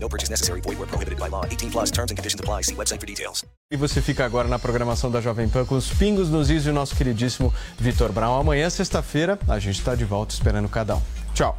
No 0.00 0.08
purchase 0.08 0.30
necessary. 0.30 0.60
Void 0.60 0.78
where 0.78 0.86
prohibited 0.86 1.18
by 1.18 1.28
law. 1.28 1.44
18 1.44 1.70
plus 1.70 1.90
terms 1.90 2.10
and 2.10 2.16
conditions 2.16 2.40
apply. 2.40 2.62
See 2.62 2.74
website 2.74 3.00
for 3.00 3.06
details. 3.06 3.44
E 3.70 3.76
você 3.76 4.00
fica 4.00 4.24
agora 4.24 4.48
na 4.48 4.58
programação 4.58 5.10
da 5.10 5.20
Jovem 5.20 5.48
Pan 5.48 5.64
com 5.64 5.74
os 5.74 5.90
pingos 5.90 6.30
nos 6.30 6.48
is 6.48 6.64
e 6.66 6.70
o 6.70 6.72
nosso 6.72 6.96
queridíssimo 6.96 7.52
Vitor 7.78 8.12
Brown. 8.12 8.40
Amanhã, 8.40 8.70
sexta-feira, 8.70 9.38
a 9.46 9.58
gente 9.58 9.78
está 9.78 9.94
de 9.94 10.04
volta 10.04 10.32
esperando 10.32 10.68
cada 10.68 10.96
um. 10.96 11.02
Tchau. 11.34 11.58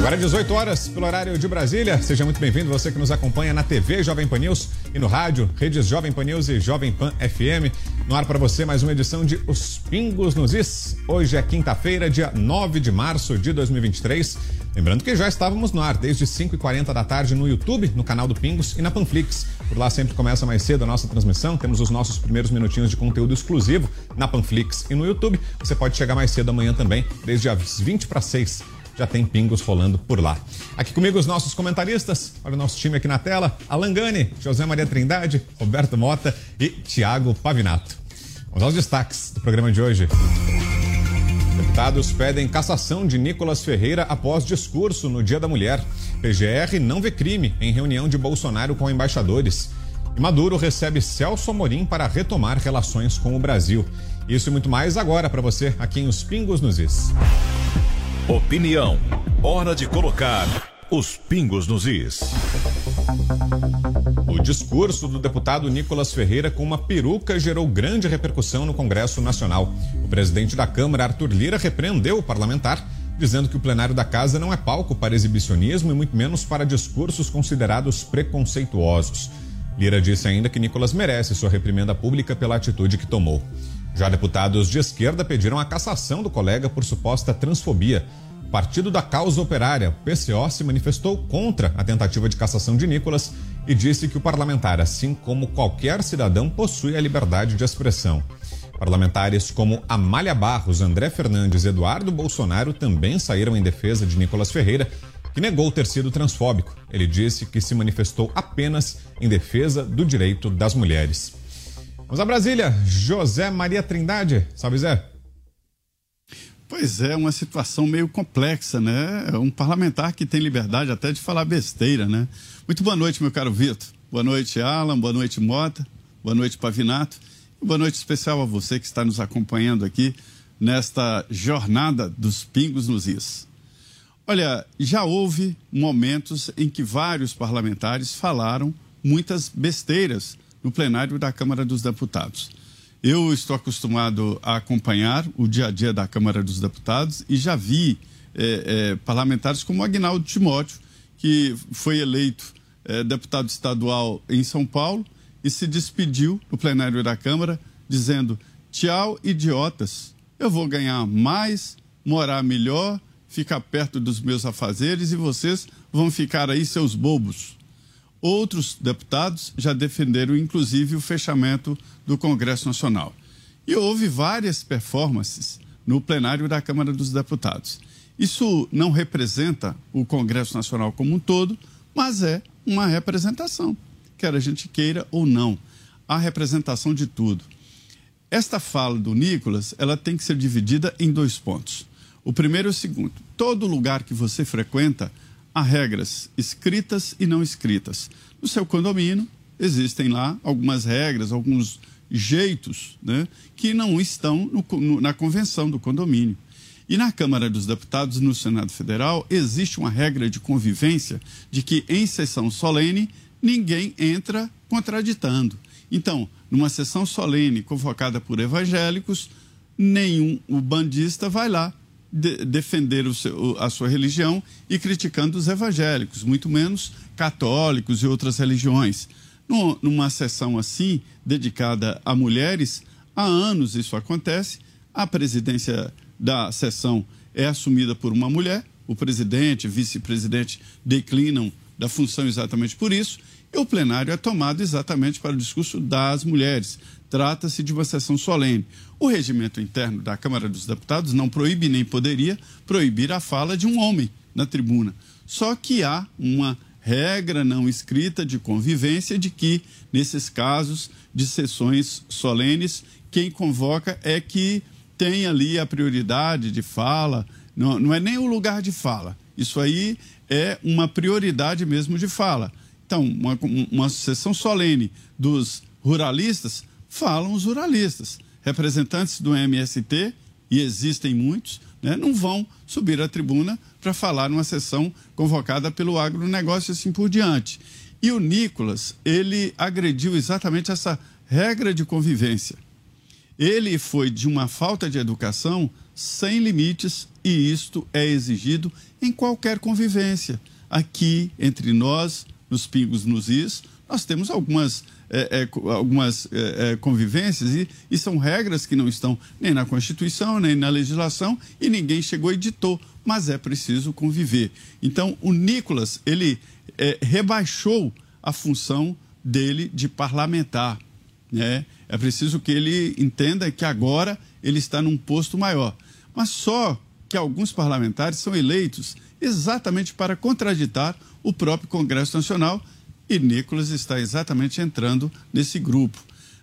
Agora 0.00 0.16
18 0.16 0.54
horas, 0.54 0.88
pelo 0.88 1.04
horário 1.04 1.36
de 1.36 1.46
Brasília. 1.46 2.00
Seja 2.00 2.24
muito 2.24 2.40
bem-vindo, 2.40 2.70
você 2.70 2.90
que 2.90 2.98
nos 2.98 3.10
acompanha 3.10 3.52
na 3.52 3.62
TV 3.62 4.02
Jovem 4.02 4.26
Pan 4.26 4.38
News 4.38 4.70
e 4.94 4.98
no 4.98 5.06
rádio, 5.06 5.48
redes 5.56 5.86
Jovem 5.86 6.10
Pan 6.10 6.24
News 6.24 6.48
e 6.48 6.58
Jovem 6.58 6.90
Pan 6.90 7.12
FM. 7.20 7.70
No 8.08 8.14
ar 8.14 8.24
para 8.24 8.38
você 8.38 8.64
mais 8.64 8.82
uma 8.82 8.92
edição 8.92 9.26
de 9.26 9.38
Os 9.46 9.76
Pingos 9.90 10.34
nos 10.34 10.54
Is. 10.54 10.96
Hoje 11.06 11.36
é 11.36 11.42
quinta-feira, 11.42 12.08
dia 12.08 12.32
9 12.34 12.80
de 12.80 12.90
março 12.90 13.36
de 13.36 13.52
2023. 13.52 14.38
Lembrando 14.74 15.04
que 15.04 15.14
já 15.14 15.28
estávamos 15.28 15.70
no 15.70 15.82
ar 15.82 15.98
desde 15.98 16.24
5h40 16.24 16.94
da 16.94 17.04
tarde 17.04 17.34
no 17.34 17.46
YouTube, 17.46 17.92
no 17.94 18.02
canal 18.02 18.26
do 18.26 18.34
Pingos 18.34 18.78
e 18.78 18.82
na 18.82 18.90
Panflix. 18.90 19.48
Por 19.68 19.76
lá 19.76 19.90
sempre 19.90 20.14
começa 20.14 20.46
mais 20.46 20.62
cedo 20.62 20.82
a 20.82 20.86
nossa 20.86 21.08
transmissão. 21.08 21.58
Temos 21.58 21.78
os 21.78 21.90
nossos 21.90 22.16
primeiros 22.16 22.50
minutinhos 22.50 22.88
de 22.88 22.96
conteúdo 22.96 23.34
exclusivo 23.34 23.88
na 24.16 24.26
Panflix 24.26 24.86
e 24.88 24.94
no 24.94 25.04
YouTube. 25.04 25.38
Você 25.58 25.74
pode 25.74 25.94
chegar 25.94 26.14
mais 26.14 26.30
cedo 26.30 26.48
amanhã 26.48 26.72
também, 26.72 27.04
desde 27.26 27.50
as 27.50 27.78
20 27.78 28.06
para 28.06 28.22
6 28.22 28.69
já 29.00 29.06
tem 29.06 29.24
pingos 29.24 29.62
rolando 29.62 29.98
por 29.98 30.20
lá. 30.20 30.36
Aqui 30.76 30.92
comigo 30.92 31.18
os 31.18 31.26
nossos 31.26 31.54
comentaristas, 31.54 32.34
olha 32.44 32.54
o 32.54 32.58
nosso 32.58 32.76
time 32.76 32.98
aqui 32.98 33.08
na 33.08 33.18
tela, 33.18 33.56
Alan 33.66 33.94
Gani, 33.94 34.30
José 34.42 34.66
Maria 34.66 34.84
Trindade, 34.84 35.40
Roberto 35.58 35.96
Mota 35.96 36.36
e 36.58 36.68
Tiago 36.68 37.34
Pavinato. 37.34 37.96
Vamos 38.48 38.62
aos 38.62 38.74
destaques 38.74 39.32
do 39.34 39.40
programa 39.40 39.72
de 39.72 39.80
hoje. 39.80 40.06
Deputados 41.56 42.12
pedem 42.12 42.46
cassação 42.46 43.06
de 43.06 43.16
Nicolas 43.16 43.64
Ferreira 43.64 44.02
após 44.02 44.44
discurso 44.44 45.08
no 45.08 45.22
Dia 45.22 45.40
da 45.40 45.48
Mulher. 45.48 45.82
PGR 46.20 46.78
não 46.78 47.00
vê 47.00 47.10
crime 47.10 47.54
em 47.58 47.72
reunião 47.72 48.06
de 48.06 48.18
Bolsonaro 48.18 48.74
com 48.74 48.90
embaixadores. 48.90 49.70
E 50.14 50.20
Maduro 50.20 50.58
recebe 50.58 51.00
Celso 51.00 51.50
Amorim 51.50 51.86
para 51.86 52.06
retomar 52.06 52.58
relações 52.58 53.16
com 53.16 53.34
o 53.34 53.38
Brasil. 53.38 53.86
Isso 54.28 54.50
e 54.50 54.52
muito 54.52 54.68
mais 54.68 54.98
agora 54.98 55.30
para 55.30 55.40
você 55.40 55.74
aqui 55.78 56.00
em 56.00 56.08
Os 56.08 56.22
Pingos 56.22 56.60
nos 56.60 56.78
Is. 56.78 57.14
Opinião. 58.28 58.98
Hora 59.42 59.74
de 59.74 59.86
colocar 59.86 60.46
os 60.90 61.16
pingos 61.16 61.66
nos 61.66 61.86
is. 61.86 62.20
O 64.28 64.42
discurso 64.42 65.08
do 65.08 65.18
deputado 65.18 65.68
Nicolas 65.68 66.12
Ferreira 66.12 66.50
com 66.50 66.62
uma 66.62 66.78
peruca 66.78 67.38
gerou 67.38 67.66
grande 67.66 68.08
repercussão 68.08 68.64
no 68.64 68.74
Congresso 68.74 69.20
Nacional. 69.20 69.72
O 70.04 70.08
presidente 70.08 70.54
da 70.54 70.66
Câmara, 70.66 71.04
Arthur 71.04 71.30
Lira, 71.32 71.58
repreendeu 71.58 72.18
o 72.18 72.22
parlamentar, 72.22 72.86
dizendo 73.18 73.48
que 73.48 73.56
o 73.56 73.60
plenário 73.60 73.94
da 73.94 74.04
casa 74.04 74.38
não 74.38 74.52
é 74.52 74.56
palco 74.56 74.94
para 74.94 75.14
exibicionismo 75.14 75.90
e 75.90 75.94
muito 75.94 76.16
menos 76.16 76.44
para 76.44 76.64
discursos 76.64 77.28
considerados 77.28 78.04
preconceituosos. 78.04 79.30
Lira 79.78 80.00
disse 80.00 80.28
ainda 80.28 80.48
que 80.48 80.58
Nicolas 80.58 80.92
merece 80.92 81.34
sua 81.34 81.48
reprimenda 81.48 81.94
pública 81.94 82.36
pela 82.36 82.56
atitude 82.56 82.98
que 82.98 83.06
tomou. 83.06 83.42
Já 83.94 84.08
deputados 84.08 84.68
de 84.68 84.78
esquerda 84.78 85.24
pediram 85.24 85.58
a 85.58 85.64
cassação 85.64 86.22
do 86.22 86.30
colega 86.30 86.68
por 86.68 86.84
suposta 86.84 87.34
transfobia. 87.34 88.06
O 88.44 88.50
Partido 88.50 88.90
da 88.90 89.02
Causa 89.02 89.40
Operária, 89.40 89.94
PCO, 90.04 90.50
se 90.50 90.64
manifestou 90.64 91.18
contra 91.28 91.72
a 91.76 91.84
tentativa 91.84 92.28
de 92.28 92.36
cassação 92.36 92.76
de 92.76 92.86
Nicolas 92.86 93.32
e 93.66 93.74
disse 93.74 94.08
que 94.08 94.16
o 94.16 94.20
parlamentar, 94.20 94.80
assim 94.80 95.14
como 95.14 95.48
qualquer 95.48 96.02
cidadão, 96.02 96.48
possui 96.48 96.96
a 96.96 97.00
liberdade 97.00 97.54
de 97.54 97.62
expressão. 97.62 98.22
Parlamentares 98.78 99.50
como 99.50 99.82
Amália 99.86 100.34
Barros, 100.34 100.80
André 100.80 101.10
Fernandes 101.10 101.64
e 101.64 101.68
Eduardo 101.68 102.10
Bolsonaro 102.10 102.72
também 102.72 103.18
saíram 103.18 103.54
em 103.54 103.62
defesa 103.62 104.06
de 104.06 104.16
Nicolas 104.16 104.50
Ferreira, 104.50 104.88
que 105.34 105.40
negou 105.40 105.70
ter 105.70 105.86
sido 105.86 106.10
transfóbico. 106.10 106.74
Ele 106.90 107.06
disse 107.06 107.46
que 107.46 107.60
se 107.60 107.74
manifestou 107.74 108.32
apenas 108.34 108.98
em 109.20 109.28
defesa 109.28 109.84
do 109.84 110.04
direito 110.04 110.48
das 110.48 110.74
mulheres. 110.74 111.39
Vamos 112.10 112.18
a 112.18 112.24
Brasília. 112.24 112.74
José 112.84 113.52
Maria 113.52 113.84
Trindade. 113.84 114.44
Salve, 114.56 114.78
Zé. 114.78 115.08
Pois 116.68 117.00
é, 117.00 117.14
uma 117.14 117.30
situação 117.30 117.86
meio 117.86 118.08
complexa, 118.08 118.80
né? 118.80 119.30
Um 119.34 119.48
parlamentar 119.48 120.12
que 120.12 120.26
tem 120.26 120.40
liberdade 120.40 120.90
até 120.90 121.12
de 121.12 121.20
falar 121.20 121.44
besteira, 121.44 122.08
né? 122.08 122.26
Muito 122.66 122.82
boa 122.82 122.96
noite, 122.96 123.22
meu 123.22 123.30
caro 123.30 123.52
Vitor. 123.52 123.86
Boa 124.10 124.24
noite, 124.24 124.60
Alan. 124.60 124.98
Boa 124.98 125.12
noite, 125.12 125.40
Mota. 125.40 125.86
Boa 126.20 126.34
noite, 126.34 126.58
Pavinato. 126.58 127.16
Boa 127.62 127.78
noite 127.78 127.94
especial 127.94 128.42
a 128.42 128.44
você 128.44 128.80
que 128.80 128.86
está 128.86 129.04
nos 129.04 129.20
acompanhando 129.20 129.84
aqui 129.84 130.12
nesta 130.58 131.24
jornada 131.30 132.08
dos 132.08 132.42
pingos 132.42 132.88
nos 132.88 133.06
is. 133.06 133.46
Olha, 134.26 134.66
já 134.80 135.04
houve 135.04 135.56
momentos 135.72 136.50
em 136.56 136.68
que 136.68 136.82
vários 136.82 137.32
parlamentares 137.32 138.12
falaram 138.12 138.74
muitas 139.00 139.48
besteiras 139.48 140.36
no 140.62 140.70
plenário 140.70 141.18
da 141.18 141.32
Câmara 141.32 141.64
dos 141.64 141.82
Deputados. 141.82 142.50
Eu 143.02 143.32
estou 143.32 143.56
acostumado 143.56 144.38
a 144.42 144.56
acompanhar 144.56 145.26
o 145.36 145.48
dia 145.48 145.68
a 145.68 145.70
dia 145.70 145.92
da 145.92 146.06
Câmara 146.06 146.42
dos 146.42 146.60
Deputados 146.60 147.24
e 147.28 147.36
já 147.36 147.56
vi 147.56 147.98
é, 148.34 148.90
é, 148.92 148.96
parlamentares 148.96 149.64
como 149.64 149.82
Agnaldo 149.82 150.24
Timóteo, 150.24 150.78
que 151.16 151.56
foi 151.72 151.98
eleito 151.98 152.52
é, 152.84 153.02
deputado 153.02 153.48
estadual 153.48 154.22
em 154.28 154.44
São 154.44 154.66
Paulo 154.66 155.04
e 155.42 155.50
se 155.50 155.66
despediu 155.66 156.40
no 156.50 156.58
plenário 156.58 157.02
da 157.02 157.16
Câmara 157.16 157.58
dizendo: 157.88 158.38
tchau, 158.70 159.18
idiotas, 159.24 160.14
eu 160.38 160.50
vou 160.50 160.68
ganhar 160.68 161.06
mais, 161.06 161.76
morar 162.04 162.42
melhor, 162.42 163.00
ficar 163.28 163.60
perto 163.60 163.98
dos 164.00 164.20
meus 164.20 164.44
afazeres 164.44 165.12
e 165.12 165.16
vocês 165.16 165.66
vão 165.92 166.10
ficar 166.10 166.50
aí, 166.50 166.66
seus 166.66 166.94
bobos. 166.94 167.56
Outros 168.20 168.76
deputados 168.80 169.52
já 169.56 169.72
defenderam, 169.72 170.36
inclusive, 170.36 170.96
o 170.96 171.00
fechamento 171.00 171.76
do 172.06 172.18
Congresso 172.18 172.66
Nacional. 172.66 173.14
E 173.66 173.74
houve 173.74 174.08
várias 174.08 174.62
performances 174.62 175.58
no 175.86 176.00
plenário 176.00 176.48
da 176.48 176.60
Câmara 176.60 176.92
dos 176.92 177.12
Deputados. 177.12 177.80
Isso 178.18 178.68
não 178.70 178.90
representa 178.90 179.74
o 179.92 180.04
Congresso 180.04 180.54
Nacional 180.54 180.92
como 180.92 181.14
um 181.14 181.18
todo, 181.18 181.58
mas 181.94 182.22
é 182.22 182.42
uma 182.66 182.86
representação, 182.86 183.76
quer 184.18 184.34
a 184.34 184.40
gente 184.40 184.68
queira 184.68 185.06
ou 185.10 185.24
não. 185.24 185.58
A 186.06 186.18
representação 186.18 186.92
de 186.92 187.06
tudo. 187.06 187.44
Esta 188.30 188.60
fala 188.60 188.98
do 188.98 189.14
Nicolas, 189.14 189.74
ela 189.78 189.96
tem 189.96 190.16
que 190.16 190.24
ser 190.24 190.36
dividida 190.36 190.94
em 190.98 191.10
dois 191.10 191.38
pontos. 191.38 191.86
O 192.22 192.32
primeiro 192.32 192.68
é 192.68 192.70
o 192.70 192.74
seguinte: 192.74 193.14
todo 193.36 193.66
lugar 193.66 194.02
que 194.02 194.12
você 194.12 194.44
frequenta, 194.44 195.10
há 195.54 195.62
regras 195.62 196.30
escritas 196.36 197.14
e 197.18 197.26
não 197.26 197.42
escritas. 197.42 198.10
No 198.40 198.48
seu 198.48 198.64
condomínio, 198.64 199.26
existem 199.58 200.08
lá 200.08 200.38
algumas 200.42 200.84
regras, 200.84 201.32
alguns 201.32 201.80
jeitos 202.10 202.98
né, 203.02 203.28
que 203.54 203.72
não 203.74 204.00
estão 204.00 204.50
no, 204.52 204.64
no, 204.78 205.00
na 205.00 205.12
convenção 205.12 205.70
do 205.70 205.78
condomínio. 205.78 206.36
E 206.88 206.96
na 206.96 207.12
Câmara 207.12 207.48
dos 207.48 207.66
Deputados, 207.66 208.18
no 208.20 208.34
Senado 208.34 208.72
Federal, 208.72 209.24
existe 209.30 209.78
uma 209.78 209.90
regra 209.90 210.28
de 210.28 210.40
convivência 210.40 211.20
de 211.50 211.62
que 211.62 211.84
em 211.88 212.04
sessão 212.04 212.50
solene 212.50 213.08
ninguém 213.40 213.94
entra 213.96 214.50
contraditando. 214.68 215.56
Então, 215.90 216.28
numa 216.50 216.68
sessão 216.68 217.06
solene 217.06 217.62
convocada 217.62 218.20
por 218.20 218.40
evangélicos, 218.40 219.30
nenhum 219.78 220.40
o 220.48 220.60
bandista 220.60 221.28
vai 221.28 221.48
lá 221.48 221.72
de, 222.12 222.44
defender 222.44 223.06
o 223.06 223.14
seu, 223.14 223.56
a 223.58 223.70
sua 223.70 223.88
religião 223.88 224.42
e 224.68 224.78
criticando 224.78 225.38
os 225.38 225.48
evangélicos, 225.48 226.22
muito 226.22 226.48
menos 226.48 226.92
católicos 227.16 228.02
e 228.02 228.06
outras 228.06 228.38
religiões. 228.38 229.08
No, 229.48 229.78
numa 229.82 230.10
sessão 230.10 230.58
assim, 230.58 231.00
dedicada 231.24 232.00
a 232.04 232.14
mulheres, 232.14 232.82
há 233.14 233.24
anos 233.24 233.74
isso 233.74 233.96
acontece, 233.96 234.58
a 234.94 235.06
presidência 235.06 235.92
da 236.18 236.52
sessão 236.52 237.04
é 237.34 237.46
assumida 237.46 237.94
por 237.94 238.12
uma 238.12 238.28
mulher, 238.28 238.64
o 238.86 238.94
presidente, 238.94 239.68
vice-presidente 239.68 240.60
declinam 240.84 241.52
da 241.78 241.88
função 241.88 242.26
exatamente 242.26 242.76
por 242.76 242.92
isso, 242.92 243.18
e 243.52 243.58
o 243.58 243.66
plenário 243.66 244.12
é 244.12 244.16
tomado 244.16 244.62
exatamente 244.62 245.18
para 245.18 245.32
o 245.32 245.36
discurso 245.36 245.80
das 245.80 246.24
mulheres. 246.24 246.78
Trata-se 247.08 247.62
de 247.62 247.72
uma 247.72 247.84
sessão 247.84 248.16
solene. 248.16 248.64
O 249.00 249.08
regimento 249.08 249.62
interno 249.62 250.02
da 250.02 250.14
Câmara 250.14 250.46
dos 250.46 250.66
Deputados 250.66 251.14
não 251.14 251.26
proíbe 251.26 251.70
nem 251.70 251.86
poderia 251.86 252.38
proibir 252.66 253.10
a 253.10 253.18
fala 253.18 253.56
de 253.56 253.66
um 253.66 253.78
homem 253.78 254.10
na 254.34 254.44
tribuna. 254.44 254.94
Só 255.24 255.56
que 255.56 255.82
há 255.82 256.06
uma 256.18 256.56
regra 256.82 257.42
não 257.42 257.66
escrita 257.66 258.26
de 258.26 258.38
convivência 258.38 259.18
de 259.18 259.30
que, 259.30 259.62
nesses 259.90 260.28
casos 260.28 260.90
de 261.14 261.26
sessões 261.26 262.04
solenes, 262.10 262.84
quem 263.10 263.30
convoca 263.30 263.98
é 264.02 264.20
que 264.20 264.62
tem 264.98 265.24
ali 265.24 265.58
a 265.58 265.64
prioridade 265.64 266.50
de 266.50 266.60
fala, 266.60 267.26
não, 267.56 267.78
não 267.78 267.94
é 267.94 268.00
nem 268.00 268.18
o 268.18 268.26
lugar 268.26 268.60
de 268.60 268.70
fala. 268.70 269.16
Isso 269.34 269.60
aí 269.60 269.96
é 270.28 270.58
uma 270.62 270.86
prioridade 270.86 271.64
mesmo 271.64 271.96
de 271.96 272.06
fala. 272.06 272.52
Então, 272.86 273.02
uma, 273.02 273.38
uma 273.72 273.88
sessão 273.88 274.34
solene 274.34 274.92
dos 275.18 275.62
ruralistas, 275.80 276.64
falam 276.86 277.32
os 277.32 277.44
ruralistas. 277.44 278.18
Representantes 278.42 279.20
do 279.20 279.34
MST, 279.34 280.14
e 280.50 280.60
existem 280.60 281.14
muitos, 281.14 281.60
né, 281.82 281.96
não 281.96 282.12
vão 282.12 282.46
subir 282.66 283.00
à 283.00 283.08
tribuna 283.08 283.58
para 283.80 283.94
falar 283.94 284.28
numa 284.28 284.44
sessão 284.44 284.92
convocada 285.14 285.70
pelo 285.70 285.98
agronegócio 285.98 286.70
e 286.70 286.74
assim 286.74 286.92
por 286.92 287.08
diante. 287.08 287.60
E 288.02 288.10
o 288.10 288.18
Nicolas, 288.18 288.94
ele 289.04 289.54
agrediu 289.56 290.16
exatamente 290.16 290.72
essa 290.72 290.98
regra 291.26 291.72
de 291.72 291.84
convivência 291.84 292.56
ele 293.40 293.78
foi 293.78 294.10
de 294.10 294.28
uma 294.28 294.46
falta 294.46 294.90
de 294.90 294.98
educação 294.98 295.70
sem 295.94 296.40
limites 296.40 297.08
e 297.24 297.50
isto 297.50 297.88
é 297.90 298.04
exigido 298.04 298.70
em 299.00 299.10
qualquer 299.10 299.58
convivência. 299.58 300.38
Aqui, 300.68 301.32
entre 301.38 301.72
nós, 301.72 302.26
nos 302.50 302.66
pingos, 302.66 303.06
nos 303.06 303.30
is, 303.30 303.62
nós 303.88 304.04
temos 304.04 304.28
algumas, 304.28 304.84
é, 305.10 305.42
é, 305.42 305.48
algumas 305.72 306.28
é, 306.30 306.72
é, 306.72 306.76
convivências 306.76 307.50
e, 307.54 307.68
e, 307.90 307.98
são 307.98 308.16
regras 308.16 308.64
que 308.64 308.76
não 308.76 308.88
estão 308.88 309.18
nem 309.40 309.52
na 309.52 309.66
Constituição, 309.66 310.38
nem 310.38 310.54
na 310.54 310.68
legislação 310.68 311.36
e 311.60 311.68
ninguém 311.68 312.00
chegou 312.00 312.32
e 312.32 312.36
ditou, 312.36 312.80
mas 313.04 313.28
é 313.28 313.36
preciso 313.36 313.92
conviver. 313.92 314.52
Então, 314.80 315.18
o 315.20 315.32
Nicolas, 315.32 316.00
ele 316.06 316.38
é, 316.78 316.96
rebaixou 317.02 317.92
a 318.22 318.32
função 318.32 318.96
dele 319.22 319.70
de 319.74 319.88
parlamentar, 319.88 320.78
né? 321.30 321.66
É 321.88 321.98
preciso 321.98 322.38
que 322.38 322.52
ele 322.52 322.94
entenda 322.96 323.50
que 323.50 323.64
agora 323.64 324.16
ele 324.42 324.60
está 324.60 324.80
num 324.80 324.96
posto 324.96 325.36
maior. 325.36 325.76
Mas 326.14 326.28
só 326.28 326.80
que 327.08 327.16
alguns 327.16 327.52
parlamentares 327.52 328.18
são 328.20 328.34
eleitos 328.36 328.96
exatamente 329.20 329.92
para 329.92 330.14
contraditar 330.14 330.96
o 331.22 331.32
próprio 331.32 331.68
Congresso 331.68 332.16
Nacional 332.16 332.62
e 333.10 333.18
Nicolas 333.18 333.70
está 333.70 334.00
exatamente 334.00 334.60
entrando 334.60 335.10
nesse 335.32 335.58
grupo. 335.58 335.98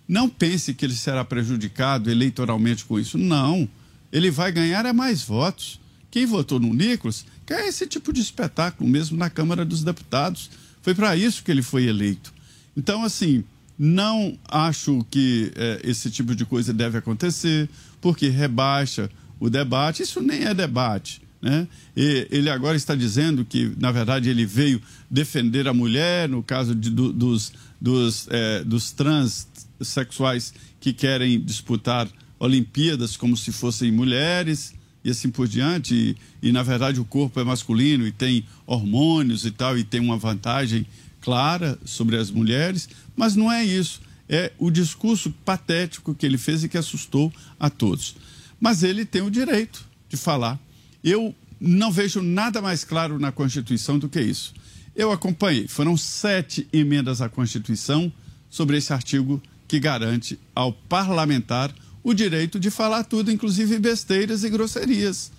Não 0.05 0.27
pense 0.27 0.73
que 0.73 0.85
ele 0.85 0.95
será 0.95 1.23
prejudicado 1.23 2.11
eleitoralmente 2.11 2.83
com 2.83 2.99
isso. 2.99 3.17
Não. 3.17 3.67
Ele 4.11 4.29
vai 4.29 4.51
ganhar 4.51 4.85
é 4.85 4.91
mais 4.91 5.23
votos. 5.23 5.79
Quem 6.11 6.25
votou 6.25 6.59
no 6.59 6.73
Nicolas 6.73 7.25
quer 7.45 7.65
esse 7.67 7.87
tipo 7.87 8.11
de 8.11 8.19
espetáculo 8.19 8.89
mesmo 8.89 9.17
na 9.17 9.29
Câmara 9.29 9.63
dos 9.63 9.81
Deputados. 9.81 10.49
Foi 10.81 10.93
para 10.93 11.15
isso 11.15 11.41
que 11.41 11.51
ele 11.51 11.61
foi 11.61 11.85
eleito. 11.85 12.33
Então, 12.75 13.01
assim, 13.03 13.45
não 13.79 14.37
acho 14.49 15.05
que 15.09 15.51
é, 15.55 15.81
esse 15.83 16.11
tipo 16.11 16.35
de 16.35 16.45
coisa 16.45 16.73
deve 16.73 16.97
acontecer, 16.97 17.69
porque 18.01 18.27
rebaixa 18.27 19.09
o 19.39 19.49
debate. 19.49 20.03
Isso 20.03 20.21
nem 20.21 20.43
é 20.43 20.53
debate. 20.53 21.21
Né? 21.41 21.67
Ele 21.95 22.49
agora 22.49 22.75
está 22.75 22.95
dizendo 22.95 23.45
que, 23.45 23.71
na 23.79 23.91
verdade, 23.91 24.29
ele 24.29 24.45
veio 24.45 24.81
defender 25.09 25.67
a 25.67 25.73
mulher, 25.73 26.27
no 26.27 26.41
caso 26.41 26.73
de, 26.73 26.89
do, 26.89 27.13
dos, 27.13 27.53
dos, 27.79 28.27
é, 28.29 28.63
dos 28.63 28.91
transexuais 28.91 30.53
que 30.79 30.93
querem 30.93 31.39
disputar 31.39 32.07
Olimpíadas 32.39 33.17
como 33.17 33.35
se 33.35 33.51
fossem 33.51 33.91
mulheres 33.91 34.73
e 35.03 35.09
assim 35.09 35.29
por 35.29 35.47
diante. 35.47 36.17
E, 36.41 36.47
e, 36.49 36.51
na 36.51 36.63
verdade, 36.63 36.99
o 36.99 37.05
corpo 37.05 37.39
é 37.39 37.43
masculino 37.43 38.07
e 38.07 38.11
tem 38.11 38.45
hormônios 38.65 39.45
e 39.45 39.51
tal, 39.51 39.77
e 39.77 39.83
tem 39.83 39.99
uma 39.99 40.17
vantagem 40.17 40.85
clara 41.21 41.77
sobre 41.85 42.15
as 42.15 42.31
mulheres, 42.31 42.87
mas 43.15 43.35
não 43.35 43.51
é 43.51 43.63
isso. 43.63 44.01
É 44.29 44.51
o 44.57 44.69
discurso 44.69 45.31
patético 45.45 46.13
que 46.13 46.25
ele 46.25 46.37
fez 46.37 46.63
e 46.63 46.69
que 46.69 46.77
assustou 46.77 47.31
a 47.59 47.69
todos. 47.69 48.15
Mas 48.59 48.83
ele 48.83 49.05
tem 49.05 49.21
o 49.21 49.31
direito 49.31 49.85
de 50.09 50.17
falar. 50.17 50.59
Eu 51.07 51.33
não 51.59 51.91
vejo 51.91 52.21
nada 52.21 52.61
mais 52.61 52.83
claro 52.83 53.17
na 53.17 53.31
Constituição 53.31 53.97
do 53.97 54.09
que 54.09 54.19
isso. 54.19 54.53
Eu 54.95 55.11
acompanhei, 55.11 55.67
foram 55.67 55.95
sete 55.95 56.67
emendas 56.73 57.21
à 57.21 57.29
Constituição 57.29 58.11
sobre 58.49 58.77
esse 58.77 58.91
artigo 58.91 59.41
que 59.67 59.79
garante 59.79 60.39
ao 60.53 60.73
parlamentar 60.73 61.73
o 62.03 62.13
direito 62.13 62.59
de 62.59 62.69
falar 62.69 63.03
tudo, 63.03 63.31
inclusive 63.31 63.79
besteiras 63.79 64.43
e 64.43 64.49
grosserias. 64.49 65.31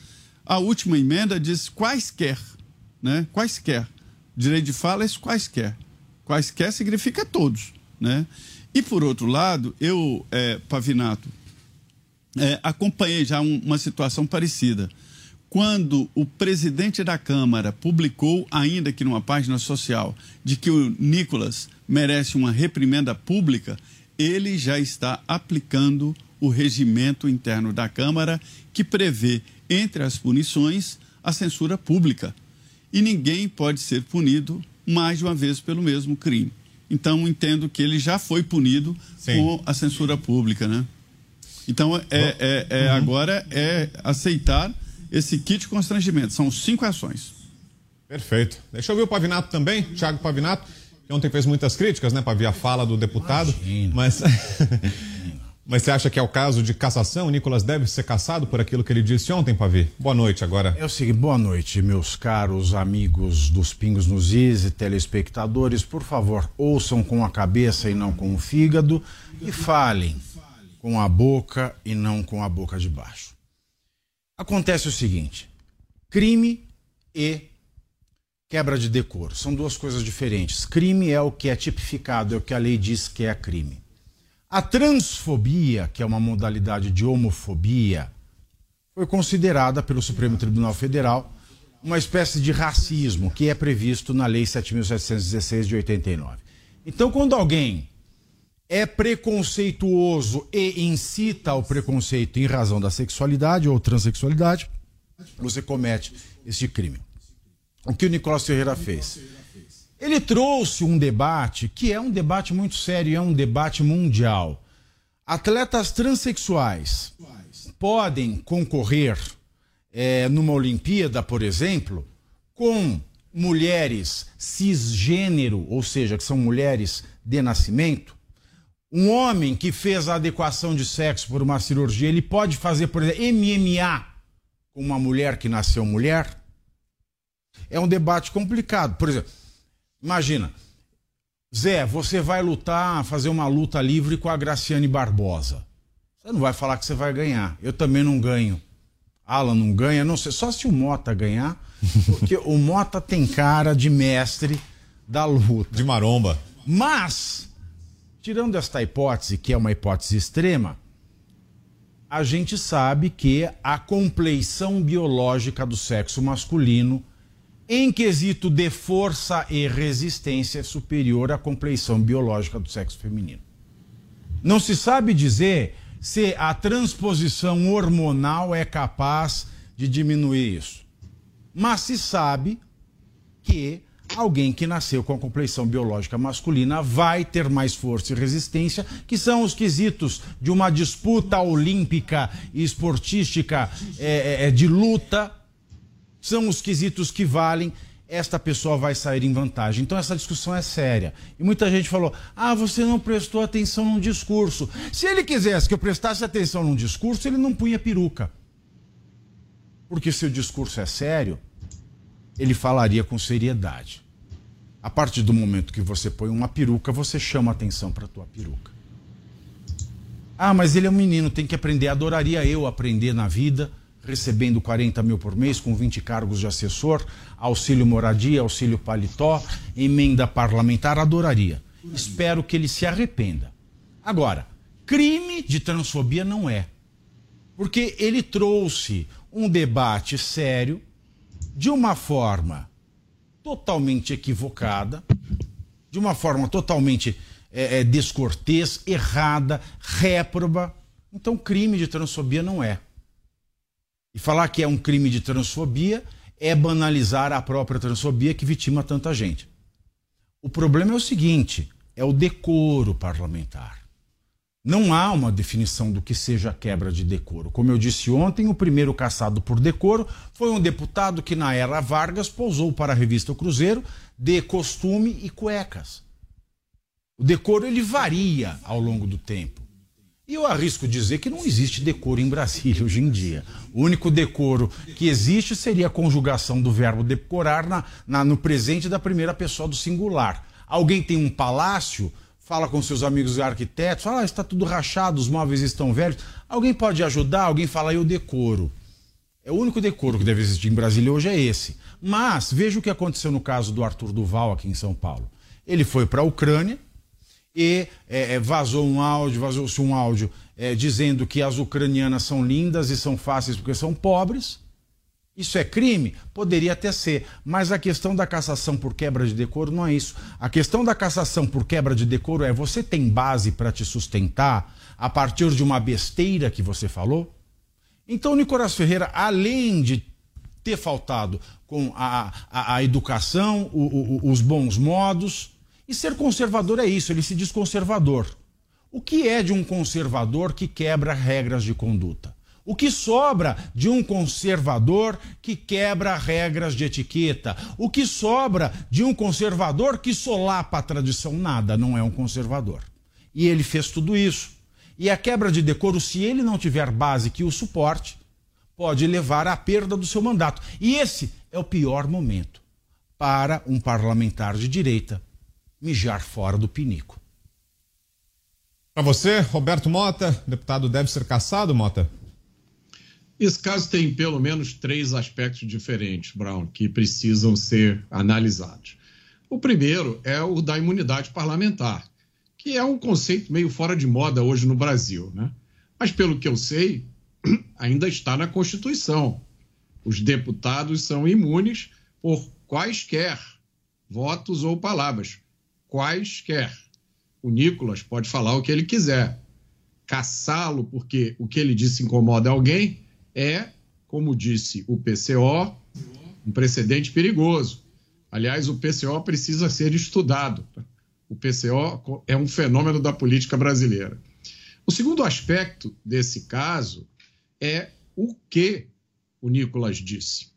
A 0.44 0.58
última 0.58 0.98
emenda 0.98 1.38
diz 1.38 1.68
quaisquer, 1.68 2.38
né? 3.02 3.26
Quaisquer 3.32 3.86
direito 4.38 4.66
de 4.66 4.72
fala 4.72 5.04
é 5.04 5.08
quaisquer. 5.20 5.76
Quaisquer 6.24 6.72
significa 6.72 7.26
todos. 7.26 7.72
Né? 8.00 8.24
E, 8.72 8.80
por 8.80 9.02
outro 9.02 9.26
lado, 9.26 9.74
eu, 9.80 10.24
é, 10.30 10.60
Pavinato, 10.68 11.28
é, 12.38 12.60
acompanhei 12.62 13.24
já 13.24 13.40
um, 13.40 13.58
uma 13.58 13.76
situação 13.76 14.24
parecida. 14.24 14.88
Quando 15.50 16.08
o 16.14 16.26
presidente 16.26 17.02
da 17.02 17.16
Câmara 17.16 17.72
publicou, 17.72 18.46
ainda 18.50 18.92
que 18.92 19.04
numa 19.04 19.20
página 19.20 19.58
social, 19.58 20.14
de 20.44 20.56
que 20.56 20.70
o 20.70 20.94
Nicolas 20.98 21.68
merece 21.88 22.36
uma 22.36 22.52
reprimenda 22.52 23.14
pública, 23.14 23.76
ele 24.18 24.58
já 24.58 24.78
está 24.78 25.22
aplicando 25.26 26.14
o 26.40 26.48
regimento 26.48 27.28
interno 27.28 27.72
da 27.72 27.88
Câmara, 27.88 28.40
que 28.72 28.84
prevê, 28.84 29.40
entre 29.70 30.02
as 30.02 30.18
punições, 30.18 30.98
a 31.22 31.32
censura 31.32 31.76
pública 31.78 32.34
e 32.92 33.02
ninguém 33.02 33.48
pode 33.48 33.80
ser 33.80 34.02
punido 34.02 34.62
mais 34.86 35.18
de 35.18 35.24
uma 35.24 35.34
vez 35.34 35.60
pelo 35.60 35.82
mesmo 35.82 36.16
crime. 36.16 36.50
Então, 36.90 37.28
entendo 37.28 37.68
que 37.68 37.82
ele 37.82 37.98
já 37.98 38.18
foi 38.18 38.42
punido 38.42 38.96
Sim. 39.18 39.36
com 39.36 39.62
a 39.66 39.74
censura 39.74 40.16
pública, 40.16 40.66
né? 40.66 40.86
Então, 41.66 41.94
é, 41.96 42.02
é, 42.10 42.66
é 42.70 42.90
uhum. 42.90 42.96
agora 42.96 43.46
é 43.50 43.90
aceitar 44.02 44.72
esse 45.10 45.38
kit 45.38 45.68
constrangimento. 45.68 46.32
São 46.32 46.50
cinco 46.50 46.84
ações. 46.84 47.34
Perfeito. 48.08 48.58
Deixa 48.72 48.92
eu 48.92 48.96
ver 48.96 49.02
o 49.02 49.06
Pavinato 49.06 49.50
também, 49.50 49.82
Thiago 49.82 50.18
Pavinato, 50.18 50.66
que 51.06 51.12
ontem 51.12 51.30
fez 51.30 51.44
muitas 51.44 51.76
críticas, 51.76 52.12
né, 52.12 52.22
para 52.22 52.36
ver 52.36 52.46
a 52.46 52.52
fala 52.52 52.86
do 52.86 52.96
deputado. 52.96 53.54
Imagina. 53.62 53.94
Mas 53.94 54.22
Mas 55.70 55.82
você 55.82 55.90
acha 55.90 56.08
que 56.08 56.18
é 56.18 56.22
o 56.22 56.26
caso 56.26 56.62
de 56.62 56.72
cassação? 56.72 57.26
O 57.26 57.30
Nicolas 57.30 57.62
deve 57.62 57.86
ser 57.86 58.02
cassado 58.02 58.46
por 58.46 58.58
aquilo 58.58 58.82
que 58.82 58.90
ele 58.90 59.02
disse 59.02 59.30
ontem, 59.34 59.54
Pavi? 59.54 59.86
Boa 59.98 60.14
noite 60.14 60.42
agora. 60.42 60.74
É 60.78 60.84
o 60.86 60.88
seguinte, 60.88 61.18
boa 61.18 61.36
noite, 61.36 61.82
meus 61.82 62.16
caros 62.16 62.72
amigos 62.72 63.50
dos 63.50 63.74
Pingos 63.74 64.06
nos 64.06 64.32
Is 64.32 64.64
e 64.64 64.70
telespectadores. 64.70 65.84
Por 65.84 66.02
favor, 66.02 66.50
ouçam 66.56 67.02
com 67.02 67.22
a 67.22 67.28
cabeça 67.28 67.90
e 67.90 67.94
não 67.94 68.14
com 68.14 68.34
o 68.34 68.38
fígado 68.38 69.02
e 69.42 69.52
falem 69.52 70.16
com 70.80 70.98
a 70.98 71.06
boca 71.06 71.76
e 71.84 71.94
não 71.94 72.22
com 72.22 72.42
a 72.42 72.48
boca 72.48 72.78
de 72.78 72.88
baixo. 72.88 73.34
Acontece 74.38 74.86
o 74.86 74.92
seguinte: 74.92 75.50
crime 76.08 76.64
e 77.12 77.42
quebra 78.48 78.78
de 78.78 78.88
decoro 78.88 79.34
são 79.34 79.52
duas 79.52 79.76
coisas 79.76 80.04
diferentes. 80.04 80.64
Crime 80.64 81.10
é 81.10 81.20
o 81.20 81.32
que 81.32 81.48
é 81.48 81.56
tipificado, 81.56 82.34
é 82.34 82.38
o 82.38 82.40
que 82.40 82.54
a 82.54 82.58
lei 82.58 82.78
diz 82.78 83.08
que 83.08 83.24
é 83.24 83.34
crime. 83.34 83.82
A 84.48 84.62
transfobia, 84.62 85.90
que 85.92 86.02
é 86.02 86.06
uma 86.06 86.20
modalidade 86.20 86.90
de 86.90 87.04
homofobia, 87.04 88.10
foi 88.94 89.06
considerada 89.06 89.82
pelo 89.82 90.00
Supremo 90.00 90.36
Tribunal 90.36 90.72
Federal 90.72 91.34
uma 91.82 91.98
espécie 91.98 92.40
de 92.40 92.50
racismo 92.50 93.30
que 93.30 93.48
é 93.48 93.54
previsto 93.54 94.14
na 94.14 94.26
Lei 94.26 94.44
7.716 94.44 95.64
de 95.64 95.76
89. 95.76 96.38
Então, 96.86 97.10
quando 97.10 97.34
alguém 97.34 97.87
é 98.68 98.84
preconceituoso 98.84 100.46
e 100.52 100.82
incita 100.82 101.52
ao 101.52 101.62
preconceito 101.62 102.38
em 102.38 102.46
razão 102.46 102.80
da 102.80 102.90
sexualidade 102.90 103.68
ou 103.68 103.80
transexualidade, 103.80 104.70
você 105.38 105.62
comete 105.62 106.14
este 106.44 106.68
crime. 106.68 106.98
O 107.86 107.94
que 107.94 108.06
o 108.06 108.10
Nicolas 108.10 108.44
Ferreira 108.44 108.76
fez? 108.76 109.18
Ele 109.98 110.20
trouxe 110.20 110.84
um 110.84 110.98
debate 110.98 111.68
que 111.68 111.92
é 111.92 112.00
um 112.00 112.10
debate 112.10 112.52
muito 112.52 112.76
sério, 112.76 113.16
é 113.16 113.20
um 113.20 113.32
debate 113.32 113.82
mundial. 113.82 114.62
Atletas 115.26 115.90
transexuais 115.90 117.14
podem 117.78 118.36
concorrer 118.36 119.18
é, 119.92 120.28
numa 120.28 120.52
Olimpíada, 120.52 121.22
por 121.22 121.42
exemplo, 121.42 122.06
com 122.54 123.00
mulheres 123.32 124.26
cisgênero, 124.36 125.66
ou 125.68 125.82
seja, 125.82 126.16
que 126.16 126.24
são 126.24 126.36
mulheres 126.36 127.04
de 127.24 127.40
nascimento. 127.42 128.17
Um 128.90 129.10
homem 129.10 129.54
que 129.54 129.70
fez 129.70 130.08
a 130.08 130.14
adequação 130.14 130.74
de 130.74 130.84
sexo 130.84 131.28
por 131.28 131.42
uma 131.42 131.60
cirurgia, 131.60 132.08
ele 132.08 132.22
pode 132.22 132.56
fazer, 132.56 132.86
por 132.86 133.02
exemplo, 133.02 133.22
MMA 133.22 134.06
com 134.72 134.80
uma 134.80 134.98
mulher 134.98 135.36
que 135.36 135.48
nasceu 135.48 135.84
mulher? 135.84 136.38
É 137.68 137.78
um 137.78 137.88
debate 137.88 138.30
complicado. 138.30 138.96
Por 138.96 139.08
exemplo, 139.08 139.30
imagina, 140.02 140.52
Zé, 141.54 141.84
você 141.84 142.20
vai 142.20 142.42
lutar, 142.42 143.04
fazer 143.04 143.28
uma 143.28 143.46
luta 143.46 143.80
livre 143.80 144.16
com 144.16 144.28
a 144.28 144.36
Graciane 144.36 144.86
Barbosa. 144.86 145.66
Você 146.22 146.32
não 146.32 146.40
vai 146.40 146.52
falar 146.52 146.76
que 146.76 146.86
você 146.86 146.94
vai 146.94 147.12
ganhar. 147.12 147.56
Eu 147.62 147.72
também 147.72 148.02
não 148.02 148.20
ganho. 148.20 148.60
Alan 149.26 149.54
não 149.54 149.72
ganha, 149.72 150.04
não 150.04 150.16
sei, 150.16 150.32
só 150.32 150.50
se 150.50 150.66
o 150.66 150.72
Mota 150.72 151.12
ganhar, 151.12 151.56
porque 152.06 152.36
o 152.36 152.56
Mota 152.56 153.00
tem 153.00 153.26
cara 153.26 153.74
de 153.74 153.90
mestre 153.90 154.58
da 155.06 155.24
luta. 155.24 155.74
De 155.74 155.84
maromba. 155.84 156.38
Mas, 156.66 157.47
tirando 158.20 158.56
esta 158.56 158.82
hipótese, 158.82 159.38
que 159.38 159.52
é 159.52 159.56
uma 159.56 159.72
hipótese 159.72 160.16
extrema, 160.16 160.78
a 162.10 162.22
gente 162.22 162.56
sabe 162.56 163.10
que 163.10 163.48
a 163.62 163.78
compleição 163.78 164.82
biológica 164.82 165.66
do 165.66 165.76
sexo 165.76 166.22
masculino, 166.22 167.04
em 167.68 167.92
quesito 167.92 168.48
de 168.48 168.70
força 168.70 169.46
e 169.50 169.68
resistência, 169.68 170.60
é 170.60 170.62
superior 170.62 171.30
à 171.30 171.36
compleição 171.36 172.00
biológica 172.00 172.58
do 172.58 172.70
sexo 172.70 172.98
feminino. 172.98 173.42
Não 174.42 174.58
se 174.58 174.74
sabe 174.74 175.12
dizer 175.12 175.74
se 176.00 176.34
a 176.38 176.54
transposição 176.54 177.72
hormonal 177.72 178.54
é 178.54 178.64
capaz 178.64 179.48
de 179.76 179.86
diminuir 179.86 180.56
isso. 180.56 180.86
Mas 181.54 181.82
se 181.82 181.98
sabe 181.98 182.58
que 183.42 183.82
alguém 184.18 184.52
que 184.52 184.66
nasceu 184.66 185.02
com 185.04 185.14
a 185.14 185.18
compleição 185.18 185.66
biológica 185.66 186.18
masculina 186.18 186.82
vai 186.82 187.24
ter 187.24 187.48
mais 187.48 187.74
força 187.74 188.12
e 188.12 188.16
resistência, 188.16 188.84
que 189.06 189.16
são 189.16 189.42
os 189.42 189.54
quesitos 189.54 190.22
de 190.40 190.50
uma 190.50 190.70
disputa 190.70 191.40
olímpica 191.40 192.28
e 192.52 192.64
esportística 192.64 193.70
é, 193.98 194.42
é, 194.42 194.48
é 194.48 194.50
de 194.50 194.66
luta, 194.66 195.30
são 196.20 196.48
os 196.48 196.60
quesitos 196.60 197.10
que 197.10 197.24
valem 197.24 197.72
esta 198.08 198.38
pessoa 198.38 198.78
vai 198.78 198.94
sair 198.94 199.22
em 199.22 199.32
vantagem. 199.34 199.82
Então 199.82 199.98
essa 199.98 200.16
discussão 200.16 200.54
é 200.54 200.62
séria. 200.62 201.12
E 201.38 201.44
muita 201.44 201.70
gente 201.70 201.88
falou: 201.90 202.12
ah, 202.34 202.54
você 202.54 202.82
não 202.82 202.98
prestou 202.98 203.42
atenção 203.42 203.84
num 203.84 204.00
discurso. 204.00 204.68
Se 204.90 205.06
ele 205.06 205.22
quisesse 205.22 205.68
que 205.68 205.74
eu 205.74 205.78
prestasse 205.78 206.24
atenção 206.24 206.64
num 206.64 206.74
discurso, 206.74 207.28
ele 207.28 207.36
não 207.36 207.54
punha 207.54 207.78
peruca. 207.78 208.32
Porque 209.90 210.10
se 210.10 210.24
o 210.24 210.30
discurso 210.30 210.80
é 210.80 210.86
sério, 210.86 211.38
ele 212.38 212.54
falaria 212.54 213.04
com 213.04 213.18
seriedade. 213.18 214.07
A 214.82 214.88
partir 214.88 215.22
do 215.22 215.32
momento 215.32 215.72
que 215.72 215.80
você 215.80 216.10
põe 216.10 216.28
uma 216.28 216.48
peruca, 216.48 216.92
você 216.92 217.18
chama 217.18 217.50
atenção 217.50 217.90
para 217.90 218.04
a 218.04 218.08
tua 218.08 218.26
peruca. 218.26 218.70
Ah, 220.36 220.54
mas 220.54 220.76
ele 220.76 220.86
é 220.86 220.90
um 220.90 220.92
menino, 220.92 221.30
tem 221.30 221.46
que 221.46 221.54
aprender. 221.54 221.88
Adoraria 221.88 222.44
eu 222.44 222.66
aprender 222.66 223.12
na 223.12 223.26
vida 223.26 223.70
recebendo 224.08 224.60
40 224.60 225.02
mil 225.02 225.18
por 225.18 225.36
mês, 225.36 225.60
com 225.60 225.74
20 225.74 226.00
cargos 226.00 226.40
de 226.40 226.46
assessor, 226.46 227.04
auxílio 227.36 227.84
moradia, 227.84 228.40
auxílio 228.40 228.78
paletó, 228.78 229.42
emenda 229.76 230.26
parlamentar, 230.26 230.98
adoraria. 230.98 231.62
Espero 231.92 232.42
que 232.42 232.56
ele 232.56 232.68
se 232.68 232.86
arrependa. 232.86 233.52
Agora, 234.02 234.46
crime 234.86 235.42
de 235.42 235.60
transfobia 235.60 236.24
não 236.24 236.48
é. 236.48 236.66
Porque 237.54 237.94
ele 237.98 238.22
trouxe 238.22 239.06
um 239.30 239.48
debate 239.48 240.16
sério, 240.16 240.80
de 241.54 241.68
uma 241.68 241.94
forma 241.94 242.67
totalmente 243.48 244.12
equivocada, 244.12 245.02
de 245.90 245.98
uma 245.98 246.14
forma 246.14 246.46
totalmente 246.48 247.18
é, 247.50 247.78
é, 247.78 247.84
descortês, 247.84 248.82
errada, 248.86 249.58
réproba. 249.80 250.74
Então, 251.10 251.34
crime 251.34 251.78
de 251.78 251.88
transfobia 251.88 252.42
não 252.42 252.62
é. 252.62 252.78
E 254.14 254.18
falar 254.18 254.48
que 254.48 254.62
é 254.62 254.68
um 254.68 254.76
crime 254.76 255.08
de 255.08 255.22
transfobia 255.22 256.04
é 256.38 256.54
banalizar 256.54 257.32
a 257.32 257.40
própria 257.40 257.80
transfobia 257.80 258.34
que 258.34 258.44
vitima 258.44 258.82
tanta 258.82 259.14
gente. 259.14 259.48
O 260.42 260.50
problema 260.50 260.92
é 260.92 260.96
o 260.96 261.00
seguinte: 261.00 261.70
é 261.96 262.04
o 262.04 262.12
decoro 262.12 262.94
parlamentar. 262.94 263.87
Não 264.64 264.92
há 264.92 265.12
uma 265.12 265.30
definição 265.30 265.90
do 265.90 266.02
que 266.02 266.14
seja 266.14 266.52
quebra 266.52 266.90
de 266.90 267.04
decoro. 267.04 267.50
Como 267.50 267.70
eu 267.70 267.78
disse 267.78 268.10
ontem, 268.10 268.48
o 268.48 268.54
primeiro 268.54 268.92
caçado 268.92 269.40
por 269.40 269.60
decoro 269.60 270.06
foi 270.34 270.50
um 270.50 270.60
deputado 270.60 271.22
que, 271.22 271.36
na 271.36 271.54
era 271.54 271.80
Vargas, 271.80 272.28
pousou 272.28 272.72
para 272.72 272.92
a 272.92 272.96
revista 272.96 273.34
Cruzeiro 273.34 273.82
de 274.18 274.42
costume 274.42 275.18
e 275.22 275.30
cuecas. 275.30 276.02
O 277.16 277.24
decoro 277.24 277.66
ele 277.66 277.80
varia 277.80 278.58
ao 278.62 278.80
longo 278.80 279.06
do 279.06 279.16
tempo. 279.16 279.68
E 280.26 280.34
eu 280.34 280.46
arrisco 280.46 280.86
dizer 280.86 281.18
que 281.18 281.30
não 281.30 281.46
existe 281.46 281.80
decoro 281.80 282.20
em 282.20 282.28
Brasília 282.28 282.84
hoje 282.84 283.00
em 283.00 283.08
dia. 283.08 283.42
O 283.72 283.82
único 283.82 284.10
decoro 284.10 284.70
que 284.94 285.08
existe 285.08 285.56
seria 285.56 285.86
a 285.86 285.90
conjugação 285.90 286.60
do 286.60 286.70
verbo 286.70 287.02
decorar 287.02 287.66
na, 287.66 287.82
na, 288.06 288.22
no 288.24 288.36
presente 288.36 288.90
da 288.90 288.98
primeira 288.98 289.32
pessoa 289.32 289.66
do 289.66 289.74
singular. 289.74 290.46
Alguém 290.66 291.02
tem 291.02 291.16
um 291.16 291.30
palácio, 291.30 292.12
fala 292.48 292.66
com 292.66 292.80
seus 292.80 293.02
amigos 293.02 293.38
arquitetos, 293.38 294.04
fala, 294.04 294.22
ah, 294.22 294.24
está 294.24 294.42
tudo 294.42 294.64
rachado, 294.64 295.20
os 295.20 295.28
móveis 295.28 295.60
estão 295.60 295.92
velhos. 295.92 296.16
Alguém 296.48 296.72
pode 296.72 297.04
ajudar? 297.04 297.42
Alguém 297.42 297.66
fala, 297.66 297.92
eu 297.92 298.02
decoro. 298.02 298.72
É 299.44 299.52
o 299.52 299.54
único 299.54 299.82
decoro 299.82 300.18
que 300.18 300.24
deve 300.24 300.40
existir 300.40 300.68
em 300.68 300.74
Brasília 300.74 301.12
hoje 301.12 301.28
é 301.28 301.38
esse. 301.38 301.76
Mas 302.00 302.50
veja 302.50 302.78
o 302.78 302.82
que 302.82 302.88
aconteceu 302.88 303.30
no 303.30 303.38
caso 303.38 303.70
do 303.70 303.84
Arthur 303.84 304.12
Duval 304.14 304.50
aqui 304.50 304.66
em 304.66 304.72
São 304.72 304.94
Paulo. 304.94 305.30
Ele 305.66 305.84
foi 305.84 306.06
para 306.06 306.22
a 306.22 306.24
Ucrânia, 306.24 306.78
e 307.54 307.86
é, 308.08 308.36
é, 308.36 308.38
vazou 308.38 308.86
um 308.86 309.02
áudio, 309.02 309.42
vazou-se 309.42 309.78
um 309.82 309.94
áudio 309.94 310.30
é, 310.56 310.74
dizendo 310.74 311.26
que 311.26 311.42
as 311.42 311.58
ucranianas 311.58 312.22
são 312.22 312.42
lindas 312.42 312.88
e 312.88 312.96
são 312.96 313.18
fáceis 313.18 313.58
porque 313.58 313.74
são 313.74 313.92
pobres. 313.92 314.58
Isso 315.38 315.56
é 315.56 315.62
crime? 315.62 316.16
Poderia 316.34 316.72
até 316.72 316.90
ser, 316.90 317.24
mas 317.44 317.70
a 317.70 317.78
questão 317.78 318.12
da 318.16 318.26
cassação 318.26 318.76
por 318.76 318.92
quebra 318.92 319.24
de 319.24 319.32
decoro 319.32 319.70
não 319.70 319.86
é 319.86 319.94
isso. 319.94 320.16
A 320.40 320.50
questão 320.50 320.84
da 320.84 320.96
cassação 320.96 321.46
por 321.46 321.64
quebra 321.64 321.94
de 321.94 322.04
decoro 322.04 322.42
é 322.42 322.52
você 322.52 322.82
tem 322.82 323.08
base 323.08 323.52
para 323.52 323.70
te 323.70 323.84
sustentar 323.84 324.76
a 324.98 325.08
partir 325.08 325.52
de 325.52 325.62
uma 325.62 325.78
besteira 325.78 326.50
que 326.50 326.60
você 326.60 326.88
falou? 326.88 327.32
Então, 328.08 328.34
Nicolás 328.34 328.74
Ferreira, 328.74 329.12
além 329.14 329.80
de 329.80 330.04
ter 330.64 330.76
faltado 330.76 331.40
com 331.68 331.92
a, 331.94 332.32
a, 332.50 332.74
a 332.74 332.82
educação, 332.82 333.70
o, 333.72 334.18
o, 334.26 334.32
os 334.32 334.40
bons 334.40 334.76
modos, 334.76 335.52
e 335.86 335.94
ser 335.94 336.16
conservador 336.16 336.80
é 336.80 336.86
isso, 336.86 337.12
ele 337.12 337.22
se 337.22 337.36
diz 337.36 337.52
conservador. 337.52 338.26
O 338.90 339.00
que 339.00 339.28
é 339.28 339.40
de 339.40 339.52
um 339.52 339.62
conservador 339.62 340.52
que 340.52 340.66
quebra 340.66 341.12
regras 341.12 341.62
de 341.62 341.74
conduta? 341.74 342.34
O 342.68 342.76
que 342.76 342.90
sobra 342.90 343.56
de 343.74 343.88
um 343.88 344.02
conservador 344.02 345.18
que 345.40 345.56
quebra 345.56 346.14
regras 346.18 346.74
de 346.74 346.84
etiqueta? 346.84 347.56
O 347.78 347.88
que 347.88 348.06
sobra 348.06 348.70
de 348.90 349.02
um 349.02 349.14
conservador 349.14 349.96
que 349.96 350.12
solapa 350.12 350.76
a 350.76 350.82
tradição? 350.82 351.32
Nada, 351.32 351.78
não 351.78 351.96
é 351.96 352.02
um 352.02 352.10
conservador. 352.10 352.82
E 353.34 353.46
ele 353.46 353.62
fez 353.62 353.90
tudo 353.90 354.14
isso. 354.14 354.50
E 354.98 355.08
a 355.08 355.16
quebra 355.16 355.50
de 355.50 355.62
decoro, 355.62 355.98
se 355.98 356.22
ele 356.22 356.42
não 356.42 356.58
tiver 356.58 356.90
base 356.90 357.30
que 357.30 357.42
o 357.42 357.50
suporte, 357.50 358.18
pode 358.76 359.06
levar 359.06 359.46
à 359.46 359.56
perda 359.56 359.96
do 359.96 360.04
seu 360.04 360.20
mandato. 360.20 360.60
E 360.78 360.96
esse 360.96 361.32
é 361.50 361.58
o 361.58 361.64
pior 361.64 362.06
momento 362.06 362.60
para 363.16 363.62
um 363.66 363.80
parlamentar 363.80 364.58
de 364.58 364.68
direita 364.68 365.22
mijar 365.80 366.20
fora 366.20 366.58
do 366.58 366.68
pinico. 366.68 367.18
Para 368.92 369.02
você, 369.02 369.40
Roberto 369.40 369.88
Mota, 369.88 370.38
deputado 370.46 370.86
deve 370.86 371.10
ser 371.10 371.24
caçado, 371.24 371.74
Mota? 371.74 372.06
Esse 373.38 373.60
caso 373.60 373.88
tem 373.88 374.12
pelo 374.12 374.40
menos 374.40 374.72
três 374.72 375.14
aspectos 375.14 375.68
diferentes, 375.68 376.34
Brown, 376.34 376.66
que 376.66 376.88
precisam 376.88 377.54
ser 377.54 378.04
analisados. 378.10 378.98
O 379.48 379.60
primeiro 379.60 380.20
é 380.24 380.42
o 380.42 380.60
da 380.60 380.76
imunidade 380.76 381.30
parlamentar, 381.30 382.10
que 382.56 382.76
é 382.76 382.82
um 382.82 382.98
conceito 382.98 383.52
meio 383.52 383.70
fora 383.70 383.94
de 383.94 384.06
moda 384.06 384.42
hoje 384.42 384.66
no 384.66 384.74
Brasil, 384.74 385.30
né? 385.34 385.52
Mas 385.98 386.10
pelo 386.10 386.38
que 386.38 386.48
eu 386.48 386.56
sei, 386.56 387.06
ainda 387.78 388.08
está 388.08 388.36
na 388.36 388.48
Constituição. 388.48 389.40
Os 390.04 390.20
deputados 390.20 391.02
são 391.02 391.26
imunes 391.26 391.90
por 392.20 392.44
quaisquer 392.66 393.38
votos 394.10 394.64
ou 394.64 394.76
palavras, 394.76 395.38
quaisquer. 395.86 396.76
O 397.40 397.50
Nicolas 397.50 398.02
pode 398.02 398.28
falar 398.28 398.56
o 398.56 398.62
que 398.62 398.72
ele 398.72 398.82
quiser. 398.82 399.40
Caçá-lo 400.06 400.84
porque 400.84 401.36
o 401.38 401.46
que 401.46 401.60
ele 401.60 401.74
disse 401.74 402.02
incomoda 402.02 402.50
alguém 402.50 403.06
é 403.38 403.72
como 404.08 404.34
disse 404.34 404.84
o 404.88 404.96
PCO, 404.96 405.76
um 406.44 406.50
precedente 406.50 407.12
perigoso. 407.12 407.84
Aliás, 408.32 408.68
o 408.68 408.78
PCO 408.78 409.22
precisa 409.22 409.70
ser 409.70 409.94
estudado. 409.94 410.66
O 411.28 411.36
PCO 411.36 412.24
é 412.26 412.36
um 412.36 412.48
fenômeno 412.48 412.98
da 412.98 413.12
política 413.12 413.56
brasileira. 413.56 414.20
O 414.84 414.90
segundo 414.90 415.22
aspecto 415.22 415.94
desse 416.04 416.46
caso 416.46 417.06
é 417.60 417.90
o 418.16 418.34
que 418.50 418.88
o 419.40 419.48
Nicolas 419.48 419.98
disse. 419.98 420.48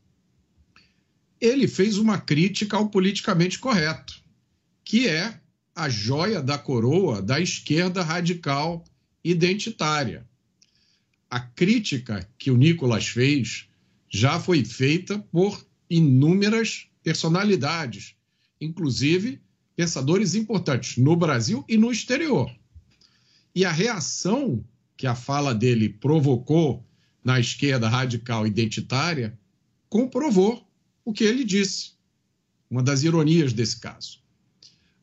Ele 1.40 1.68
fez 1.68 1.98
uma 1.98 2.20
crítica 2.20 2.78
ao 2.78 2.90
politicamente 2.90 3.60
correto, 3.60 4.24
que 4.84 5.08
é 5.08 5.40
a 5.76 5.88
joia 5.88 6.42
da 6.42 6.58
coroa 6.58 7.22
da 7.22 7.40
esquerda 7.40 8.02
radical 8.02 8.84
identitária. 9.24 10.26
A 11.32 11.40
crítica 11.40 12.30
que 12.38 12.52
o 12.52 12.58
Nicolas 12.58 13.08
fez 13.08 13.70
já 14.10 14.38
foi 14.38 14.66
feita 14.66 15.18
por 15.18 15.66
inúmeras 15.90 16.90
personalidades, 17.02 18.16
inclusive 18.60 19.42
pensadores 19.74 20.36
importantes 20.36 20.98
no 20.98 21.16
Brasil 21.16 21.64
e 21.70 21.78
no 21.78 21.90
exterior. 21.90 22.54
E 23.56 23.64
a 23.64 23.72
reação 23.72 24.62
que 24.98 25.08
a 25.08 25.16
fala 25.16 25.56
dele 25.56 25.88
provocou 25.88 26.86
na 27.24 27.40
esquerda 27.40 27.88
radical 27.88 28.46
identitária 28.46 29.40
comprovou 29.88 30.68
o 31.06 31.14
que 31.14 31.24
ele 31.24 31.46
disse. 31.46 31.94
Uma 32.70 32.84
das 32.84 33.04
ironias 33.04 33.54
desse 33.54 33.80
caso. 33.80 34.20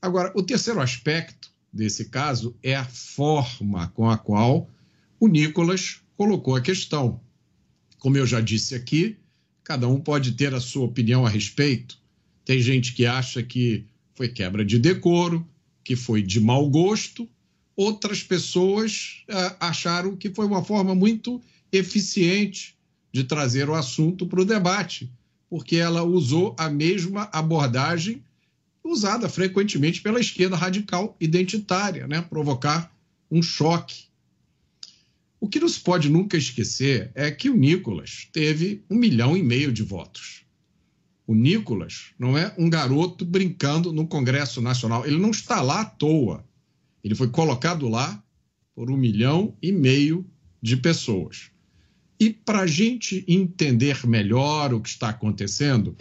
Agora, 0.00 0.30
o 0.36 0.42
terceiro 0.42 0.82
aspecto 0.82 1.50
desse 1.72 2.10
caso 2.10 2.54
é 2.62 2.76
a 2.76 2.84
forma 2.84 3.88
com 3.88 4.10
a 4.10 4.18
qual 4.18 4.68
o 5.18 5.26
Nicolas 5.26 6.02
colocou 6.18 6.56
a 6.56 6.60
questão. 6.60 7.20
Como 8.00 8.16
eu 8.16 8.26
já 8.26 8.40
disse 8.40 8.74
aqui, 8.74 9.16
cada 9.62 9.86
um 9.86 10.00
pode 10.00 10.32
ter 10.32 10.52
a 10.52 10.58
sua 10.60 10.84
opinião 10.84 11.24
a 11.24 11.28
respeito. 11.28 11.96
Tem 12.44 12.60
gente 12.60 12.92
que 12.92 13.06
acha 13.06 13.40
que 13.40 13.84
foi 14.16 14.28
quebra 14.28 14.64
de 14.64 14.80
decoro, 14.80 15.46
que 15.84 15.94
foi 15.94 16.20
de 16.20 16.40
mau 16.40 16.68
gosto. 16.68 17.28
Outras 17.76 18.20
pessoas 18.20 19.22
uh, 19.30 19.56
acharam 19.60 20.16
que 20.16 20.28
foi 20.30 20.44
uma 20.44 20.64
forma 20.64 20.92
muito 20.92 21.40
eficiente 21.70 22.76
de 23.12 23.22
trazer 23.22 23.68
o 23.68 23.74
assunto 23.74 24.26
para 24.26 24.40
o 24.40 24.44
debate, 24.44 25.08
porque 25.48 25.76
ela 25.76 26.02
usou 26.02 26.56
a 26.58 26.68
mesma 26.68 27.28
abordagem 27.32 28.24
usada 28.82 29.28
frequentemente 29.28 30.02
pela 30.02 30.18
esquerda 30.18 30.56
radical 30.56 31.16
identitária, 31.20 32.08
né? 32.08 32.22
provocar 32.22 32.92
um 33.30 33.40
choque. 33.40 34.07
O 35.40 35.48
que 35.48 35.60
não 35.60 35.68
se 35.68 35.80
pode 35.80 36.08
nunca 36.08 36.36
esquecer 36.36 37.12
é 37.14 37.30
que 37.30 37.48
o 37.48 37.56
Nicolas 37.56 38.28
teve 38.32 38.84
um 38.90 38.96
milhão 38.96 39.36
e 39.36 39.42
meio 39.42 39.72
de 39.72 39.82
votos. 39.82 40.44
O 41.26 41.34
Nicolas 41.34 42.12
não 42.18 42.36
é 42.36 42.54
um 42.58 42.68
garoto 42.68 43.24
brincando 43.24 43.92
no 43.92 44.06
Congresso 44.06 44.60
Nacional. 44.60 45.06
Ele 45.06 45.18
não 45.18 45.30
está 45.30 45.60
lá 45.60 45.82
à 45.82 45.84
toa. 45.84 46.44
Ele 47.04 47.14
foi 47.14 47.28
colocado 47.28 47.88
lá 47.88 48.22
por 48.74 48.90
um 48.90 48.96
milhão 48.96 49.56
e 49.62 49.70
meio 49.70 50.26
de 50.60 50.76
pessoas. 50.76 51.50
E 52.18 52.30
para 52.30 52.60
a 52.60 52.66
gente 52.66 53.24
entender 53.28 54.04
melhor 54.06 54.74
o 54.74 54.80
que 54.80 54.88
está 54.88 55.10
acontecendo, 55.10 55.96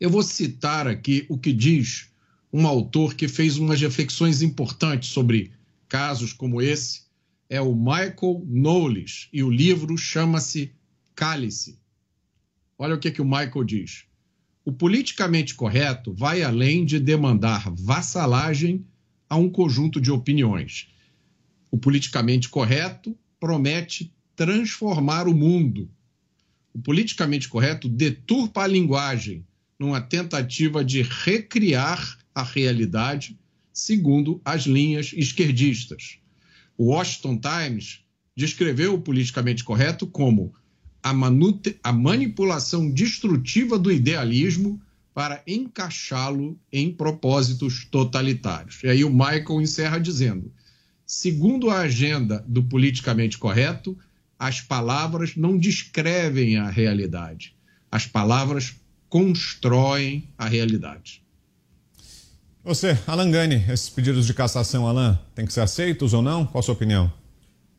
eu 0.00 0.08
vou 0.08 0.22
citar 0.22 0.86
aqui 0.86 1.26
o 1.28 1.36
que 1.36 1.52
diz 1.52 2.08
um 2.50 2.66
autor 2.66 3.14
que 3.14 3.28
fez 3.28 3.58
umas 3.58 3.80
reflexões 3.80 4.40
importantes 4.40 5.10
sobre 5.10 5.52
casos 5.88 6.32
como 6.32 6.62
esse. 6.62 7.02
É 7.52 7.60
o 7.60 7.74
Michael 7.74 8.46
Knowles, 8.46 9.28
e 9.32 9.42
o 9.42 9.50
livro 9.50 9.98
chama-se 9.98 10.72
Cálice. 11.16 11.80
Olha 12.78 12.94
o 12.94 12.98
que, 13.00 13.10
que 13.10 13.20
o 13.20 13.24
Michael 13.24 13.64
diz. 13.64 14.04
O 14.64 14.72
politicamente 14.72 15.56
correto 15.56 16.14
vai 16.14 16.44
além 16.44 16.84
de 16.84 17.00
demandar 17.00 17.68
vassalagem 17.74 18.86
a 19.28 19.36
um 19.36 19.50
conjunto 19.50 20.00
de 20.00 20.12
opiniões. 20.12 20.90
O 21.72 21.76
politicamente 21.76 22.48
correto 22.48 23.18
promete 23.40 24.14
transformar 24.36 25.26
o 25.26 25.34
mundo. 25.34 25.90
O 26.72 26.80
politicamente 26.80 27.48
correto 27.48 27.88
deturpa 27.88 28.62
a 28.62 28.68
linguagem 28.68 29.44
numa 29.76 30.00
tentativa 30.00 30.84
de 30.84 31.02
recriar 31.02 32.16
a 32.32 32.44
realidade 32.44 33.36
segundo 33.72 34.40
as 34.44 34.66
linhas 34.66 35.12
esquerdistas. 35.12 36.20
O 36.80 36.94
Washington 36.94 37.38
Times 37.38 38.00
descreveu 38.34 38.94
o 38.94 39.02
politicamente 39.02 39.62
correto 39.62 40.06
como 40.06 40.54
a, 41.02 41.10
a 41.10 41.92
manipulação 41.92 42.90
destrutiva 42.90 43.78
do 43.78 43.92
idealismo 43.92 44.80
para 45.12 45.42
encaixá-lo 45.46 46.58
em 46.72 46.90
propósitos 46.90 47.84
totalitários. 47.84 48.82
E 48.82 48.88
aí 48.88 49.04
o 49.04 49.10
Michael 49.10 49.60
encerra 49.60 49.98
dizendo: 49.98 50.50
segundo 51.04 51.68
a 51.68 51.80
agenda 51.80 52.42
do 52.48 52.62
politicamente 52.62 53.36
correto, 53.36 53.94
as 54.38 54.62
palavras 54.62 55.36
não 55.36 55.58
descrevem 55.58 56.56
a 56.56 56.70
realidade. 56.70 57.54
As 57.92 58.06
palavras 58.06 58.74
constroem 59.06 60.30
a 60.38 60.48
realidade. 60.48 61.22
Você, 62.62 62.98
Alan 63.06 63.30
Gani, 63.30 63.64
esses 63.70 63.88
pedidos 63.88 64.26
de 64.26 64.34
cassação, 64.34 64.86
Alan, 64.86 65.18
têm 65.34 65.46
que 65.46 65.52
ser 65.52 65.62
aceitos 65.62 66.12
ou 66.12 66.20
não? 66.20 66.44
Qual 66.44 66.60
a 66.60 66.62
sua 66.62 66.74
opinião? 66.74 67.10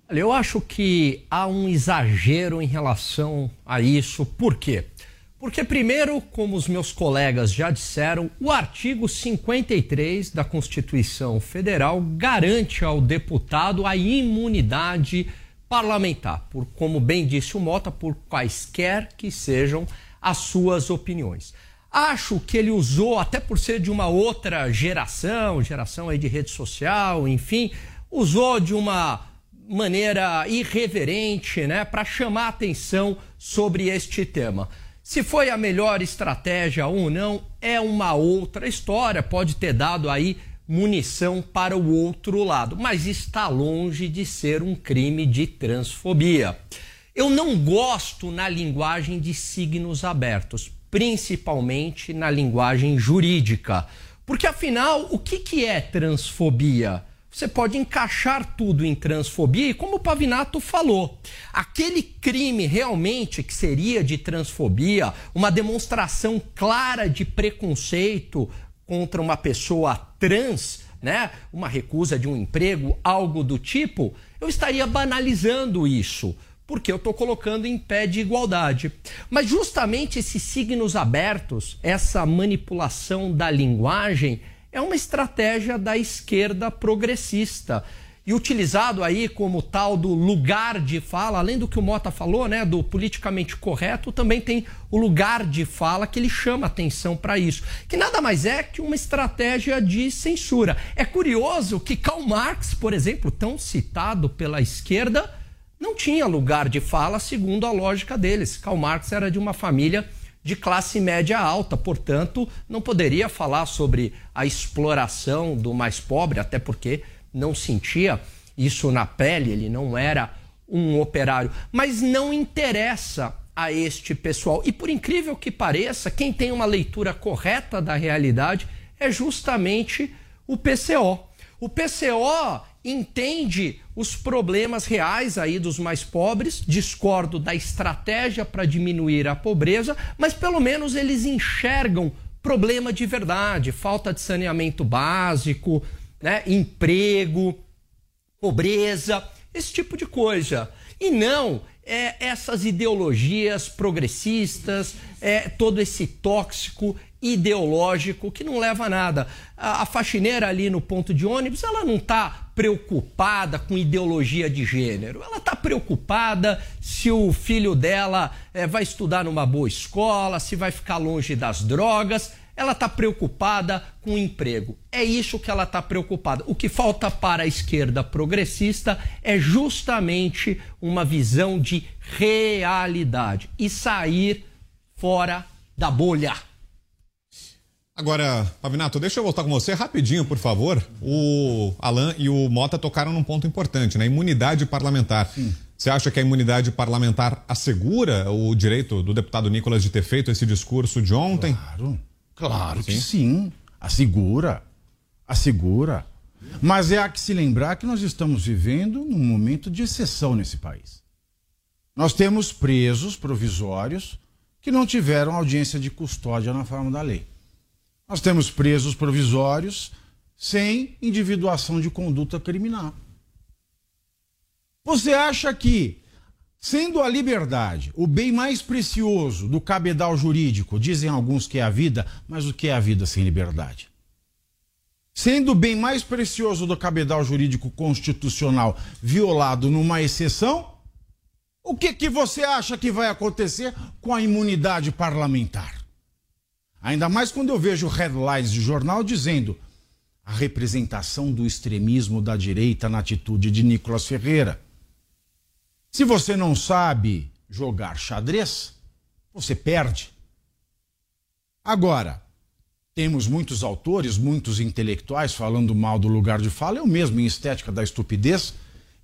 Olha, 0.10 0.20
eu 0.20 0.32
acho 0.32 0.60
que 0.60 1.24
há 1.30 1.46
um 1.46 1.70
exagero 1.70 2.60
em 2.60 2.66
relação 2.66 3.50
a 3.64 3.80
isso. 3.80 4.26
Por 4.26 4.56
quê? 4.56 4.86
Porque, 5.40 5.64
primeiro, 5.64 6.20
como 6.20 6.56
os 6.56 6.68
meus 6.68 6.92
colegas 6.92 7.54
já 7.54 7.70
disseram, 7.70 8.30
o 8.40 8.52
artigo 8.52 9.08
53 9.08 10.32
da 10.32 10.44
Constituição 10.44 11.40
Federal 11.40 12.02
garante 12.02 12.84
ao 12.84 13.00
deputado 13.00 13.86
a 13.86 13.96
imunidade 13.96 15.28
parlamentar, 15.70 16.48
por, 16.50 16.66
como 16.66 17.00
bem 17.00 17.28
disse 17.28 17.56
o 17.56 17.60
Mota, 17.60 17.92
por 17.92 18.16
quaisquer 18.28 19.10
que 19.16 19.30
sejam 19.30 19.86
as 20.20 20.38
suas 20.38 20.90
opiniões. 20.90 21.54
Acho 21.92 22.40
que 22.40 22.58
ele 22.58 22.72
usou, 22.72 23.20
até 23.20 23.38
por 23.38 23.60
ser 23.60 23.80
de 23.80 23.92
uma 23.92 24.08
outra 24.08 24.72
geração, 24.72 25.62
geração 25.62 26.08
aí 26.08 26.18
de 26.18 26.30
rede 26.30 26.50
social, 26.50 27.28
enfim, 27.28 27.70
usou 28.10 28.62
de 28.62 28.74
uma 28.74 29.28
maneira 29.68 30.48
irreverente, 30.48 31.68
né, 31.68 31.84
para 31.84 32.06
chamar 32.06 32.48
atenção 32.48 33.18
sobre 33.38 33.90
este 33.90 34.26
tema. 34.26 34.70
Se 35.04 35.22
foi 35.22 35.50
a 35.50 35.58
melhor 35.58 36.02
estratégia 36.02 36.88
ou 36.88 37.10
não, 37.10 37.44
é 37.60 37.80
uma 37.82 38.14
outra 38.14 38.68
história, 38.68 39.22
pode 39.22 39.56
ter 39.56 39.74
dado 39.74 40.10
aí 40.10 40.38
munição 40.66 41.42
para 41.42 41.76
o 41.76 41.94
outro 41.94 42.42
lado, 42.46 42.78
mas 42.78 43.06
está 43.06 43.50
longe 43.50 44.08
de 44.08 44.26
ser 44.26 44.64
um 44.64 44.76
crime 44.76 45.26
de 45.26 45.46
transfobia. 45.46 46.58
Eu 47.14 47.30
não 47.30 47.58
gosto 47.58 48.32
na 48.32 48.48
linguagem 48.48 49.20
de 49.20 49.34
signos 49.34 50.06
abertos, 50.06 50.72
principalmente 50.92 52.14
na 52.14 52.30
linguagem 52.30 53.00
jurídica. 53.00 53.88
Porque 54.26 54.46
afinal, 54.46 55.08
o 55.10 55.18
que, 55.18 55.40
que 55.40 55.66
é 55.66 55.80
transfobia? 55.80 57.04
Você 57.32 57.48
pode 57.48 57.78
encaixar 57.78 58.58
tudo 58.58 58.86
em 58.86 58.94
transfobia 58.94 59.70
e, 59.70 59.74
como 59.74 59.96
o 59.96 60.00
Pavinato 60.00 60.60
falou, 60.60 61.18
aquele 61.54 62.04
crime 62.04 62.68
realmente 62.68 63.42
que 63.42 63.54
seria 63.54 64.04
de 64.04 64.18
transfobia, 64.18 65.14
uma 65.34 65.50
demonstração 65.50 66.42
clara 66.54 67.10
de 67.10 67.24
preconceito 67.24 68.50
contra 68.86 69.22
uma 69.22 69.38
pessoa 69.38 69.96
trans, 70.20 70.82
né? 71.02 71.32
Uma 71.54 71.70
recusa 71.70 72.20
de 72.20 72.28
um 72.28 72.36
emprego, 72.36 73.00
algo 73.02 73.46
do 73.46 73.58
tipo, 73.58 74.14
eu 74.42 74.50
estaria 74.50 74.86
banalizando 74.86 75.88
isso 75.88 76.36
porque 76.72 76.90
eu 76.90 76.96
estou 76.96 77.14
colocando 77.14 77.66
em 77.66 77.78
pé 77.78 78.08
de 78.08 78.22
igualdade. 78.22 78.94
Mas 79.30 79.50
justamente 79.50 80.18
esses 80.18 80.42
signos 80.42 80.96
abertos, 80.96 81.78
essa 81.84 82.26
manipulação 82.26 83.30
da 83.30 83.52
linguagem, 83.52 84.40
é 84.72 84.80
uma 84.80 84.96
estratégia 84.96 85.78
da 85.78 85.98
esquerda 85.98 86.72
progressista. 86.72 87.84
E 88.26 88.34
utilizado 88.34 89.04
aí 89.04 89.28
como 89.28 89.62
tal 89.62 89.98
do 89.98 90.14
lugar 90.14 90.80
de 90.80 91.02
fala, 91.02 91.40
além 91.40 91.58
do 91.58 91.68
que 91.68 91.78
o 91.78 91.82
Mota 91.82 92.10
falou, 92.10 92.48
né, 92.48 92.64
do 92.64 92.82
politicamente 92.82 93.58
correto, 93.58 94.10
também 94.10 94.40
tem 94.40 94.66
o 94.90 94.98
lugar 94.98 95.46
de 95.46 95.66
fala 95.66 96.08
que 96.08 96.20
ele 96.20 96.30
chama 96.30 96.68
atenção 96.68 97.18
para 97.18 97.38
isso, 97.38 97.64
que 97.90 97.98
nada 97.98 98.22
mais 98.22 98.46
é 98.46 98.64
que 98.64 98.80
uma 98.80 98.96
estratégia 98.96 99.82
de 99.82 100.10
censura. 100.10 100.78
É 100.96 101.04
curioso 101.04 101.82
que 101.82 101.98
Karl 101.98 102.26
Marx, 102.26 102.74
por 102.74 102.94
exemplo, 102.94 103.30
tão 103.30 103.58
citado 103.58 104.30
pela 104.30 104.62
esquerda, 104.62 105.41
não 105.82 105.96
tinha 105.96 106.28
lugar 106.28 106.70
de 106.70 106.80
fala 106.80 107.18
segundo 107.18 107.66
a 107.66 107.72
lógica 107.72 108.16
deles. 108.16 108.56
Karl 108.56 108.78
Marx 108.78 109.12
era 109.12 109.32
de 109.32 109.40
uma 109.40 109.52
família 109.52 110.08
de 110.44 110.56
classe 110.56 111.00
média 111.00 111.40
alta, 111.40 111.76
portanto, 111.76 112.48
não 112.70 112.80
poderia 112.80 113.28
falar 113.28 113.66
sobre 113.66 114.14
a 114.34 114.46
exploração 114.46 115.56
do 115.56 115.74
mais 115.74 116.00
pobre, 116.00 116.40
até 116.40 116.60
porque 116.60 117.04
não 117.34 117.56
sentia 117.56 118.22
isso 118.56 118.92
na 118.92 119.08
pele, 119.08 119.52
ele 119.52 119.70
não 119.70 119.98
era 119.98 120.32
um 120.70 121.02
operário. 121.02 121.52
Mas 121.72 122.00
não 122.00 122.32
interessa 122.32 123.36
a 123.56 123.72
este 123.72 124.14
pessoal. 124.14 124.62
E 124.64 124.72
por 124.72 124.88
incrível 124.88 125.36
que 125.36 125.50
pareça, 125.50 126.12
quem 126.12 126.32
tem 126.32 126.52
uma 126.52 126.66
leitura 126.66 127.12
correta 127.12 127.82
da 127.82 127.96
realidade 127.96 128.68
é 129.00 129.12
justamente 129.12 130.16
o 130.46 130.56
PCO. 130.56 131.20
O 131.60 131.68
PCO 131.68 132.62
entende 132.84 133.80
os 133.96 134.16
problemas 134.16 134.86
reais 134.86 135.38
aí 135.38 135.60
dos 135.60 135.78
mais 135.78 136.04
pobres, 136.04 136.64
discordo 136.66 137.38
da 137.38 137.54
estratégia 137.54 138.44
para 138.44 138.66
diminuir 138.66 139.28
a 139.28 139.36
pobreza, 139.36 139.96
mas 140.18 140.34
pelo 140.34 140.60
menos 140.60 140.96
eles 140.96 141.26
enxergam 141.26 142.12
problema 142.42 142.92
de 142.92 143.06
verdade, 143.06 143.72
falta 143.72 144.12
de 144.12 144.20
saneamento 144.20 144.84
básico, 144.84 145.84
né, 146.22 146.42
emprego, 146.48 147.60
pobreza, 148.40 149.24
esse 149.54 149.72
tipo 149.72 149.96
de 149.96 150.06
coisa. 150.06 150.72
E 151.00 151.12
não 151.12 151.62
é, 151.84 152.16
essas 152.20 152.66
ideologias 152.66 153.68
progressistas, 153.68 154.96
é, 155.20 155.50
todo 155.50 155.80
esse 155.80 156.08
tóxico 156.08 156.96
ideológico 157.22 158.32
que 158.32 158.44
não 158.44 158.58
leva 158.58 158.86
a 158.86 158.90
nada. 158.90 159.28
A, 159.56 159.84
a 159.84 159.86
faxineira 159.86 160.48
ali 160.48 160.70
no 160.70 160.82
ponto 160.82 161.14
de 161.14 161.26
ônibus, 161.26 161.64
ela 161.64 161.86
não 161.86 161.96
está 161.96 162.50
preocupada 162.56 163.60
com 163.60 163.78
ideologia 163.78 164.50
de 164.50 164.66
gênero. 164.66 165.22
Ela 165.24 165.38
está 165.38 165.56
preocupada 165.56 166.62
se 166.82 167.12
o 167.12 167.32
filho 167.32 167.76
dela 167.76 168.32
é, 168.54 168.66
vai 168.66 168.84
estudar 168.84 169.24
numa 169.24 169.46
boa 169.46 169.68
escola, 169.68 170.40
se 170.40 170.56
vai 170.56 170.72
ficar 170.72 170.98
longe 170.98 171.36
das 171.36 171.62
drogas. 171.64 172.34
Ela 172.56 172.74
está 172.74 172.90
preocupada 172.90 173.84
com 174.02 174.14
o 174.14 174.18
emprego. 174.18 174.78
É 174.92 175.04
isso 175.04 175.40
que 175.40 175.50
ela 175.50 175.64
está 175.64 175.82
preocupada. 175.82 176.44
O 176.46 176.54
que 176.54 176.68
falta 176.68 177.10
para 177.10 177.44
a 177.44 177.48
esquerda 177.48 178.04
progressista 178.04 179.00
é 179.24 179.40
justamente 179.40 180.62
uma 180.82 181.06
visão 181.06 181.58
de 181.58 181.86
realidade 182.18 183.50
e 183.58 183.70
sair 183.70 184.46
fora 184.96 185.46
da 185.78 185.90
bolha. 185.90 186.51
Agora, 188.02 188.52
Pavinato, 188.60 189.00
deixa 189.00 189.20
eu 189.20 189.24
voltar 189.24 189.44
com 189.44 189.50
você 189.52 189.76
rapidinho, 189.76 190.26
por 190.26 190.40
favor. 190.40 190.84
O 191.00 191.72
Alan 191.78 192.16
e 192.18 192.30
o 192.30 192.50
Mota 192.50 192.76
tocaram 192.76 193.14
num 193.14 193.24
ponto 193.24 193.46
importante, 193.46 193.96
né? 193.96 194.08
Imunidade 194.08 194.66
parlamentar. 194.66 195.28
Sim. 195.28 195.56
Você 195.78 195.88
acha 195.88 196.10
que 196.10 196.20
a 196.20 196.24
imunidade 196.24 196.72
parlamentar 196.72 197.46
assegura 197.48 198.32
o 198.32 198.56
direito 198.56 199.04
do 199.04 199.14
deputado 199.14 199.52
Nicolas 199.52 199.84
de 199.84 199.92
ter 199.92 200.02
feito 200.02 200.32
esse 200.32 200.48
discurso 200.48 201.00
de 201.00 201.14
ontem? 201.14 201.54
Claro, 201.54 202.00
claro 202.34 202.82
sim. 202.82 202.92
que 202.92 203.00
sim. 203.00 203.52
Assegura. 203.80 204.64
Assegura. 205.28 206.04
Mas 206.60 206.92
é 206.92 206.98
a 206.98 207.08
que 207.08 207.22
se 207.22 207.36
lembrar 207.36 207.76
que 207.76 207.86
nós 207.86 208.02
estamos 208.02 208.44
vivendo 208.44 209.06
num 209.06 209.24
momento 209.24 209.70
de 209.70 209.84
exceção 209.84 210.36
nesse 210.36 210.58
país. 210.58 211.04
Nós 211.96 212.14
temos 212.14 212.52
presos 212.52 213.16
provisórios 213.16 214.20
que 214.60 214.72
não 214.72 214.88
tiveram 214.88 215.36
audiência 215.36 215.80
de 215.80 215.92
custódia 215.92 216.52
na 216.52 216.66
forma 216.66 216.90
da 216.90 217.04
lei. 217.04 217.30
Nós 218.12 218.20
temos 218.20 218.52
presos 218.52 218.94
provisórios 218.94 219.94
sem 220.36 220.98
individuação 221.02 221.80
de 221.80 221.90
conduta 221.90 222.42
criminal. 222.42 222.94
Você 224.84 225.14
acha 225.14 225.54
que, 225.54 226.02
sendo 226.60 227.02
a 227.02 227.08
liberdade 227.08 227.90
o 227.96 228.06
bem 228.06 228.30
mais 228.30 228.62
precioso 228.62 229.48
do 229.48 229.62
cabedal 229.62 230.18
jurídico, 230.18 230.78
dizem 230.78 231.10
alguns 231.10 231.48
que 231.48 231.58
é 231.60 231.62
a 231.62 231.70
vida, 231.70 232.06
mas 232.28 232.46
o 232.46 232.54
que 232.54 232.68
é 232.68 232.74
a 232.74 232.82
vida 232.82 233.06
sem 233.06 233.24
liberdade? 233.24 233.90
Sendo 235.14 235.54
o 235.54 235.56
bem 235.56 235.78
mais 235.78 236.04
precioso 236.04 236.68
do 236.68 236.76
cabedal 236.76 237.24
jurídico 237.24 237.72
constitucional 237.72 238.78
violado 239.02 239.72
numa 239.72 240.02
exceção, 240.02 240.70
o 241.64 241.78
que, 241.78 241.94
que 241.94 242.10
você 242.10 242.44
acha 242.44 242.78
que 242.78 242.92
vai 242.92 243.08
acontecer 243.08 243.74
com 244.02 244.14
a 244.14 244.22
imunidade 244.22 244.92
parlamentar? 244.92 245.81
Ainda 246.82 247.08
mais 247.08 247.32
quando 247.32 247.50
eu 247.50 247.60
vejo 247.60 247.88
headlines 247.88 248.52
de 248.52 248.60
jornal 248.60 249.04
dizendo 249.04 249.58
a 250.26 250.34
representação 250.34 251.32
do 251.32 251.46
extremismo 251.46 252.22
da 252.22 252.36
direita 252.36 252.90
na 252.90 253.00
atitude 253.00 253.52
de 253.52 253.62
Nicolas 253.62 254.08
Ferreira. 254.08 254.60
Se 255.92 256.04
você 256.04 256.36
não 256.36 256.56
sabe 256.56 257.32
jogar 257.50 258.00
xadrez, 258.00 258.74
você 259.34 259.54
perde. 259.54 260.10
Agora, 261.64 262.22
temos 262.96 263.28
muitos 263.28 263.64
autores, 263.64 264.18
muitos 264.18 264.60
intelectuais 264.60 265.34
falando 265.34 265.76
mal 265.76 266.00
do 266.00 266.08
lugar 266.08 266.42
de 266.42 266.50
fala. 266.50 266.80
Eu 266.80 266.88
mesmo, 266.88 267.20
em 267.20 267.26
Estética 267.26 267.72
da 267.72 267.84
Estupidez, 267.84 268.56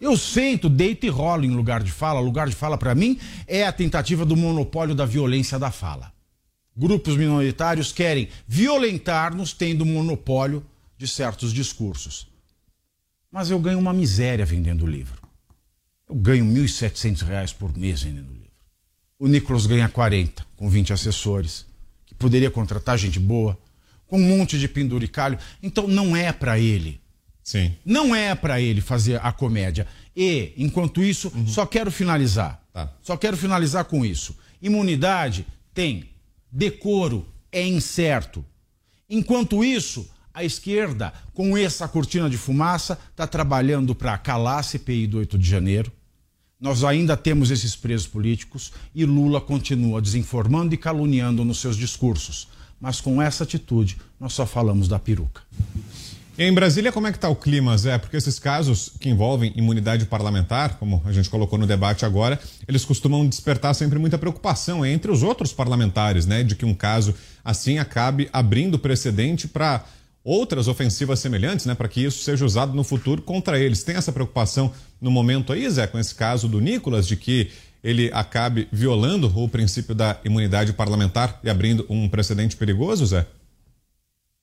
eu 0.01 0.17
sento, 0.17 0.67
deito 0.67 1.05
e 1.05 1.09
rolo 1.09 1.45
em 1.45 1.55
lugar 1.55 1.83
de 1.83 1.91
fala. 1.91 2.19
Lugar 2.19 2.49
de 2.49 2.55
fala, 2.55 2.77
para 2.77 2.95
mim, 2.95 3.19
é 3.45 3.65
a 3.65 3.71
tentativa 3.71 4.25
do 4.25 4.35
monopólio 4.35 4.95
da 4.95 5.05
violência 5.05 5.59
da 5.59 5.71
fala 5.71 6.16
grupos 6.77 7.17
minoritários 7.17 7.91
querem 7.91 8.29
violentar-nos 8.47 9.51
tendo 9.51 9.85
monopólio 9.85 10.63
de 10.97 11.07
certos 11.07 11.51
discursos. 11.51 12.27
Mas 13.31 13.49
eu 13.49 13.59
ganho 13.59 13.79
uma 13.79 13.93
miséria 13.93 14.45
vendendo 14.45 14.85
livro. 14.85 15.21
Eu 16.07 16.15
ganho 16.15 16.45
R$ 16.45 16.61
1.700 16.61 17.53
por 17.55 17.75
mês 17.77 18.03
vendendo 18.03 18.31
livro. 18.31 18.47
O 19.19 19.27
Nicolas 19.27 19.65
ganha 19.65 19.89
40, 19.89 20.45
com 20.55 20.69
20 20.69 20.93
assessores, 20.93 21.65
que 22.05 22.13
poderia 22.13 22.51
contratar 22.51 22.97
gente 22.97 23.19
boa, 23.19 23.57
com 24.05 24.17
um 24.17 24.37
monte 24.37 24.59
de 24.59 24.67
penduricalho. 24.67 25.37
Então 25.61 25.87
não 25.87 26.15
é 26.15 26.31
para 26.31 26.59
ele. 26.59 27.01
Sim. 27.43 27.73
Não 27.83 28.13
é 28.13 28.35
para 28.35 28.61
ele 28.61 28.81
fazer 28.81 29.19
a 29.23 29.31
comédia. 29.31 29.87
E, 30.15 30.53
enquanto 30.57 31.03
isso, 31.03 31.31
uhum. 31.33 31.47
só 31.47 31.65
quero 31.65 31.91
finalizar. 31.91 32.61
Tá. 32.73 32.93
Só 33.01 33.17
quero 33.17 33.35
finalizar 33.35 33.85
com 33.85 34.05
isso. 34.05 34.37
Imunidade 34.61 35.45
tem 35.73 36.09
decoro 36.51 37.25
é 37.51 37.65
incerto. 37.65 38.43
Enquanto 39.10 39.63
isso, 39.63 40.10
a 40.33 40.43
esquerda, 40.43 41.13
com 41.33 41.57
essa 41.57 41.88
cortina 41.88 42.29
de 42.29 42.38
fumaça, 42.38 42.99
está 43.12 43.25
trabalhando 43.25 43.95
para 43.95 44.17
calar 44.17 44.60
a 44.60 44.63
CPI 44.63 45.07
do 45.07 45.17
8 45.17 45.38
de 45.38 45.49
janeiro. 45.49 45.91
Nós 46.60 46.83
ainda 46.83 47.15
temos 47.15 47.51
esses 47.51 47.75
presos 47.75 48.07
políticos 48.07 48.71
e 48.93 49.05
Lula 49.05 49.39
continua 49.39 50.01
desinformando 50.01 50.73
e 50.73 50.77
caluniando 50.77 51.45
nos 51.45 51.60
seus 51.60 51.77
discursos. 51.77 52.47
Mas 52.79 53.01
com 53.01 53.21
essa 53.21 53.43
atitude, 53.43 53.97
nós 54.19 54.33
só 54.33 54.45
falamos 54.45 54.88
da 54.88 54.99
peruca. 54.99 55.41
Em 56.39 56.54
Brasília, 56.54 56.91
como 56.91 57.08
é 57.08 57.12
que 57.12 57.17
está 57.17 57.28
o 57.28 57.36
clima, 57.36 57.76
Zé? 57.76 57.97
Porque 57.97 58.15
esses 58.15 58.38
casos 58.38 58.91
que 59.00 59.10
envolvem 59.10 59.52
imunidade 59.56 60.06
parlamentar, 60.06 60.78
como 60.78 61.02
a 61.04 61.12
gente 61.12 61.32
colocou 61.32 61.58
no 61.58 61.65
debate 61.65 62.06
agora, 62.06 62.39
eles 62.67 62.86
costumam 62.86 63.28
despertar 63.28 63.73
sempre 63.73 63.97
muita 63.97 64.19
preocupação 64.19 64.86
entre 64.86 65.10
os 65.10 65.23
outros 65.23 65.52
parlamentares, 65.52 66.28
né? 66.28 66.43
De 66.43 66.56
que 66.56 66.63
um 66.63 66.76
caso 66.76 67.15
assim 67.43 67.80
acabe 67.80 68.30
abrindo 68.32 68.78
precedente 68.78 69.47
para 69.47 69.84
outras 70.23 70.67
ofensivas 70.67 71.19
semelhantes, 71.19 71.65
né? 71.65 71.73
Para 71.73 71.88
que 71.88 72.04
isso 72.04 72.23
seja 72.23 72.45
usado 72.45 72.71
no 72.76 72.84
futuro 72.84 73.23
contra 73.23 73.60
eles. 73.60 73.82
Tem 73.82 73.95
essa 73.95 74.12
preocupação 74.12 74.71
no 75.02 75.10
momento 75.10 75.52
aí, 75.52 75.67
Zé, 75.67 75.88
com 75.88 75.97
esse 75.97 76.13
caso 76.13 76.47
do 76.47 76.62
Nicolas, 76.62 77.08
de 77.08 77.15
que 77.15 77.50
ele 77.84 78.12
acabe 78.13 78.67
violando 78.71 79.32
o 79.36 79.50
princípio 79.50 79.95
da 79.95 80.19
imunidade 80.23 80.71
parlamentar 80.71 81.39
e 81.43 81.50
abrindo 81.50 81.84
um 81.89 82.08
precedente 82.08 82.56
perigoso, 82.56 83.08
Zé? 83.08 83.26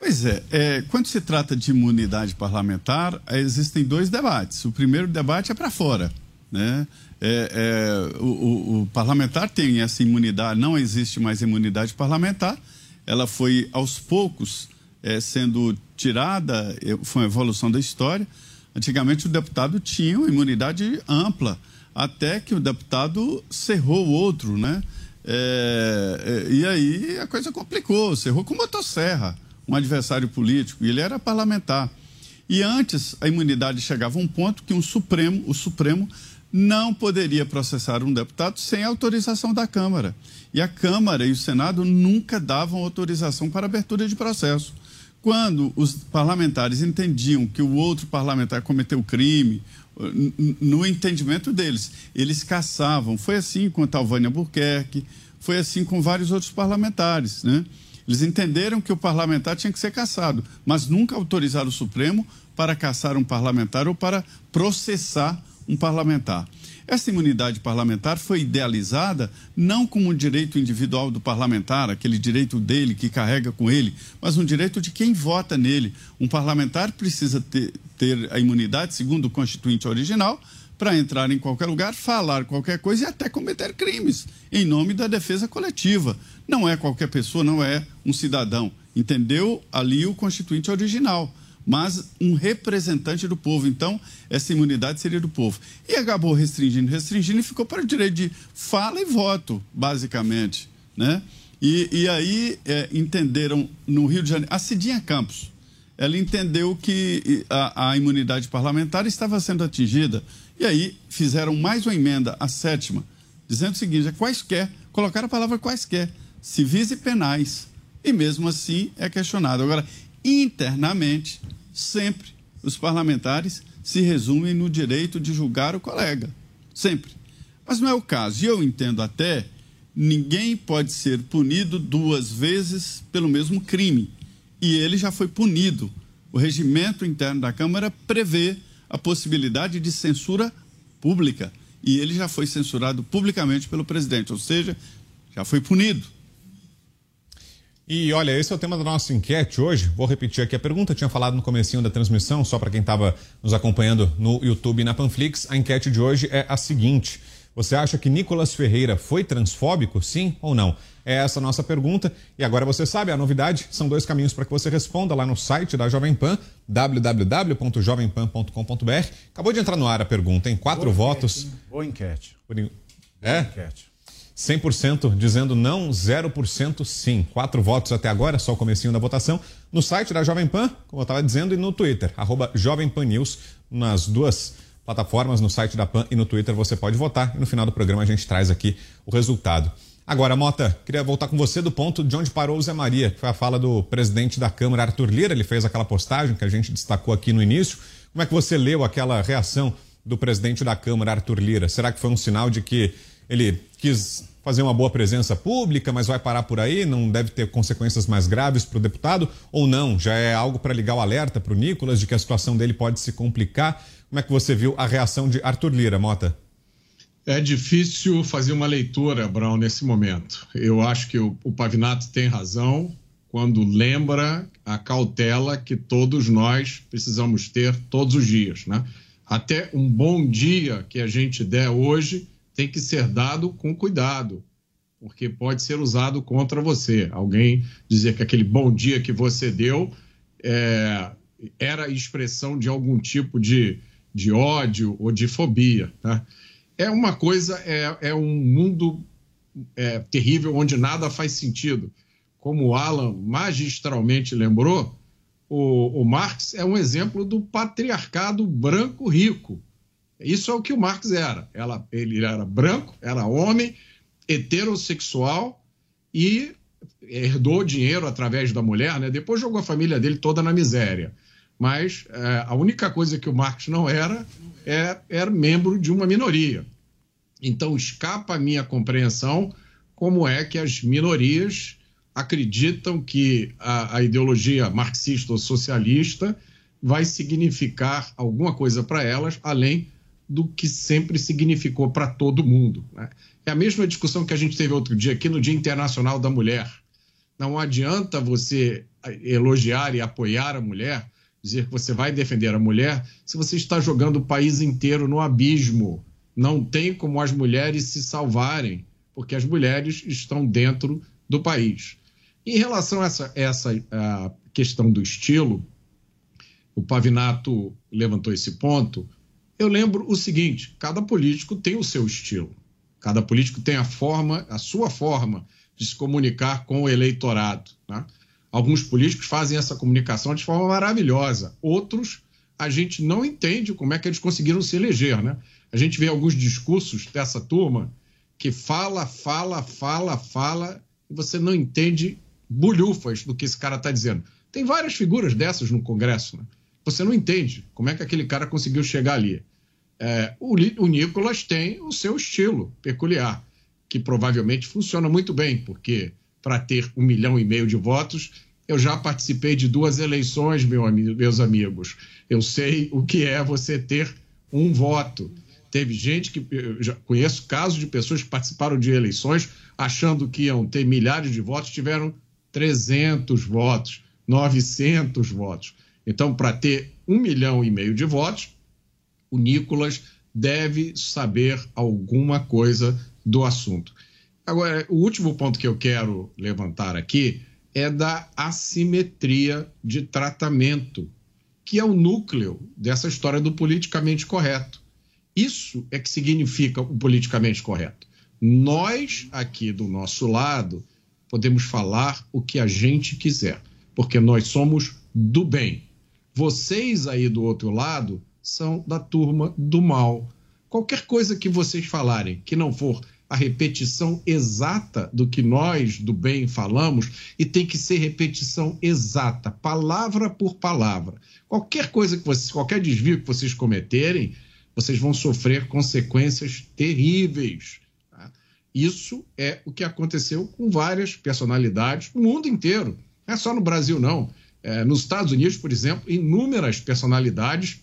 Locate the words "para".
5.55-5.71, 43.51-43.67, 62.55-62.77, 63.95-64.25, 80.85-80.99, 97.65-97.81, 152.57-152.71, 164.33-164.45, 208.67-208.77, 210.59-210.75, 211.41-211.55, 288.83-289.03, 291.91-292.07, 356.45-356.59, 376.35-376.53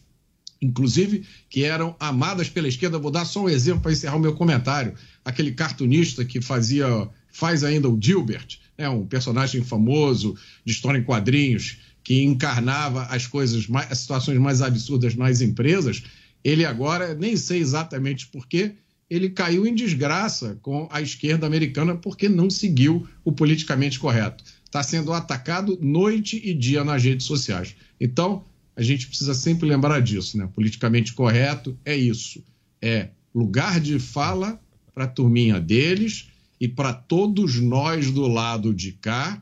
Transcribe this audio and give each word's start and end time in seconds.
inclusive 0.61 1.25
que 1.49 1.63
eram 1.63 1.95
amadas 1.99 2.49
pela 2.49 2.67
esquerda. 2.67 2.99
Vou 2.99 3.11
dar 3.11 3.25
só 3.25 3.43
um 3.43 3.49
exemplo 3.49 3.81
para 3.81 3.91
encerrar 3.91 4.15
o 4.15 4.19
meu 4.19 4.33
comentário. 4.33 4.93
Aquele 5.25 5.51
cartunista 5.51 6.23
que 6.23 6.41
fazia, 6.41 7.09
faz 7.31 7.63
ainda 7.63 7.89
o 7.89 7.99
Gilbert, 8.01 8.59
né, 8.77 8.87
um 8.89 9.05
personagem 9.05 9.63
famoso 9.63 10.35
de 10.63 10.71
história 10.71 10.99
em 10.99 11.03
quadrinhos, 11.03 11.77
que 12.03 12.23
encarnava 12.23 13.03
as 13.05 13.27
coisas, 13.27 13.67
as 13.89 13.99
situações 13.99 14.37
mais 14.37 14.61
absurdas 14.61 15.15
nas 15.15 15.41
empresas 15.41 16.03
ele 16.43 16.65
agora, 16.65 17.13
nem 17.13 17.35
sei 17.37 17.59
exatamente 17.59 18.27
porquê, 18.27 18.73
ele 19.09 19.29
caiu 19.29 19.65
em 19.65 19.75
desgraça 19.75 20.57
com 20.61 20.87
a 20.91 21.01
esquerda 21.01 21.45
americana 21.45 21.95
porque 21.95 22.29
não 22.29 22.49
seguiu 22.49 23.07
o 23.23 23.31
politicamente 23.31 23.99
correto. 23.99 24.43
Está 24.65 24.81
sendo 24.81 25.11
atacado 25.11 25.77
noite 25.81 26.41
e 26.43 26.53
dia 26.53 26.83
nas 26.83 27.03
redes 27.03 27.25
sociais. 27.25 27.75
Então, 27.99 28.45
a 28.75 28.81
gente 28.81 29.07
precisa 29.07 29.33
sempre 29.33 29.67
lembrar 29.67 30.01
disso, 30.01 30.37
né? 30.37 30.49
Politicamente 30.53 31.13
correto 31.13 31.77
é 31.83 31.95
isso. 31.95 32.43
É 32.81 33.09
lugar 33.33 33.79
de 33.79 33.99
fala 33.99 34.59
para 34.93 35.05
a 35.05 35.07
turminha 35.07 35.59
deles 35.59 36.29
e 36.59 36.67
para 36.67 36.93
todos 36.93 37.59
nós 37.59 38.11
do 38.11 38.27
lado 38.27 38.73
de 38.73 38.93
cá, 38.93 39.41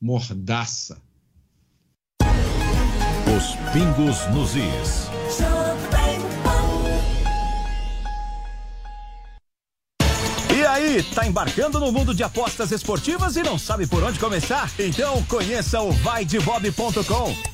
mordaça. 0.00 1.00
Os 3.36 3.72
pingos 3.72 4.18
nos 4.32 4.54
is. 4.54 5.14
aí, 10.74 11.02
tá 11.02 11.26
embarcando 11.26 11.78
no 11.78 11.92
mundo 11.92 12.14
de 12.14 12.22
apostas 12.22 12.70
esportivas 12.72 13.36
e 13.36 13.42
não 13.42 13.58
sabe 13.58 13.86
por 13.86 14.02
onde 14.02 14.18
começar? 14.18 14.70
Então 14.78 15.22
conheça 15.24 15.80
o 15.80 15.92
vaidebob.com. 15.92 17.53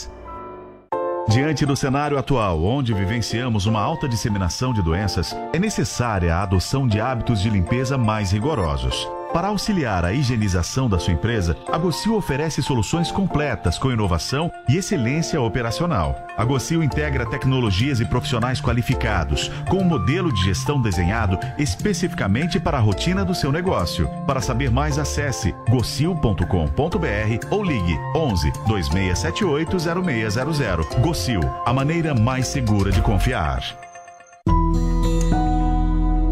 Diante 1.31 1.65
do 1.65 1.77
cenário 1.77 2.17
atual, 2.17 2.61
onde 2.61 2.93
vivenciamos 2.93 3.65
uma 3.65 3.79
alta 3.79 4.05
disseminação 4.05 4.73
de 4.73 4.81
doenças, 4.81 5.33
é 5.53 5.57
necessária 5.57 6.35
a 6.35 6.43
adoção 6.43 6.85
de 6.85 6.99
hábitos 6.99 7.41
de 7.41 7.49
limpeza 7.49 7.97
mais 7.97 8.33
rigorosos. 8.33 9.07
Para 9.33 9.47
auxiliar 9.47 10.03
a 10.03 10.11
higienização 10.11 10.89
da 10.89 10.99
sua 10.99 11.13
empresa, 11.13 11.55
a 11.71 11.77
Gocil 11.77 12.15
oferece 12.15 12.61
soluções 12.61 13.11
completas 13.11 13.77
com 13.77 13.89
inovação 13.89 14.51
e 14.67 14.75
excelência 14.75 15.41
operacional. 15.41 16.27
A 16.35 16.43
Gocil 16.43 16.83
integra 16.83 17.25
tecnologias 17.25 18.01
e 18.01 18.05
profissionais 18.05 18.59
qualificados, 18.59 19.49
com 19.69 19.77
um 19.77 19.85
modelo 19.85 20.33
de 20.33 20.43
gestão 20.43 20.81
desenhado 20.81 21.39
especificamente 21.57 22.59
para 22.59 22.77
a 22.77 22.81
rotina 22.81 23.23
do 23.23 23.33
seu 23.33 23.53
negócio. 23.53 24.09
Para 24.27 24.41
saber 24.41 24.69
mais, 24.69 24.99
acesse 24.99 25.55
gocil.com.br 25.69 27.47
ou 27.49 27.63
ligue 27.63 27.97
11 28.13 28.51
2678 28.67 29.77
0600. 29.79 30.95
Gocil, 30.99 31.41
a 31.65 31.71
maneira 31.71 32.13
mais 32.13 32.47
segura 32.47 32.91
de 32.91 33.01
confiar. 33.01 33.90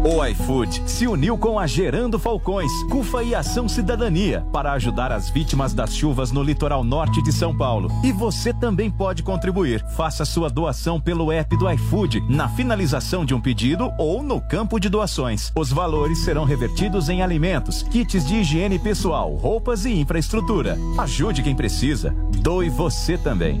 O 0.02 0.24
iFood 0.24 0.82
se 0.86 1.06
uniu 1.06 1.36
com 1.36 1.58
a 1.58 1.66
Gerando 1.66 2.18
Falcões, 2.18 2.72
CUFA 2.84 3.22
e 3.22 3.34
Ação 3.34 3.68
Cidadania 3.68 4.42
para 4.50 4.72
ajudar 4.72 5.12
as 5.12 5.28
vítimas 5.28 5.74
das 5.74 5.94
chuvas 5.94 6.32
no 6.32 6.42
litoral 6.42 6.82
norte 6.82 7.22
de 7.22 7.30
São 7.30 7.54
Paulo. 7.54 7.90
E 8.02 8.10
você 8.10 8.54
também 8.54 8.90
pode 8.90 9.22
contribuir. 9.22 9.84
Faça 9.94 10.24
sua 10.24 10.48
doação 10.48 10.98
pelo 10.98 11.30
app 11.30 11.54
do 11.54 11.70
iFood, 11.70 12.22
na 12.30 12.48
finalização 12.48 13.26
de 13.26 13.34
um 13.34 13.40
pedido 13.42 13.92
ou 13.98 14.22
no 14.22 14.40
campo 14.40 14.80
de 14.80 14.88
doações. 14.88 15.52
Os 15.54 15.70
valores 15.70 16.20
serão 16.20 16.44
revertidos 16.44 17.10
em 17.10 17.20
alimentos, 17.20 17.82
kits 17.82 18.26
de 18.26 18.36
higiene 18.36 18.78
pessoal, 18.78 19.34
roupas 19.34 19.84
e 19.84 19.92
infraestrutura. 19.92 20.78
Ajude 20.96 21.42
quem 21.42 21.54
precisa. 21.54 22.14
Doe 22.38 22.70
você 22.70 23.18
também. 23.18 23.60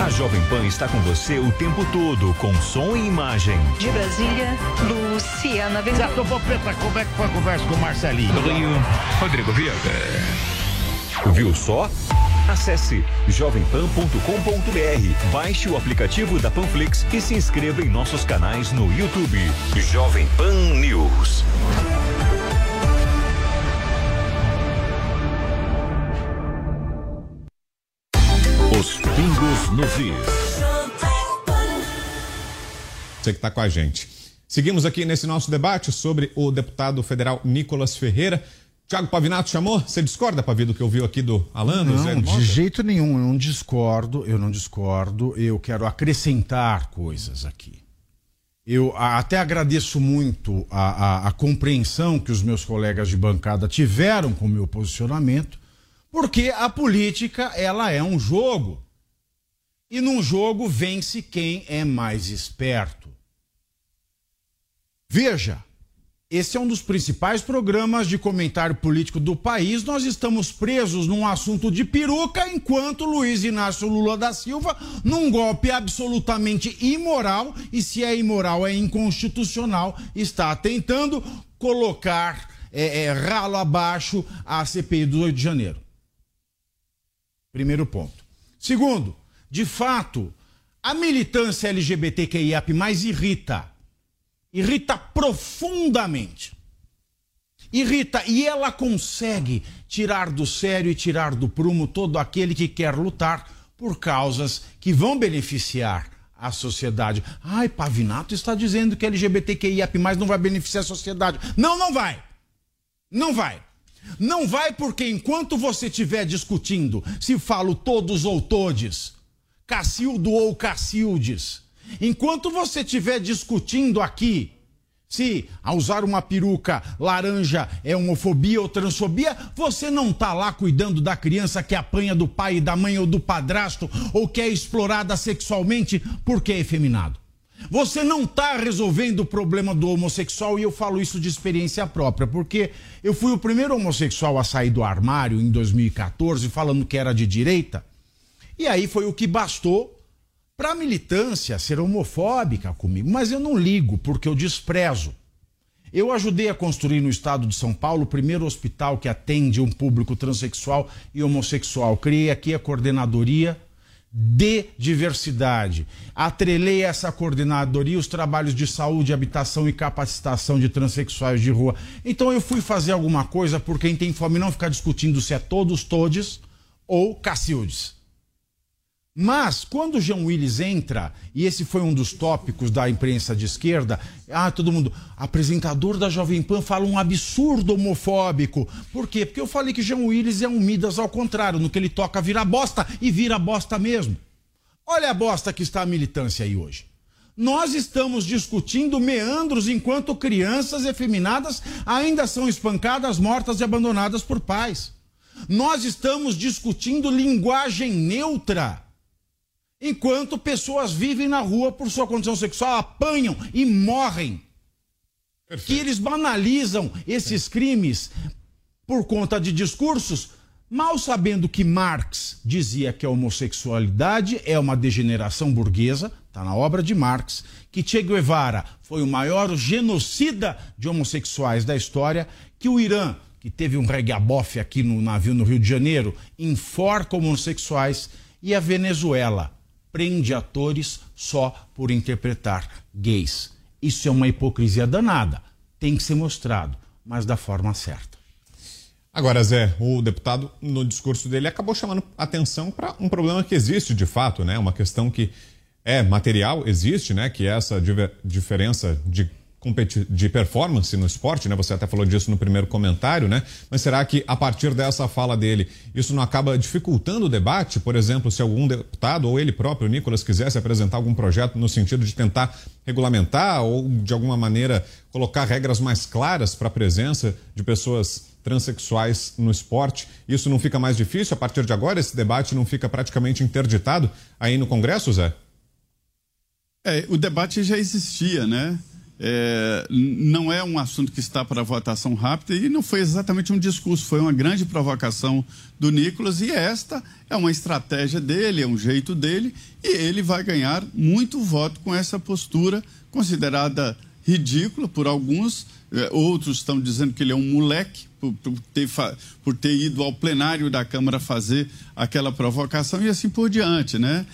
A 0.00 0.08
Jovem 0.08 0.40
Pan 0.46 0.64
está 0.64 0.88
com 0.88 0.98
você 1.00 1.38
o 1.38 1.52
tempo 1.52 1.84
todo, 1.92 2.32
com 2.38 2.54
som 2.62 2.96
e 2.96 3.06
imagem. 3.06 3.58
De 3.78 3.90
Brasília, 3.90 4.56
Luciana 4.88 5.82
Ventura. 5.82 6.06
Certo, 6.06 6.24
Popeta, 6.24 6.72
como 6.72 6.98
é 6.98 7.04
que 7.04 7.12
foi 7.12 7.26
a 7.26 7.28
conversa 7.28 7.66
com 7.66 7.74
o 7.74 7.78
Marcelinho? 7.78 8.32
Do 8.32 8.40
Rio, 8.40 8.70
Rodrigo 9.20 9.52
Viega. 9.52 9.74
Viu 11.34 11.54
só? 11.54 11.90
Acesse 12.48 13.04
jovempan.com.br, 13.28 15.30
baixe 15.30 15.68
o 15.68 15.76
aplicativo 15.76 16.38
da 16.38 16.50
Panflix 16.50 17.04
e 17.12 17.20
se 17.20 17.34
inscreva 17.34 17.82
em 17.82 17.90
nossos 17.90 18.24
canais 18.24 18.72
no 18.72 18.90
YouTube. 18.96 19.38
Jovem 19.76 20.26
Pan 20.38 20.54
News. 20.76 21.44
Is. 29.78 30.60
Você 33.22 33.32
que 33.32 33.38
está 33.38 33.50
com 33.50 33.60
a 33.60 33.68
gente. 33.68 34.08
Seguimos 34.48 34.84
aqui 34.84 35.04
nesse 35.04 35.26
nosso 35.26 35.50
debate 35.50 35.92
sobre 35.92 36.32
o 36.34 36.50
deputado 36.50 37.02
federal 37.02 37.40
Nicolas 37.44 37.96
Ferreira. 37.96 38.42
Tiago 38.88 39.06
Pavinato 39.06 39.48
chamou? 39.48 39.78
Você 39.80 40.02
discorda, 40.02 40.42
Pavi, 40.42 40.64
do 40.64 40.74
que 40.74 40.82
ouviu 40.82 41.04
aqui 41.04 41.22
do 41.22 41.46
Alano? 41.54 41.96
Zé 41.98 42.14
Não, 42.16 42.22
Mota? 42.22 42.38
de 42.38 42.44
jeito 42.44 42.82
nenhum, 42.82 43.12
eu 43.12 43.18
não 43.24 43.36
discordo, 43.36 44.24
eu 44.26 44.36
não 44.38 44.50
discordo, 44.50 45.34
eu 45.36 45.58
quero 45.60 45.86
acrescentar 45.86 46.90
coisas 46.90 47.44
aqui. 47.44 47.78
Eu 48.66 48.92
até 48.96 49.38
agradeço 49.38 50.00
muito 50.00 50.66
a, 50.68 50.90
a- 51.24 51.28
a 51.28 51.32
compreensão 51.32 52.18
que 52.18 52.32
os 52.32 52.42
meus 52.42 52.64
colegas 52.64 53.08
de 53.08 53.16
bancada 53.16 53.68
tiveram 53.68 54.32
com 54.32 54.46
o 54.46 54.48
meu 54.48 54.66
posicionamento, 54.66 55.58
porque 56.10 56.52
a 56.56 56.68
política, 56.68 57.52
ela 57.54 57.92
é 57.92 58.02
um 58.02 58.18
jogo. 58.18 58.82
E 59.90 60.00
num 60.00 60.22
jogo 60.22 60.68
vence 60.68 61.20
quem 61.20 61.64
é 61.68 61.84
mais 61.84 62.28
esperto. 62.28 63.08
Veja, 65.08 65.64
esse 66.30 66.56
é 66.56 66.60
um 66.60 66.68
dos 66.68 66.80
principais 66.80 67.42
programas 67.42 68.06
de 68.06 68.16
comentário 68.16 68.76
político 68.76 69.18
do 69.18 69.34
país. 69.34 69.82
Nós 69.82 70.04
estamos 70.04 70.52
presos 70.52 71.08
num 71.08 71.26
assunto 71.26 71.72
de 71.72 71.84
peruca, 71.84 72.48
enquanto 72.48 73.04
Luiz 73.04 73.42
Inácio 73.42 73.88
Lula 73.88 74.16
da 74.16 74.32
Silva, 74.32 74.76
num 75.02 75.28
golpe 75.28 75.72
absolutamente 75.72 76.76
imoral, 76.80 77.52
e 77.72 77.82
se 77.82 78.04
é 78.04 78.16
imoral, 78.16 78.64
é 78.64 78.72
inconstitucional, 78.72 79.98
está 80.14 80.54
tentando 80.54 81.20
colocar 81.58 82.48
é, 82.72 83.06
é, 83.06 83.12
ralo 83.12 83.56
abaixo 83.56 84.24
a 84.46 84.64
CPI 84.64 85.06
do 85.06 85.22
8 85.22 85.34
de 85.34 85.42
janeiro. 85.42 85.80
Primeiro 87.50 87.84
ponto. 87.84 88.24
Segundo, 88.56 89.16
de 89.50 89.64
fato, 89.64 90.32
a 90.82 90.94
militância 90.94 91.68
LGBTQIAP 91.68 92.72
mais 92.72 93.04
irrita. 93.04 93.70
Irrita 94.52 94.96
profundamente. 94.96 96.56
Irrita 97.72 98.22
e 98.26 98.46
ela 98.46 98.72
consegue 98.72 99.62
tirar 99.86 100.30
do 100.30 100.46
sério 100.46 100.90
e 100.90 100.94
tirar 100.94 101.34
do 101.34 101.48
prumo 101.48 101.86
todo 101.86 102.18
aquele 102.18 102.54
que 102.54 102.68
quer 102.68 102.94
lutar 102.94 103.48
por 103.76 103.98
causas 103.98 104.62
que 104.80 104.92
vão 104.92 105.18
beneficiar 105.18 106.08
a 106.36 106.50
sociedade. 106.50 107.22
Ai, 107.42 107.68
Pavinato 107.68 108.34
está 108.34 108.54
dizendo 108.54 108.96
que 108.96 109.06
LGBTQIAP 109.06 109.98
não 110.18 110.26
vai 110.26 110.38
beneficiar 110.38 110.82
a 110.82 110.86
sociedade. 110.86 111.38
Não, 111.56 111.78
não 111.78 111.92
vai. 111.92 112.22
Não 113.10 113.34
vai. 113.34 113.62
Não 114.18 114.46
vai 114.46 114.72
porque 114.72 115.08
enquanto 115.08 115.58
você 115.58 115.86
estiver 115.86 116.24
discutindo 116.24 117.04
se 117.20 117.38
falo 117.38 117.74
todos 117.74 118.24
ou 118.24 118.40
todes, 118.40 119.12
Cacildo 119.70 120.32
ou 120.32 120.52
Cacildes, 120.56 121.62
enquanto 122.00 122.50
você 122.50 122.80
estiver 122.80 123.20
discutindo 123.20 124.00
aqui 124.00 124.50
se 125.08 125.48
ao 125.62 125.76
usar 125.76 126.02
uma 126.02 126.20
peruca 126.20 126.82
laranja 126.98 127.68
é 127.84 127.94
homofobia 127.94 128.60
ou 128.60 128.68
transfobia, 128.68 129.36
você 129.54 129.88
não 129.88 130.12
tá 130.12 130.34
lá 130.34 130.52
cuidando 130.52 131.00
da 131.00 131.16
criança 131.16 131.62
que 131.62 131.76
apanha 131.76 132.16
do 132.16 132.26
pai 132.26 132.56
e 132.56 132.60
da 132.60 132.74
mãe 132.74 132.98
ou 132.98 133.06
do 133.06 133.20
padrasto 133.20 133.88
ou 134.12 134.26
que 134.26 134.40
é 134.40 134.48
explorada 134.48 135.16
sexualmente 135.16 136.02
porque 136.24 136.52
é 136.52 136.58
efeminado. 136.58 137.20
Você 137.70 138.02
não 138.02 138.24
está 138.24 138.56
resolvendo 138.56 139.20
o 139.20 139.26
problema 139.26 139.72
do 139.72 139.88
homossexual 139.88 140.58
e 140.58 140.64
eu 140.64 140.72
falo 140.72 141.00
isso 141.00 141.20
de 141.20 141.28
experiência 141.28 141.86
própria, 141.86 142.26
porque 142.26 142.72
eu 143.04 143.14
fui 143.14 143.30
o 143.30 143.38
primeiro 143.38 143.76
homossexual 143.76 144.36
a 144.36 144.42
sair 144.42 144.70
do 144.70 144.82
armário 144.82 145.40
em 145.40 145.48
2014 145.48 146.48
falando 146.48 146.84
que 146.84 146.98
era 146.98 147.12
de 147.12 147.24
direita. 147.24 147.88
E 148.60 148.68
aí 148.68 148.86
foi 148.86 149.06
o 149.06 149.12
que 149.14 149.26
bastou 149.26 149.98
para 150.54 150.72
a 150.72 150.74
militância 150.74 151.58
ser 151.58 151.80
homofóbica 151.80 152.74
comigo, 152.74 153.08
mas 153.08 153.32
eu 153.32 153.40
não 153.40 153.56
ligo 153.56 153.96
porque 153.96 154.28
eu 154.28 154.34
desprezo. 154.34 155.14
Eu 155.90 156.12
ajudei 156.12 156.50
a 156.50 156.54
construir 156.54 157.00
no 157.00 157.08
estado 157.08 157.46
de 157.46 157.54
São 157.54 157.72
Paulo 157.72 158.02
o 158.02 158.06
primeiro 158.06 158.44
hospital 158.44 158.98
que 158.98 159.08
atende 159.08 159.62
um 159.62 159.72
público 159.72 160.14
transexual 160.14 160.90
e 161.14 161.22
homossexual. 161.22 161.96
Criei 161.96 162.30
aqui 162.30 162.52
a 162.52 162.58
coordenadoria 162.58 163.58
de 164.12 164.66
diversidade. 164.76 165.86
Atrelei 166.14 166.82
essa 166.82 167.10
coordenadoria 167.10 167.98
os 167.98 168.06
trabalhos 168.06 168.54
de 168.54 168.66
saúde, 168.66 169.14
habitação 169.14 169.66
e 169.66 169.72
capacitação 169.72 170.60
de 170.60 170.68
transexuais 170.68 171.40
de 171.40 171.50
rua. 171.50 171.74
Então 172.04 172.30
eu 172.30 172.42
fui 172.42 172.60
fazer 172.60 172.92
alguma 172.92 173.24
coisa 173.24 173.58
por 173.58 173.78
quem 173.78 173.96
tem 173.96 174.12
fome 174.12 174.38
não 174.38 174.52
ficar 174.52 174.68
discutindo 174.68 175.18
se 175.18 175.32
é 175.32 175.38
todos, 175.38 175.82
todes 175.82 176.40
ou 176.86 177.14
Cacildes. 177.14 177.98
Mas 179.16 179.64
quando 179.64 179.96
o 179.96 180.00
João 180.00 180.26
Willis 180.26 180.60
entra, 180.60 181.12
e 181.34 181.44
esse 181.44 181.64
foi 181.64 181.80
um 181.80 181.92
dos 181.92 182.12
tópicos 182.12 182.70
da 182.70 182.88
imprensa 182.88 183.34
de 183.34 183.44
esquerda, 183.44 183.98
ah, 184.30 184.52
todo 184.52 184.70
mundo, 184.70 184.92
apresentador 185.16 185.98
da 185.98 186.08
Jovem 186.08 186.40
Pan 186.40 186.62
fala 186.62 186.86
um 186.86 186.96
absurdo 186.96 187.74
homofóbico. 187.74 188.68
Por 188.92 189.08
quê? 189.08 189.26
Porque 189.26 189.40
eu 189.40 189.48
falei 189.48 189.74
que 189.74 189.82
João 189.82 190.06
Willis 190.06 190.42
é 190.42 190.48
um 190.48 190.60
Midas 190.60 190.96
ao 190.96 191.08
contrário, 191.08 191.58
no 191.58 191.68
que 191.68 191.76
ele 191.76 191.88
toca 191.88 192.22
vira 192.22 192.44
bosta 192.44 192.86
e 193.00 193.10
vira 193.10 193.36
bosta 193.36 193.80
mesmo. 193.80 194.16
Olha 194.86 195.10
a 195.10 195.14
bosta 195.14 195.52
que 195.52 195.64
está 195.64 195.82
a 195.82 195.86
militância 195.86 196.44
aí 196.44 196.56
hoje. 196.56 196.86
Nós 197.36 197.74
estamos 197.74 198.24
discutindo 198.24 199.00
meandros 199.00 199.66
enquanto 199.66 200.14
crianças 200.14 200.84
efeminadas 200.84 201.62
ainda 201.84 202.28
são 202.28 202.48
espancadas, 202.48 203.18
mortas 203.18 203.58
e 203.58 203.64
abandonadas 203.64 204.22
por 204.22 204.38
pais. 204.38 204.92
Nós 205.48 205.84
estamos 205.84 206.36
discutindo 206.36 207.10
linguagem 207.10 207.92
neutra 207.92 208.89
enquanto 209.80 210.36
pessoas 210.36 210.92
vivem 210.92 211.26
na 211.26 211.40
rua 211.40 211.72
por 211.72 211.90
sua 211.90 212.06
condição 212.06 212.36
sexual, 212.36 212.78
apanham 212.78 213.36
e 213.54 213.64
morrem. 213.64 214.42
Que 215.64 215.78
eles 215.78 215.98
banalizam 215.98 216.92
esses 217.06 217.48
crimes 217.48 218.10
por 218.86 219.04
conta 219.04 219.40
de 219.40 219.50
discursos, 219.52 220.30
mal 220.68 220.98
sabendo 220.98 221.48
que 221.48 221.64
Marx 221.64 222.40
dizia 222.44 222.92
que 222.92 223.06
a 223.06 223.10
homossexualidade 223.10 224.40
é 224.44 224.58
uma 224.58 224.76
degeneração 224.76 225.52
burguesa, 225.52 226.12
está 226.28 226.44
na 226.44 226.54
obra 226.54 226.82
de 226.82 226.94
Marx, 226.94 227.44
que 227.72 227.82
Che 227.82 228.02
Guevara 228.02 228.64
foi 228.82 229.02
o 229.02 229.06
maior 229.06 229.56
genocida 229.56 230.56
de 230.78 230.88
homossexuais 230.88 231.64
da 231.64 231.74
história, 231.74 232.28
que 232.58 232.68
o 232.68 232.78
Irã, 232.78 233.16
que 233.40 233.50
teve 233.50 233.76
um 233.76 233.86
regabofe 233.86 234.60
aqui 234.60 234.82
no 234.82 235.00
navio 235.00 235.34
no 235.34 235.42
Rio 235.42 235.58
de 235.58 235.68
Janeiro, 235.68 236.14
enforca 236.38 237.16
homossexuais, 237.16 238.10
e 238.42 238.54
a 238.54 238.60
Venezuela 238.60 239.59
prende 239.92 240.34
atores 240.34 241.00
só 241.14 241.68
por 241.74 241.90
interpretar 241.90 242.68
gays. 242.94 243.52
Isso 243.82 244.08
é 244.08 244.10
uma 244.10 244.28
hipocrisia 244.28 244.86
danada. 244.86 245.42
Tem 245.78 245.96
que 245.96 246.02
ser 246.02 246.14
mostrado, 246.14 246.76
mas 247.04 247.24
da 247.24 247.36
forma 247.36 247.72
certa. 247.74 248.18
Agora, 249.12 249.42
Zé, 249.42 249.74
o 249.80 250.00
deputado, 250.00 250.50
no 250.60 250.84
discurso 250.84 251.28
dele, 251.28 251.48
acabou 251.48 251.74
chamando 251.74 252.02
atenção 252.16 252.70
para 252.70 252.94
um 253.00 253.08
problema 253.08 253.42
que 253.42 253.54
existe 253.54 253.92
de 253.92 254.06
fato, 254.06 254.44
né? 254.44 254.56
Uma 254.56 254.72
questão 254.72 255.10
que 255.10 255.30
é 255.84 256.02
material, 256.02 256.62
existe, 256.66 257.12
né? 257.12 257.28
Que 257.28 257.46
é 257.46 257.56
essa 257.56 257.82
diferença 258.24 259.00
de, 259.04 259.28
de 260.08 260.28
performance 260.30 260.96
no 260.96 261.06
esporte, 261.06 261.46
né? 261.46 261.54
Você 261.54 261.74
até 261.74 261.86
falou 261.86 262.06
disso 262.06 262.30
no 262.30 262.38
primeiro 262.38 262.66
comentário, 262.66 263.28
né? 263.28 263.42
Mas 263.70 263.82
será 263.82 264.02
que 264.04 264.24
a 264.26 264.34
partir 264.34 264.72
dessa 264.72 265.06
fala 265.06 265.36
dele, 265.36 265.68
isso 265.94 266.14
não 266.14 266.22
acaba 266.22 266.56
dificultando 266.56 267.26
o 267.26 267.28
debate? 267.28 267.78
Por 267.78 267.94
exemplo, 267.94 268.30
se 268.30 268.40
algum 268.40 268.66
deputado 268.66 269.28
ou 269.28 269.38
ele 269.38 269.52
próprio, 269.52 269.86
o 269.86 269.90
Nicolas, 269.90 270.22
quisesse 270.22 270.56
apresentar 270.56 270.96
algum 270.96 271.12
projeto 271.12 271.58
no 271.58 271.68
sentido 271.68 272.06
de 272.06 272.14
tentar 272.14 272.58
regulamentar 272.86 273.62
ou 273.62 273.86
de 273.86 274.14
alguma 274.14 274.36
maneira 274.36 274.84
colocar 275.12 275.44
regras 275.44 275.78
mais 275.78 276.06
claras 276.06 276.54
para 276.54 276.68
a 276.68 276.70
presença 276.70 277.36
de 277.54 277.62
pessoas 277.62 278.30
transexuais 278.42 279.34
no 279.36 279.50
esporte, 279.50 280.08
isso 280.26 280.48
não 280.48 280.58
fica 280.58 280.78
mais 280.78 280.96
difícil 280.96 281.34
a 281.34 281.36
partir 281.36 281.66
de 281.66 281.72
agora? 281.74 282.00
Esse 282.00 282.16
debate 282.16 282.54
não 282.54 282.64
fica 282.64 282.88
praticamente 282.88 283.44
interditado 283.44 284.10
aí 284.38 284.56
no 284.56 284.66
Congresso, 284.66 285.12
Zé? 285.12 285.34
É, 286.84 287.04
o 287.10 287.18
debate 287.18 287.62
já 287.62 287.76
existia, 287.76 288.46
né? 288.46 288.78
É, 289.22 289.86
não 289.90 290.50
é 290.50 290.64
um 290.64 290.78
assunto 290.78 291.12
que 291.12 291.20
está 291.20 291.44
para 291.44 291.62
votação 291.62 292.14
rápida 292.14 292.54
e 292.54 292.70
não 292.70 292.80
foi 292.80 293.00
exatamente 293.00 293.52
um 293.52 293.58
discurso, 293.58 294.06
foi 294.06 294.18
uma 294.18 294.32
grande 294.32 294.64
provocação 294.64 295.44
do 295.78 295.90
Nicolas 295.90 296.40
e 296.40 296.50
esta 296.50 297.02
é 297.28 297.36
uma 297.36 297.50
estratégia 297.50 298.18
dele, 298.18 298.62
é 298.62 298.66
um 298.66 298.78
jeito 298.78 299.14
dele 299.14 299.54
e 299.84 299.88
ele 299.88 300.22
vai 300.22 300.42
ganhar 300.42 300.82
muito 300.94 301.38
voto 301.38 301.78
com 301.80 301.94
essa 301.94 302.18
postura 302.18 302.82
considerada 303.10 303.94
ridícula 304.26 304.88
por 304.88 305.06
alguns, 305.06 305.66
é, 305.92 306.08
outros 306.12 306.56
estão 306.58 306.80
dizendo 306.80 307.12
que 307.12 307.22
ele 307.22 307.32
é 307.32 307.36
um 307.36 307.52
moleque 307.52 308.06
por, 308.18 308.32
por 308.32 308.58
ter, 308.72 308.88
por 309.44 309.54
ter 309.54 309.74
ido 309.74 310.02
ao 310.02 310.14
plenário 310.14 310.70
da 310.70 310.84
Câmara 310.84 311.20
fazer 311.20 311.68
aquela 311.94 312.32
provocação 312.32 313.02
e 313.02 313.08
assim 313.08 313.28
por 313.28 313.50
diante, 313.50 313.98
né? 313.98 314.24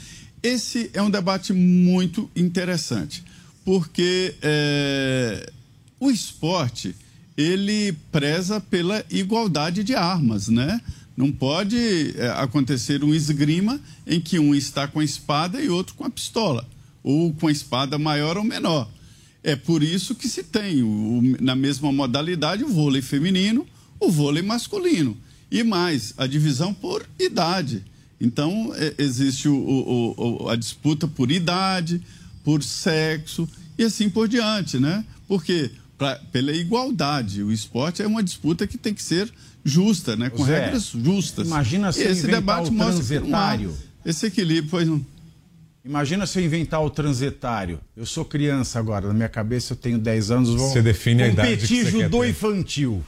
Esse 0.43 0.91
é 0.93 1.03
um 1.03 1.11
debate 1.11 1.53
muito 1.53 2.31
interessante, 2.37 3.25
porque 3.67 4.37
é, 4.43 5.51
o 5.99 6.09
esporte 6.09 6.95
ele 7.37 7.93
preza 8.13 8.61
pela 8.61 9.05
igualdade 9.11 9.83
de 9.83 9.93
armas, 9.93 10.47
né? 10.47 10.81
Não 11.17 11.33
pode 11.33 12.15
é, 12.17 12.29
acontecer 12.37 13.03
um 13.03 13.13
esgrima 13.13 13.81
em 14.07 14.21
que 14.21 14.39
um 14.39 14.55
está 14.55 14.87
com 14.87 15.01
a 15.01 15.05
espada 15.05 15.61
e 15.61 15.69
outro 15.69 15.97
com 15.97 16.05
a 16.05 16.11
pistola, 16.11 16.65
ou 17.03 17.33
com 17.35 17.49
a 17.49 17.53
espada 17.53 17.99
maior 17.99 18.39
ou 18.39 18.45
menor. 18.45 18.89
É 19.43 19.57
por 19.57 19.83
isso 19.83 20.15
que 20.15 20.29
se 20.29 20.45
tem, 20.45 20.85
o, 20.85 21.37
na 21.41 21.57
mesma 21.57 21.91
modalidade, 21.91 22.63
o 22.63 22.69
vôlei 22.69 23.03
feminino, 23.03 23.67
o 23.99 24.13
vôlei 24.13 24.45
masculino. 24.45 25.17
E 25.51 25.65
mais, 25.65 26.15
a 26.17 26.29
divisão 26.29 26.73
por 26.73 27.05
idade. 27.19 27.85
Então, 28.21 28.73
é, 28.77 28.95
existe 28.97 29.49
o, 29.49 30.15
o, 30.17 30.49
a 30.49 30.55
disputa 30.55 31.09
por 31.09 31.33
idade, 31.33 32.01
por 32.47 32.63
sexo 32.63 33.49
e 33.77 33.83
assim 33.83 34.09
por 34.09 34.29
diante, 34.29 34.79
né? 34.79 35.05
Porque 35.27 35.69
pra, 35.99 36.15
pela 36.31 36.53
igualdade, 36.53 37.43
o 37.43 37.51
esporte 37.51 38.01
é 38.01 38.07
uma 38.07 38.23
disputa 38.23 38.69
que 38.69 38.79
tem 38.79 38.95
que 38.95 39.03
ser 39.03 39.29
justa, 39.65 40.15
né? 40.15 40.31
Com 40.31 40.45
Zé, 40.45 40.61
regras 40.61 40.93
justas. 40.95 41.45
Imagina 41.45 41.93
se 41.93 42.05
esse 42.05 42.25
debate 42.25 42.71
o 42.71 42.77
transetário. 42.77 43.71
que 43.71 44.09
há 44.09 44.11
esse 44.11 44.27
equilíbrio, 44.27 44.71
pois 44.71 44.87
não. 44.87 45.05
Imagina 45.85 46.25
se 46.25 46.39
eu 46.39 46.45
inventar 46.45 46.81
o 46.85 46.89
transetário. 46.89 47.81
Eu 47.97 48.07
sou 48.07 48.25
criança 48.25 48.79
agora, 48.79 49.09
na 49.09 49.15
minha 49.15 49.29
cabeça 49.29 49.73
eu 49.73 49.77
tenho 49.77 49.99
10 49.99 50.31
anos. 50.31 50.51
Vou 50.51 50.71
Você 50.71 50.81
define 50.81 51.25
a 51.25 51.29
idade 51.29 51.49
que 51.49 51.57
competir 51.57 51.85
você 51.85 51.91
quer 51.91 52.03
judô 52.05 52.25
infantil. 52.25 53.05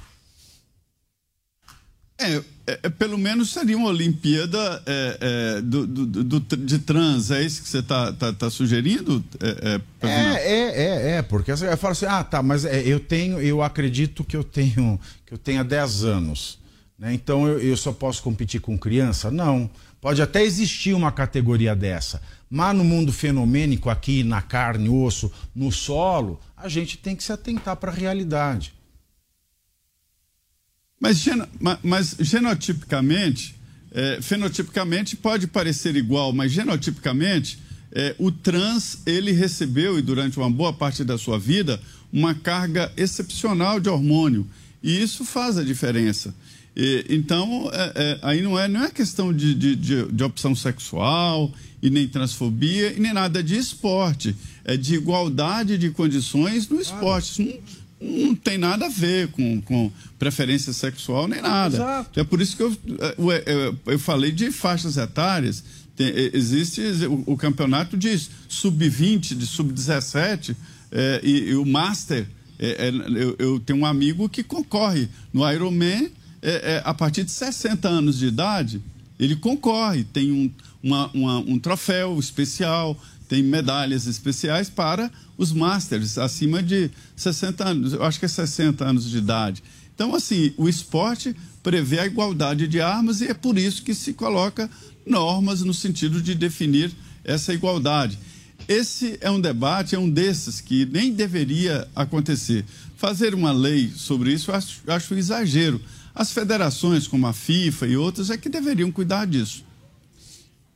É, 2.18 2.43
é, 2.71 2.81
é, 2.85 2.89
pelo 2.89 3.16
menos 3.19 3.51
seria 3.53 3.77
uma 3.77 3.89
Olimpíada 3.89 4.83
é, 4.87 5.19
é, 5.57 5.61
do, 5.62 5.87
do- 5.87 6.25
do- 6.41 6.57
de 6.57 6.79
trans, 6.79 7.31
é 7.31 7.43
isso 7.43 7.62
que 7.62 7.69
você 7.69 7.79
está 7.79 8.12
tá, 8.12 8.33
tá 8.33 8.51
sugerindo? 8.51 9.25
É, 9.41 9.81
é? 10.03 10.11
É, 10.11 10.83
é, 10.83 11.11
é, 11.19 11.23
porque 11.23 11.51
eu 11.51 11.57
falo 11.77 11.93
assim, 11.93 12.07
ah, 12.07 12.23
tá, 12.23 12.43
mas 12.43 12.64
eu 12.64 13.01
tenho, 13.01 13.41
eu 13.41 13.62
acredito 13.62 14.23
que 14.25 14.37
eu 14.37 14.45
tenho, 14.45 15.01
que 15.27 15.35
eu 15.35 15.39
tenha 15.39 15.64
10 15.64 16.05
anos, 16.05 16.59
né? 16.99 17.12
Então 17.14 17.47
eu, 17.47 17.59
eu 17.61 17.77
só 17.77 17.93
posso 17.93 18.23
competir 18.23 18.61
com 18.61 18.77
criança? 18.79 19.31
Não. 19.31 19.71
Pode 20.01 20.23
até 20.23 20.45
existir 20.45 20.95
uma 20.95 21.11
categoria 21.11 21.75
dessa, 21.75 22.23
mas 22.49 22.77
no 22.77 22.85
mundo 22.85 23.12
fenomênico 23.12 23.91
aqui, 23.91 24.23
na 24.23 24.41
carne, 24.41 24.89
osso, 24.89 25.31
no 25.55 25.73
solo, 25.73 26.39
a 26.57 26.69
gente 26.69 26.97
tem 26.97 27.16
que 27.16 27.25
se 27.25 27.33
atentar 27.33 27.75
para 27.77 27.91
a 27.91 27.95
realidade. 27.95 28.73
Mas, 31.01 31.18
geno- 31.18 31.46
ma- 31.61 31.78
mas 31.82 32.16
genotipicamente, 32.20 33.55
é, 33.92 34.18
fenotipicamente 34.20 35.16
pode 35.16 35.46
parecer 35.46 35.96
igual, 35.96 36.32
mas 36.32 36.53
genotipicamente, 36.53 37.59
é, 37.92 38.14
o 38.18 38.30
trans 38.30 38.99
ele 39.07 39.32
recebeu, 39.32 39.99
e 39.99 40.03
durante 40.03 40.36
uma 40.38 40.51
boa 40.51 40.72
parte 40.72 41.05
da 41.05 41.16
sua 41.16 41.38
vida, 41.38 41.80
uma 42.12 42.34
carga 42.34 42.92
excepcional 42.96 43.78
de 43.80 43.88
hormônio. 43.88 44.46
E 44.82 45.01
isso 45.01 45.24
faz 45.24 45.57
a 45.57 45.64
diferença. 45.64 46.34
E, 46.76 47.05
então, 47.09 47.70
é, 47.72 47.92
é, 47.94 48.18
aí 48.22 48.42
não 48.42 48.59
é, 48.59 48.68
não 48.68 48.84
é 48.84 48.90
questão 48.90 49.32
de, 49.32 49.55
de, 49.55 49.74
de, 49.76 50.12
de 50.12 50.24
opção 50.24 50.55
sexual, 50.55 51.53
e 51.80 51.90
nem 51.90 52.09
transfobia, 52.09 52.92
e 52.92 52.99
nem 53.01 53.12
nada 53.12 53.42
de 53.42 53.57
esporte. 53.57 54.34
É 54.64 54.76
de 54.76 54.94
igualdade 54.94 55.78
de 55.78 55.90
condições 55.90 56.68
no 56.68 56.80
esporte. 56.80 57.30
Isso 57.30 57.42
não, 57.42 57.59
não 58.01 58.34
tem 58.34 58.57
nada 58.59 58.86
a 58.86 58.88
ver 58.88 59.28
com, 59.28 59.61
com 59.62 59.90
preferência 60.18 60.72
sexual 60.72 61.26
nem 61.28 61.40
nada. 61.42 61.76
Exato. 61.76 62.20
É 62.20 62.24
por 62.24 62.40
isso 62.40 62.57
que 62.57 62.62
eu, 62.62 62.76
eu, 63.18 63.30
eu- 63.32 63.78
eu 63.86 63.99
falei 63.99 64.30
de 64.32 64.51
faixas 64.53 64.96
etárias. 64.96 65.64
Tem- 65.96 66.09
eh, 66.09 66.30
existe 66.32 66.80
o, 67.07 67.24
o 67.26 67.36
campeonato 67.36 67.96
de 67.96 68.16
sub-20, 68.49 69.34
de 69.36 69.46
sub-17 69.46 70.55
eh, 70.92 71.20
e, 71.24 71.30
e 71.51 71.55
o 71.55 71.64
Master. 71.66 72.26
eh, 72.59 72.76
eh, 72.88 72.92
eu, 73.22 73.36
eu 73.38 73.61
tenho 73.61 73.80
um 73.80 73.86
amigo 73.86 74.28
que 74.28 74.42
concorre 74.42 75.09
no 75.32 75.49
Ironman 75.51 76.11
a 76.84 76.94
partir 76.94 77.24
de 77.24 77.32
60 77.32 77.88
anos 77.88 78.18
de 78.18 78.26
idade. 78.26 78.80
Ele 79.18 79.34
concorre, 79.34 80.05
tem 80.05 80.30
um, 80.30 80.49
uma- 80.80 81.11
uma- 81.12 81.38
um 81.40 81.59
troféu 81.59 82.16
especial, 82.20 82.96
tem 83.29 83.43
medalhas 83.43 84.07
especiais 84.07 84.70
para 84.70 85.11
os 85.37 85.53
Masters 85.53 86.16
acima 86.16 86.62
de 86.62 86.91
60 87.14 87.68
anos, 87.68 87.93
eu 87.93 88.03
acho 88.03 88.18
que 88.18 88.24
é 88.24 88.29
60 88.29 88.85
anos 88.85 89.09
de 89.09 89.18
idade. 89.18 89.62
Então, 89.95 90.14
assim, 90.14 90.53
o 90.57 90.68
esporte 90.68 91.35
prevê 91.62 91.99
a 91.99 92.07
igualdade 92.07 92.66
de 92.66 92.81
armas 92.81 93.20
e 93.20 93.26
é 93.26 93.35
por 93.35 93.59
isso 93.59 93.83
que 93.83 93.95
se 93.95 94.12
coloca 94.12 94.70
normas 95.05 95.62
no 95.62 95.74
sentido 95.74 96.22
de 96.22 96.35
definir 96.35 96.93
essa 97.24 97.53
igualdade. 97.53 98.18
Esse 98.66 99.18
é 99.20 99.31
um 99.31 99.41
debate, 99.41 99.95
é 99.95 99.99
um 99.99 100.09
desses 100.09 100.61
que 100.61 100.87
nem 100.87 101.12
deveria 101.12 101.89
acontecer. 101.95 102.64
Fazer 102.97 103.35
uma 103.35 103.53
lei 103.53 103.91
sobre 103.95 104.33
isso 104.33 104.51
eu 104.51 104.55
acho, 104.55 104.81
acho 104.87 105.14
exagero. 105.14 105.81
As 106.14 106.33
federações, 106.33 107.07
como 107.07 107.26
a 107.26 107.33
FIFA 107.33 107.87
e 107.87 107.97
outras, 107.97 108.31
é 108.31 108.37
que 108.37 108.49
deveriam 108.49 108.91
cuidar 108.91 109.26
disso. 109.26 109.64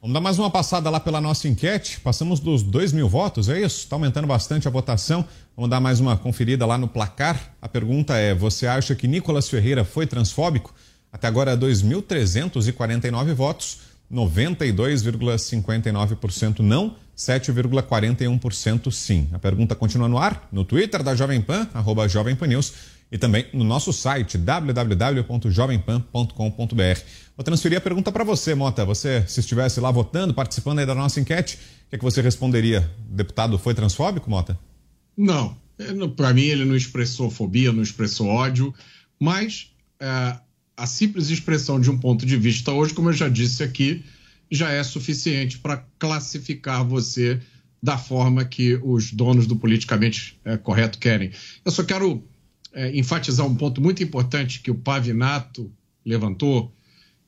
Vamos 0.03 0.13
dar 0.15 0.21
mais 0.21 0.37
uma 0.37 0.51
passada 0.51 0.91
lá 0.91 0.99
pela 0.99 1.21
nossa 1.21 1.47
enquete. 1.47 2.01
Passamos 2.01 2.41
dos 2.41 2.65
2 2.65 2.93
mil 2.93 3.09
votos, 3.09 3.49
é 3.49 3.61
isso? 3.61 3.85
Está 3.85 3.95
aumentando 3.95 4.27
bastante 4.27 4.67
a 4.67 4.71
votação. 4.71 5.25
Vamos 5.55 5.71
dar 5.71 5.79
mais 5.79 6.01
uma 6.01 6.17
conferida 6.17 6.67
lá 6.67 6.77
no 6.77 6.89
placar. 6.89 7.55
A 7.63 7.69
pergunta 7.69 8.17
é: 8.17 8.35
você 8.35 8.67
acha 8.67 8.97
que 8.97 9.07
Nicolas 9.07 9.49
Ferreira 9.49 9.85
foi 9.85 10.05
transfóbico? 10.05 10.75
Até 11.13 11.29
agora, 11.29 11.57
2.349 11.57 13.33
votos, 13.33 13.79
92,59% 14.13 16.59
não, 16.59 16.97
7,41% 17.17 18.91
sim. 18.91 19.29
A 19.33 19.39
pergunta 19.39 19.77
continua 19.77 20.09
no 20.09 20.19
ar, 20.19 20.49
no 20.51 20.65
Twitter 20.65 21.01
da 21.01 21.15
Jovem 21.15 21.41
Pan, 21.41 21.69
arroba 21.73 22.09
Jovem 22.09 22.35
Pan 22.35 22.49
News, 22.49 22.73
e 23.13 23.19
também 23.19 23.47
no 23.53 23.63
nosso 23.63 23.93
site 23.93 24.39
www.jovempan.com.br. 24.39 27.01
Vou 27.37 27.45
transferir 27.45 27.77
a 27.77 27.81
pergunta 27.81 28.11
para 28.11 28.25
você, 28.25 28.55
Mota. 28.55 28.87
Você, 28.87 29.23
se 29.29 29.41
estivesse 29.41 29.79
lá 29.81 29.91
votando, 29.91 30.33
participando 30.33 30.79
aí 30.79 30.87
da 30.87 30.95
nossa 30.95 31.21
enquete, 31.21 31.57
o 31.57 31.59
que, 31.91 31.97
é 31.97 31.99
que 31.99 32.05
você 32.05 32.23
responderia? 32.23 32.91
O 33.11 33.15
deputado 33.15 33.59
foi 33.59 33.75
transfóbico, 33.75 34.31
Mota? 34.31 34.59
Não, 35.15 35.55
para 36.17 36.33
mim 36.33 36.45
ele 36.45 36.65
não 36.65 36.75
expressou 36.75 37.31
fobia, 37.31 37.71
não 37.71 37.83
expressou 37.83 38.29
ódio, 38.29 38.75
mas 39.21 39.75
é, 40.01 40.39
a 40.75 40.87
simples 40.87 41.29
expressão 41.29 41.79
de 41.79 41.91
um 41.91 41.99
ponto 41.99 42.25
de 42.25 42.39
vista 42.39 42.73
hoje, 42.73 42.95
como 42.95 43.11
eu 43.11 43.13
já 43.13 43.29
disse 43.29 43.63
aqui, 43.63 44.03
já 44.51 44.71
é 44.71 44.83
suficiente 44.83 45.59
para 45.59 45.85
classificar 45.99 46.83
você 46.83 47.39
da 47.83 47.99
forma 47.99 48.43
que 48.45 48.79
os 48.83 49.13
donos 49.13 49.47
do 49.47 49.57
politicamente 49.57 50.39
é, 50.45 50.57
correto 50.57 50.99
querem. 50.99 51.33
Eu 51.65 51.73
só 51.73 51.83
quero 51.83 52.25
é, 52.73 52.97
enfatizar 52.97 53.47
um 53.47 53.55
ponto 53.55 53.81
muito 53.81 54.03
importante 54.03 54.61
que 54.61 54.71
o 54.71 54.75
Pavinato 54.75 55.71
levantou, 56.05 56.75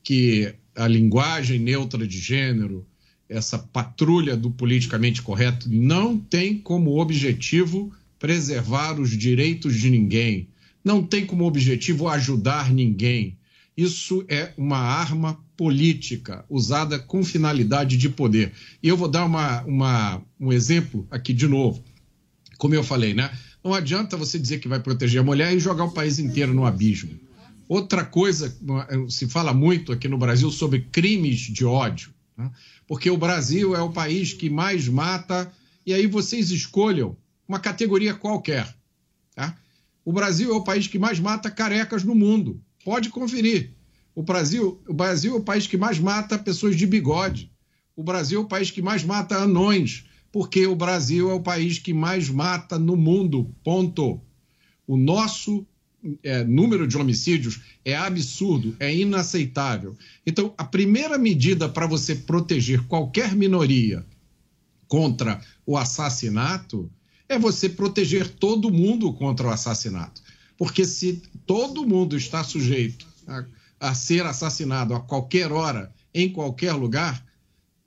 que 0.03 0.53
a 0.75 0.87
linguagem 0.87 1.59
neutra 1.59 2.07
de 2.07 2.19
gênero, 2.19 2.85
essa 3.29 3.57
patrulha 3.57 4.35
do 4.35 4.51
politicamente 4.51 5.21
correto, 5.21 5.67
não 5.69 6.17
tem 6.17 6.57
como 6.57 6.99
objetivo 6.99 7.91
preservar 8.19 8.99
os 8.99 9.11
direitos 9.11 9.75
de 9.75 9.89
ninguém, 9.89 10.47
não 10.83 11.01
tem 11.01 11.25
como 11.25 11.45
objetivo 11.45 12.07
ajudar 12.07 12.71
ninguém. 12.71 13.37
Isso 13.75 14.23
é 14.27 14.53
uma 14.57 14.77
arma 14.77 15.43
política 15.57 16.45
usada 16.49 16.99
com 16.99 17.23
finalidade 17.23 17.97
de 17.97 18.09
poder. 18.09 18.53
E 18.81 18.87
eu 18.87 18.95
vou 18.95 19.07
dar 19.07 19.25
uma, 19.25 19.63
uma, 19.63 20.21
um 20.39 20.51
exemplo 20.51 21.07
aqui 21.09 21.33
de 21.33 21.47
novo. 21.47 21.83
Como 22.57 22.73
eu 22.73 22.83
falei, 22.83 23.13
né? 23.13 23.31
Não 23.65 23.73
adianta 23.73 24.15
você 24.15 24.37
dizer 24.37 24.59
que 24.59 24.67
vai 24.67 24.79
proteger 24.79 25.21
a 25.21 25.23
mulher 25.23 25.51
e 25.51 25.59
jogar 25.59 25.85
o 25.85 25.91
país 25.91 26.19
inteiro 26.19 26.53
no 26.53 26.67
abismo. 26.67 27.19
Outra 27.67 28.05
coisa, 28.05 28.55
se 29.09 29.27
fala 29.27 29.55
muito 29.55 29.91
aqui 29.91 30.07
no 30.07 30.19
Brasil 30.19 30.51
sobre 30.51 30.81
crimes 30.81 31.39
de 31.39 31.65
ódio, 31.65 32.13
né? 32.37 32.51
porque 32.87 33.09
o 33.09 33.17
Brasil 33.17 33.75
é 33.75 33.81
o 33.81 33.91
país 33.91 34.33
que 34.33 34.51
mais 34.51 34.87
mata, 34.87 35.51
e 35.83 35.95
aí 35.95 36.05
vocês 36.05 36.51
escolham 36.51 37.17
uma 37.47 37.57
categoria 37.57 38.13
qualquer. 38.13 38.71
Tá? 39.33 39.57
O 40.05 40.13
Brasil 40.13 40.51
é 40.51 40.55
o 40.55 40.63
país 40.63 40.85
que 40.85 40.99
mais 40.99 41.19
mata 41.19 41.49
carecas 41.49 42.03
no 42.03 42.13
mundo. 42.13 42.61
Pode 42.83 43.09
conferir. 43.09 43.71
O 44.13 44.21
Brasil, 44.21 44.79
o 44.87 44.93
Brasil 44.93 45.33
é 45.33 45.39
o 45.39 45.43
país 45.43 45.65
que 45.65 45.75
mais 45.75 45.97
mata 45.97 46.37
pessoas 46.37 46.75
de 46.75 46.85
bigode. 46.85 47.51
O 47.95 48.03
Brasil 48.03 48.41
é 48.41 48.43
o 48.43 48.47
país 48.47 48.69
que 48.69 48.83
mais 48.83 49.03
mata 49.03 49.37
anões, 49.37 50.05
porque 50.35 50.67
o 50.67 50.75
Brasil 50.75 51.31
é 51.31 51.33
o 51.33 51.39
país 51.39 51.79
que 51.79 51.93
mais 51.93 52.29
mata 52.29 52.77
no 52.77 52.97
mundo. 52.97 53.55
Ponto. 53.63 54.19
O 54.85 54.97
nosso 54.97 55.65
é, 56.21 56.43
número 56.43 56.85
de 56.85 56.97
homicídios 56.97 57.61
é 57.85 57.95
absurdo, 57.95 58.75
é 58.77 58.93
inaceitável. 58.93 59.95
Então, 60.27 60.53
a 60.57 60.65
primeira 60.65 61.17
medida 61.17 61.69
para 61.69 61.87
você 61.87 62.15
proteger 62.15 62.85
qualquer 62.85 63.33
minoria 63.33 64.05
contra 64.89 65.39
o 65.65 65.77
assassinato 65.77 66.91
é 67.29 67.39
você 67.39 67.69
proteger 67.69 68.27
todo 68.27 68.69
mundo 68.69 69.13
contra 69.13 69.47
o 69.47 69.51
assassinato. 69.51 70.21
Porque 70.57 70.83
se 70.83 71.21
todo 71.45 71.87
mundo 71.87 72.17
está 72.17 72.43
sujeito 72.43 73.07
a, 73.25 73.45
a 73.79 73.95
ser 73.95 74.25
assassinado 74.25 74.93
a 74.93 74.99
qualquer 74.99 75.53
hora, 75.53 75.93
em 76.13 76.29
qualquer 76.29 76.73
lugar, 76.73 77.24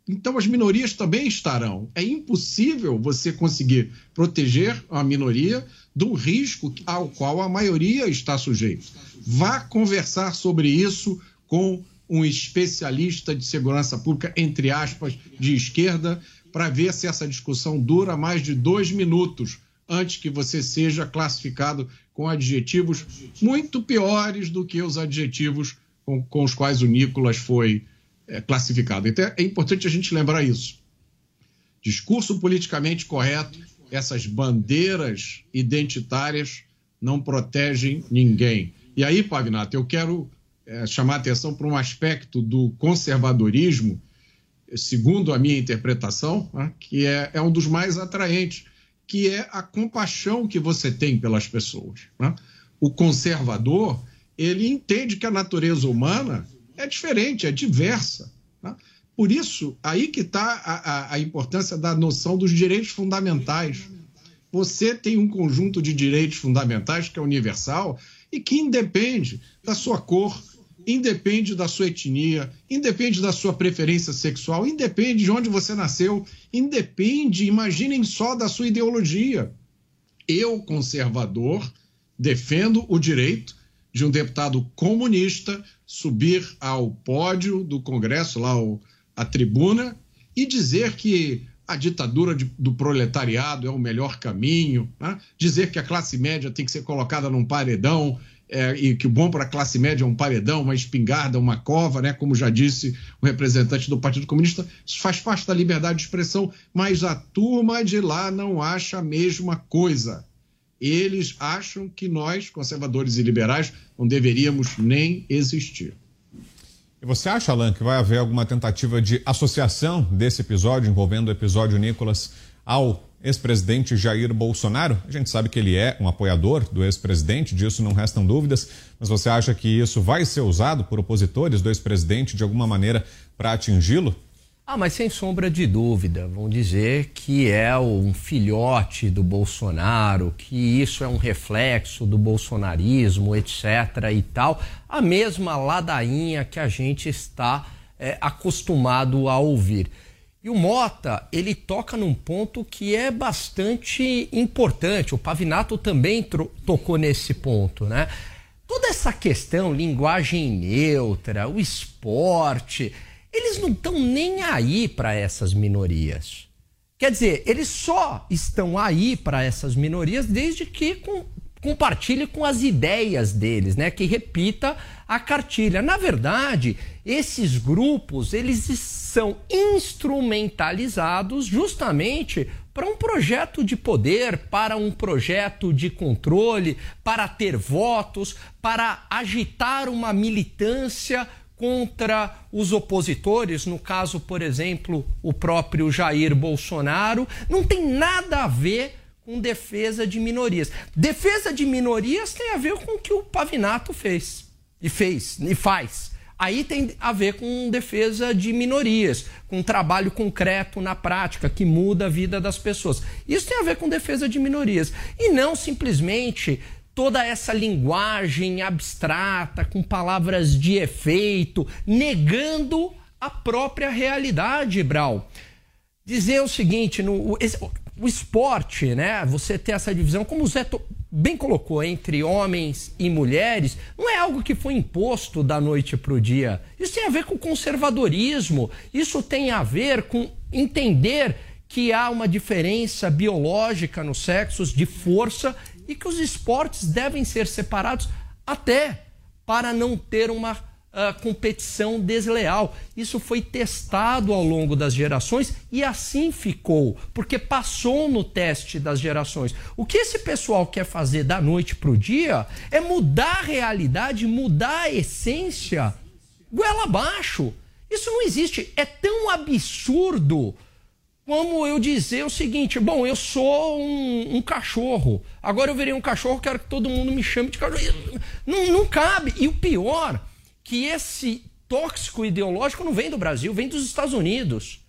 então 0.08 0.38
as 0.38 0.46
minorias 0.46 0.94
também 0.94 1.28
estarão. 1.28 1.88
É 1.94 2.02
impossível 2.02 2.98
você 2.98 3.32
conseguir 3.32 3.92
proteger 4.14 4.82
a 4.90 5.04
minoria 5.04 5.66
um 6.06 6.14
risco 6.14 6.72
ao 6.86 7.08
qual 7.08 7.42
a 7.42 7.48
maioria 7.48 8.08
está 8.08 8.38
sujeita. 8.38 8.84
Vá 9.26 9.60
conversar 9.60 10.34
sobre 10.34 10.68
isso 10.68 11.20
com 11.46 11.82
um 12.08 12.24
especialista 12.24 13.34
de 13.34 13.44
segurança 13.44 13.98
pública, 13.98 14.32
entre 14.36 14.70
aspas, 14.70 15.18
de 15.38 15.54
esquerda, 15.54 16.20
para 16.50 16.70
ver 16.70 16.94
se 16.94 17.06
essa 17.06 17.28
discussão 17.28 17.78
dura 17.78 18.16
mais 18.16 18.42
de 18.42 18.54
dois 18.54 18.90
minutos 18.90 19.58
antes 19.88 20.16
que 20.16 20.30
você 20.30 20.62
seja 20.62 21.04
classificado 21.04 21.88
com 22.14 22.28
adjetivos 22.28 23.04
muito 23.40 23.82
piores 23.82 24.50
do 24.50 24.64
que 24.64 24.82
os 24.82 24.96
adjetivos 24.96 25.76
com, 26.04 26.22
com 26.22 26.44
os 26.44 26.54
quais 26.54 26.80
o 26.82 26.86
Nicolas 26.86 27.36
foi 27.36 27.84
é, 28.28 28.40
classificado. 28.40 29.08
Então 29.08 29.32
é 29.36 29.42
importante 29.42 29.86
a 29.86 29.90
gente 29.90 30.14
lembrar 30.14 30.44
isso. 30.44 30.78
Discurso 31.82 32.38
politicamente 32.38 33.06
correto, 33.06 33.58
essas 33.90 34.26
bandeiras 34.26 35.42
identitárias 35.52 36.62
não 37.00 37.20
protegem 37.20 38.04
ninguém. 38.10 38.74
E 38.96 39.02
aí, 39.02 39.22
Pagnato, 39.22 39.76
eu 39.76 39.86
quero 39.86 40.30
é, 40.66 40.86
chamar 40.86 41.16
atenção 41.16 41.54
para 41.54 41.66
um 41.66 41.76
aspecto 41.76 42.42
do 42.42 42.70
conservadorismo, 42.78 44.00
segundo 44.76 45.32
a 45.32 45.38
minha 45.38 45.58
interpretação, 45.58 46.50
né, 46.52 46.72
que 46.78 47.06
é, 47.06 47.30
é 47.32 47.40
um 47.40 47.50
dos 47.50 47.66
mais 47.66 47.96
atraentes 47.96 48.66
que 49.08 49.30
é 49.30 49.48
a 49.50 49.62
compaixão 49.62 50.46
que 50.46 50.58
você 50.58 50.92
tem 50.92 51.18
pelas 51.18 51.48
pessoas. 51.48 52.02
Né? 52.20 52.34
O 52.78 52.90
conservador, 52.90 54.04
ele 54.36 54.68
entende 54.68 55.16
que 55.16 55.24
a 55.24 55.30
natureza 55.30 55.88
humana 55.88 56.46
é 56.78 56.86
diferente, 56.86 57.46
é 57.46 57.52
diversa. 57.52 58.32
Né? 58.62 58.74
Por 59.16 59.30
isso, 59.32 59.76
aí 59.82 60.08
que 60.08 60.20
está 60.20 60.62
a, 60.64 60.74
a, 60.74 61.14
a 61.14 61.18
importância 61.18 61.76
da 61.76 61.94
noção 61.94 62.38
dos 62.38 62.52
direitos 62.52 62.90
fundamentais. 62.90 63.88
Você 64.50 64.94
tem 64.94 65.18
um 65.18 65.28
conjunto 65.28 65.82
de 65.82 65.92
direitos 65.92 66.38
fundamentais 66.38 67.08
que 67.08 67.18
é 67.18 67.22
universal 67.22 67.98
e 68.32 68.40
que 68.40 68.56
independe 68.56 69.42
da 69.62 69.74
sua 69.74 70.00
cor, 70.00 70.40
independe 70.86 71.54
da 71.54 71.68
sua 71.68 71.88
etnia, 71.88 72.50
independe 72.70 73.20
da 73.20 73.32
sua 73.32 73.52
preferência 73.52 74.12
sexual, 74.12 74.66
independe 74.66 75.24
de 75.24 75.30
onde 75.30 75.48
você 75.50 75.74
nasceu, 75.74 76.24
independe, 76.52 77.44
imaginem 77.44 78.04
só, 78.04 78.34
da 78.34 78.48
sua 78.48 78.68
ideologia. 78.68 79.52
Eu, 80.26 80.60
conservador, 80.60 81.70
defendo 82.18 82.86
o 82.88 82.98
direito 82.98 83.56
de 83.92 84.04
um 84.04 84.10
deputado 84.10 84.64
comunista 84.76 85.62
subir 85.88 86.46
ao 86.60 86.90
pódio 86.90 87.64
do 87.64 87.80
Congresso, 87.80 88.38
lá 88.38 88.52
a 89.16 89.24
tribuna, 89.24 89.96
e 90.36 90.44
dizer 90.44 90.92
que 90.92 91.46
a 91.66 91.76
ditadura 91.76 92.34
de, 92.34 92.44
do 92.58 92.74
proletariado 92.74 93.66
é 93.66 93.70
o 93.70 93.78
melhor 93.78 94.18
caminho, 94.18 94.92
né? 95.00 95.18
dizer 95.38 95.70
que 95.70 95.78
a 95.78 95.82
classe 95.82 96.18
média 96.18 96.50
tem 96.50 96.66
que 96.66 96.70
ser 96.70 96.82
colocada 96.82 97.30
num 97.30 97.42
paredão 97.42 98.20
é, 98.50 98.74
e 98.74 98.96
que 98.96 99.06
o 99.06 99.10
bom 99.10 99.30
para 99.30 99.44
a 99.44 99.48
classe 99.48 99.78
média 99.78 100.04
é 100.04 100.06
um 100.06 100.14
paredão, 100.14 100.60
uma 100.60 100.74
espingarda, 100.74 101.38
uma 101.38 101.56
cova, 101.56 102.02
né? 102.02 102.12
como 102.12 102.34
já 102.34 102.50
disse 102.50 102.94
o 103.22 103.26
representante 103.26 103.88
do 103.88 103.98
Partido 103.98 104.26
Comunista, 104.26 104.66
isso 104.84 105.00
faz 105.00 105.20
parte 105.20 105.46
da 105.46 105.54
liberdade 105.54 105.98
de 105.98 106.04
expressão, 106.04 106.52
mas 106.72 107.02
a 107.02 107.14
turma 107.14 107.82
de 107.82 107.98
lá 108.00 108.30
não 108.30 108.60
acha 108.60 108.98
a 108.98 109.02
mesma 109.02 109.56
coisa. 109.56 110.27
Eles 110.80 111.34
acham 111.40 111.88
que 111.88 112.08
nós, 112.08 112.50
conservadores 112.50 113.16
e 113.16 113.22
liberais, 113.22 113.72
não 113.98 114.06
deveríamos 114.06 114.78
nem 114.78 115.26
existir. 115.28 115.94
E 117.00 117.06
você 117.06 117.28
acha, 117.28 117.52
Alan, 117.52 117.72
que 117.72 117.82
vai 117.82 117.96
haver 117.96 118.18
alguma 118.18 118.44
tentativa 118.44 119.00
de 119.00 119.22
associação 119.24 120.02
desse 120.02 120.40
episódio, 120.40 120.90
envolvendo 120.90 121.28
o 121.28 121.30
episódio 121.30 121.78
Nicolas, 121.78 122.32
ao 122.66 123.08
ex-presidente 123.22 123.96
Jair 123.96 124.32
Bolsonaro. 124.32 125.00
A 125.06 125.10
gente 125.10 125.28
sabe 125.30 125.48
que 125.48 125.58
ele 125.58 125.74
é 125.74 125.96
um 126.00 126.08
apoiador 126.08 126.68
do 126.72 126.84
ex-presidente, 126.84 127.54
disso 127.54 127.82
não 127.82 127.92
restam 127.92 128.24
dúvidas, 128.24 128.68
mas 128.98 129.08
você 129.08 129.28
acha 129.28 129.54
que 129.54 129.68
isso 129.68 130.00
vai 130.00 130.24
ser 130.24 130.40
usado 130.40 130.84
por 130.84 130.98
opositores 130.98 131.60
do 131.60 131.68
ex-presidente 131.68 132.36
de 132.36 132.42
alguma 132.42 132.66
maneira 132.66 133.04
para 133.36 133.52
atingi-lo? 133.52 134.14
Ah, 134.70 134.76
mas 134.76 134.92
sem 134.92 135.08
sombra 135.08 135.50
de 135.50 135.66
dúvida, 135.66 136.28
vão 136.28 136.46
dizer 136.46 137.12
que 137.14 137.50
é 137.50 137.78
um 137.78 138.12
filhote 138.12 139.08
do 139.08 139.22
Bolsonaro, 139.22 140.34
que 140.36 140.54
isso 140.54 141.02
é 141.02 141.08
um 141.08 141.16
reflexo 141.16 142.04
do 142.04 142.18
bolsonarismo, 142.18 143.34
etc. 143.34 143.64
e 144.14 144.20
tal. 144.20 144.60
A 144.86 145.00
mesma 145.00 145.56
ladainha 145.56 146.44
que 146.44 146.60
a 146.60 146.68
gente 146.68 147.08
está 147.08 147.64
é, 147.98 148.18
acostumado 148.20 149.26
a 149.30 149.38
ouvir. 149.38 149.90
E 150.44 150.50
o 150.50 150.54
Mota, 150.54 151.26
ele 151.32 151.54
toca 151.54 151.96
num 151.96 152.12
ponto 152.12 152.62
que 152.62 152.94
é 152.94 153.10
bastante 153.10 154.28
importante. 154.30 155.14
O 155.14 155.18
Pavinato 155.18 155.78
também 155.78 156.22
tocou 156.66 156.98
nesse 156.98 157.32
ponto, 157.32 157.86
né? 157.86 158.06
Toda 158.66 158.88
essa 158.88 159.14
questão, 159.14 159.72
linguagem 159.72 160.50
neutra, 160.50 161.48
o 161.48 161.58
esporte, 161.58 162.92
eles 163.32 163.58
não 163.58 163.68
estão 163.70 163.98
nem 163.98 164.42
aí 164.42 164.88
para 164.88 165.14
essas 165.14 165.52
minorias. 165.54 166.48
Quer 166.98 167.10
dizer, 167.12 167.42
eles 167.46 167.68
só 167.68 168.26
estão 168.28 168.76
aí 168.76 169.16
para 169.16 169.44
essas 169.44 169.76
minorias 169.76 170.26
desde 170.26 170.66
que 170.66 170.96
com, 170.96 171.24
compartilhe 171.60 172.26
com 172.26 172.44
as 172.44 172.62
ideias 172.62 173.32
deles, 173.32 173.76
né? 173.76 173.90
Que 173.90 174.04
repita 174.04 174.76
a 175.06 175.20
cartilha. 175.20 175.80
Na 175.80 175.96
verdade, 175.96 176.76
esses 177.06 177.56
grupos, 177.56 178.32
eles 178.32 178.64
são 178.78 179.36
instrumentalizados 179.48 181.46
justamente 181.46 182.48
para 182.74 182.86
um 182.86 182.96
projeto 182.96 183.64
de 183.64 183.76
poder, 183.76 184.36
para 184.36 184.76
um 184.76 184.90
projeto 184.90 185.72
de 185.72 185.90
controle, 185.90 186.76
para 187.02 187.26
ter 187.26 187.56
votos, 187.56 188.36
para 188.60 189.06
agitar 189.10 189.88
uma 189.88 190.12
militância 190.12 191.28
contra 191.58 192.38
os 192.52 192.72
opositores, 192.72 193.66
no 193.66 193.78
caso, 193.78 194.20
por 194.20 194.40
exemplo, 194.40 195.04
o 195.22 195.32
próprio 195.32 195.90
Jair 195.90 196.34
Bolsonaro, 196.34 197.26
não 197.48 197.64
tem 197.64 197.86
nada 197.86 198.44
a 198.44 198.46
ver 198.46 198.94
com 199.24 199.40
defesa 199.40 200.06
de 200.06 200.18
minorias. 200.18 200.70
Defesa 200.96 201.52
de 201.52 201.66
minorias 201.66 202.32
tem 202.32 202.54
a 202.54 202.56
ver 202.56 202.74
com 202.74 202.96
o 202.96 202.98
que 202.98 203.12
o 203.12 203.22
Pavinato 203.22 203.92
fez 203.92 204.46
e 204.80 204.88
fez 204.88 205.38
e 205.40 205.54
faz. 205.54 206.12
Aí 206.38 206.62
tem 206.62 206.94
a 207.00 207.12
ver 207.12 207.34
com 207.34 207.68
defesa 207.68 208.32
de 208.32 208.52
minorias, 208.52 209.26
com 209.48 209.60
trabalho 209.60 210.08
concreto 210.08 210.80
na 210.80 210.94
prática 210.94 211.50
que 211.50 211.64
muda 211.64 212.06
a 212.06 212.08
vida 212.08 212.40
das 212.40 212.56
pessoas. 212.56 213.02
Isso 213.26 213.48
tem 213.48 213.58
a 213.58 213.64
ver 213.64 213.74
com 213.76 213.88
defesa 213.88 214.28
de 214.28 214.38
minorias 214.38 214.92
e 215.18 215.30
não 215.30 215.56
simplesmente 215.56 216.62
toda 216.98 217.24
essa 217.24 217.52
linguagem 217.52 218.60
abstrata 218.60 219.64
com 219.64 219.84
palavras 219.84 220.58
de 220.58 220.78
efeito, 220.78 221.64
negando 221.86 222.92
a 223.20 223.30
própria 223.30 223.88
realidade, 223.88 224.82
Brau. 224.82 225.30
Dizer 226.04 226.42
o 226.42 226.48
seguinte, 226.48 227.00
no, 227.00 227.36
esse, 227.38 227.56
o 227.96 228.08
esporte, 228.08 228.96
né? 228.96 229.24
Você 229.26 229.56
ter 229.56 229.72
essa 229.76 229.94
divisão, 229.94 230.24
como 230.24 230.42
o 230.42 230.46
Zé 230.48 230.66
bem 231.08 231.36
colocou, 231.36 231.84
entre 231.84 232.24
homens 232.24 232.92
e 232.98 233.08
mulheres, 233.08 233.78
não 233.96 234.10
é 234.10 234.16
algo 234.16 234.42
que 234.42 234.56
foi 234.56 234.74
imposto 234.74 235.44
da 235.44 235.60
noite 235.60 235.96
para 235.96 236.14
o 236.14 236.20
dia. 236.20 236.60
Isso 236.80 236.94
tem 236.94 237.06
a 237.06 237.10
ver 237.10 237.24
com 237.24 237.38
conservadorismo, 237.38 238.72
isso 238.92 239.22
tem 239.22 239.52
a 239.52 239.62
ver 239.62 240.02
com 240.02 240.32
entender 240.52 241.36
que 241.68 241.92
há 241.92 242.10
uma 242.10 242.26
diferença 242.26 243.08
biológica 243.08 244.02
nos 244.02 244.18
sexos 244.18 244.72
de 244.72 244.84
força 244.84 245.54
e 245.88 245.94
que 245.94 246.06
os 246.06 246.20
esportes 246.20 246.86
devem 246.86 247.24
ser 247.24 247.46
separados 247.46 248.08
até 248.46 249.06
para 249.44 249.72
não 249.72 249.96
ter 249.96 250.30
uma 250.30 250.52
uh, 250.52 251.20
competição 251.22 251.98
desleal. 251.98 252.76
Isso 252.96 253.18
foi 253.18 253.40
testado 253.40 254.32
ao 254.32 254.44
longo 254.44 254.76
das 254.76 254.92
gerações 254.92 255.54
e 255.72 255.82
assim 255.82 256.30
ficou, 256.30 256.96
porque 257.14 257.38
passou 257.38 258.08
no 258.08 258.22
teste 258.22 258.78
das 258.78 259.00
gerações. 259.00 259.54
O 259.76 259.86
que 259.86 259.98
esse 259.98 260.18
pessoal 260.18 260.66
quer 260.66 260.84
fazer 260.84 261.24
da 261.24 261.40
noite 261.40 261.74
para 261.74 261.90
o 261.90 261.96
dia 261.96 262.46
é 262.70 262.80
mudar 262.80 263.38
a 263.38 263.42
realidade, 263.42 264.26
mudar 264.26 264.82
a 264.82 264.90
essência, 264.90 265.94
goela 266.52 266.84
abaixo. 266.84 267.54
Isso 267.90 268.10
não 268.10 268.22
existe. 268.22 268.70
É 268.76 268.84
tão 268.84 269.30
absurdo 269.30 270.54
como 271.28 271.66
eu 271.66 271.78
dizer 271.78 272.24
o 272.24 272.30
seguinte: 272.30 272.80
bom, 272.80 273.06
eu 273.06 273.14
sou 273.14 273.82
um, 273.82 274.36
um, 274.36 274.40
cachorro, 274.40 275.22
agora 275.42 275.70
eu 275.70 275.74
virei 275.74 275.92
um 275.92 276.00
cachorro, 276.00 276.40
quero 276.40 276.58
que 276.58 276.64
todo 276.64 276.88
mundo 276.88 277.12
me 277.12 277.22
chame 277.22 277.50
de 277.50 277.58
cachorro. 277.58 278.18
Não, 278.46 278.72
não 278.72 278.86
cabe. 278.86 279.34
E 279.36 279.46
o 279.46 279.52
pior 279.52 280.18
que 280.64 280.86
esse 280.86 281.44
tóxico 281.68 282.24
ideológico 282.24 282.82
não 282.82 282.94
vem 282.94 283.10
do 283.10 283.18
Brasil, 283.18 283.52
vem 283.52 283.68
dos 283.68 283.84
Estados 283.84 284.14
Unidos. 284.14 284.80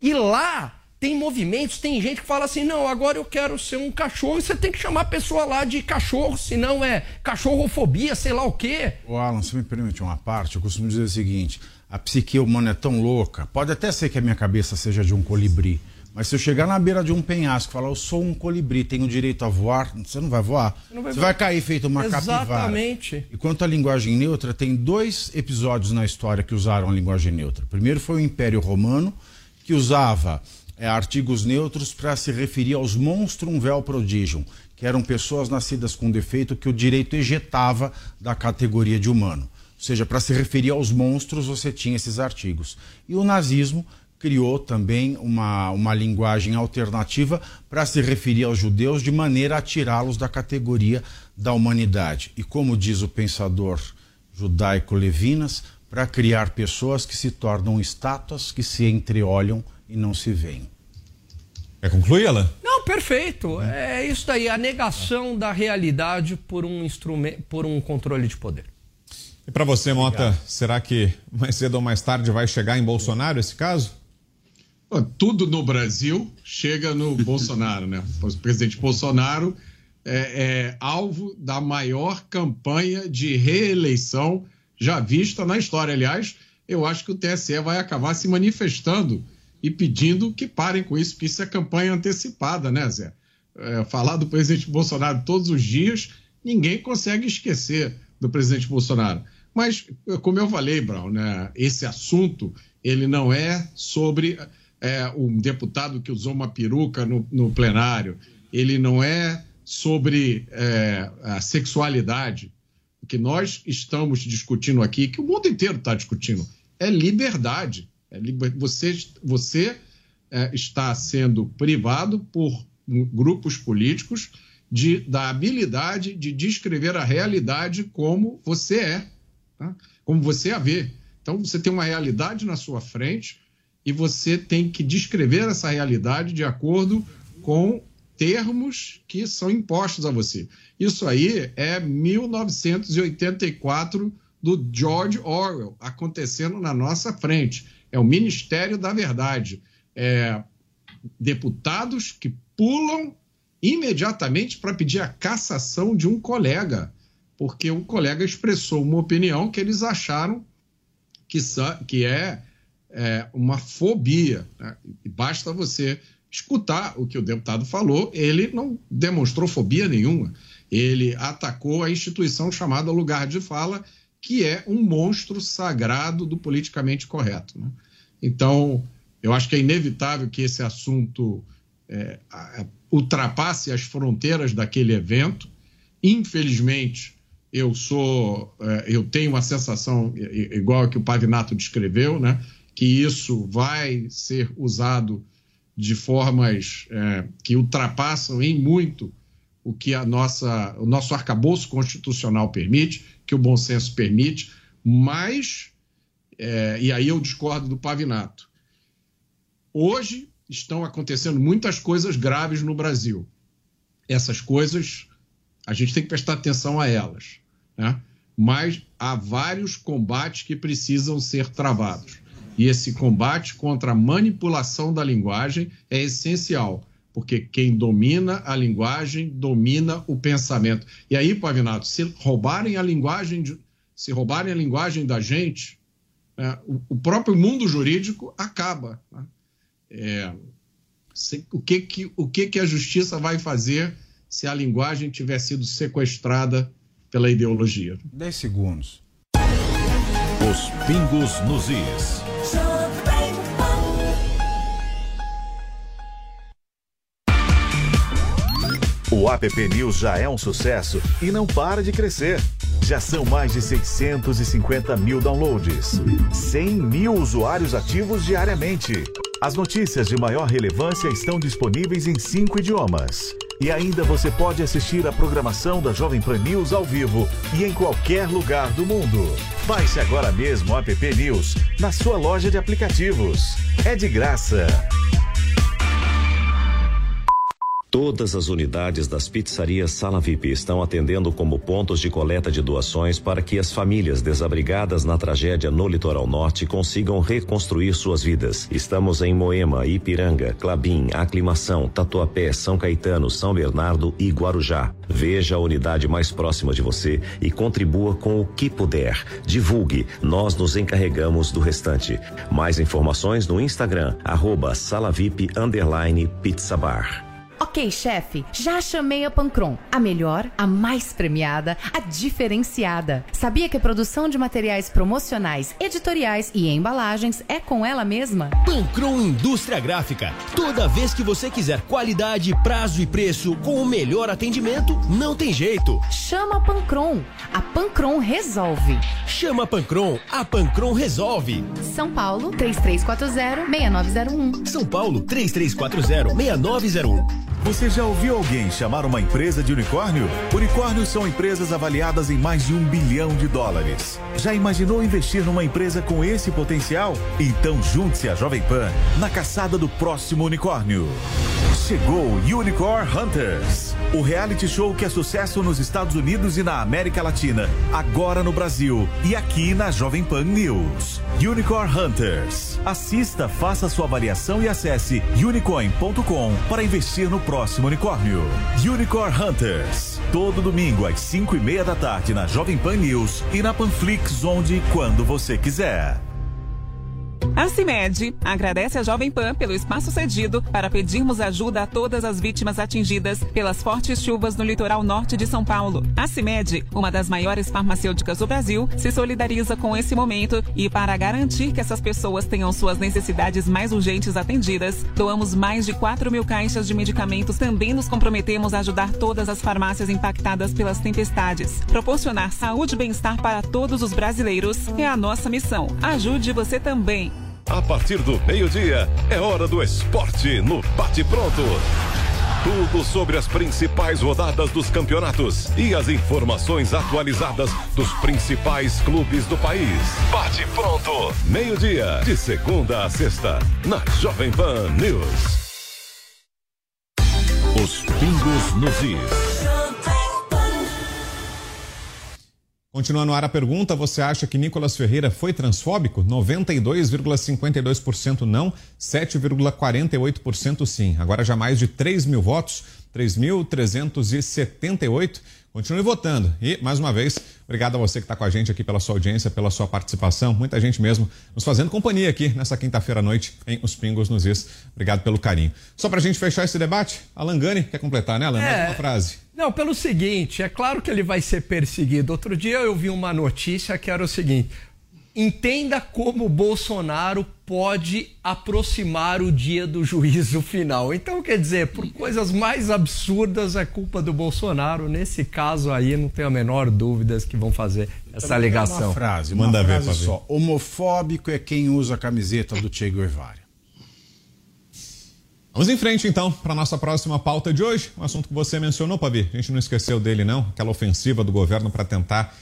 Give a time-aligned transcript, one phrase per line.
[0.00, 3.90] E lá tem movimentos, tem gente que fala assim: não, agora eu quero ser um
[3.90, 8.44] cachorro, você tem que chamar a pessoa lá de cachorro, senão é cachorrofobia, sei lá
[8.44, 8.92] o quê.
[9.04, 11.60] Ô Alan, se me permite uma parte, eu costumo dizer o seguinte:
[11.92, 15.12] a psique humana é tão louca, pode até ser que a minha cabeça seja de
[15.12, 15.78] um colibri,
[16.14, 18.82] Mas se eu chegar na beira de um penhasco e falar, eu sou um colibri,
[18.82, 20.74] tenho direito a voar, você não vai voar.
[20.88, 21.34] Você, vai vai, voar.
[21.34, 22.44] cair feito uma capivara.
[22.44, 23.26] Exatamente.
[23.30, 27.66] E quanto à linguagem neutra, tem dois episódios na história que usaram a linguagem neutra.
[27.70, 29.12] Primeiro foi o Império Romano,
[29.64, 30.42] que usava
[30.78, 34.44] é, artigos neutros para se referir aos monstrum vel prodigium,
[34.76, 39.48] que eram pessoas nascidas com defeito que o direito ejetava da categoria de humano.
[39.82, 42.78] Ou seja, para se referir aos monstros, você tinha esses artigos.
[43.08, 43.84] E o nazismo
[44.16, 50.16] criou também uma, uma linguagem alternativa para se referir aos judeus de maneira a tirá-los
[50.16, 51.02] da categoria
[51.36, 52.30] da humanidade.
[52.36, 53.80] E como diz o pensador
[54.32, 60.32] judaico Levinas, para criar pessoas que se tornam estátuas que se entreolham e não se
[60.32, 60.70] veem.
[61.80, 62.48] Quer concluir, Alan?
[62.62, 63.60] Não, perfeito.
[63.60, 68.71] É isso daí, a negação da realidade por um instrumento, por um controle de poder.
[69.46, 73.40] E para você, Mota, será que mais cedo ou mais tarde vai chegar em Bolsonaro
[73.40, 73.92] esse caso?
[75.18, 78.02] Tudo no Brasil chega no Bolsonaro, né?
[78.22, 79.56] O presidente Bolsonaro
[80.04, 84.44] é, é alvo da maior campanha de reeleição
[84.78, 85.94] já vista na história.
[85.94, 86.36] Aliás,
[86.68, 89.24] eu acho que o TSE vai acabar se manifestando
[89.62, 93.12] e pedindo que parem com isso, porque isso é campanha antecipada, né, Zé?
[93.56, 96.10] É, falar do presidente Bolsonaro todos os dias,
[96.44, 99.22] ninguém consegue esquecer do presidente Bolsonaro.
[99.54, 99.86] Mas,
[100.22, 104.38] como eu falei, Brown, né, esse assunto ele não é sobre
[104.80, 108.18] é, um deputado que usou uma peruca no, no plenário,
[108.52, 112.52] ele não é sobre é, a sexualidade.
[113.00, 116.46] O que nós estamos discutindo aqui, que o mundo inteiro está discutindo,
[116.78, 117.88] é liberdade.
[118.10, 118.52] É liber...
[118.56, 119.76] Você, você
[120.30, 124.32] é, está sendo privado por grupos políticos
[124.70, 129.11] de, da habilidade de descrever a realidade como você é,
[129.62, 129.74] tá?
[130.04, 130.90] como você a vê.
[131.20, 133.40] Então, você tem uma realidade na sua frente
[133.84, 137.06] e você tem que descrever essa realidade de acordo
[137.40, 137.82] com
[138.16, 140.48] termos que são impostos a você.
[140.78, 147.68] Isso aí é 1984 do George Orwell acontecendo na nossa frente.
[147.90, 149.62] É o Ministério da Verdade.
[149.94, 150.42] É,
[151.18, 153.14] deputados que pulam
[153.62, 156.92] imediatamente para pedir a cassação de um colega,
[157.42, 160.46] porque um colega expressou uma opinião que eles acharam
[161.26, 161.40] que,
[161.88, 162.40] que é,
[162.88, 164.48] é uma fobia.
[164.60, 164.76] Né?
[165.04, 170.32] E basta você escutar o que o deputado falou, ele não demonstrou fobia nenhuma.
[170.70, 173.84] Ele atacou a instituição chamada Lugar de Fala,
[174.20, 177.58] que é um monstro sagrado do politicamente correto.
[177.58, 177.72] Né?
[178.22, 178.84] Então,
[179.20, 181.44] eu acho que é inevitável que esse assunto
[181.88, 182.20] é,
[182.88, 185.50] ultrapasse as fronteiras daquele evento.
[186.00, 187.20] Infelizmente,
[187.52, 192.42] eu sou, é, eu tenho uma sensação igual a que o Pavinato descreveu, né?
[192.74, 195.24] Que isso vai ser usado
[195.76, 199.12] de formas é, que ultrapassam em muito
[199.64, 204.50] o que a nossa, o nosso arcabouço constitucional permite, que o bom senso permite,
[204.84, 205.70] mas,
[206.38, 208.48] é, e aí eu discordo do Pavinato,
[209.72, 213.26] hoje estão acontecendo muitas coisas graves no Brasil.
[214.08, 215.06] Essas coisas,
[215.66, 217.36] a gente tem que prestar atenção a elas,
[217.76, 218.00] né?
[218.36, 222.18] mas há vários combates que precisam ser travados.
[222.56, 226.82] E esse combate contra a manipulação da linguagem é essencial,
[227.12, 230.86] porque quem domina a linguagem domina o pensamento.
[231.08, 233.58] E aí, Pavinato, se roubarem a linguagem, de,
[233.94, 235.78] se roubarem a linguagem da gente,
[236.36, 239.00] é, o, o, próprio mundo jurídico acaba.
[239.10, 239.26] Né?
[239.90, 240.34] É,
[241.14, 243.94] se, o que que, o que que a justiça vai fazer
[244.32, 246.72] se a linguagem tiver sido sequestrada
[247.10, 247.98] pela ideologia?
[248.02, 249.02] 10 segundos.
[250.50, 252.22] Os pingos nos is.
[259.12, 262.40] O app News já é um sucesso e não para de crescer.
[262.82, 266.00] Já são mais de 650 mil downloads,
[266.32, 269.04] 100 mil usuários ativos diariamente.
[269.42, 273.34] As notícias de maior relevância estão disponíveis em cinco idiomas.
[273.62, 277.72] E ainda você pode assistir a programação da Jovem Pan News ao vivo e em
[277.72, 279.36] qualquer lugar do mundo.
[279.68, 283.54] Baixe agora mesmo o app News na sua loja de aplicativos.
[283.84, 284.66] É de graça.
[287.92, 293.18] Todas as unidades das pizzarias Sala VIP estão atendendo como pontos de coleta de doações
[293.18, 298.66] para que as famílias desabrigadas na tragédia no litoral norte consigam reconstruir suas vidas.
[298.70, 304.94] Estamos em Moema, Ipiranga, Clabim, Aclimação, Tatuapé, São Caetano, São Bernardo e Guarujá.
[305.06, 309.22] Veja a unidade mais próxima de você e contribua com o que puder.
[309.44, 312.18] Divulgue, nós nos encarregamos do restante.
[312.50, 314.72] Mais informações no Instagram, arroba
[315.58, 316.30] underline.
[317.62, 319.78] Ok, chefe, já chamei a Pancron.
[319.92, 323.24] A melhor, a mais premiada, a diferenciada.
[323.32, 328.50] Sabia que a produção de materiais promocionais, editoriais e embalagens é com ela mesma?
[328.66, 330.34] Pancron Indústria Gráfica.
[330.56, 335.52] Toda vez que você quiser qualidade, prazo e preço com o melhor atendimento, não tem
[335.52, 336.00] jeito.
[336.10, 337.20] Chama a Pancron.
[337.54, 338.98] A Pancron resolve.
[339.24, 340.18] Chama a Pancron.
[340.32, 341.64] A Pancron resolve.
[341.94, 344.66] São Paulo, 3340-6901.
[344.66, 347.51] São Paulo, 3340-6901.
[347.64, 350.28] Você já ouviu alguém chamar uma empresa de unicórnio?
[350.52, 354.18] Unicórnios são empresas avaliadas em mais de um bilhão de dólares.
[354.36, 357.14] Já imaginou investir numa empresa com esse potencial?
[357.38, 361.08] Então junte-se à Jovem Pan na caçada do próximo unicórnio.
[361.86, 367.22] Chegou Unicorn Hunters, o reality show que é sucesso nos Estados Unidos e na América
[367.22, 371.21] Latina, agora no Brasil e aqui na Jovem Pan News.
[371.40, 372.80] Unicorn Hunters.
[372.84, 378.42] Assista, faça sua avaliação e acesse unicorn.com para investir no próximo unicórnio.
[378.84, 380.20] Unicorn Hunters.
[380.30, 384.44] Todo domingo às 5 e meia da tarde na Jovem Pan News e na Panflix,
[384.44, 386.31] onde e quando você quiser.
[387.56, 392.40] A CIMED agradece a Jovem Pan pelo espaço cedido para pedirmos ajuda a todas as
[392.40, 396.02] vítimas atingidas pelas fortes chuvas no litoral norte de São Paulo.
[396.16, 401.16] A CIMED, uma das maiores farmacêuticas do Brasil, se solidariza com esse momento e para
[401.16, 406.44] garantir que essas pessoas tenham suas necessidades mais urgentes atendidas, doamos mais de 4 mil
[406.44, 407.58] caixas de medicamentos.
[407.58, 411.80] Também nos comprometemos a ajudar todas as farmácias impactadas pelas tempestades.
[411.86, 415.88] Proporcionar saúde e bem-estar para todos os brasileiros é a nossa missão.
[416.02, 417.31] Ajude você também.
[417.68, 421.62] A partir do meio-dia, é hora do esporte no Bate Pronto.
[422.62, 429.56] Tudo sobre as principais rodadas dos campeonatos e as informações atualizadas dos principais clubes do
[429.56, 429.98] país.
[430.30, 435.62] Bate Pronto, meio-dia, de segunda a sexta, na Jovem Pan News.
[437.82, 439.81] Os pingos nos is.
[442.94, 446.22] Continuando no ar a pergunta, você acha que Nicolas Ferreira foi transfóbico?
[446.22, 448.70] 92,52% não,
[449.00, 451.16] 7,48% sim.
[451.18, 452.84] Agora já mais de 3 mil votos,
[453.16, 455.40] 3.378.
[455.72, 456.54] Continue votando.
[456.60, 459.14] E, mais uma vez, obrigado a você que está com a gente aqui pela sua
[459.14, 460.52] audiência, pela sua participação.
[460.52, 464.44] Muita gente mesmo nos fazendo companhia aqui nessa quinta-feira à noite em Os Pingos nos
[464.44, 464.68] Is.
[464.94, 465.72] Obrigado pelo carinho.
[465.96, 468.60] Só para a gente fechar esse debate, Alan Gani quer completar, né, Alan?
[468.60, 468.70] É...
[468.70, 469.36] Mais uma frase.
[469.62, 472.32] Não, pelo seguinte, é claro que ele vai ser perseguido.
[472.32, 474.70] Outro dia eu vi uma notícia que era o seguinte:
[475.36, 481.14] entenda como o Bolsonaro pode aproximar o dia do juízo final.
[481.14, 485.08] Então, quer dizer, por coisas mais absurdas é culpa do Bolsonaro.
[485.08, 489.10] Nesse caso aí, não tenho a menor dúvida que vão fazer essa ligação.
[489.10, 490.44] Uma frase, uma Manda frase ver, só.
[490.48, 493.61] Homofóbico é quem usa a camiseta do Che Guevara.
[495.72, 498.10] Vamos em frente então para nossa próxima pauta de hoje.
[498.18, 499.48] Um assunto que você mencionou, Pavi.
[499.54, 500.60] A gente não esqueceu dele, não.
[500.68, 502.54] Aquela ofensiva do governo para tentar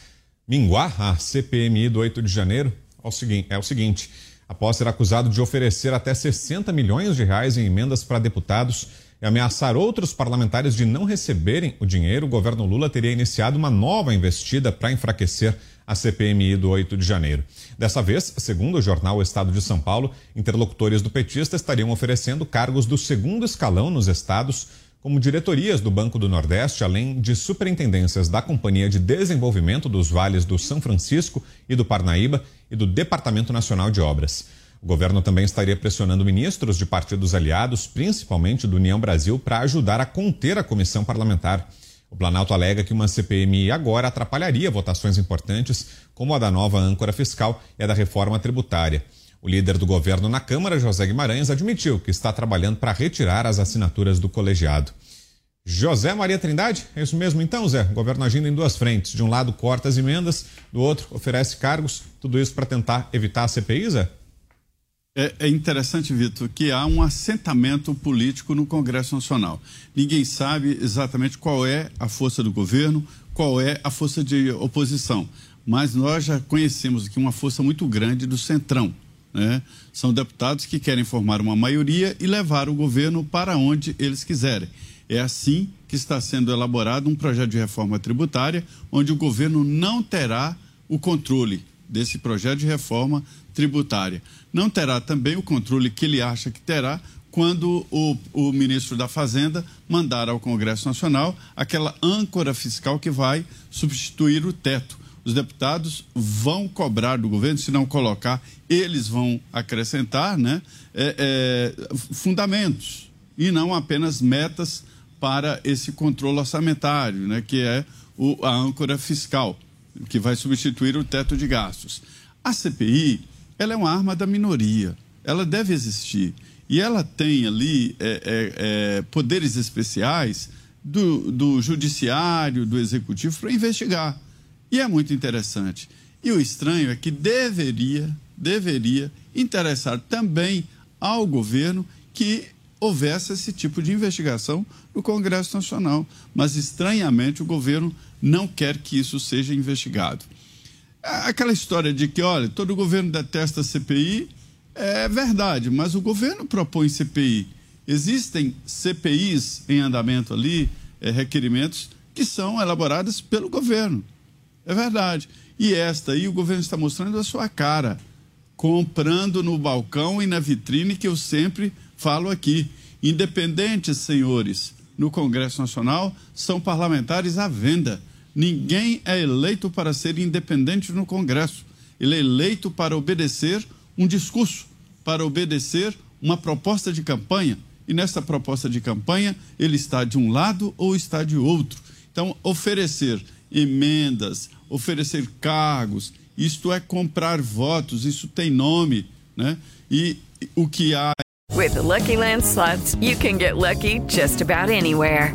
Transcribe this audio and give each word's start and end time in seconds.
minguar 0.46 0.94
a 1.02 1.16
CPMI 1.16 1.88
do 1.88 1.98
8 1.98 2.22
de 2.22 2.32
janeiro. 2.32 2.72
É 3.02 3.08
o 3.08 3.10
seguinte, 3.10 3.46
é 3.50 3.58
o 3.58 3.62
seguinte: 3.64 4.10
após 4.48 4.76
ser 4.76 4.86
acusado 4.86 5.28
de 5.28 5.40
oferecer 5.40 5.92
até 5.92 6.14
60 6.14 6.72
milhões 6.72 7.16
de 7.16 7.24
reais 7.24 7.58
em 7.58 7.66
emendas 7.66 8.04
para 8.04 8.20
deputados 8.20 8.86
e 9.20 9.26
ameaçar 9.26 9.76
outros 9.76 10.12
parlamentares 10.12 10.74
de 10.74 10.84
não 10.84 11.04
receberem 11.04 11.74
o 11.78 11.86
dinheiro, 11.86 12.26
o 12.26 12.28
governo 12.28 12.64
Lula 12.64 12.88
teria 12.88 13.12
iniciado 13.12 13.58
uma 13.58 13.70
nova 13.70 14.14
investida 14.14 14.72
para 14.72 14.92
enfraquecer 14.92 15.56
a 15.86 15.94
CPMI 15.94 16.56
do 16.56 16.70
8 16.70 16.96
de 16.96 17.04
janeiro. 17.04 17.44
Dessa 17.78 18.00
vez, 18.00 18.32
segundo 18.38 18.78
o 18.78 18.82
jornal 18.82 19.18
o 19.18 19.22
Estado 19.22 19.50
de 19.50 19.60
São 19.60 19.80
Paulo, 19.80 20.12
interlocutores 20.36 21.02
do 21.02 21.10
petista 21.10 21.56
estariam 21.56 21.90
oferecendo 21.90 22.46
cargos 22.46 22.86
do 22.86 22.96
segundo 22.96 23.44
escalão 23.44 23.90
nos 23.90 24.06
estados, 24.06 24.68
como 25.02 25.18
diretorias 25.18 25.80
do 25.80 25.90
Banco 25.90 26.18
do 26.18 26.28
Nordeste, 26.28 26.84
além 26.84 27.20
de 27.20 27.34
superintendências 27.34 28.28
da 28.28 28.40
Companhia 28.40 28.88
de 28.88 28.98
Desenvolvimento 28.98 29.88
dos 29.88 30.10
Vales 30.10 30.44
do 30.44 30.58
São 30.58 30.80
Francisco 30.80 31.42
e 31.68 31.74
do 31.74 31.84
Parnaíba 31.84 32.42
e 32.70 32.76
do 32.76 32.86
Departamento 32.86 33.52
Nacional 33.52 33.90
de 33.90 34.00
Obras. 34.00 34.59
O 34.82 34.86
governo 34.86 35.20
também 35.20 35.44
estaria 35.44 35.76
pressionando 35.76 36.24
ministros 36.24 36.78
de 36.78 36.86
partidos 36.86 37.34
aliados, 37.34 37.86
principalmente 37.86 38.66
do 38.66 38.76
União 38.76 38.98
Brasil, 38.98 39.38
para 39.38 39.58
ajudar 39.60 40.00
a 40.00 40.06
conter 40.06 40.56
a 40.56 40.64
comissão 40.64 41.04
parlamentar. 41.04 41.68
O 42.10 42.16
Planalto 42.16 42.54
alega 42.54 42.82
que 42.82 42.92
uma 42.92 43.06
CPMI 43.06 43.70
agora 43.70 44.08
atrapalharia 44.08 44.70
votações 44.70 45.18
importantes, 45.18 45.86
como 46.14 46.34
a 46.34 46.38
da 46.38 46.50
nova 46.50 46.78
âncora 46.78 47.12
fiscal 47.12 47.62
e 47.78 47.84
a 47.84 47.86
da 47.86 47.94
reforma 47.94 48.38
tributária. 48.38 49.04
O 49.42 49.48
líder 49.48 49.78
do 49.78 49.86
governo 49.86 50.28
na 50.28 50.40
Câmara, 50.40 50.78
José 50.78 51.06
Guimarães, 51.06 51.50
admitiu 51.50 52.00
que 52.00 52.10
está 52.10 52.32
trabalhando 52.32 52.76
para 52.76 52.92
retirar 52.92 53.46
as 53.46 53.58
assinaturas 53.58 54.18
do 54.18 54.28
colegiado. 54.28 54.92
José 55.64 56.14
Maria 56.14 56.38
Trindade, 56.38 56.86
é 56.96 57.02
isso 57.02 57.16
mesmo 57.16 57.40
então, 57.42 57.68
Zé? 57.68 57.82
O 57.82 57.94
governo 57.94 58.24
agindo 58.24 58.48
em 58.48 58.54
duas 58.54 58.76
frentes. 58.76 59.12
De 59.12 59.22
um 59.22 59.28
lado, 59.28 59.52
corta 59.52 59.88
as 59.88 59.98
emendas, 59.98 60.46
do 60.72 60.80
outro, 60.80 61.06
oferece 61.10 61.56
cargos. 61.58 62.02
Tudo 62.18 62.40
isso 62.40 62.54
para 62.54 62.66
tentar 62.66 63.08
evitar 63.12 63.44
a 63.44 63.48
CPI, 63.48 63.90
Zé? 63.90 64.19
É, 65.20 65.34
é, 65.38 65.48
interessante, 65.48 66.14
Vitor, 66.14 66.48
que 66.48 66.70
há 66.70 66.86
um 66.86 67.02
assentamento 67.02 67.94
político 67.94 68.54
no 68.54 68.64
Congresso 68.64 69.14
Nacional. 69.14 69.60
Ninguém 69.94 70.24
sabe 70.24 70.78
exatamente 70.80 71.36
qual 71.36 71.66
é 71.66 71.90
a 71.98 72.08
força 72.08 72.42
do 72.42 72.50
governo, 72.50 73.06
qual 73.34 73.60
é 73.60 73.78
a 73.84 73.90
força 73.90 74.24
de 74.24 74.50
oposição. 74.52 75.28
Mas 75.66 75.94
nós 75.94 76.24
já 76.24 76.40
conhecemos 76.40 77.04
aqui 77.04 77.18
uma 77.18 77.32
força 77.32 77.62
muito 77.62 77.86
grande 77.86 78.24
do 78.24 78.38
Centrão. 78.38 78.94
Né? 79.30 79.60
São 79.92 80.10
deputados 80.10 80.64
que 80.64 80.80
querem 80.80 81.04
formar 81.04 81.42
uma 81.42 81.54
maioria 81.54 82.16
e 82.18 82.26
levar 82.26 82.70
o 82.70 82.74
governo 82.74 83.22
para 83.22 83.58
onde 83.58 83.94
eles 83.98 84.24
quiserem. 84.24 84.70
É 85.06 85.20
assim 85.20 85.68
que 85.86 85.96
está 85.96 86.18
sendo 86.18 86.50
elaborado 86.50 87.10
um 87.10 87.14
projeto 87.14 87.50
de 87.50 87.58
reforma 87.58 87.98
tributária, 87.98 88.64
onde 88.90 89.12
o 89.12 89.16
governo 89.16 89.64
não 89.64 90.02
terá 90.02 90.56
o 90.88 90.98
controle 90.98 91.62
desse 91.86 92.16
projeto 92.16 92.60
de 92.60 92.66
reforma 92.66 93.22
tributária. 93.52 94.22
Não 94.52 94.68
terá 94.68 95.00
também 95.00 95.36
o 95.36 95.42
controle 95.42 95.90
que 95.90 96.04
ele 96.04 96.20
acha 96.20 96.50
que 96.50 96.60
terá 96.60 97.00
quando 97.30 97.86
o, 97.90 98.16
o 98.32 98.52
ministro 98.52 98.96
da 98.96 99.06
Fazenda 99.06 99.64
mandar 99.88 100.28
ao 100.28 100.40
Congresso 100.40 100.88
Nacional 100.88 101.36
aquela 101.54 101.94
âncora 102.02 102.52
fiscal 102.52 102.98
que 102.98 103.10
vai 103.10 103.44
substituir 103.70 104.44
o 104.44 104.52
teto. 104.52 104.98
Os 105.24 105.34
deputados 105.34 106.04
vão 106.14 106.66
cobrar 106.66 107.18
do 107.18 107.28
governo, 107.28 107.58
se 107.58 107.70
não 107.70 107.84
colocar, 107.84 108.42
eles 108.68 109.06
vão 109.06 109.40
acrescentar 109.52 110.36
né, 110.36 110.62
é, 110.94 111.14
é, 111.18 111.96
fundamentos 112.12 113.10
e 113.36 113.50
não 113.50 113.74
apenas 113.74 114.20
metas 114.20 114.84
para 115.20 115.60
esse 115.62 115.92
controle 115.92 116.38
orçamentário, 116.38 117.28
né, 117.28 117.42
que 117.46 117.60
é 117.60 117.84
o, 118.16 118.44
a 118.44 118.50
âncora 118.50 118.96
fiscal, 118.96 119.58
que 120.08 120.18
vai 120.18 120.34
substituir 120.34 120.96
o 120.96 121.04
teto 121.04 121.36
de 121.36 121.46
gastos. 121.46 122.02
A 122.42 122.52
CPI, 122.54 123.20
ela 123.60 123.74
é 123.74 123.76
uma 123.76 123.90
arma 123.90 124.16
da 124.16 124.26
minoria, 124.26 124.96
ela 125.22 125.44
deve 125.44 125.74
existir. 125.74 126.32
E 126.66 126.80
ela 126.80 127.04
tem 127.04 127.46
ali 127.46 127.94
é, 128.00 128.08
é, 128.08 128.52
é, 128.56 129.02
poderes 129.02 129.56
especiais 129.56 130.48
do, 130.82 131.30
do 131.30 131.60
judiciário, 131.60 132.64
do 132.64 132.78
executivo, 132.78 133.36
para 133.38 133.52
investigar. 133.52 134.18
E 134.72 134.80
é 134.80 134.88
muito 134.88 135.12
interessante. 135.12 135.90
E 136.24 136.32
o 136.32 136.40
estranho 136.40 136.90
é 136.90 136.96
que 136.96 137.10
deveria, 137.10 138.08
deveria 138.34 139.12
interessar 139.34 140.00
também 140.08 140.64
ao 140.98 141.26
governo 141.26 141.86
que 142.14 142.46
houvesse 142.80 143.34
esse 143.34 143.52
tipo 143.52 143.82
de 143.82 143.92
investigação 143.92 144.64
no 144.94 145.02
Congresso 145.02 145.54
Nacional. 145.54 146.06
Mas, 146.34 146.56
estranhamente, 146.56 147.42
o 147.42 147.46
governo 147.46 147.94
não 148.22 148.48
quer 148.48 148.78
que 148.78 148.98
isso 148.98 149.20
seja 149.20 149.52
investigado. 149.52 150.24
Aquela 151.02 151.52
história 151.52 151.92
de 151.92 152.08
que, 152.08 152.20
olha, 152.20 152.48
todo 152.48 152.76
governo 152.76 153.10
detesta 153.10 153.62
CPI, 153.62 154.28
é 154.74 155.08
verdade, 155.08 155.70
mas 155.70 155.94
o 155.94 156.00
governo 156.00 156.44
propõe 156.44 156.88
CPI. 156.88 157.48
Existem 157.86 158.54
CPIs 158.66 159.64
em 159.68 159.80
andamento 159.80 160.34
ali, 160.34 160.68
é, 161.00 161.10
requerimentos 161.10 161.90
que 162.14 162.24
são 162.24 162.60
elaborados 162.60 163.20
pelo 163.20 163.48
governo. 163.48 164.04
É 164.66 164.74
verdade. 164.74 165.28
E 165.58 165.74
esta 165.74 166.12
aí, 166.12 166.28
o 166.28 166.32
governo 166.32 166.60
está 166.62 166.76
mostrando 166.76 167.18
a 167.18 167.24
sua 167.24 167.48
cara, 167.48 167.98
comprando 168.56 169.42
no 169.42 169.58
balcão 169.58 170.22
e 170.22 170.26
na 170.26 170.38
vitrine 170.38 170.96
que 170.96 171.08
eu 171.08 171.16
sempre 171.16 171.72
falo 171.96 172.30
aqui. 172.30 172.70
Independentes, 173.02 173.98
senhores, 173.98 174.74
no 174.96 175.10
Congresso 175.10 175.60
Nacional 175.60 176.14
são 176.34 176.60
parlamentares 176.60 177.38
à 177.38 177.48
venda. 177.48 178.00
Ninguém 178.34 179.00
é 179.04 179.20
eleito 179.20 179.70
para 179.70 179.92
ser 179.92 180.18
independente 180.18 180.92
no 180.92 181.04
Congresso. 181.04 181.64
Ele 181.98 182.14
é 182.14 182.18
eleito 182.18 182.70
para 182.70 182.96
obedecer 182.96 183.64
um 183.96 184.06
discurso, 184.06 184.66
para 185.04 185.24
obedecer 185.24 185.94
uma 186.22 186.36
proposta 186.36 186.92
de 186.92 187.02
campanha. 187.02 187.58
E 187.86 187.92
nessa 187.92 188.22
proposta 188.22 188.70
de 188.70 188.80
campanha, 188.80 189.36
ele 189.58 189.76
está 189.76 190.04
de 190.04 190.16
um 190.16 190.30
lado 190.30 190.72
ou 190.76 190.94
está 190.94 191.24
de 191.24 191.36
outro. 191.36 191.80
Então, 192.12 192.36
oferecer 192.42 193.20
emendas, 193.50 194.48
oferecer 194.68 195.28
cargos, 195.40 196.12
isto 196.38 196.72
é 196.72 196.78
comprar 196.78 197.40
votos, 197.42 198.04
isso 198.04 198.28
tem 198.28 198.48
nome, 198.48 199.06
né? 199.36 199.58
E 199.90 200.16
o 200.54 200.68
que 200.68 200.94
há 200.94 201.12
With 201.52 201.74
the 201.74 201.82
Lucky 201.82 202.16
Land 202.16 202.44
slots, 202.44 202.94
you 203.00 203.16
can 203.16 203.38
get 203.38 203.56
lucky 203.56 204.00
just 204.08 204.40
about 204.40 204.70
anywhere. 204.70 205.34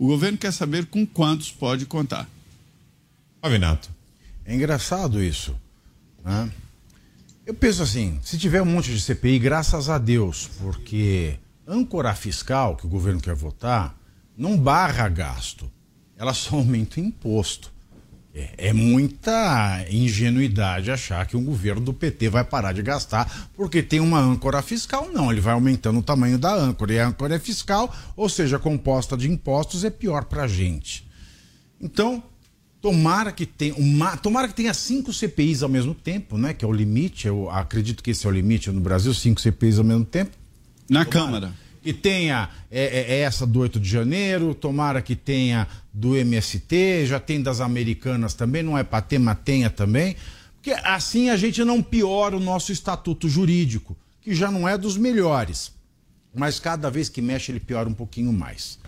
O 0.00 0.06
governo 0.06 0.38
quer 0.38 0.50
saber 0.50 0.86
com 0.86 1.06
quantos 1.06 1.52
pode 1.52 1.84
contar. 1.84 2.26
Avinato. 3.42 3.90
É 4.46 4.54
engraçado 4.54 5.22
isso. 5.22 5.54
Né? 6.24 6.50
Eu 7.44 7.52
penso 7.52 7.82
assim, 7.82 8.18
se 8.22 8.38
tiver 8.38 8.62
um 8.62 8.64
monte 8.64 8.90
de 8.90 8.98
CPI, 8.98 9.38
graças 9.38 9.90
a 9.90 9.98
Deus, 9.98 10.48
porque 10.58 11.38
âncora 11.68 12.14
fiscal 12.14 12.78
que 12.78 12.86
o 12.86 12.88
governo 12.88 13.20
quer 13.20 13.34
votar 13.34 13.94
não 14.34 14.56
barra 14.56 15.06
gasto, 15.06 15.70
ela 16.16 16.32
só 16.32 16.56
aumenta 16.56 16.98
o 16.98 17.04
imposto. 17.04 17.70
É, 18.32 18.68
é, 18.68 18.72
muita 18.72 19.84
ingenuidade 19.90 20.90
achar 20.90 21.26
que 21.26 21.36
um 21.36 21.44
governo 21.44 21.80
do 21.80 21.92
PT 21.92 22.28
vai 22.28 22.44
parar 22.44 22.72
de 22.72 22.80
gastar 22.80 23.50
porque 23.56 23.82
tem 23.82 23.98
uma 23.98 24.20
âncora 24.20 24.62
fiscal. 24.62 25.10
Não, 25.12 25.32
ele 25.32 25.40
vai 25.40 25.52
aumentando 25.52 25.98
o 25.98 26.02
tamanho 26.02 26.38
da 26.38 26.54
âncora. 26.54 26.92
E 26.92 27.00
a 27.00 27.08
âncora 27.08 27.34
é 27.34 27.38
fiscal, 27.40 27.92
ou 28.16 28.28
seja, 28.28 28.58
composta 28.58 29.16
de 29.16 29.28
impostos, 29.28 29.84
é 29.84 29.90
pior 29.90 30.24
para 30.26 30.44
a 30.44 30.48
gente. 30.48 31.04
Então, 31.80 32.22
tomara 32.80 33.32
que 33.32 33.44
tenha 33.44 33.74
uma, 33.74 34.16
tomara 34.16 34.46
que 34.46 34.54
tenha 34.54 34.74
cinco 34.74 35.12
CPIs 35.12 35.64
ao 35.64 35.68
mesmo 35.68 35.94
tempo, 35.94 36.38
né? 36.38 36.54
Que 36.54 36.64
é 36.64 36.68
o 36.68 36.72
limite. 36.72 37.26
Eu 37.26 37.50
acredito 37.50 38.00
que 38.00 38.12
esse 38.12 38.26
é 38.26 38.30
o 38.30 38.32
limite 38.32 38.70
no 38.70 38.80
Brasil, 38.80 39.12
cinco 39.12 39.40
CPIs 39.40 39.78
ao 39.78 39.84
mesmo 39.84 40.04
tempo. 40.04 40.30
Na 40.88 41.04
tomara. 41.04 41.26
Câmara 41.26 41.69
que 41.82 41.92
tenha 41.92 42.50
é, 42.70 42.84
é, 42.84 43.14
é 43.14 43.18
essa 43.20 43.46
do 43.46 43.60
8 43.60 43.80
de 43.80 43.88
janeiro, 43.88 44.54
tomara 44.54 45.00
que 45.00 45.16
tenha 45.16 45.66
do 45.92 46.16
MST, 46.16 47.06
já 47.06 47.18
tem 47.18 47.42
das 47.42 47.60
americanas 47.60 48.34
também, 48.34 48.62
não 48.62 48.76
é 48.76 48.84
para 48.84 49.02
ter, 49.02 49.18
mas 49.18 49.38
tenha 49.44 49.70
também. 49.70 50.16
Porque 50.54 50.72
assim 50.84 51.30
a 51.30 51.36
gente 51.36 51.64
não 51.64 51.82
piora 51.82 52.36
o 52.36 52.40
nosso 52.40 52.70
estatuto 52.70 53.28
jurídico, 53.28 53.96
que 54.20 54.34
já 54.34 54.50
não 54.50 54.68
é 54.68 54.76
dos 54.76 54.96
melhores. 54.96 55.72
Mas 56.34 56.60
cada 56.60 56.90
vez 56.90 57.08
que 57.08 57.22
mexe, 57.22 57.50
ele 57.50 57.60
piora 57.60 57.88
um 57.88 57.94
pouquinho 57.94 58.32
mais. 58.32 58.78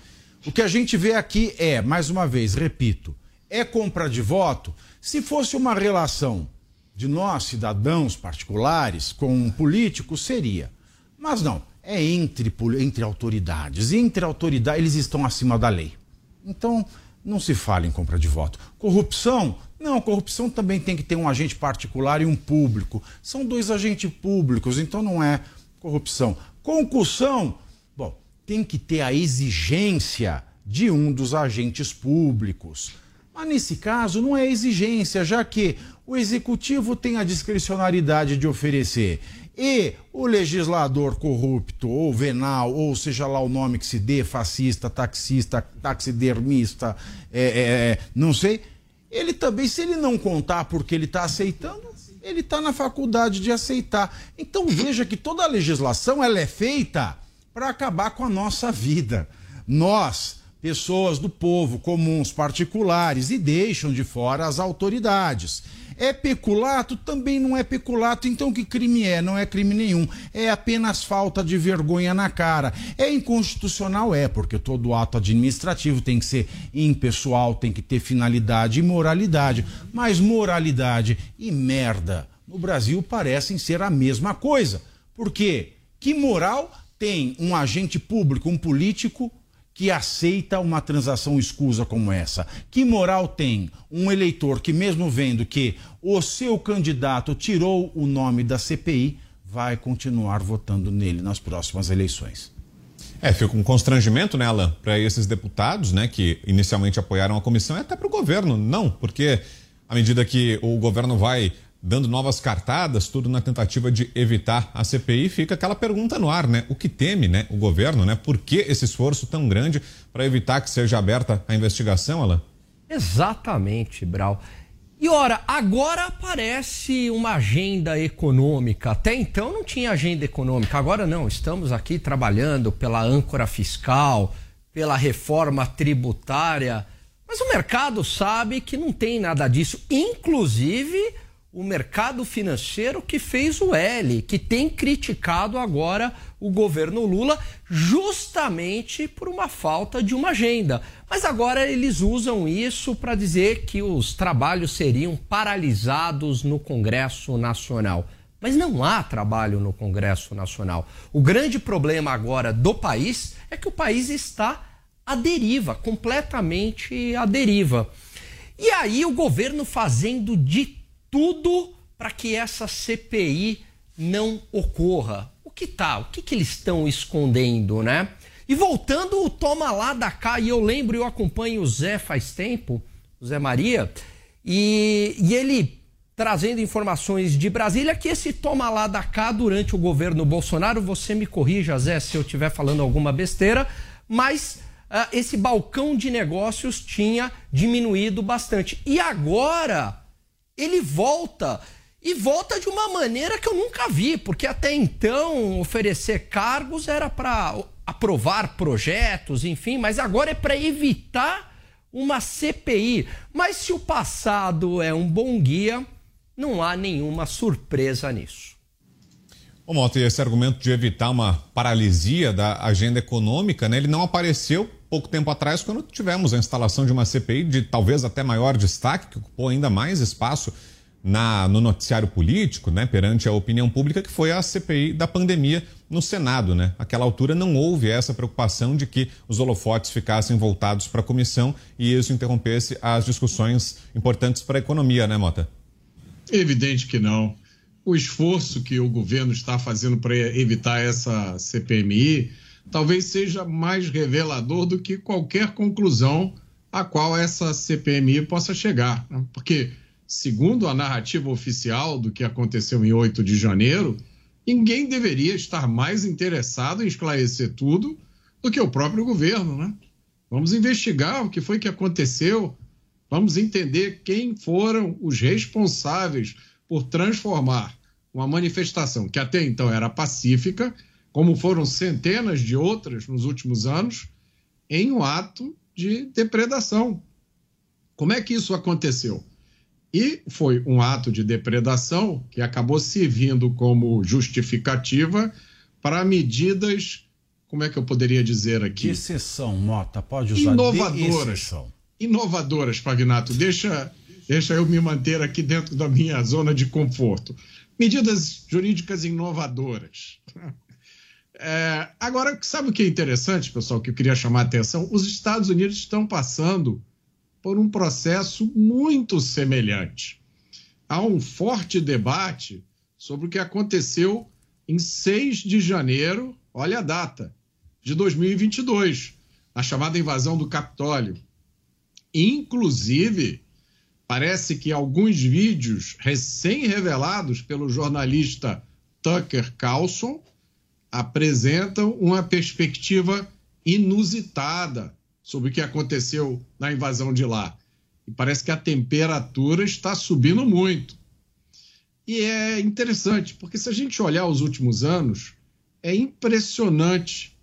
O 0.47 0.53
que 0.53 0.63
a 0.63 0.69
gente 0.69 0.97
vê 0.97 1.15
aqui 1.15 1.55
é, 1.59 1.81
mais 1.81 2.11
uma 2.11 2.27
vez, 2.27 2.55
repito, 2.55 3.17
é 3.49 3.65
compra 3.65 4.09
de 4.09 4.21
voto. 4.21 4.75
Se 5.01 5.23
fosse 5.23 5.57
uma 5.57 5.75
relação 5.75 6.49
de 6.95 7.09
nós, 7.09 7.45
cidadãos 7.45 8.17
particulares, 8.17 9.13
com 9.13 9.35
um 9.35 9.51
político, 9.51 10.17
seria. 10.17 10.71
Mas 11.19 11.43
não 11.43 11.72
é 11.83 12.03
entre, 12.03 12.55
entre 12.79 13.03
autoridades. 13.03 13.91
E 13.91 13.97
entre 13.97 14.25
autoridades, 14.25 14.81
eles 14.81 14.95
estão 14.95 15.25
acima 15.25 15.59
da 15.59 15.69
lei. 15.69 15.93
Então, 16.45 16.85
não 17.25 17.41
se 17.41 17.55
fala 17.55 17.87
em 17.87 17.91
compra 17.91 18.19
de 18.19 18.29
voto. 18.29 18.59
Corrupção? 18.79 19.57
Não, 19.79 20.01
corrupção 20.01 20.49
também 20.49 20.79
tem 20.79 20.97
que 20.97 21.03
ter 21.03 21.17
um 21.17 21.29
agente 21.29 21.57
particular 21.57 22.21
e 22.23 22.27
um 22.27 22.37
público. 22.37 23.03
São 23.23 23.45
dois 23.45 23.71
agentes 23.71 24.11
públicos, 24.13 24.79
então 24.79 25.03
não 25.03 25.23
é 25.23 25.41
corrupção. 25.81 26.37
Concussão? 26.63 27.59
Bom, 27.97 28.17
tem 28.47 28.63
que 28.63 28.79
ter 28.79 29.01
a 29.01 29.13
exigência 29.13 30.45
de 30.65 30.91
um 30.91 31.13
dos 31.13 31.35
agentes 31.35 31.93
públicos. 31.93 32.93
Mas 33.35 33.49
nesse 33.49 33.77
caso 33.77 34.21
não 34.23 34.37
é 34.37 34.47
exigência, 34.47 35.25
já 35.25 35.45
que 35.45 35.77
o 36.07 36.17
executivo 36.17 36.95
tem 36.95 37.17
a 37.17 37.25
discricionariedade 37.25 38.37
de 38.37 38.47
oferecer 38.47 39.21
e 39.57 39.95
o 40.13 40.27
legislador 40.27 41.17
corrupto, 41.17 41.89
ou 41.89 42.13
venal, 42.13 42.73
ou 42.73 42.97
seja 42.97 43.27
lá 43.27 43.41
o 43.41 43.49
nome 43.49 43.79
que 43.79 43.87
se 43.87 43.99
dê, 43.99 44.25
fascista, 44.25 44.89
taxista, 44.89 45.61
taxidermista, 45.83 46.97
é, 47.31 47.43
é, 47.43 47.61
é 47.61 47.99
não 48.15 48.33
sei, 48.33 48.63
ele 49.11 49.35
também, 49.35 49.69
se 49.69 49.83
ele 49.83 49.97
não 49.97 50.17
contar 50.17 50.65
porque 50.65 50.95
ele 50.95 51.05
está 51.05 51.25
aceitando, 51.25 51.83
ele 52.23 52.41
está 52.41 52.61
na 52.61 52.73
faculdade 52.73 53.41
de 53.41 53.53
aceitar. 53.53 54.17
Então 54.39 54.67
veja 54.67 55.05
que 55.05 55.17
toda 55.17 55.43
a 55.45 55.49
legislação 55.49 56.25
ela 56.25 56.41
é 56.41 56.47
feita 56.47 57.19
para 57.53 57.69
acabar 57.69 58.13
com 58.13 58.25
a 58.25 58.31
nossa 58.31 58.73
vida. 58.73 59.29
Nós, 59.69 60.37
pessoas 60.63 61.19
do 61.19 61.29
povo, 61.29 61.79
comuns, 61.79 62.33
particulares, 62.33 63.31
e 63.31 63.37
deixam 63.37 63.93
de 63.93 64.03
fora 64.03 64.47
as 64.47 64.59
autoridades. 64.59 65.63
É 66.03 66.13
peculato? 66.13 66.97
Também 66.97 67.39
não 67.39 67.57
é 67.57 67.63
peculato. 67.63 68.27
Então 68.27 68.53
que 68.53 68.65
crime 68.65 69.05
é? 69.05 69.23
Não 69.23 69.39
é 69.39 69.47
crime 69.47 69.73
nenhum. 69.73 70.09
É 70.35 70.51
apenas 70.51 71.05
falta 71.05 71.45
de 71.45 71.57
vergonha 71.57 72.13
na 72.13 72.29
cara. 72.29 72.73
É 72.99 73.09
inconstitucional? 73.09 74.13
É, 74.13 74.27
porque 74.27 74.59
todo 74.59 74.95
ato 74.95 75.19
administrativo 75.19 76.01
tem 76.01 76.19
que 76.19 76.25
ser 76.25 76.49
impessoal, 76.75 77.55
tem 77.55 77.71
que 77.71 77.81
ter 77.81 78.01
finalidade 78.01 78.81
e 78.81 78.83
moralidade. 78.83 79.65
Mas 79.93 80.19
moralidade 80.19 81.17
e 81.39 81.53
merda 81.53 82.27
no 82.49 82.59
Brasil 82.59 83.01
parecem 83.01 83.57
ser 83.57 83.81
a 83.81 83.89
mesma 83.89 84.35
coisa. 84.35 84.83
Por 85.15 85.31
quê? 85.31 85.75
Que 86.01 86.15
moral 86.15 86.73
tem 86.99 87.37
um 87.39 87.55
agente 87.55 88.01
público, 88.01 88.49
um 88.49 88.59
político, 88.59 89.31
que 89.83 89.91
aceita 89.91 90.61
uma 90.61 90.81
transação 90.81 91.41
escusa 91.41 91.85
como 91.85 92.13
essa? 92.13 92.47
Que 92.71 92.85
moral 92.85 93.27
tem 93.27 93.69
um 93.91 94.13
eleitor 94.13 94.61
que, 94.61 94.73
mesmo 94.73 95.11
vendo 95.11 95.45
que 95.45 95.75
o 96.01 96.23
seu 96.23 96.57
candidato 96.57 97.35
tirou 97.35 97.91
o 97.93 98.07
nome 98.07 98.45
da 98.45 98.61
CPI, 98.61 99.19
vai 99.45 99.77
continuar 99.77 100.41
votando 100.41 100.93
nele 100.93 101.21
nas 101.21 101.41
próximas 101.41 101.91
eleições? 101.91 102.53
É, 103.21 103.33
fica 103.33 103.57
um 103.57 103.63
constrangimento 103.65 104.39
nela 104.39 104.79
para 104.83 104.97
esses 105.01 105.27
deputados, 105.27 105.91
né, 105.91 106.07
que 106.07 106.39
inicialmente 106.47 107.01
apoiaram 107.01 107.37
a 107.37 107.41
comissão 107.41 107.77
e 107.77 107.81
até 107.81 107.97
para 107.97 108.07
o 108.07 108.11
governo. 108.11 108.57
Não, 108.57 108.89
porque 108.89 109.41
à 109.89 109.97
medida 109.97 110.25
que 110.25 110.61
o 110.63 110.79
governo 110.79 111.19
vai 111.19 111.53
dando 111.83 112.07
novas 112.07 112.39
cartadas, 112.39 113.09
tudo 113.09 113.29
na 113.29 113.41
tentativa 113.41 113.91
de 113.91 114.09
evitar 114.15 114.71
a 114.73 114.85
CPI, 114.85 115.29
fica 115.29 115.55
aquela 115.55 115.75
pergunta 115.75 116.19
no 116.19 116.31
ar, 116.31 116.47
né? 116.47 116.65
O 116.69 116.77
que 116.77 116.89
teme, 116.89 117.27
né, 117.27 117.47
o 117.51 117.57
governo, 117.57 118.07
né? 118.07 118.15
Por 118.15 118.39
que 118.39 118.59
esse 118.59 118.85
esforço 118.85 119.27
tão 119.27 119.49
grande 119.49 119.83
para 120.13 120.25
evitar 120.25 120.61
que 120.61 120.71
seja 120.71 120.97
aberta 120.97 121.45
a 121.49 121.55
investigação, 121.55 122.23
Alain? 122.23 122.41
Exatamente, 122.89 124.07
Brau. 124.07 124.41
E 125.01 125.09
ora, 125.09 125.41
agora 125.49 126.05
aparece 126.05 127.11
uma 127.11 127.35
agenda 127.35 127.99
econômica. 127.99 128.93
Até 128.93 129.13
então 129.13 129.53
não 129.53 129.65
tinha 129.65 129.91
agenda 129.91 130.25
econômica. 130.25 130.79
Agora 130.79 131.09
não, 131.09 131.27
estamos 131.27 131.73
aqui 131.73 131.99
trabalhando 131.99 132.71
pela 132.71 133.03
âncora 133.03 133.49
fiscal, 133.49 134.33
pela 134.73 134.97
reforma 134.97 135.67
tributária. 135.67 136.87
Mas 137.27 137.41
o 137.41 137.49
mercado 137.49 138.05
sabe 138.05 138.61
que 138.61 138.77
não 138.77 138.93
tem 138.93 139.19
nada 139.19 139.49
disso. 139.49 139.85
Inclusive, 139.91 141.15
o 141.53 141.63
mercado 141.63 142.25
financeiro 142.25 143.03
que 143.03 143.19
fez 143.19 143.61
o 143.61 143.75
L, 143.75 144.23
que 144.23 144.39
tem 144.39 144.71
criticado 144.71 145.59
agora 145.59 146.11
o 146.41 146.51
governo 146.51 147.05
Lula 147.05 147.39
justamente 147.69 149.07
por 149.07 149.29
uma 149.29 149.49
falta 149.49 150.03
de 150.03 150.15
uma 150.15 150.31
agenda. 150.31 150.81
Mas 151.11 151.27
agora 151.27 151.71
eles 151.71 152.01
usam 152.01 152.49
isso 152.49 152.95
para 152.95 153.15
dizer 153.15 153.67
que 153.67 153.83
os 153.83 154.15
trabalhos 154.15 154.73
seriam 154.73 155.15
paralisados 155.15 156.43
no 156.43 156.59
Congresso 156.59 157.37
Nacional. 157.37 158.09
Mas 158.41 158.57
não 158.57 158.83
há 158.83 159.03
trabalho 159.03 159.61
no 159.61 159.75
Congresso 159.75 160.35
Nacional. 160.35 160.89
O 161.13 161.21
grande 161.21 161.59
problema 161.59 162.13
agora 162.13 162.51
do 162.51 162.73
país 162.73 163.35
é 163.51 163.59
que 163.59 163.69
o 163.69 163.73
país 163.73 164.09
está 164.09 164.65
à 165.05 165.15
deriva, 165.15 165.75
completamente 165.75 167.15
à 167.15 167.27
deriva. 167.27 167.91
E 168.59 168.71
aí 168.71 169.05
o 169.05 169.13
governo 169.13 169.67
fazendo 169.67 170.35
de 170.35 170.82
tudo 171.13 171.75
para 171.99 172.11
que 172.11 172.35
essa 172.35 172.67
CPI 172.67 173.65
não 173.97 174.41
ocorra. 174.51 175.31
O 175.45 175.51
que 175.51 175.67
tá? 175.67 175.99
O 175.99 176.07
que, 176.07 176.23
que 176.23 176.35
eles 176.35 176.49
estão 176.49 176.89
escondendo, 176.89 177.83
né? 177.83 178.09
E 178.49 178.55
voltando 178.55 179.23
o 179.25 179.31
toma 179.31 179.71
lá 179.71 179.93
da 179.93 180.11
cá, 180.11 180.41
e 180.41 180.49
eu 180.49 180.59
lembro, 180.59 180.97
eu 180.97 181.05
acompanho 181.05 181.61
o 181.61 181.67
Zé 181.67 181.99
faz 181.99 182.33
tempo, 182.33 182.83
o 183.21 183.27
Zé 183.27 183.39
Maria, 183.39 183.93
e, 184.45 185.15
e 185.19 185.35
ele 185.35 185.81
trazendo 186.17 186.61
informações 186.61 187.39
de 187.39 187.49
Brasília 187.49 187.95
que 187.95 188.09
esse 188.09 188.33
toma 188.33 188.69
lá 188.71 188.87
da 188.87 189.03
cá 189.03 189.33
durante 189.33 189.75
o 189.75 189.79
governo 189.79 190.25
Bolsonaro, 190.25 190.81
você 190.81 191.15
me 191.15 191.27
corrija, 191.27 191.79
Zé, 191.79 192.01
se 192.01 192.17
eu 192.17 192.23
estiver 192.23 192.51
falando 192.51 192.83
alguma 192.83 193.13
besteira, 193.13 193.67
mas 194.09 194.61
uh, 194.91 195.09
esse 195.13 195.37
balcão 195.37 195.97
de 195.97 196.11
negócios 196.11 196.81
tinha 196.81 197.31
diminuído 197.53 198.23
bastante. 198.23 198.81
E 198.85 198.99
agora 198.99 200.02
ele 200.57 200.81
volta 200.81 201.61
e 202.03 202.15
volta 202.15 202.59
de 202.59 202.69
uma 202.69 202.89
maneira 202.89 203.39
que 203.39 203.49
eu 203.49 203.55
nunca 203.55 203.89
vi, 203.89 204.17
porque 204.19 204.47
até 204.47 204.73
então 204.73 205.61
oferecer 205.61 206.29
cargos 206.29 206.89
era 206.89 207.09
para 207.09 207.63
aprovar 207.87 208.57
projetos, 208.57 209.45
enfim, 209.45 209.79
mas 209.79 209.99
agora 209.99 210.31
é 210.33 210.35
para 210.35 210.57
evitar 210.57 211.53
uma 211.93 212.21
CPI. 212.21 213.09
Mas 213.33 213.57
se 213.57 213.73
o 213.73 213.79
passado 213.79 214.83
é 214.83 214.93
um 214.93 215.07
bom 215.07 215.41
guia, 215.41 215.87
não 216.37 216.63
há 216.63 216.77
nenhuma 216.77 217.27
surpresa 217.27 218.11
nisso. 218.11 218.57
Ô, 219.73 219.75
Mota, 219.75 219.99
e 219.99 220.03
esse 220.03 220.21
argumento 220.21 220.63
de 220.63 220.71
evitar 220.71 221.09
uma 221.09 221.33
paralisia 221.55 222.31
da 222.31 222.63
agenda 222.63 222.99
econômica, 222.99 223.71
né, 223.71 223.79
ele 223.79 223.87
não 223.87 224.03
apareceu 224.03 224.71
pouco 224.91 225.09
tempo 225.09 225.31
atrás, 225.31 225.63
quando 225.63 225.81
tivemos 225.81 226.35
a 226.35 226.37
instalação 226.37 226.85
de 226.85 226.93
uma 226.93 227.07
CPI 227.07 227.45
de 227.45 227.63
talvez 227.63 228.05
até 228.05 228.23
maior 228.23 228.55
destaque, 228.55 229.07
que 229.07 229.17
ocupou 229.17 229.49
ainda 229.49 229.71
mais 229.71 230.01
espaço 230.01 230.53
na, 231.03 231.49
no 231.49 231.59
noticiário 231.59 232.07
político, 232.07 232.71
né, 232.71 232.85
perante 232.85 233.27
a 233.27 233.33
opinião 233.33 233.67
pública, 233.67 234.03
que 234.03 234.11
foi 234.11 234.31
a 234.31 234.43
CPI 234.43 234.93
da 234.93 235.09
pandemia 235.09 235.67
no 235.89 236.03
Senado. 236.03 236.55
Né? 236.55 236.75
Naquela 236.79 237.07
altura 237.07 237.35
não 237.35 237.57
houve 237.57 237.89
essa 237.89 238.13
preocupação 238.13 238.77
de 238.77 238.87
que 238.87 239.09
os 239.27 239.41
holofotes 239.41 239.91
ficassem 239.91 240.37
voltados 240.37 240.87
para 240.87 241.01
a 241.01 241.05
comissão 241.05 241.55
e 241.79 241.95
isso 241.95 242.13
interrompesse 242.13 242.77
as 242.83 243.07
discussões 243.07 243.79
importantes 243.95 244.43
para 244.43 244.59
a 244.59 244.61
economia, 244.61 245.07
né, 245.07 245.17
Mota? 245.17 245.49
Evidente 246.31 246.87
que 246.87 246.99
não. 246.99 247.35
O 247.85 247.97
esforço 247.97 248.63
que 248.63 248.79
o 248.79 248.89
governo 248.89 249.33
está 249.33 249.59
fazendo 249.59 249.97
para 249.97 250.17
evitar 250.17 250.79
essa 250.79 251.39
CPMI 251.39 252.31
talvez 252.71 253.07
seja 253.07 253.45
mais 253.45 253.91
revelador 253.91 254.67
do 254.67 254.79
que 254.79 254.97
qualquer 254.97 255.53
conclusão 255.55 256.35
a 256.71 256.85
qual 256.85 257.17
essa 257.17 257.53
CPMI 257.53 258.23
possa 258.23 258.55
chegar. 258.55 259.07
Né? 259.11 259.25
Porque, 259.33 259.73
segundo 260.07 260.67
a 260.67 260.75
narrativa 260.75 261.29
oficial 261.29 261.99
do 261.99 262.11
que 262.11 262.25
aconteceu 262.25 262.85
em 262.85 262.93
8 262.93 263.23
de 263.23 263.37
janeiro, 263.37 263.97
ninguém 264.47 264.89
deveria 264.89 265.35
estar 265.35 265.69
mais 265.69 266.05
interessado 266.05 266.83
em 266.83 266.87
esclarecer 266.87 267.53
tudo 267.53 267.99
do 268.41 268.51
que 268.51 268.61
o 268.61 268.71
próprio 268.71 269.05
governo. 269.05 269.57
Né? 269.57 269.75
Vamos 270.31 270.55
investigar 270.55 271.25
o 271.25 271.31
que 271.31 271.41
foi 271.41 271.59
que 271.59 271.69
aconteceu, 271.69 272.57
vamos 273.11 273.37
entender 273.37 274.01
quem 274.03 274.35
foram 274.35 274.97
os 275.01 275.21
responsáveis 275.21 276.37
por 276.73 276.85
transformar 276.85 277.79
uma 278.15 278.27
manifestação 278.27 279.07
que 279.07 279.19
até 279.19 279.45
então 279.45 279.71
era 279.71 279.91
pacífica 279.91 280.75
como 281.13 281.37
foram 281.37 281.67
centenas 281.67 282.41
de 282.41 282.57
outras 282.57 283.07
nos 283.07 283.27
últimos 283.27 283.67
anos, 283.67 284.09
em 284.71 284.91
um 284.91 285.05
ato 285.05 285.55
de 285.77 286.07
depredação. 286.07 287.03
Como 287.95 288.15
é 288.15 288.23
que 288.23 288.33
isso 288.33 288.55
aconteceu? 288.55 289.23
E 289.93 290.23
foi 290.31 290.63
um 290.67 290.81
ato 290.81 291.13
de 291.13 291.23
depredação 291.23 292.27
que 292.31 292.41
acabou 292.41 292.81
servindo 292.81 293.51
como 293.51 294.03
justificativa 294.03 295.31
para 295.83 296.03
medidas, 296.07 297.05
como 297.49 297.65
é 297.65 297.69
que 297.69 297.77
eu 297.77 297.85
poderia 297.85 298.25
dizer 298.25 298.65
aqui? 298.65 298.85
De 298.85 298.91
exceção, 298.93 299.59
Mota, 299.59 300.01
pode 300.01 300.33
usar 300.33 300.53
inovadoras. 300.55 301.53
Inovadoras, 302.01 302.81
Pagnato. 302.81 303.35
Deixa, 303.35 303.93
deixa 304.33 304.55
eu 304.55 304.65
me 304.65 304.81
manter 304.81 305.21
aqui 305.21 305.43
dentro 305.43 305.77
da 305.77 305.87
minha 305.87 306.23
zona 306.23 306.55
de 306.55 306.65
conforto. 306.65 307.37
Medidas 307.79 308.47
jurídicas 308.49 309.05
inovadoras. 309.05 310.19
É, 311.45 311.89
agora, 311.99 312.39
sabe 312.43 312.69
o 312.69 312.73
que 312.73 312.85
é 312.85 312.87
interessante, 312.87 313.51
pessoal, 313.51 313.81
que 313.81 313.91
eu 313.91 313.95
queria 313.95 314.15
chamar 314.15 314.41
a 314.41 314.43
atenção? 314.45 314.89
Os 314.93 315.09
Estados 315.09 315.49
Unidos 315.49 315.77
estão 315.77 316.07
passando 316.07 316.81
por 317.43 317.59
um 317.59 317.69
processo 317.69 318.47
muito 318.55 319.21
semelhante. 319.21 320.23
Há 320.89 321.03
um 321.03 321.21
forte 321.21 321.81
debate 321.81 322.63
sobre 322.97 323.27
o 323.27 323.29
que 323.29 323.41
aconteceu 323.41 324.31
em 324.69 324.79
6 324.79 325.39
de 325.39 325.59
janeiro, 325.59 326.37
olha 326.55 326.79
a 326.79 326.83
data, 326.83 327.35
de 327.83 327.93
2022, 327.97 329.15
a 329.53 329.63
chamada 329.65 329.99
invasão 329.99 330.37
do 330.37 330.49
Capitólio. 330.49 331.17
Inclusive, 332.15 333.42
parece 334.07 334.57
que 334.57 334.73
alguns 334.73 335.21
vídeos 335.21 335.97
recém-revelados 335.99 337.41
pelo 337.41 337.69
jornalista 337.69 338.63
Tucker 339.01 339.53
Carlson 339.57 340.23
apresentam 340.91 341.93
uma 341.93 342.23
perspectiva 342.23 343.27
inusitada 343.65 344.95
sobre 345.23 345.51
o 345.51 345.53
que 345.53 345.61
aconteceu 345.61 346.45
na 346.59 346.73
invasão 346.73 347.13
de 347.13 347.25
lá. 347.25 347.57
E 348.07 348.11
parece 348.11 348.45
que 348.45 348.51
a 348.51 348.57
temperatura 348.57 349.65
está 349.65 349.95
subindo 349.95 350.45
muito. 350.45 350.99
E 352.07 352.21
é 352.21 352.61
interessante, 352.61 353.35
porque 353.35 353.57
se 353.57 353.69
a 353.69 353.73
gente 353.73 354.03
olhar 354.03 354.27
os 354.27 354.41
últimos 354.41 354.83
anos, 354.83 355.35
é 355.83 355.95
impressionante 355.95 357.37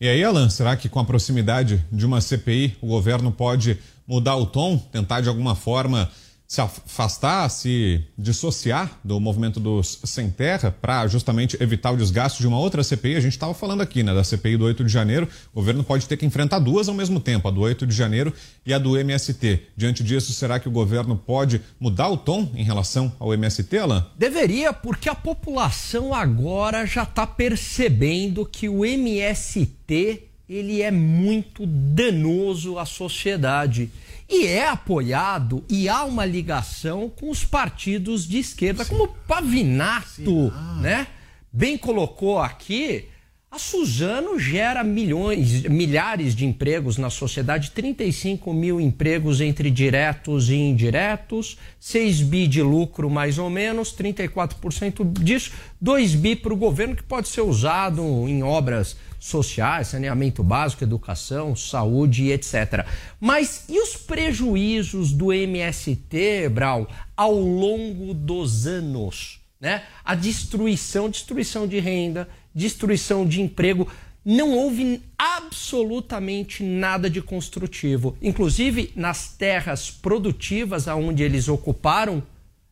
E 0.00 0.08
aí, 0.08 0.22
Alan, 0.24 0.50
será 0.50 0.76
que 0.76 0.88
com 0.88 0.98
a 0.98 1.04
proximidade 1.04 1.82
de 1.92 2.04
uma 2.04 2.20
CPI 2.20 2.76
o 2.82 2.88
governo 2.88 3.30
pode 3.30 3.78
mudar 4.04 4.34
o 4.34 4.44
tom, 4.44 4.76
tentar 4.76 5.20
de 5.20 5.28
alguma 5.28 5.54
forma 5.54 6.10
se 6.46 6.60
afastar, 6.60 7.48
se 7.48 8.04
dissociar 8.16 8.98
do 9.02 9.18
movimento 9.18 9.58
dos 9.58 10.00
sem 10.04 10.30
terra 10.30 10.74
para 10.80 11.06
justamente 11.08 11.56
evitar 11.60 11.90
o 11.90 11.96
desgaste 11.96 12.40
de 12.40 12.46
uma 12.46 12.58
outra 12.58 12.84
CPI. 12.84 13.16
A 13.16 13.20
gente 13.20 13.32
estava 13.32 13.52
falando 13.52 13.80
aqui, 13.80 14.02
né, 14.02 14.14
da 14.14 14.22
CPI 14.22 14.56
do 14.56 14.64
8 14.64 14.84
de 14.84 14.92
janeiro. 14.92 15.28
O 15.52 15.56
governo 15.56 15.82
pode 15.82 16.06
ter 16.06 16.16
que 16.16 16.24
enfrentar 16.24 16.58
duas 16.58 16.88
ao 16.88 16.94
mesmo 16.94 17.18
tempo, 17.18 17.48
a 17.48 17.50
do 17.50 17.60
8 17.60 17.86
de 17.86 17.94
janeiro 17.94 18.32
e 18.64 18.72
a 18.72 18.78
do 18.78 18.96
MST. 18.96 19.62
Diante 19.76 20.04
disso, 20.04 20.32
será 20.32 20.60
que 20.60 20.68
o 20.68 20.72
governo 20.72 21.16
pode 21.16 21.60
mudar 21.80 22.08
o 22.08 22.16
tom 22.16 22.50
em 22.54 22.62
relação 22.62 23.12
ao 23.18 23.34
MST, 23.34 23.76
Alain? 23.78 24.04
Deveria, 24.16 24.72
porque 24.72 25.08
a 25.08 25.14
população 25.14 26.14
agora 26.14 26.86
já 26.86 27.02
está 27.02 27.26
percebendo 27.26 28.46
que 28.46 28.68
o 28.68 28.84
MST 28.84 30.26
ele 30.48 30.80
é 30.80 30.90
muito 30.90 31.66
danoso 31.66 32.78
à 32.78 32.86
sociedade 32.86 33.90
e 34.28 34.46
é 34.46 34.68
apoiado 34.68 35.64
e 35.68 35.88
há 35.88 36.04
uma 36.04 36.24
ligação 36.24 37.08
com 37.08 37.30
os 37.30 37.44
partidos 37.44 38.26
de 38.26 38.38
esquerda, 38.38 38.84
Sim. 38.84 38.90
como 38.90 39.08
Pavinato, 39.26 40.52
ah. 40.54 40.78
né? 40.80 41.06
Bem 41.52 41.78
colocou 41.78 42.38
aqui, 42.38 43.08
a 43.56 43.58
Suzano 43.58 44.38
gera 44.38 44.84
milhões, 44.84 45.62
milhares 45.62 46.34
de 46.34 46.44
empregos 46.44 46.98
na 46.98 47.08
sociedade, 47.08 47.70
35 47.70 48.52
mil 48.52 48.78
empregos 48.78 49.40
entre 49.40 49.70
diretos 49.70 50.50
e 50.50 50.56
indiretos, 50.56 51.56
6 51.80 52.20
bi 52.20 52.46
de 52.46 52.60
lucro 52.60 53.08
mais 53.08 53.38
ou 53.38 53.48
menos, 53.48 53.94
34% 53.96 55.10
disso, 55.22 55.52
2 55.80 56.14
bi 56.16 56.36
para 56.36 56.52
o 56.52 56.56
governo 56.56 56.94
que 56.94 57.02
pode 57.02 57.28
ser 57.28 57.40
usado 57.40 58.02
em 58.28 58.42
obras 58.42 58.94
sociais, 59.18 59.88
saneamento 59.88 60.42
básico, 60.42 60.84
educação, 60.84 61.56
saúde 61.56 62.30
etc. 62.30 62.86
Mas 63.18 63.64
e 63.70 63.80
os 63.80 63.96
prejuízos 63.96 65.12
do 65.12 65.32
MST, 65.32 66.50
Brau, 66.50 66.86
ao 67.16 67.32
longo 67.32 68.12
dos 68.12 68.66
anos? 68.66 69.40
Né? 69.58 69.82
A 70.04 70.14
destruição, 70.14 71.08
destruição 71.08 71.66
de 71.66 71.80
renda, 71.80 72.28
destruição 72.56 73.26
de 73.26 73.42
emprego. 73.42 73.86
Não 74.24 74.52
houve 74.52 75.02
absolutamente 75.18 76.64
nada 76.64 77.08
de 77.08 77.20
construtivo. 77.20 78.16
Inclusive, 78.22 78.90
nas 78.96 79.28
terras 79.28 79.90
produtivas 79.90 80.88
aonde 80.88 81.22
eles 81.22 81.48
ocuparam, 81.48 82.22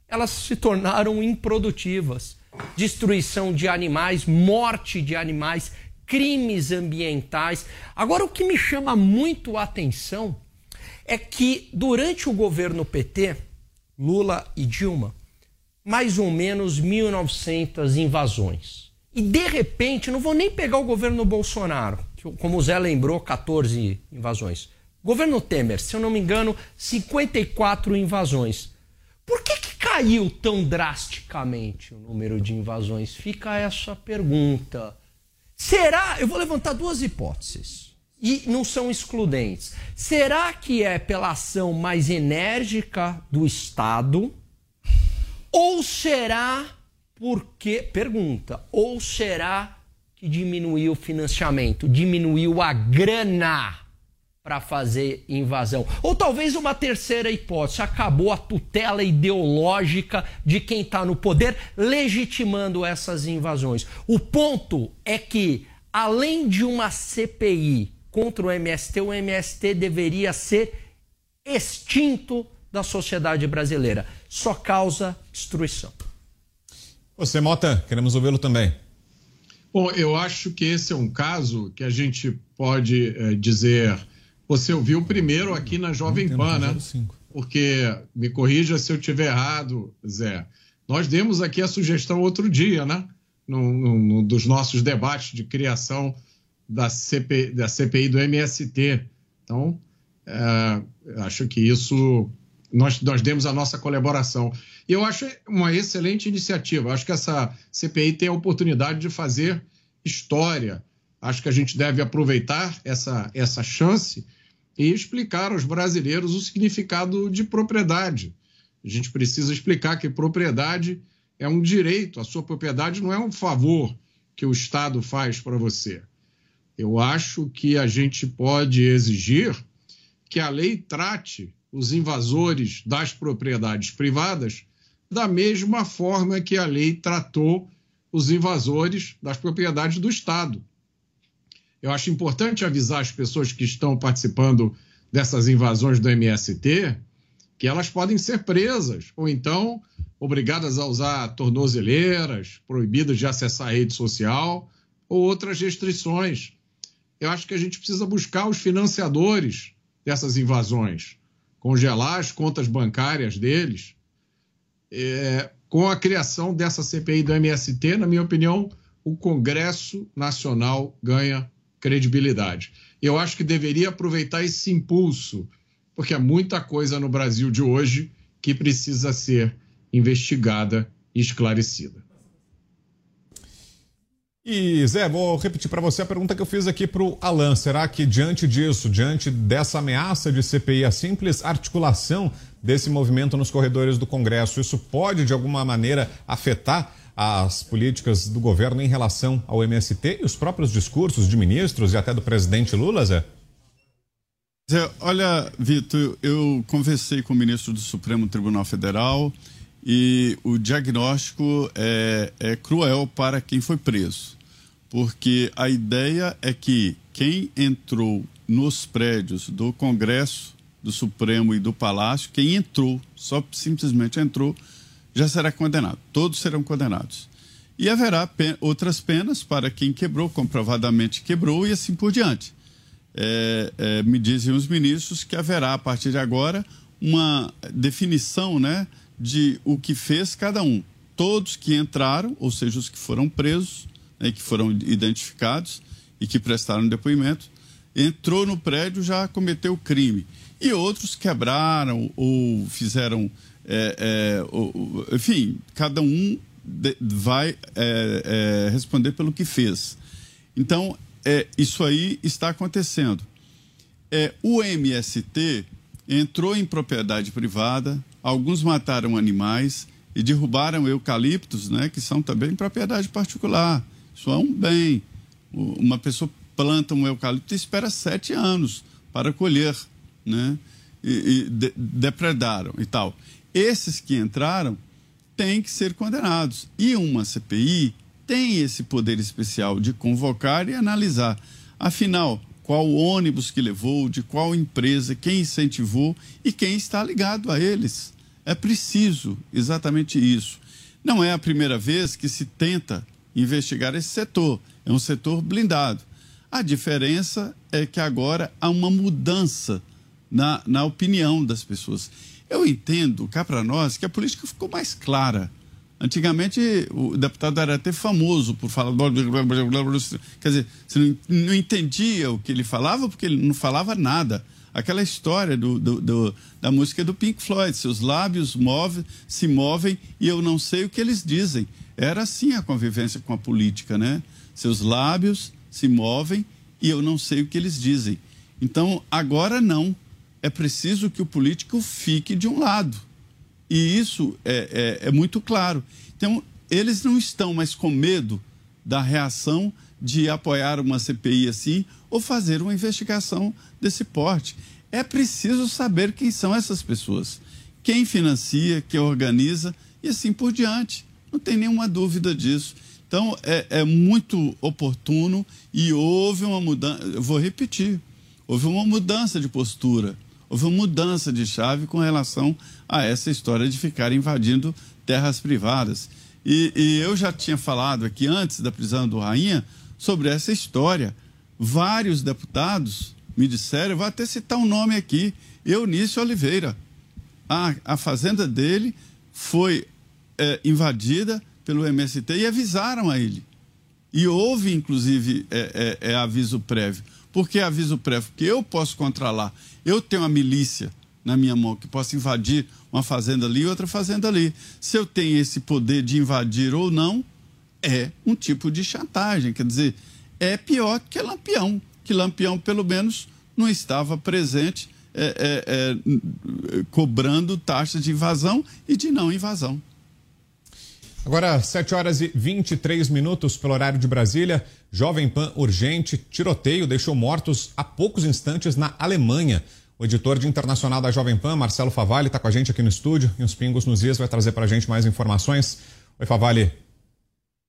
elas 0.09 0.31
se 0.31 0.57
tornaram 0.57 1.23
improdutivas. 1.23 2.37
Destruição 2.75 3.53
de 3.53 3.69
animais, 3.69 4.25
morte 4.25 5.03
de 5.03 5.15
animais, 5.15 5.73
crimes 6.07 6.73
ambientais. 6.73 7.67
Agora, 7.95 8.25
o 8.25 8.29
que 8.29 8.45
me 8.45 8.57
chama 8.57 8.97
muito 8.97 9.57
a 9.57 9.65
atenção 9.65 10.35
é 11.05 11.19
que 11.19 11.69
durante 11.73 12.29
o 12.29 12.33
governo 12.33 12.85
PT, 12.85 13.37
Lula 13.99 14.47
e 14.57 14.65
Dilma, 14.65 15.15
mais 15.85 16.19
ou 16.19 16.31
menos 16.31 16.81
1.900 16.81 17.97
invasões. 17.97 18.84
E 19.15 19.23
de 19.23 19.47
repente, 19.47 20.11
não 20.11 20.19
vou 20.19 20.35
nem 20.35 20.51
pegar 20.51 20.79
o 20.79 20.85
governo 20.85 21.25
Bolsonaro, 21.25 22.05
que, 22.17 22.31
como 22.33 22.57
o 22.57 22.63
Zé 22.63 22.79
lembrou, 22.79 23.21
14 23.21 24.01
invasões. 24.11 24.69
Governo 25.05 25.41
Temer, 25.41 25.81
se 25.81 25.95
eu 25.95 26.01
não 26.01 26.11
me 26.11 26.19
engano, 26.19 26.57
54 26.77 27.95
invasões. 27.95 28.75
Por 29.25 29.43
que, 29.43 29.57
que 29.57 29.77
caiu 29.77 30.29
tão 30.29 30.65
drasticamente 30.65 31.95
o 31.95 31.99
número 31.99 32.41
de 32.41 32.55
invasões? 32.55 33.15
Fica 33.15 33.57
essa 33.57 33.95
pergunta. 33.95 34.97
Será? 35.55 36.17
Eu 36.19 36.27
vou 36.27 36.37
levantar 36.37 36.73
duas 36.73 37.01
hipóteses 37.01 37.95
e 38.21 38.43
não 38.47 38.65
são 38.65 38.91
excludentes. 38.91 39.75
Será 39.95 40.53
que 40.53 40.83
é 40.83 40.99
pela 40.99 41.31
ação 41.31 41.73
mais 41.73 42.11
enérgica 42.11 43.23
do 43.31 43.47
Estado? 43.47 44.35
Ou 45.53 45.83
será 45.83 46.67
porque. 47.25 47.81
Pergunta. 47.81 48.63
Ou 48.71 49.01
será 49.01 49.79
que 50.15 50.29
diminuiu 50.29 50.93
o 50.93 50.95
financiamento? 50.95 51.89
Diminuiu 51.89 52.61
a 52.61 52.75
grana 52.75 53.79
para 54.43 54.61
fazer 54.61 55.25
invasão. 55.27 55.87
Ou 56.03 56.15
talvez 56.15 56.55
uma 56.55 56.75
terceira 56.75 57.31
hipótese: 57.31 57.81
acabou 57.81 58.31
a 58.31 58.37
tutela 58.37 59.03
ideológica 59.03 60.23
de 60.45 60.61
quem 60.61 60.83
está 60.83 61.03
no 61.03 61.17
poder, 61.17 61.57
legitimando 61.75 62.85
essas 62.85 63.27
invasões. 63.27 63.87
O 64.07 64.19
ponto 64.19 64.93
é 65.03 65.17
que, 65.17 65.67
além 65.91 66.47
de 66.47 66.63
uma 66.63 66.91
CPI 66.91 67.91
contra 68.11 68.45
o 68.45 68.51
MST, 68.51 69.01
o 69.01 69.15
MST 69.15 69.73
deveria 69.73 70.35
ser 70.35 70.75
extinto 71.43 72.47
da 72.71 72.83
sociedade 72.83 73.47
brasileira. 73.47 74.07
Só 74.29 74.53
causa 74.53 75.17
destruição. 75.33 75.91
Você, 77.17 77.41
Mota, 77.41 77.85
queremos 77.87 78.17
ouvi-lo 78.17 78.39
também. 78.39 78.75
Bom, 79.73 79.91
eu 79.91 80.17
acho 80.17 80.51
que 80.51 80.65
esse 80.65 80.93
é 80.93 80.97
um 80.97 81.09
caso 81.09 81.71
que 81.77 81.85
a 81.85 81.91
gente 81.91 82.39
pode 82.57 83.17
é, 83.17 83.35
dizer. 83.35 83.97
Você 84.49 84.73
ouviu 84.73 85.05
primeiro 85.05 85.55
aqui 85.55 85.79
na 85.79 85.93
Jovem 85.93 86.29
Pan, 86.29 86.59
né? 86.59 86.77
Porque, 87.33 87.83
me 88.15 88.29
corrija 88.29 88.79
se 88.79 88.93
eu 88.93 88.97
estiver 88.97 89.27
errado, 89.27 89.93
Zé. 90.07 90.47
Nós 90.89 91.09
demos 91.09 91.41
aqui 91.41 91.63
a 91.63 91.69
sugestão 91.69 92.21
outro 92.21 92.49
dia, 92.49 92.85
né? 92.85 93.09
No, 93.47 93.73
no, 93.73 93.99
no 93.99 94.23
dos 94.23 94.47
nossos 94.47 94.83
debates 94.83 95.37
de 95.37 95.45
criação 95.45 96.15
da, 96.69 96.89
CP, 96.91 97.51
da 97.53 97.69
CPI 97.69 98.09
do 98.09 98.19
MST. 98.19 99.05
Então, 99.45 99.81
é, 100.27 100.83
acho 101.19 101.47
que 101.47 101.61
isso 101.61 102.31
nós, 102.75 103.01
nós 103.01 103.23
demos 103.23 103.47
a 103.47 103.53
nossa 103.53 103.79
colaboração. 103.79 104.53
E 104.89 104.93
eu 104.93 105.05
acho 105.05 105.31
uma 105.49 105.73
excelente 105.73 106.29
iniciativa. 106.29 106.93
Acho 106.93 107.07
que 107.07 107.13
essa 107.13 107.57
CPI 107.71 108.15
tem 108.15 108.29
a 108.29 108.33
oportunidade 108.33 108.99
de 108.99 109.09
fazer 109.09 109.65
história. 110.05 110.85
Acho 111.23 111.41
que 111.41 111.49
a 111.49 111.53
gente 111.53 111.79
deve 111.79 112.03
aproveitar 112.03 112.77
essa, 112.85 113.31
essa 113.33 113.63
chance 113.63 114.27
e 114.77 114.91
explicar 114.91 115.53
aos 115.53 115.65
brasileiros 115.65 116.35
o 116.35 116.41
significado 116.41 117.31
de 117.31 117.45
propriedade. 117.45 118.35
A 118.85 118.89
gente 118.89 119.13
precisa 119.13 119.53
explicar 119.53 119.97
que 119.97 120.11
propriedade 120.11 121.01
é 121.39 121.49
um 121.49 121.63
direito, 121.63 122.19
a 122.19 122.25
sua 122.25 122.43
propriedade 122.43 123.01
não 123.01 123.13
é 123.13 123.19
um 123.19 123.31
favor 123.31 123.97
que 124.35 124.45
o 124.45 124.53
Estado 124.53 125.01
faz 125.01 125.41
para 125.41 125.57
você. 125.57 126.03
Eu 126.77 126.99
acho 126.99 127.49
que 127.51 127.79
a 127.79 127.87
gente 127.87 128.27
pode 128.27 128.83
exigir 128.83 129.57
que 130.29 130.41
a 130.41 130.49
lei 130.49 130.77
trate 130.77 131.55
os 131.75 131.93
invasores 131.93 132.85
das 132.87 133.13
propriedades 133.13 133.91
privadas 133.91 134.65
da 135.11 135.27
mesma 135.27 135.85
forma 135.85 136.41
que 136.41 136.57
a 136.57 136.65
lei 136.65 136.95
tratou 136.95 137.69
os 138.13 138.31
invasores 138.31 139.17
das 139.21 139.37
propriedades 139.37 139.99
do 139.99 140.09
Estado. 140.09 140.65
Eu 141.83 141.91
acho 141.91 142.11
importante 142.11 142.65
avisar 142.65 143.01
as 143.01 143.11
pessoas 143.11 143.53
que 143.53 143.65
estão 143.65 143.99
participando 143.99 144.73
dessas 145.13 145.49
invasões 145.49 145.99
do 145.99 146.09
MST 146.09 146.97
que 147.59 147.67
elas 147.67 147.91
podem 147.91 148.19
ser 148.19 148.45
presas 148.45 149.13
ou 149.17 149.29
então 149.29 149.83
obrigadas 150.19 150.79
a 150.79 150.87
usar 150.87 151.29
tornozeleiras, 151.29 152.61
proibidas 152.69 153.19
de 153.19 153.27
acessar 153.27 153.69
a 153.69 153.73
rede 153.73 153.95
social 153.95 154.71
ou 155.09 155.23
outras 155.23 155.61
restrições. 155.61 156.53
Eu 157.19 157.31
acho 157.31 157.49
que 157.49 157.55
a 157.55 157.59
gente 157.59 157.79
precisa 157.79 158.07
buscar 158.07 158.49
os 158.49 158.59
financiadores 158.59 159.73
dessas 160.05 160.37
invasões, 160.37 161.17
congelar 161.65 162.21
as 162.21 162.31
contas 162.31 162.69
bancárias 162.69 163.39
deles. 163.39 163.95
É, 164.93 165.51
com 165.67 165.89
a 165.89 165.97
criação 165.97 166.53
dessa 166.53 166.83
CPI 166.83 167.23
do 167.23 167.33
MST, 167.33 167.97
na 167.97 168.07
minha 168.07 168.21
opinião, 168.21 168.69
o 169.03 169.17
Congresso 169.17 170.07
Nacional 170.15 170.95
ganha 171.03 171.51
credibilidade. 171.81 172.71
Eu 173.01 173.19
acho 173.19 173.35
que 173.35 173.43
deveria 173.43 173.89
aproveitar 173.89 174.45
esse 174.45 174.71
impulso, 174.71 175.49
porque 175.97 176.13
há 176.13 176.19
muita 176.19 176.61
coisa 176.61 177.01
no 177.01 177.09
Brasil 177.09 177.51
de 177.51 177.63
hoje 177.63 178.13
que 178.43 178.55
precisa 178.55 179.11
ser 179.15 179.57
investigada 179.91 180.87
e 181.15 181.21
esclarecida. 181.23 182.04
E 184.47 184.87
Zé, 184.87 185.09
vou 185.09 185.39
repetir 185.39 185.71
para 185.71 185.81
você 185.81 186.03
a 186.03 186.07
pergunta 186.07 186.35
que 186.35 186.43
eu 186.43 186.45
fiz 186.45 186.67
aqui 186.67 186.87
para 186.87 187.03
o 187.03 187.17
Alan. 187.19 187.57
Será 187.57 187.89
que 187.89 188.05
diante 188.05 188.47
disso, 188.47 188.91
diante 188.91 189.31
dessa 189.31 189.79
ameaça 189.79 190.31
de 190.31 190.43
CPI, 190.43 190.85
a 190.85 190.91
simples 190.91 191.43
articulação 191.43 192.31
desse 192.63 192.91
movimento 192.91 193.39
nos 193.39 193.51
corredores 193.51 193.97
do 193.97 194.07
Congresso, 194.07 194.61
isso 194.61 194.77
pode 194.77 195.25
de 195.25 195.33
alguma 195.33 195.65
maneira 195.65 196.11
afetar 196.29 196.95
as 197.17 197.63
políticas 197.63 198.29
do 198.29 198.39
governo 198.39 198.83
em 198.83 198.87
relação 198.87 199.43
ao 199.47 199.65
MST 199.65 200.19
e 200.21 200.25
os 200.27 200.37
próprios 200.37 200.71
discursos 200.71 201.27
de 201.27 201.39
ministros 201.39 201.95
e 201.95 201.97
até 201.97 202.13
do 202.13 202.21
presidente 202.21 202.77
Lula, 202.77 203.03
Zé? 203.07 203.25
Zé, 204.71 204.91
olha, 205.01 205.51
Vitor, 205.59 206.19
eu 206.23 206.63
conversei 206.67 207.23
com 207.23 207.33
o 207.33 207.37
ministro 207.37 207.73
do 207.73 207.81
Supremo 207.81 208.29
Tribunal 208.29 208.67
Federal 208.67 209.33
e 209.85 210.39
o 210.43 210.57
diagnóstico 210.57 211.71
é, 211.75 212.33
é 212.41 212.57
cruel 212.57 213.07
para 213.07 213.41
quem 213.41 213.61
foi 213.61 213.77
preso, 213.77 214.37
porque 214.89 215.53
a 215.55 215.69
ideia 215.69 216.37
é 216.41 216.55
que 216.55 216.97
quem 217.13 217.51
entrou 217.55 218.25
nos 218.49 218.87
prédios 218.87 219.51
do 219.51 219.73
Congresso, 219.73 220.55
do 220.83 220.91
Supremo 220.91 221.55
e 221.55 221.59
do 221.59 221.73
Palácio, 221.73 222.31
quem 222.33 222.55
entrou, 222.55 223.01
só 223.15 223.43
simplesmente 223.53 224.19
entrou, 224.19 224.55
já 225.15 225.29
será 225.29 225.53
condenado. 225.53 225.99
Todos 226.13 226.41
serão 226.41 226.63
condenados. 226.63 227.29
E 227.79 227.89
haverá 227.89 228.27
pen 228.27 228.57
outras 228.61 229.01
penas 229.01 229.43
para 229.43 229.71
quem 229.71 229.93
quebrou, 229.93 230.29
comprovadamente 230.29 231.23
quebrou 231.23 231.67
e 231.67 231.73
assim 231.73 231.95
por 231.95 232.13
diante. 232.13 232.53
É, 233.15 233.73
é, 233.79 234.03
me 234.03 234.19
dizem 234.19 234.55
os 234.55 234.67
ministros 234.67 235.25
que 235.25 235.37
haverá, 235.37 235.75
a 235.75 235.79
partir 235.79 236.11
de 236.11 236.19
agora, 236.19 236.65
uma 237.01 237.53
definição, 237.73 238.59
né? 238.59 238.87
De 239.19 239.61
o 239.65 239.79
que 239.79 239.95
fez 239.95 240.35
cada 240.35 240.63
um. 240.63 240.83
Todos 241.17 241.57
que 241.57 241.75
entraram, 241.77 242.37
ou 242.41 242.51
seja, 242.51 242.79
os 242.79 242.89
que 242.89 242.99
foram 242.99 243.29
presos, 243.29 243.87
né, 244.19 244.33
que 244.33 244.43
foram 244.43 244.73
identificados 244.73 245.81
e 246.21 246.27
que 246.27 246.39
prestaram 246.39 246.89
depoimento, 246.89 247.49
entrou 247.95 248.45
no 248.45 248.57
prédio 248.57 249.03
já 249.03 249.29
cometeu 249.29 249.77
crime. 249.77 250.27
E 250.61 250.73
outros 250.73 251.15
quebraram 251.15 252.11
ou 252.17 252.67
fizeram. 252.69 253.31
É, 253.67 253.97
é, 253.99 254.47
ou, 254.51 255.07
enfim, 255.13 255.59
cada 255.75 256.01
um 256.01 256.39
de, 256.65 256.97
vai 257.01 257.57
é, 257.75 258.67
é 258.67 258.71
responder 258.71 259.13
pelo 259.13 259.33
que 259.33 259.45
fez. 259.45 259.97
Então, 260.57 260.97
é, 261.25 261.47
isso 261.57 261.85
aí 261.85 262.19
está 262.23 262.51
acontecendo. 262.51 263.23
É, 264.11 264.35
o 264.43 264.63
MST 264.63 265.65
entrou 266.09 266.57
em 266.57 266.65
propriedade 266.65 267.33
privada, 267.33 268.03
alguns 268.25 268.63
mataram 268.63 269.19
animais 269.19 269.87
e 270.17 270.23
derrubaram 270.23 270.89
eucaliptos, 270.89 271.69
né, 271.69 271.91
que 271.91 272.01
são 272.01 272.23
também 272.23 272.57
propriedade 272.57 273.09
particular. 273.09 273.85
Isso 274.17 274.31
é 274.31 274.37
um 274.39 274.51
bem. 274.51 275.03
Uma 275.53 275.99
pessoa 275.99 276.31
planta 276.57 276.95
um 276.95 277.07
eucalipto 277.07 277.53
e 277.53 277.57
espera 277.57 277.91
sete 277.91 278.33
anos 278.33 278.83
para 279.13 279.33
colher, 279.33 279.77
né? 280.25 280.59
E, 281.03 281.11
e 281.11 281.51
de, 281.51 281.73
depredaram 281.77 282.73
e 282.79 282.87
tal. 282.87 283.15
Esses 283.53 284.01
que 284.01 284.17
entraram 284.17 284.79
têm 285.37 285.61
que 285.61 285.71
ser 285.71 285.93
condenados. 285.95 286.67
E 286.79 286.97
uma 286.97 287.25
CPI 287.25 287.95
tem 288.27 288.57
esse 288.57 288.85
poder 288.85 289.19
especial 289.19 289.79
de 289.79 289.93
convocar 289.93 290.69
e 290.69 290.75
analisar. 290.75 291.39
Afinal, 291.79 292.41
qual 292.63 292.91
ônibus 292.91 293.51
que 293.51 293.61
levou, 293.61 294.09
de 294.09 294.23
qual 294.23 294.55
empresa, 294.55 295.15
quem 295.15 295.41
incentivou 295.41 296.17
e 296.43 296.51
quem 296.51 296.75
está 296.75 297.05
ligado 297.05 297.51
a 297.51 297.61
eles. 297.61 298.14
É 298.45 298.55
preciso 298.55 299.39
exatamente 299.53 300.19
isso. 300.19 300.59
Não 301.03 301.23
é 301.23 301.33
a 301.33 301.39
primeira 301.39 301.79
vez 301.79 302.17
que 302.17 302.29
se 302.29 302.45
tenta 302.45 303.07
investigar 303.35 303.95
esse 303.95 304.09
setor. 304.09 304.61
É 304.85 304.93
um 304.93 304.99
setor 304.99 305.41
blindado. 305.43 306.01
A 306.51 306.63
diferença 306.63 307.55
é 307.73 307.85
que 307.85 307.99
agora 307.99 308.53
há 308.61 308.69
uma 308.69 308.91
mudança 308.91 309.83
na, 310.31 310.63
na 310.67 310.85
opinião 310.85 311.45
das 311.45 311.65
pessoas. 311.65 312.11
Eu 312.49 312.67
entendo, 312.67 313.27
cá 313.29 313.45
para 313.45 313.65
nós, 313.65 313.97
que 313.97 314.05
a 314.05 314.09
política 314.09 314.47
ficou 314.47 314.69
mais 314.69 314.95
clara. 314.95 315.51
Antigamente, 316.01 316.61
o 316.91 317.17
deputado 317.17 317.59
era 317.61 317.77
até 317.77 317.91
famoso 317.91 318.55
por 318.55 318.69
falar. 318.69 318.93
Quer 320.41 320.49
dizer, 320.49 320.67
você 320.87 321.17
não, 321.29 321.55
entendia 321.55 322.31
o 322.31 322.39
que 322.39 322.53
ele 322.53 322.65
falava 322.65 323.09
porque 323.09 323.27
ele 323.27 323.45
não 323.45 323.55
falava 323.55 323.95
nada 323.95 324.45
aquela 324.75 325.03
história 325.03 325.57
do, 325.57 325.79
do, 325.79 326.01
do, 326.01 326.35
da 326.61 326.73
música 326.73 327.05
do 327.05 327.15
Pink 327.15 327.41
Floyd, 327.41 327.77
seus 327.77 328.01
lábios 328.01 328.57
move, 328.57 329.05
se 329.29 329.47
movem 329.47 329.97
e 330.21 330.27
eu 330.27 330.43
não 330.43 330.59
sei 330.59 330.85
o 330.85 330.89
que 330.89 331.01
eles 331.01 331.23
dizem. 331.25 331.67
Era 331.97 332.23
assim 332.23 332.55
a 332.55 332.63
convivência 332.63 333.21
com 333.21 333.33
a 333.33 333.39
política, 333.39 333.97
né? 333.97 334.21
Seus 334.53 334.81
lábios 334.81 335.53
se 335.71 335.87
movem 335.87 336.45
e 336.83 336.91
eu 336.91 337.01
não 337.01 337.17
sei 337.17 337.43
o 337.43 337.47
que 337.47 337.57
eles 337.57 337.81
dizem. 337.81 338.19
Então, 338.61 339.03
agora 339.11 339.61
não. 339.61 339.95
É 340.43 340.51
preciso 340.51 341.09
que 341.09 341.23
o 341.23 341.27
político 341.27 341.81
fique 341.81 342.35
de 342.35 342.47
um 342.47 342.59
lado. 342.59 343.01
E 343.71 343.99
isso 343.99 344.37
é, 344.45 344.99
é, 345.03 345.09
é 345.09 345.11
muito 345.11 345.41
claro. 345.41 345.83
Então, 346.17 346.43
eles 346.71 347.03
não 347.03 347.17
estão 347.17 347.55
mais 347.55 347.75
com 347.75 347.89
medo 347.89 348.43
da 348.85 349.01
reação 349.01 349.73
de 350.01 350.29
apoiar 350.29 350.81
uma 350.81 350.99
CPI 350.99 351.49
assim 351.49 351.85
ou 352.11 352.21
fazer 352.21 352.63
uma 352.63 352.75
investigação 352.75 353.55
desse 353.81 354.05
porte. 354.05 354.57
É 354.93 355.03
preciso 355.03 355.69
saber 355.69 356.13
quem 356.13 356.31
são 356.31 356.55
essas 356.55 356.83
pessoas, 356.83 357.41
quem 357.83 358.05
financia, 358.05 358.83
quem 358.89 359.01
organiza 359.01 359.75
e 360.03 360.09
assim 360.09 360.33
por 360.33 360.53
diante. 360.53 361.05
Não 361.33 361.39
tem 361.39 361.57
nenhuma 361.57 361.89
dúvida 361.89 362.35
disso. 362.35 362.77
Então, 363.09 363.37
é, 363.43 363.67
é 363.71 363.85
muito 363.85 364.57
oportuno 364.61 365.45
e 365.73 365.93
houve 365.93 366.45
uma 366.45 366.61
mudança. 366.61 367.03
Eu 367.05 367.23
vou 367.23 367.39
repetir: 367.39 368.01
houve 368.47 368.67
uma 368.67 368.85
mudança 368.85 369.41
de 369.41 369.49
postura, 369.49 370.17
houve 370.49 370.65
uma 370.65 370.77
mudança 370.79 371.33
de 371.33 371.47
chave 371.47 371.87
com 371.87 371.99
relação 371.99 372.57
a 372.89 373.03
essa 373.05 373.31
história 373.31 373.69
de 373.69 373.79
ficar 373.79 374.13
invadindo 374.13 374.75
terras 375.05 375.41
privadas. 375.41 376.09
E, 376.45 376.73
e 376.77 376.99
eu 377.01 377.17
já 377.17 377.33
tinha 377.33 377.57
falado 377.57 378.05
aqui 378.05 378.27
antes 378.27 378.61
da 378.61 378.71
prisão 378.71 379.09
do 379.09 379.19
Rainha 379.19 379.65
sobre 380.05 380.29
essa 380.29 380.53
história. 380.53 381.17
Vários 381.59 382.23
deputados 382.23 383.15
me 383.37 383.49
disseram, 383.49 383.97
vou 383.97 384.07
até 384.07 384.27
citar 384.27 384.59
um 384.59 384.67
nome 384.67 384.95
aqui, 384.95 385.35
Eunício 385.65 386.23
Oliveira. 386.23 386.77
A, 387.49 387.75
a 387.85 387.97
fazenda 387.97 388.47
dele 388.47 388.95
foi 389.33 389.87
é, 390.39 390.61
invadida 390.65 391.43
pelo 391.65 391.87
MST 391.87 392.33
e 392.35 392.47
avisaram 392.47 393.11
a 393.11 393.19
ele. 393.19 393.43
E 394.13 394.29
houve, 394.29 394.73
inclusive, 394.73 395.47
é, 395.51 395.99
é, 396.01 396.13
é, 396.13 396.15
aviso 396.15 396.61
prévio. 396.61 397.03
Por 397.33 397.49
que 397.49 397.59
aviso 397.59 397.99
prévio? 397.99 398.29
Porque 398.29 398.45
eu 398.45 398.63
posso 398.63 398.97
controlar. 398.97 399.53
Eu 399.85 400.01
tenho 400.01 400.23
uma 400.23 400.29
milícia 400.29 400.91
na 401.25 401.37
minha 401.37 401.57
mão 401.57 401.75
que 401.75 401.89
posso 401.89 402.15
invadir 402.15 402.67
uma 402.93 403.03
fazenda 403.03 403.47
ali 403.47 403.63
e 403.63 403.67
outra 403.67 403.87
fazenda 403.87 404.29
ali. 404.29 404.55
Se 404.81 404.97
eu 404.97 405.05
tenho 405.05 405.37
esse 405.39 405.61
poder 405.61 406.03
de 406.03 406.19
invadir 406.19 406.75
ou 406.75 406.91
não, 406.91 407.25
é 407.85 408.11
um 408.25 408.35
tipo 408.35 408.71
de 408.71 408.83
chantagem. 408.83 409.53
Quer 409.53 409.67
dizer, 409.67 409.95
é 410.41 410.57
pior 410.57 411.01
que 411.09 411.21
Lampião, 411.21 411.81
que 412.03 412.13
Lampião, 412.13 412.59
pelo 412.59 412.85
menos, 412.85 413.29
não 413.57 413.69
estava 413.69 414.17
presente 414.17 414.89
é, 415.15 415.25
é, 415.39 416.79
é, 416.79 416.85
cobrando 416.91 417.57
taxas 417.57 418.03
de 418.03 418.11
invasão 418.11 418.65
e 418.89 418.97
de 418.97 419.11
não 419.11 419.31
invasão. 419.31 419.81
Agora, 421.25 421.61
7 421.61 421.95
horas 421.95 422.21
e 422.21 422.31
23 422.35 423.09
minutos 423.09 423.57
pelo 423.57 423.73
horário 423.73 423.99
de 423.99 424.07
Brasília. 424.07 424.65
Jovem 424.93 425.29
Pan 425.29 425.53
urgente, 425.57 426.19
tiroteio 426.19 426.87
deixou 426.87 427.15
mortos 427.15 427.71
há 427.77 427.83
poucos 427.83 428.25
instantes 428.25 428.77
na 428.77 428.95
Alemanha. 428.99 429.65
O 429.99 430.05
editor 430.05 430.39
de 430.39 430.47
internacional 430.47 431.01
da 431.01 431.11
Jovem 431.11 431.37
Pan, 431.37 431.57
Marcelo 431.57 431.91
Favalli, 431.91 432.27
está 432.27 432.39
com 432.39 432.49
a 432.49 432.51
gente 432.51 432.71
aqui 432.71 432.83
no 432.83 432.89
estúdio 432.89 433.31
e 433.39 433.45
os 433.45 433.55
Pingos 433.55 433.87
nos 433.87 434.03
Is 434.03 434.19
vai 434.19 434.29
trazer 434.29 434.53
para 434.53 434.65
a 434.65 434.69
gente 434.69 434.89
mais 434.89 435.07
informações. 435.07 435.79
Oi, 436.19 436.27
Favalli. 436.27 436.84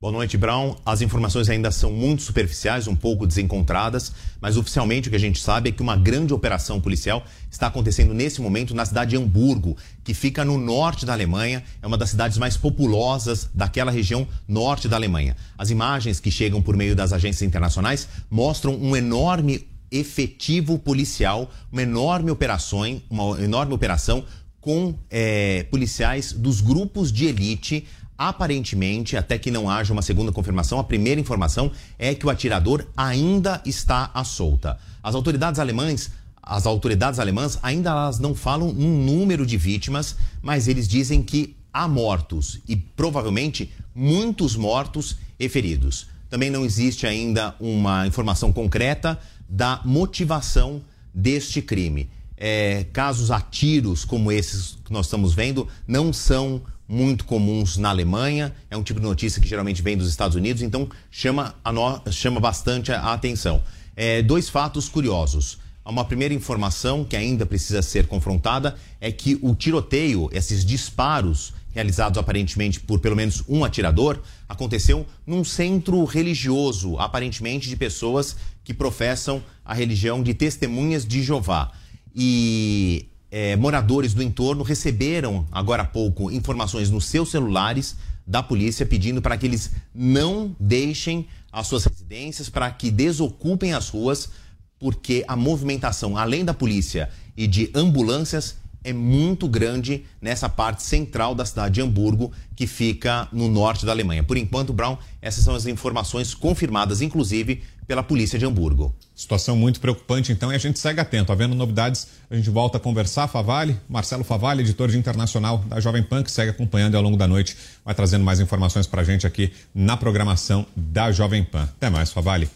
Boa 0.06 0.14
noite, 0.14 0.38
Brown. 0.38 0.76
As 0.86 1.02
informações 1.02 1.50
ainda 1.50 1.72
são 1.72 1.92
muito 1.92 2.22
superficiais, 2.22 2.88
um 2.88 2.96
pouco 2.96 3.26
desencontradas, 3.26 4.14
mas 4.40 4.56
oficialmente 4.56 5.08
o 5.08 5.10
que 5.10 5.18
a 5.18 5.20
gente 5.20 5.42
sabe 5.42 5.70
é 5.70 5.72
que 5.72 5.82
uma 5.82 5.96
grande 5.96 6.32
operação 6.32 6.80
policial 6.80 7.26
está 7.50 7.66
acontecendo 7.66 8.14
nesse 8.14 8.40
momento 8.40 8.76
na 8.76 8.86
cidade 8.86 9.10
de 9.10 9.18
Hamburgo, 9.18 9.76
que 10.04 10.14
fica 10.14 10.46
no 10.46 10.60
norte 10.60 11.08
da 11.08 11.14
Alemanha, 11.14 11.64
é 11.82 11.88
uma 11.88 11.98
das 11.98 12.12
cidades 12.12 12.38
mais 12.38 12.56
populosas 12.56 13.50
daquela 13.52 13.90
região 13.90 14.28
norte 14.48 14.88
da 14.88 14.96
Alemanha. 14.96 15.36
As 15.58 15.72
imagens 15.72 16.20
que 16.20 16.30
chegam 16.30 16.62
por 16.62 16.78
meio 16.78 16.96
das 16.96 17.12
agências 17.12 17.42
internacionais 17.42 18.08
mostram 18.30 18.76
um 18.76 18.96
enorme 18.96 19.68
efetivo 19.90 20.78
policial, 20.78 21.50
uma 21.72 21.82
enorme 21.82 22.30
operação, 22.30 23.02
uma 23.10 23.42
enorme 23.42 23.74
operação 23.74 24.24
com 24.62 24.96
é, 25.10 25.64
policiais 25.72 26.32
dos 26.32 26.62
grupos 26.62 27.12
de 27.12 27.26
elite 27.26 27.88
Aparentemente, 28.18 29.18
até 29.18 29.38
que 29.38 29.52
não 29.52 29.70
haja 29.70 29.92
uma 29.92 30.02
segunda 30.02 30.32
confirmação, 30.32 30.80
a 30.80 30.84
primeira 30.84 31.20
informação 31.20 31.72
é 32.00 32.16
que 32.16 32.26
o 32.26 32.30
atirador 32.30 32.86
ainda 32.96 33.62
está 33.66 34.10
à 34.14 34.24
solta. 34.24 34.78
As 35.04 35.16
autoridades 35.16 35.60
alemãs, 35.60 36.12
as 36.42 36.66
autoridades 36.66 37.20
alemãs 37.20 37.60
ainda 37.62 37.90
elas 37.90 38.18
não 38.20 38.34
falam 38.34 38.70
um 38.70 39.04
número 39.04 39.46
de 39.46 39.58
vítimas, 39.58 40.16
mas 40.42 40.68
eles 40.68 40.88
dizem 40.88 41.22
que 41.22 41.58
há 41.74 41.90
mortos 41.90 42.62
e 42.68 42.76
provavelmente 42.78 43.70
muitos 43.94 44.56
mortos 44.56 45.18
e 45.38 45.50
feridos. 45.50 46.08
Também 46.30 46.50
não 46.50 46.64
existe 46.64 47.06
ainda 47.06 47.54
uma 47.60 48.08
informação 48.08 48.54
concreta 48.54 49.20
da 49.48 49.82
motivação 49.84 50.82
deste 51.14 51.62
crime. 51.62 52.10
É, 52.38 52.86
casos 52.92 53.32
a 53.32 53.40
tiros 53.40 54.04
como 54.04 54.32
esses 54.32 54.78
que 54.84 54.92
nós 54.92 55.06
estamos 55.06 55.34
vendo 55.34 55.68
não 55.88 56.12
são 56.12 56.62
muito 56.88 57.26
comuns 57.26 57.78
na 57.78 57.90
Alemanha, 57.90 58.54
é 58.70 58.78
um 58.78 58.84
tipo 58.84 59.00
de 59.00 59.06
notícia 59.06 59.42
que 59.42 59.48
geralmente 59.48 59.82
vem 59.82 59.98
dos 59.98 60.10
Estados 60.10 60.36
Unidos, 60.36 60.62
então 60.62 60.88
chama, 61.10 61.56
a 61.64 61.72
no, 61.72 62.02
chama 62.12 62.40
bastante 62.40 62.92
a 62.92 63.14
atenção. 63.14 63.64
É, 63.96 64.22
dois 64.22 64.50
fatos 64.50 64.88
curiosos. 64.90 65.58
Uma 65.86 66.04
primeira 66.04 66.34
informação 66.34 67.06
que 67.06 67.16
ainda 67.16 67.46
precisa 67.46 67.82
ser 67.82 68.08
confrontada 68.08 68.76
é 69.00 69.12
que 69.12 69.38
o 69.42 69.54
tiroteio, 69.54 70.30
esses 70.32 70.66
disparos 70.66 71.54
realizados 71.76 72.18
aparentemente 72.18 72.80
por 72.80 73.00
pelo 73.00 73.16
menos 73.16 73.44
um 73.48 73.64
atirador, 73.64 74.20
aconteceu 74.50 75.06
num 75.28 75.44
centro 75.44 76.04
religioso, 76.06 76.98
aparentemente 76.98 77.70
de 77.70 77.76
pessoas 77.76 78.36
que 78.64 78.74
professam 78.74 79.44
a 79.64 79.74
religião 79.74 80.24
de 80.24 80.34
testemunhas 80.34 81.06
de 81.06 81.22
Jeová. 81.22 81.72
E 82.16 83.08
é, 83.38 83.54
moradores 83.58 84.14
do 84.14 84.24
entorno 84.24 84.64
receberam 84.64 85.46
agora 85.52 85.84
há 85.84 85.86
pouco 85.86 86.32
informações 86.32 86.90
nos 86.90 87.04
seus 87.04 87.32
celulares 87.32 87.98
da 88.26 88.42
polícia 88.42 88.86
pedindo 88.86 89.22
para 89.22 89.36
que 89.36 89.46
eles 89.46 89.72
não 89.94 90.56
deixem 90.58 91.28
as 91.52 91.68
suas 91.68 91.84
residências, 91.84 92.48
para 92.48 92.72
que 92.72 92.90
desocupem 92.90 93.74
as 93.74 93.90
ruas, 93.90 94.30
porque 94.80 95.26
a 95.28 95.36
movimentação, 95.36 96.18
além 96.18 96.46
da 96.46 96.54
polícia 96.54 97.10
e 97.36 97.46
de 97.46 97.70
ambulâncias, 97.76 98.56
é 98.86 98.94
muito 98.94 99.48
grande 99.48 100.06
nessa 100.22 100.48
parte 100.48 100.84
central 100.84 101.34
da 101.34 101.44
cidade 101.44 101.76
de 101.76 101.82
Hamburgo, 101.82 102.32
que 102.56 102.68
fica 102.68 103.28
no 103.34 103.50
norte 103.50 103.86
da 103.86 103.92
Alemanha. 103.92 104.24
Por 104.24 104.38
enquanto, 104.38 104.72
Brown, 104.72 104.96
essas 105.22 105.44
são 105.44 105.56
as 105.56 105.66
informações 105.66 106.36
confirmadas, 106.36 107.02
inclusive, 107.02 107.64
pela 107.88 108.04
polícia 108.04 108.38
de 108.38 108.46
Hamburgo. 108.46 108.96
Situação 109.16 109.56
muito 109.56 109.80
preocupante, 109.80 110.32
então, 110.32 110.52
e 110.52 110.56
a 110.56 110.60
gente 110.60 110.78
segue 110.78 111.00
atento. 111.00 111.32
Havendo 111.32 111.56
novidades, 111.56 112.08
a 112.30 112.36
gente 112.36 112.50
volta 112.50 112.78
a 112.78 112.80
conversar. 112.80 113.28
Favale, 113.28 113.76
Marcelo 113.90 114.24
Favale, 114.24 114.62
editor 114.62 114.90
de 114.90 114.98
internacional 114.98 115.58
da 115.60 115.80
Jovem 115.80 116.04
Pan, 116.04 116.22
que 116.22 116.32
segue 116.32 116.52
acompanhando 116.52 116.96
ao 116.96 117.02
longo 117.02 117.18
da 117.18 117.28
noite, 117.28 117.58
vai 117.84 117.96
trazendo 117.96 118.24
mais 118.24 118.40
informações 118.40 118.86
para 118.86 119.02
a 119.02 119.06
gente 119.06 119.26
aqui 119.26 119.52
na 119.74 119.98
programação 119.98 120.66
da 120.76 121.12
Jovem 121.12 121.44
Pan. 121.44 121.64
Até 121.64 121.90
mais, 121.90 122.12
Favale. 122.12 122.48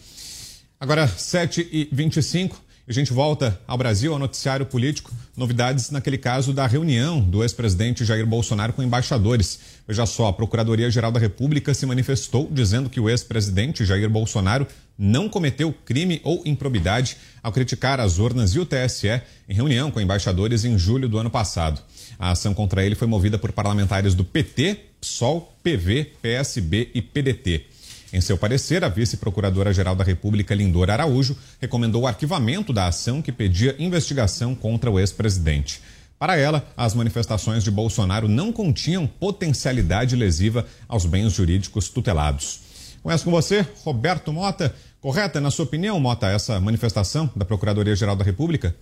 Agora, 0.78 1.08
7h25. 1.08 2.69
A 2.90 2.92
gente 2.92 3.12
volta 3.12 3.56
ao 3.68 3.78
Brasil, 3.78 4.12
ao 4.12 4.18
noticiário 4.18 4.66
político. 4.66 5.12
Novidades 5.36 5.92
naquele 5.92 6.18
caso 6.18 6.52
da 6.52 6.66
reunião 6.66 7.20
do 7.20 7.44
ex-presidente 7.44 8.04
Jair 8.04 8.26
Bolsonaro 8.26 8.72
com 8.72 8.82
embaixadores. 8.82 9.60
Veja 9.86 10.04
só, 10.06 10.26
a 10.26 10.32
Procuradoria-Geral 10.32 11.12
da 11.12 11.20
República 11.20 11.72
se 11.72 11.86
manifestou 11.86 12.48
dizendo 12.50 12.90
que 12.90 12.98
o 12.98 13.08
ex-presidente 13.08 13.84
Jair 13.84 14.10
Bolsonaro 14.10 14.66
não 14.98 15.28
cometeu 15.28 15.72
crime 15.84 16.20
ou 16.24 16.42
improbidade 16.44 17.16
ao 17.40 17.52
criticar 17.52 18.00
as 18.00 18.18
urnas 18.18 18.56
e 18.56 18.58
o 18.58 18.66
TSE 18.66 19.22
em 19.48 19.54
reunião 19.54 19.92
com 19.92 20.00
embaixadores 20.00 20.64
em 20.64 20.76
julho 20.76 21.08
do 21.08 21.16
ano 21.16 21.30
passado. 21.30 21.80
A 22.18 22.32
ação 22.32 22.52
contra 22.52 22.84
ele 22.84 22.96
foi 22.96 23.06
movida 23.06 23.38
por 23.38 23.52
parlamentares 23.52 24.16
do 24.16 24.24
PT, 24.24 24.80
PSOL, 25.00 25.56
PV, 25.62 26.10
PSB 26.20 26.90
e 26.92 27.00
PDT. 27.00 27.66
Em 28.12 28.20
seu 28.20 28.36
parecer, 28.36 28.82
a 28.82 28.88
vice-procuradora-geral 28.88 29.94
da 29.94 30.02
República, 30.02 30.54
Lindor 30.54 30.90
Araújo, 30.90 31.36
recomendou 31.60 32.02
o 32.02 32.06
arquivamento 32.06 32.72
da 32.72 32.88
ação 32.88 33.22
que 33.22 33.30
pedia 33.30 33.76
investigação 33.78 34.54
contra 34.54 34.90
o 34.90 34.98
ex-presidente. 34.98 35.80
Para 36.18 36.36
ela, 36.36 36.66
as 36.76 36.92
manifestações 36.92 37.62
de 37.62 37.70
Bolsonaro 37.70 38.28
não 38.28 38.52
continham 38.52 39.06
potencialidade 39.06 40.16
lesiva 40.16 40.66
aos 40.88 41.06
bens 41.06 41.32
jurídicos 41.32 41.88
tutelados. 41.88 42.60
Começo 43.02 43.24
com 43.24 43.30
você, 43.30 43.64
Roberto 43.84 44.32
Mota. 44.32 44.74
Correta, 45.00 45.40
na 45.40 45.50
sua 45.50 45.64
opinião, 45.64 45.98
Mota, 45.98 46.26
essa 46.28 46.60
manifestação 46.60 47.30
da 47.34 47.44
Procuradoria-Geral 47.44 48.16
da 48.16 48.24
República? 48.24 48.74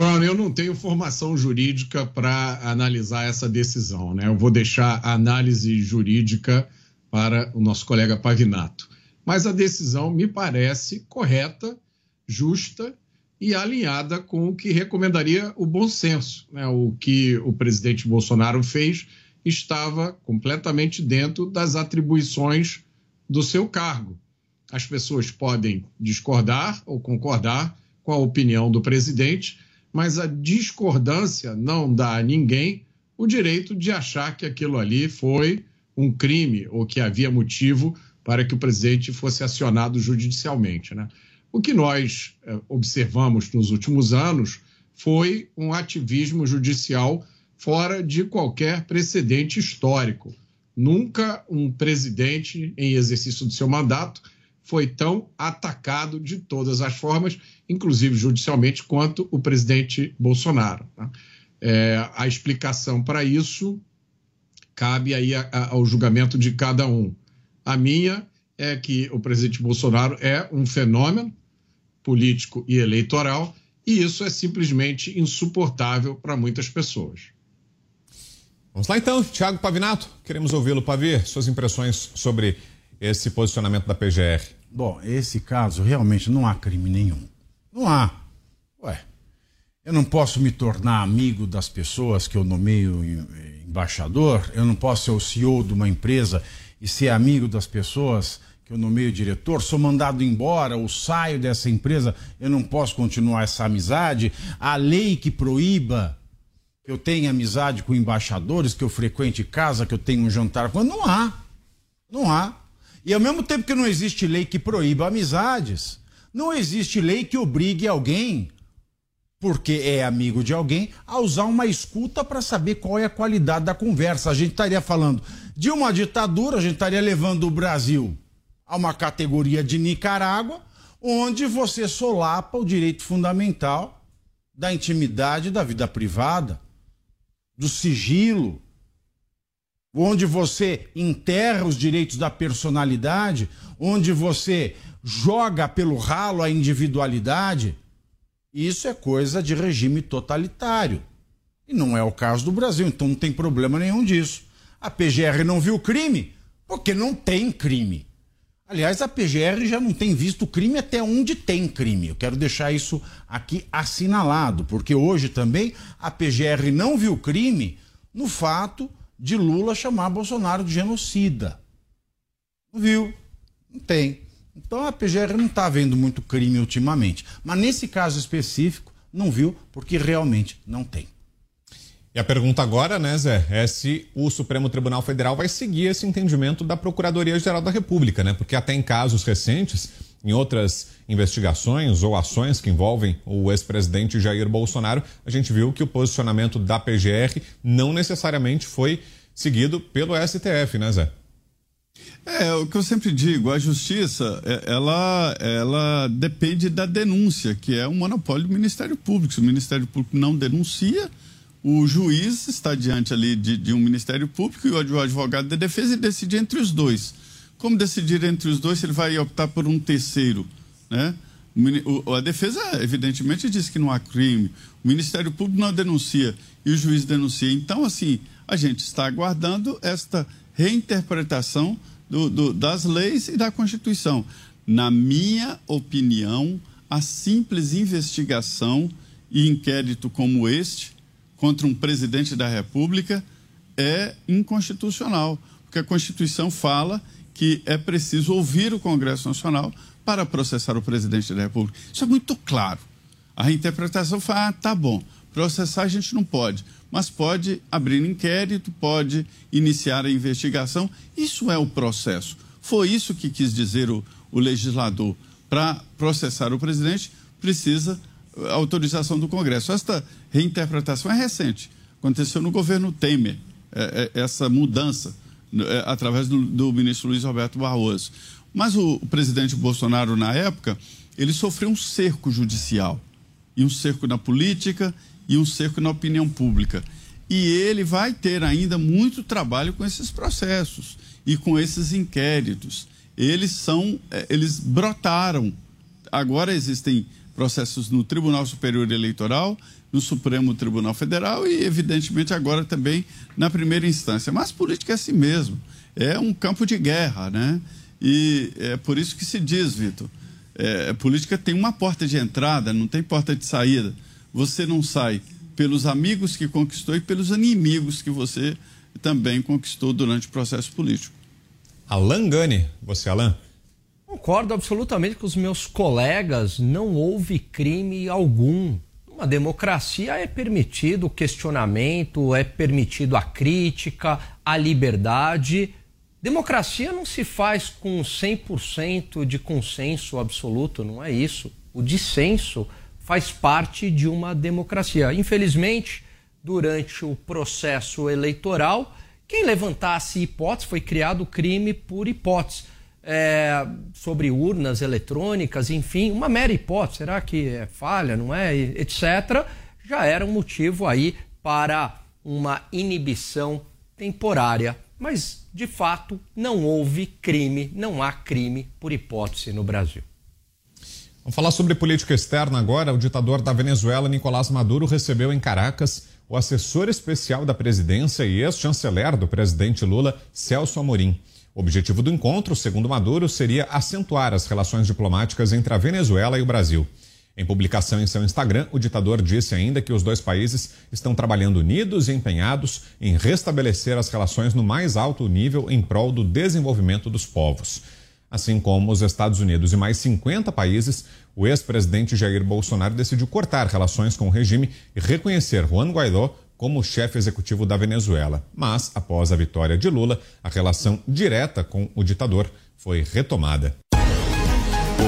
eu 0.00 0.34
não 0.34 0.50
tenho 0.52 0.74
formação 0.74 1.36
jurídica 1.36 2.04
para 2.04 2.60
analisar 2.62 3.24
essa 3.24 3.48
decisão, 3.48 4.14
né? 4.14 4.26
Eu 4.26 4.36
vou 4.36 4.50
deixar 4.50 5.00
a 5.02 5.12
análise 5.12 5.80
jurídica 5.80 6.68
para 7.10 7.50
o 7.54 7.60
nosso 7.60 7.86
colega 7.86 8.16
Pavinato. 8.16 8.88
Mas 9.24 9.46
a 9.46 9.52
decisão 9.52 10.10
me 10.10 10.26
parece 10.26 11.04
correta, 11.08 11.78
justa 12.26 12.94
e 13.40 13.54
alinhada 13.54 14.18
com 14.18 14.48
o 14.48 14.54
que 14.54 14.72
recomendaria 14.72 15.52
o 15.56 15.64
bom 15.64 15.88
senso. 15.88 16.48
Né? 16.52 16.66
O 16.66 16.96
que 16.98 17.36
o 17.38 17.52
presidente 17.52 18.08
Bolsonaro 18.08 18.62
fez 18.62 19.06
estava 19.44 20.12
completamente 20.24 21.00
dentro 21.00 21.46
das 21.46 21.76
atribuições 21.76 22.84
do 23.28 23.42
seu 23.42 23.68
cargo. 23.68 24.18
As 24.70 24.86
pessoas 24.86 25.30
podem 25.30 25.84
discordar 25.98 26.82
ou 26.84 27.00
concordar 27.00 27.78
com 28.02 28.12
a 28.12 28.18
opinião 28.18 28.70
do 28.70 28.80
presidente, 28.80 29.58
mas 29.92 30.18
a 30.18 30.26
discordância 30.26 31.54
não 31.54 31.92
dá 31.92 32.16
a 32.16 32.22
ninguém 32.22 32.86
o 33.16 33.26
direito 33.26 33.74
de 33.74 33.90
achar 33.90 34.36
que 34.36 34.46
aquilo 34.46 34.78
ali 34.78 35.08
foi 35.08 35.64
um 35.98 36.12
crime 36.12 36.68
ou 36.70 36.86
que 36.86 37.00
havia 37.00 37.28
motivo 37.28 37.92
para 38.22 38.44
que 38.44 38.54
o 38.54 38.58
presidente 38.58 39.12
fosse 39.12 39.42
acionado 39.42 39.98
judicialmente. 39.98 40.94
Né? 40.94 41.08
O 41.50 41.60
que 41.60 41.74
nós 41.74 42.36
eh, 42.46 42.56
observamos 42.68 43.52
nos 43.52 43.72
últimos 43.72 44.12
anos 44.12 44.60
foi 44.94 45.48
um 45.56 45.72
ativismo 45.72 46.46
judicial 46.46 47.26
fora 47.56 48.00
de 48.00 48.22
qualquer 48.22 48.84
precedente 48.84 49.58
histórico. 49.58 50.32
Nunca 50.76 51.44
um 51.50 51.68
presidente, 51.72 52.72
em 52.76 52.92
exercício 52.92 53.44
do 53.44 53.52
seu 53.52 53.68
mandato, 53.68 54.22
foi 54.62 54.86
tão 54.86 55.28
atacado 55.36 56.20
de 56.20 56.36
todas 56.38 56.80
as 56.80 56.94
formas, 56.94 57.36
inclusive 57.68 58.14
judicialmente, 58.14 58.84
quanto 58.84 59.26
o 59.32 59.40
presidente 59.40 60.14
Bolsonaro. 60.16 60.86
Tá? 60.94 61.10
É, 61.60 62.08
a 62.14 62.28
explicação 62.28 63.02
para 63.02 63.24
isso 63.24 63.80
cabe 64.78 65.12
aí 65.12 65.34
a, 65.34 65.40
a, 65.50 65.70
ao 65.70 65.84
julgamento 65.84 66.38
de 66.38 66.52
cada 66.52 66.86
um. 66.86 67.12
A 67.64 67.76
minha 67.76 68.24
é 68.56 68.76
que 68.76 69.10
o 69.12 69.18
presidente 69.18 69.60
Bolsonaro 69.60 70.16
é 70.20 70.48
um 70.52 70.64
fenômeno 70.64 71.34
político 72.00 72.64
e 72.68 72.76
eleitoral, 72.76 73.54
e 73.84 74.00
isso 74.00 74.24
é 74.24 74.30
simplesmente 74.30 75.18
insuportável 75.18 76.14
para 76.14 76.36
muitas 76.36 76.68
pessoas. 76.68 77.22
Vamos 78.72 78.86
lá 78.86 78.96
então, 78.96 79.22
Tiago 79.24 79.58
Pavinato, 79.58 80.08
queremos 80.24 80.52
ouvi-lo, 80.52 80.80
Pavir, 80.80 81.26
suas 81.26 81.48
impressões 81.48 82.12
sobre 82.14 82.56
esse 83.00 83.30
posicionamento 83.30 83.84
da 83.84 83.94
PGR. 83.94 84.42
Bom, 84.70 85.00
esse 85.02 85.40
caso 85.40 85.82
realmente 85.82 86.30
não 86.30 86.46
há 86.46 86.54
crime 86.54 86.88
nenhum. 86.88 87.26
Não 87.72 87.88
há. 87.88 88.14
Ué, 88.80 89.00
eu 89.88 89.92
não 89.94 90.04
posso 90.04 90.38
me 90.38 90.50
tornar 90.50 91.00
amigo 91.00 91.46
das 91.46 91.66
pessoas 91.66 92.28
que 92.28 92.36
eu 92.36 92.44
nomeio 92.44 93.02
embaixador, 93.66 94.52
eu 94.52 94.62
não 94.62 94.74
posso 94.74 95.04
ser 95.06 95.10
o 95.12 95.18
CEO 95.18 95.64
de 95.64 95.72
uma 95.72 95.88
empresa 95.88 96.42
e 96.78 96.86
ser 96.86 97.08
amigo 97.08 97.48
das 97.48 97.66
pessoas 97.66 98.38
que 98.66 98.72
eu 98.74 98.76
nomeio 98.76 99.10
diretor, 99.10 99.62
sou 99.62 99.78
mandado 99.78 100.22
embora 100.22 100.76
ou 100.76 100.90
saio 100.90 101.38
dessa 101.38 101.70
empresa, 101.70 102.14
eu 102.38 102.50
não 102.50 102.62
posso 102.62 102.94
continuar 102.96 103.44
essa 103.44 103.64
amizade. 103.64 104.30
A 104.60 104.76
lei 104.76 105.16
que 105.16 105.30
proíba 105.30 106.18
que 106.84 106.92
eu 106.92 106.98
tenha 106.98 107.30
amizade 107.30 107.82
com 107.82 107.94
embaixadores, 107.94 108.74
que 108.74 108.84
eu 108.84 108.90
frequente 108.90 109.42
casa, 109.42 109.86
que 109.86 109.94
eu 109.94 109.98
tenha 109.98 110.22
um 110.22 110.28
jantar 110.28 110.70
com. 110.70 110.84
Não 110.84 111.02
há. 111.06 111.32
Não 112.12 112.30
há. 112.30 112.54
E 113.06 113.14
ao 113.14 113.20
mesmo 113.20 113.42
tempo 113.42 113.64
que 113.64 113.74
não 113.74 113.86
existe 113.86 114.26
lei 114.26 114.44
que 114.44 114.58
proíba 114.58 115.08
amizades, 115.08 115.98
não 116.30 116.52
existe 116.52 117.00
lei 117.00 117.24
que 117.24 117.38
obrigue 117.38 117.88
alguém, 117.88 118.50
porque 119.40 119.82
é 119.84 120.04
amigo 120.04 120.42
de 120.42 120.52
alguém, 120.52 120.90
a 121.06 121.20
usar 121.20 121.44
uma 121.44 121.64
escuta 121.64 122.24
para 122.24 122.42
saber 122.42 122.76
qual 122.76 122.98
é 122.98 123.04
a 123.04 123.10
qualidade 123.10 123.64
da 123.64 123.74
conversa. 123.74 124.30
A 124.30 124.34
gente 124.34 124.50
estaria 124.50 124.80
falando 124.80 125.22
de 125.56 125.70
uma 125.70 125.92
ditadura, 125.92 126.58
a 126.58 126.60
gente 126.60 126.74
estaria 126.74 127.00
levando 127.00 127.46
o 127.46 127.50
Brasil 127.50 128.18
a 128.66 128.76
uma 128.76 128.92
categoria 128.92 129.62
de 129.62 129.78
Nicarágua, 129.78 130.60
onde 131.00 131.46
você 131.46 131.86
solapa 131.86 132.58
o 132.58 132.64
direito 132.64 133.04
fundamental 133.04 134.04
da 134.52 134.74
intimidade 134.74 135.52
da 135.52 135.62
vida 135.62 135.86
privada, 135.86 136.60
do 137.56 137.68
sigilo, 137.68 138.60
onde 139.94 140.26
você 140.26 140.88
enterra 140.96 141.64
os 141.64 141.76
direitos 141.76 142.16
da 142.16 142.28
personalidade, 142.28 143.48
onde 143.78 144.12
você 144.12 144.74
joga 145.02 145.68
pelo 145.68 145.96
ralo 145.96 146.42
a 146.42 146.50
individualidade. 146.50 147.77
Isso 148.60 148.88
é 148.88 148.92
coisa 148.92 149.40
de 149.40 149.54
regime 149.54 150.02
totalitário. 150.02 151.00
E 151.68 151.72
não 151.72 151.96
é 151.96 152.02
o 152.02 152.10
caso 152.10 152.44
do 152.44 152.50
Brasil, 152.50 152.88
então 152.88 153.06
não 153.06 153.14
tem 153.14 153.32
problema 153.32 153.78
nenhum 153.78 154.04
disso. 154.04 154.42
A 154.80 154.90
PGR 154.90 155.44
não 155.44 155.60
viu 155.60 155.78
crime 155.78 156.32
porque 156.66 156.92
não 156.92 157.14
tem 157.14 157.52
crime. 157.52 158.04
Aliás, 158.66 159.00
a 159.00 159.06
PGR 159.06 159.64
já 159.64 159.78
não 159.78 159.92
tem 159.92 160.12
visto 160.12 160.44
crime 160.44 160.76
até 160.76 161.00
onde 161.00 161.36
tem 161.36 161.68
crime. 161.68 162.08
Eu 162.08 162.16
quero 162.16 162.34
deixar 162.34 162.72
isso 162.72 163.00
aqui 163.28 163.64
assinalado, 163.70 164.64
porque 164.64 164.92
hoje 164.92 165.28
também 165.28 165.72
a 165.96 166.10
PGR 166.10 166.72
não 166.72 166.98
viu 166.98 167.16
crime 167.16 167.78
no 168.12 168.26
fato 168.26 168.90
de 169.16 169.36
Lula 169.36 169.72
chamar 169.72 170.10
Bolsonaro 170.10 170.64
de 170.64 170.74
genocida. 170.74 171.60
Não 172.72 172.80
viu? 172.80 173.14
Não 173.72 173.78
tem. 173.78 174.26
Então 174.66 174.84
a 174.84 174.92
PGR 174.92 175.36
não 175.36 175.46
está 175.46 175.68
vendo 175.68 175.96
muito 175.96 176.20
crime 176.20 176.58
ultimamente. 176.58 177.24
Mas 177.44 177.58
nesse 177.58 177.86
caso 177.86 178.18
específico, 178.18 178.92
não 179.12 179.30
viu, 179.30 179.56
porque 179.72 179.96
realmente 179.96 180.60
não 180.66 180.82
tem. 180.84 181.06
E 182.14 182.18
a 182.18 182.24
pergunta 182.24 182.62
agora, 182.62 182.98
né, 182.98 183.16
Zé, 183.16 183.46
é 183.50 183.66
se 183.66 184.08
o 184.14 184.28
Supremo 184.30 184.68
Tribunal 184.68 185.02
Federal 185.02 185.36
vai 185.36 185.46
seguir 185.46 185.86
esse 185.86 186.06
entendimento 186.06 186.64
da 186.64 186.76
Procuradoria-Geral 186.76 187.60
da 187.60 187.70
República, 187.70 188.24
né? 188.24 188.32
Porque 188.32 188.56
até 188.56 188.72
em 188.74 188.82
casos 188.82 189.22
recentes, 189.24 189.90
em 190.24 190.32
outras 190.32 190.88
investigações 191.08 192.02
ou 192.02 192.16
ações 192.16 192.60
que 192.60 192.70
envolvem 192.70 193.16
o 193.24 193.52
ex-presidente 193.52 194.20
Jair 194.20 194.48
Bolsonaro, 194.48 195.02
a 195.24 195.30
gente 195.30 195.52
viu 195.52 195.72
que 195.72 195.82
o 195.82 195.86
posicionamento 195.86 196.58
da 196.58 196.78
PGR 196.80 197.40
não 197.62 197.92
necessariamente 197.92 198.66
foi 198.66 199.00
seguido 199.34 199.78
pelo 199.78 200.16
STF, 200.16 200.78
né, 200.78 200.90
Zé? 200.90 201.12
É, 202.24 202.52
o 202.54 202.66
que 202.66 202.76
eu 202.76 202.82
sempre 202.82 203.10
digo, 203.10 203.50
a 203.50 203.58
justiça, 203.58 204.42
é, 204.44 204.72
ela, 204.72 205.34
ela 205.40 206.08
depende 206.08 206.68
da 206.68 206.84
denúncia, 206.84 207.54
que 207.54 207.74
é 207.74 207.88
um 207.88 207.94
monopólio 207.94 208.46
do 208.46 208.52
Ministério 208.52 208.96
Público. 208.96 209.32
Se 209.32 209.40
o 209.40 209.44
Ministério 209.44 209.86
Público 209.86 210.16
não 210.16 210.36
denuncia, 210.36 211.10
o 211.62 211.86
juiz 211.86 212.46
está 212.48 212.74
diante 212.74 213.12
ali 213.12 213.34
de, 213.34 213.56
de 213.56 213.72
um 213.72 213.78
Ministério 213.78 214.28
Público 214.28 214.68
e 214.68 214.70
o 214.70 215.00
advogado 215.00 215.48
de 215.48 215.56
defesa 215.56 215.94
e 215.94 215.96
decide 215.96 216.36
entre 216.36 216.60
os 216.60 216.70
dois. 216.70 217.14
Como 217.56 217.76
decidir 217.76 218.22
entre 218.24 218.48
os 218.48 218.60
dois 218.60 218.78
se 218.78 218.86
ele 218.86 218.92
vai 218.92 219.18
optar 219.18 219.48
por 219.48 219.66
um 219.66 219.78
terceiro, 219.78 220.46
né? 220.90 221.14
O, 221.84 222.14
a 222.14 222.20
defesa, 222.20 222.60
evidentemente, 222.80 223.50
diz 223.50 223.68
que 223.68 223.80
não 223.80 223.90
há 223.90 223.98
crime. 223.98 224.52
O 224.84 224.88
Ministério 224.88 225.32
Público 225.32 225.60
não 225.60 225.72
denuncia 225.72 226.34
e 226.64 226.70
o 226.70 226.76
juiz 226.76 227.04
denuncia. 227.04 227.50
Então, 227.50 227.84
assim, 227.84 228.20
a 228.46 228.54
gente 228.54 228.78
está 228.78 229.06
aguardando 229.06 229.76
esta 229.82 230.24
reinterpretação 230.54 231.76
do, 232.08 232.30
do, 232.30 232.52
das 232.52 232.84
leis 232.84 233.28
e 233.28 233.36
da 233.36 233.50
Constituição. 233.50 234.24
Na 234.66 234.90
minha 234.90 235.58
opinião, 235.66 236.60
a 236.88 237.00
simples 237.00 237.72
investigação 237.72 238.90
e 239.30 239.48
inquérito 239.48 240.08
como 240.08 240.48
este 240.48 240.92
contra 241.36 241.66
um 241.66 241.74
presidente 241.74 242.34
da 242.34 242.48
República 242.48 243.24
é 243.76 244.14
inconstitucional, 244.26 245.38
porque 245.64 245.78
a 245.78 245.84
Constituição 245.84 246.50
fala 246.50 247.00
que 247.32 247.62
é 247.64 247.78
preciso 247.78 248.34
ouvir 248.34 248.74
o 248.74 248.80
Congresso 248.80 249.28
Nacional 249.28 249.72
para 250.04 250.26
processar 250.26 250.76
o 250.76 250.82
presidente 250.82 251.32
da 251.32 251.42
República. 251.42 251.78
Isso 251.92 252.02
é 252.02 252.06
muito 252.06 252.34
claro. 252.34 252.80
A 253.36 253.44
reinterpretação 253.44 254.18
fala, 254.18 254.48
ah, 254.48 254.52
tá 254.52 254.74
bom, 254.74 255.00
processar 255.32 255.82
a 255.82 255.88
gente 255.88 256.14
não 256.14 256.24
pode, 256.24 256.64
mas 256.90 257.10
pode 257.10 257.62
abrir 257.70 258.04
inquérito, 258.04 258.72
pode 258.72 259.26
iniciar 259.52 260.06
a 260.06 260.10
investigação. 260.10 260.90
Isso 261.16 261.50
é 261.50 261.58
o 261.58 261.66
processo. 261.66 262.36
Foi 262.60 262.88
isso 262.90 263.14
que 263.14 263.30
quis 263.30 263.54
dizer 263.54 263.90
o, 263.90 264.04
o 264.30 264.40
legislador. 264.40 265.14
Para 265.48 265.82
processar 265.96 266.52
o 266.52 266.58
presidente, 266.58 267.10
precisa 267.40 268.00
autorização 268.50 269.18
do 269.18 269.28
Congresso. 269.28 269.72
Esta 269.72 270.04
reinterpretação 270.30 271.10
é 271.10 271.14
recente. 271.14 271.70
Aconteceu 271.98 272.40
no 272.40 272.50
governo 272.50 272.92
Temer, 272.92 273.36
é, 273.72 274.10
é, 274.14 274.20
essa 274.20 274.48
mudança, 274.48 275.14
através 275.86 276.28
do, 276.28 276.44
do, 276.44 276.72
ministro 276.72 277.08
Luiz 277.08 277.24
Roberto 277.24 277.58
Barroso. 277.58 278.12
Mas 278.54 278.76
o, 278.76 278.94
o 279.02 279.06
presidente 279.06 279.56
Bolsonaro, 279.56 280.16
na 280.16 280.32
época, 280.32 280.78
ele 281.16 281.32
sofreu 281.32 281.68
um 281.68 281.76
cerco 281.76 282.30
judicial, 282.30 283.00
e 283.56 283.64
um 283.64 283.70
cerco 283.70 284.06
na 284.06 284.16
política, 284.16 284.94
e 285.28 285.36
um 285.36 285.44
cerco 285.44 285.80
na 285.80 285.90
opinião 285.90 286.28
pública. 286.28 286.82
E 287.28 287.36
ele 287.36 287.84
vai 287.84 288.12
ter 288.12 288.42
ainda 288.42 288.78
muito 288.78 289.22
trabalho 289.22 289.72
com 289.74 289.84
esses 289.84 290.10
processos 290.10 290.96
e 291.26 291.36
com 291.36 291.58
esses 291.58 291.92
inquéritos. 291.92 292.88
Eles 293.16 293.50
são, 293.50 294.00
é, 294.10 294.26
eles 294.30 294.58
brotaram. 294.58 295.52
Agora 296.10 296.54
existem 296.54 297.06
processos 297.36 297.90
no 297.90 298.02
Tribunal 298.02 298.46
Superior 298.46 298.90
Eleitoral, 298.90 299.58
no 299.92 300.00
Supremo 300.00 300.54
Tribunal 300.54 300.94
Federal 300.94 301.46
e, 301.46 301.64
evidentemente, 301.64 302.32
agora 302.32 302.64
também 302.64 303.04
na 303.36 303.50
primeira 303.50 303.86
instância. 303.86 304.32
Mas 304.32 304.50
política 304.50 304.92
é 304.92 304.94
assim 304.94 305.12
mesmo. 305.12 305.60
É 305.94 306.18
um 306.18 306.32
campo 306.32 306.64
de 306.64 306.78
guerra, 306.78 307.28
né? 307.30 307.60
E 308.00 308.52
é 308.56 308.76
por 308.76 308.96
isso 308.96 309.16
que 309.16 309.24
se 309.24 309.40
diz, 309.40 309.74
Vitor, 309.74 310.08
é, 310.54 310.92
política 310.94 311.36
tem 311.36 311.54
uma 311.54 311.72
porta 311.72 312.06
de 312.06 312.16
entrada, 312.16 312.72
não 312.72 312.86
tem 312.86 313.02
porta 313.02 313.34
de 313.34 313.44
saída. 313.44 313.92
Você 314.32 314.66
não 314.66 314.82
sai 314.82 315.20
pelos 315.56 315.86
amigos 315.86 316.36
que 316.36 316.46
conquistou 316.46 316.94
e 316.94 317.00
pelos 317.00 317.30
inimigos 317.30 318.02
que 318.02 318.10
você 318.10 318.56
também 319.02 319.42
conquistou 319.42 319.92
durante 319.92 320.26
o 320.26 320.30
processo 320.30 320.72
político. 320.72 321.14
Alan 321.88 322.28
Gani, 322.28 322.66
você, 322.82 323.08
Alan? 323.08 323.36
Concordo 324.06 324.54
absolutamente 324.54 325.16
com 325.16 325.26
os 325.26 325.36
meus 325.36 325.66
colegas, 325.66 326.58
não 326.58 326.94
houve 326.94 327.38
crime 327.38 328.08
algum. 328.08 328.78
Uma 329.06 329.26
democracia 329.26 330.14
é 330.14 330.26
permitido 330.26 331.06
o 331.06 331.10
questionamento, 331.10 332.34
é 332.34 332.44
permitido 332.44 333.16
a 333.16 333.22
crítica, 333.22 334.18
a 334.44 334.56
liberdade. 334.56 335.74
Democracia 336.22 336.92
não 336.92 337.04
se 337.04 337.24
faz 337.24 337.68
com 337.68 338.00
100% 338.00 339.24
de 339.24 339.38
consenso 339.38 340.18
absoluto, 340.18 340.84
não 340.84 341.02
é 341.02 341.10
isso. 341.10 341.52
O 341.72 341.82
dissenso 341.82 342.66
faz 343.08 343.32
parte 343.32 343.90
de 343.90 344.06
uma 344.06 344.34
democracia. 344.34 345.14
Infelizmente, 345.14 346.04
durante 346.44 347.06
o 347.06 347.16
processo 347.16 348.10
eleitoral, 348.10 348.94
quem 349.26 349.46
levantasse 349.46 350.20
hipótese 350.20 350.68
foi 350.68 350.78
criado 350.78 351.24
crime 351.24 351.72
por 351.72 352.06
hipótese. 352.06 352.64
É, 353.02 353.66
sobre 353.94 354.30
urnas 354.30 354.82
eletrônicas, 354.82 355.70
enfim, 355.70 356.10
uma 356.10 356.28
mera 356.28 356.52
hipótese, 356.52 356.98
será 356.98 357.18
que 357.22 357.48
é 357.48 357.64
falha, 357.64 358.14
não 358.14 358.34
é, 358.34 358.54
etc., 358.54 359.46
já 359.86 360.04
era 360.04 360.26
um 360.26 360.30
motivo 360.30 360.86
aí 360.86 361.16
para 361.42 362.02
uma 362.22 362.60
inibição 362.70 363.62
temporária. 363.96 364.76
Mas, 364.98 365.48
de 365.54 365.66
fato, 365.66 366.20
não 366.36 366.62
houve 366.62 367.06
crime, 367.06 367.72
não 367.74 368.02
há 368.02 368.12
crime 368.12 368.68
por 368.78 368.92
hipótese 368.92 369.50
no 369.50 369.64
Brasil. 369.64 370.02
Vamos 371.28 371.36
falar 371.36 371.50
sobre 371.50 371.74
política 371.74 372.14
externa 372.14 372.58
agora. 372.58 372.90
O 372.90 372.96
ditador 372.96 373.42
da 373.42 373.52
Venezuela, 373.52 374.08
Nicolás 374.08 374.48
Maduro, 374.48 374.86
recebeu 374.86 375.30
em 375.30 375.38
Caracas 375.38 376.04
o 376.26 376.38
assessor 376.38 376.88
especial 376.88 377.44
da 377.44 377.52
presidência 377.52 378.24
e 378.24 378.40
ex-chanceler 378.40 379.14
do 379.14 379.28
presidente 379.28 379.84
Lula, 379.84 380.18
Celso 380.32 380.80
Amorim. 380.80 381.20
O 381.54 381.60
objetivo 381.60 382.02
do 382.02 382.10
encontro, 382.10 382.56
segundo 382.56 382.88
Maduro, 382.88 383.28
seria 383.28 383.64
acentuar 383.64 384.32
as 384.32 384.46
relações 384.46 384.86
diplomáticas 384.86 385.52
entre 385.52 385.74
a 385.74 385.76
Venezuela 385.76 386.38
e 386.38 386.40
o 386.40 386.46
Brasil. 386.46 386.86
Em 387.36 387.44
publicação 387.44 388.00
em 388.00 388.06
seu 388.06 388.24
Instagram, 388.24 388.66
o 388.72 388.78
ditador 388.78 389.20
disse 389.20 389.54
ainda 389.54 389.82
que 389.82 389.92
os 389.92 390.02
dois 390.02 390.22
países 390.22 390.70
estão 390.90 391.14
trabalhando 391.14 391.58
unidos 391.58 392.08
e 392.08 392.14
empenhados 392.14 392.84
em 392.98 393.18
restabelecer 393.18 393.98
as 393.98 394.08
relações 394.08 394.54
no 394.54 394.62
mais 394.62 394.96
alto 394.96 395.28
nível 395.28 395.70
em 395.70 395.82
prol 395.82 396.10
do 396.10 396.24
desenvolvimento 396.24 397.10
dos 397.10 397.26
povos. 397.26 397.82
Assim 398.30 398.60
como 398.60 398.92
os 398.92 399.00
Estados 399.00 399.40
Unidos 399.40 399.72
e 399.72 399.76
mais 399.76 399.96
50 399.98 400.52
países, 400.52 401.04
o 401.34 401.46
ex-presidente 401.46 402.16
Jair 402.16 402.44
Bolsonaro 402.44 402.94
decidiu 402.94 403.26
cortar 403.26 403.66
relações 403.66 404.16
com 404.16 404.28
o 404.28 404.30
regime 404.30 404.70
e 404.94 405.00
reconhecer 405.00 405.66
Juan 405.66 405.90
Guaidó 405.90 406.34
como 406.56 406.82
chefe 406.82 407.16
executivo 407.16 407.64
da 407.64 407.76
Venezuela. 407.76 408.44
Mas, 408.54 408.90
após 408.94 409.30
a 409.30 409.36
vitória 409.36 409.78
de 409.78 409.88
Lula, 409.88 410.20
a 410.42 410.48
relação 410.48 410.98
direta 411.06 411.62
com 411.62 411.88
o 411.94 412.02
ditador 412.02 412.50
foi 412.76 413.02
retomada. 413.02 413.76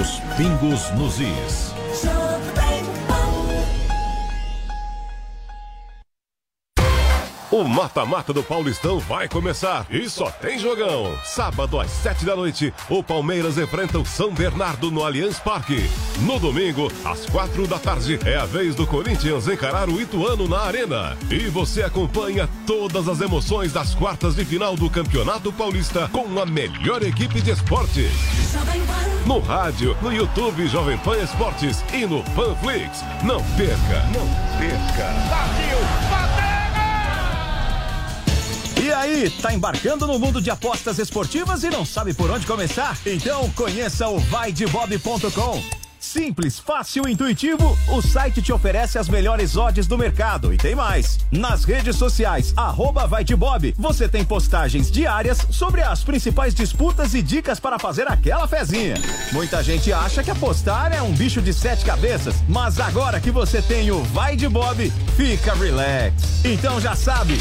Os 0.01 0.21
pingos 0.37 0.89
nos 0.97 1.19
is. 1.19 1.80
O 7.51 7.64
mata-mata 7.64 8.32
do 8.32 8.44
Paulistão 8.44 9.01
vai 9.01 9.28
começar 9.28 9.85
e 9.90 10.09
só 10.09 10.31
tem 10.31 10.56
jogão. 10.56 11.18
Sábado 11.24 11.81
às 11.81 11.90
sete 11.90 12.24
da 12.24 12.36
noite, 12.36 12.72
o 12.89 13.02
Palmeiras 13.02 13.59
enfrenta 13.59 13.98
o 13.98 14.06
São 14.06 14.32
Bernardo 14.32 14.89
no 14.89 15.05
Allianz 15.05 15.40
Parque. 15.40 15.90
No 16.20 16.39
domingo, 16.39 16.93
às 17.05 17.27
quatro 17.27 17.66
da 17.66 17.77
tarde, 17.77 18.20
é 18.24 18.36
a 18.36 18.47
vez 18.47 18.77
do 18.77 18.86
Corinthians 18.86 19.48
encarar 19.48 19.89
o 19.89 20.01
Ituano 20.01 20.47
na 20.47 20.60
Arena. 20.60 21.18
E 21.28 21.48
você 21.48 21.82
acompanha 21.82 22.48
todas 22.64 23.09
as 23.09 23.20
emoções 23.20 23.72
das 23.72 23.97
quartas 23.97 24.36
de 24.36 24.44
final 24.44 24.77
do 24.77 24.89
Campeonato 24.89 25.52
Paulista 25.52 26.09
com 26.12 26.40
a 26.40 26.47
melhor 26.47 27.02
equipe 27.02 27.40
de 27.40 27.51
esportes. 27.51 28.12
No 29.27 29.40
rádio, 29.40 29.97
no 30.01 30.12
YouTube 30.12 30.68
Jovem 30.68 30.98
Pan 30.98 31.16
Esportes 31.16 31.85
e 31.93 32.06
no 32.06 32.22
Panflix. 32.22 33.02
Não 33.24 33.43
perca, 33.56 34.06
não 34.14 34.28
perca. 34.56 36.40
E 38.91 38.93
aí, 38.93 39.31
tá 39.31 39.55
embarcando 39.55 40.05
no 40.05 40.19
mundo 40.19 40.43
de 40.43 40.51
apostas 40.51 40.99
esportivas 40.99 41.62
e 41.62 41.71
não 41.71 41.87
sabe 41.87 42.12
por 42.12 42.29
onde 42.29 42.45
começar? 42.45 42.99
Então 43.07 43.49
conheça 43.51 44.09
o 44.09 44.19
vaidebob.com. 44.19 45.62
Simples, 46.01 46.59
fácil 46.59 47.07
e 47.07 47.12
intuitivo, 47.12 47.79
o 47.87 48.03
site 48.03 48.43
te 48.43 48.53
oferece 48.53 48.99
as 48.99 49.09
melhores 49.09 49.57
odds 49.57 49.87
do 49.87 49.97
mercado 49.97 50.53
e 50.53 50.57
tem 50.57 50.75
mais. 50.75 51.21
Nas 51.31 51.62
redes 51.62 51.95
sociais, 51.95 52.53
arroba 52.57 53.07
vai 53.07 53.23
de 53.23 53.37
Bob, 53.37 53.73
você 53.79 54.09
tem 54.09 54.25
postagens 54.25 54.91
diárias 54.91 55.47
sobre 55.53 55.83
as 55.83 56.03
principais 56.03 56.53
disputas 56.53 57.15
e 57.15 57.23
dicas 57.23 57.61
para 57.61 57.79
fazer 57.79 58.11
aquela 58.11 58.49
fezinha. 58.49 58.97
Muita 59.31 59.62
gente 59.62 59.93
acha 59.93 60.25
que 60.25 60.33
apostar 60.33 60.93
é 60.93 61.01
um 61.01 61.12
bicho 61.12 61.41
de 61.41 61.53
sete 61.53 61.85
cabeças, 61.85 62.35
mas 62.49 62.81
agora 62.81 63.21
que 63.21 63.31
você 63.31 63.62
tem 63.62 63.93
o 63.93 64.03
Vai 64.03 64.35
de 64.35 64.49
Bob, 64.49 64.91
fica 65.17 65.55
relax. 65.55 66.45
Então 66.45 66.81
já 66.81 66.97
sabe, 66.97 67.41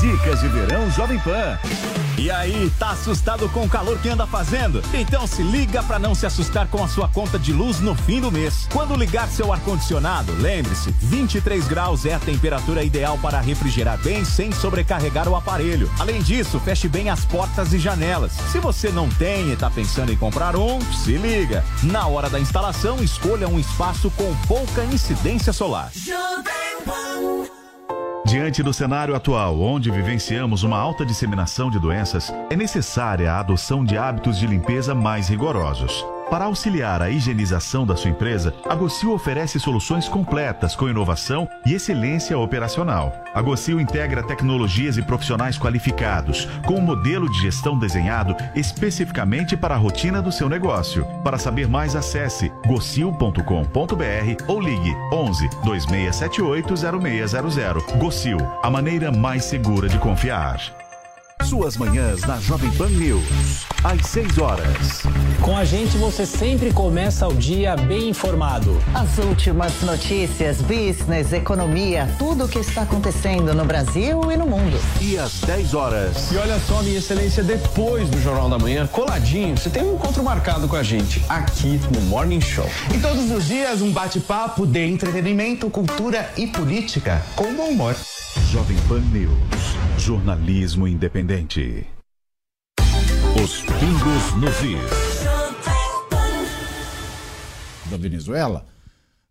Dicas 0.00 0.40
de 0.40 0.48
verão 0.48 0.90
Jovem 0.90 1.18
Pan. 1.18 1.58
E 2.16 2.30
aí, 2.30 2.70
tá 2.78 2.90
assustado 2.90 3.48
com 3.48 3.64
o 3.64 3.68
calor 3.68 3.98
que 3.98 4.08
anda 4.08 4.26
fazendo? 4.26 4.82
Então 4.92 5.26
se 5.26 5.42
liga 5.42 5.82
para 5.82 5.98
não 5.98 6.14
se 6.14 6.26
assustar 6.26 6.66
com 6.68 6.82
a 6.82 6.88
sua 6.88 7.08
conta 7.08 7.38
de 7.38 7.52
luz 7.52 7.80
no 7.80 7.94
fim 7.94 8.20
do 8.20 8.30
mês. 8.30 8.68
Quando 8.72 8.96
ligar 8.96 9.28
seu 9.28 9.52
ar-condicionado, 9.52 10.32
lembre-se, 10.34 10.90
23 11.00 11.66
graus 11.66 12.06
é 12.06 12.14
a 12.14 12.18
temperatura 12.18 12.82
ideal 12.82 13.18
para 13.18 13.40
refrigerar 13.40 13.98
bem 13.98 14.24
sem 14.24 14.50
sobrecarregar 14.52 15.28
o 15.28 15.36
aparelho. 15.36 15.90
Além 15.98 16.20
disso, 16.22 16.60
feche 16.60 16.88
bem 16.88 17.08
as 17.08 17.24
portas 17.24 17.72
e 17.72 17.78
janelas. 17.78 18.32
Se 18.52 18.58
você 18.58 18.90
não 18.90 19.08
tem 19.08 19.52
e 19.52 19.56
tá 19.56 19.70
pensando 19.70 20.12
em 20.12 20.16
comprar 20.16 20.56
um, 20.56 20.80
se 20.92 21.16
liga. 21.16 21.64
Na 21.84 22.06
hora 22.06 22.28
da 22.28 22.38
instalação, 22.38 23.02
escolha 23.02 23.48
um 23.48 23.58
espaço 23.58 24.10
com 24.12 24.34
pouca 24.46 24.84
incidência 24.84 25.52
solar. 25.52 25.90
Diante 28.28 28.62
do 28.62 28.74
cenário 28.74 29.14
atual, 29.14 29.58
onde 29.58 29.90
vivenciamos 29.90 30.62
uma 30.62 30.78
alta 30.78 31.04
disseminação 31.04 31.70
de 31.70 31.78
doenças, 31.78 32.30
é 32.50 32.56
necessária 32.56 33.32
a 33.32 33.40
adoção 33.40 33.82
de 33.82 33.96
hábitos 33.96 34.38
de 34.38 34.46
limpeza 34.46 34.94
mais 34.94 35.28
rigorosos. 35.28 36.04
Para 36.30 36.44
auxiliar 36.44 37.00
a 37.00 37.08
higienização 37.08 37.86
da 37.86 37.96
sua 37.96 38.10
empresa, 38.10 38.52
a 38.68 38.74
Gocil 38.74 39.12
oferece 39.12 39.58
soluções 39.58 40.08
completas 40.08 40.76
com 40.76 40.86
inovação 40.86 41.48
e 41.64 41.72
excelência 41.72 42.38
operacional. 42.38 43.24
A 43.34 43.40
Gocil 43.40 43.80
integra 43.80 44.22
tecnologias 44.22 44.98
e 44.98 45.02
profissionais 45.02 45.56
qualificados, 45.58 46.46
com 46.66 46.74
um 46.74 46.82
modelo 46.82 47.30
de 47.30 47.40
gestão 47.40 47.78
desenhado 47.78 48.36
especificamente 48.54 49.56
para 49.56 49.74
a 49.74 49.78
rotina 49.78 50.20
do 50.20 50.30
seu 50.30 50.50
negócio. 50.50 51.06
Para 51.24 51.38
saber 51.38 51.66
mais, 51.66 51.96
acesse 51.96 52.52
gocil.com.br 52.66 54.44
ou 54.46 54.60
ligue 54.60 54.94
11 55.10 55.48
2678 55.64 56.74
0600. 56.76 57.84
Gocil, 57.96 58.38
a 58.62 58.68
maneira 58.68 59.10
mais 59.10 59.44
segura 59.44 59.88
de 59.88 59.98
confiar. 59.98 60.77
Suas 61.44 61.76
manhãs 61.78 62.20
na 62.22 62.38
Jovem 62.40 62.70
Pan 62.72 62.88
News. 62.90 63.66
Às 63.82 64.06
6 64.08 64.38
horas. 64.38 65.02
Com 65.40 65.56
a 65.56 65.64
gente 65.64 65.96
você 65.96 66.26
sempre 66.26 66.72
começa 66.72 67.26
o 67.26 67.34
dia 67.34 67.74
bem 67.74 68.10
informado. 68.10 68.76
As 68.94 69.16
últimas 69.18 69.80
notícias, 69.80 70.60
business, 70.60 71.32
economia, 71.32 72.06
tudo 72.18 72.44
o 72.44 72.48
que 72.48 72.58
está 72.58 72.82
acontecendo 72.82 73.54
no 73.54 73.64
Brasil 73.64 74.30
e 74.30 74.36
no 74.36 74.46
mundo. 74.46 74.78
E 75.00 75.16
às 75.16 75.40
10 75.40 75.74
horas. 75.74 76.30
E 76.32 76.36
olha 76.36 76.58
só, 76.60 76.82
minha 76.82 76.98
excelência, 76.98 77.42
depois 77.42 78.10
do 78.10 78.20
Jornal 78.20 78.50
da 78.50 78.58
Manhã, 78.58 78.86
coladinho, 78.86 79.56
você 79.56 79.70
tem 79.70 79.82
um 79.82 79.94
encontro 79.94 80.22
marcado 80.22 80.68
com 80.68 80.76
a 80.76 80.82
gente 80.82 81.24
aqui 81.28 81.80
no 81.94 82.00
Morning 82.02 82.40
Show. 82.40 82.68
E 82.94 82.98
todos 82.98 83.30
os 83.30 83.46
dias 83.46 83.80
um 83.80 83.90
bate-papo 83.90 84.66
de 84.66 84.86
entretenimento, 84.86 85.70
cultura 85.70 86.30
e 86.36 86.46
política 86.46 87.22
com 87.34 87.54
bom 87.54 87.68
humor. 87.70 87.96
Jovem 88.50 88.76
Pan 88.88 89.00
News. 89.12 89.38
Jornalismo 89.98 90.86
independente. 90.86 91.27
Os 93.44 93.60
pingos 93.60 94.34
nos 94.40 94.62
is. 94.62 95.24
Da 97.90 97.98
Venezuela. 97.98 98.66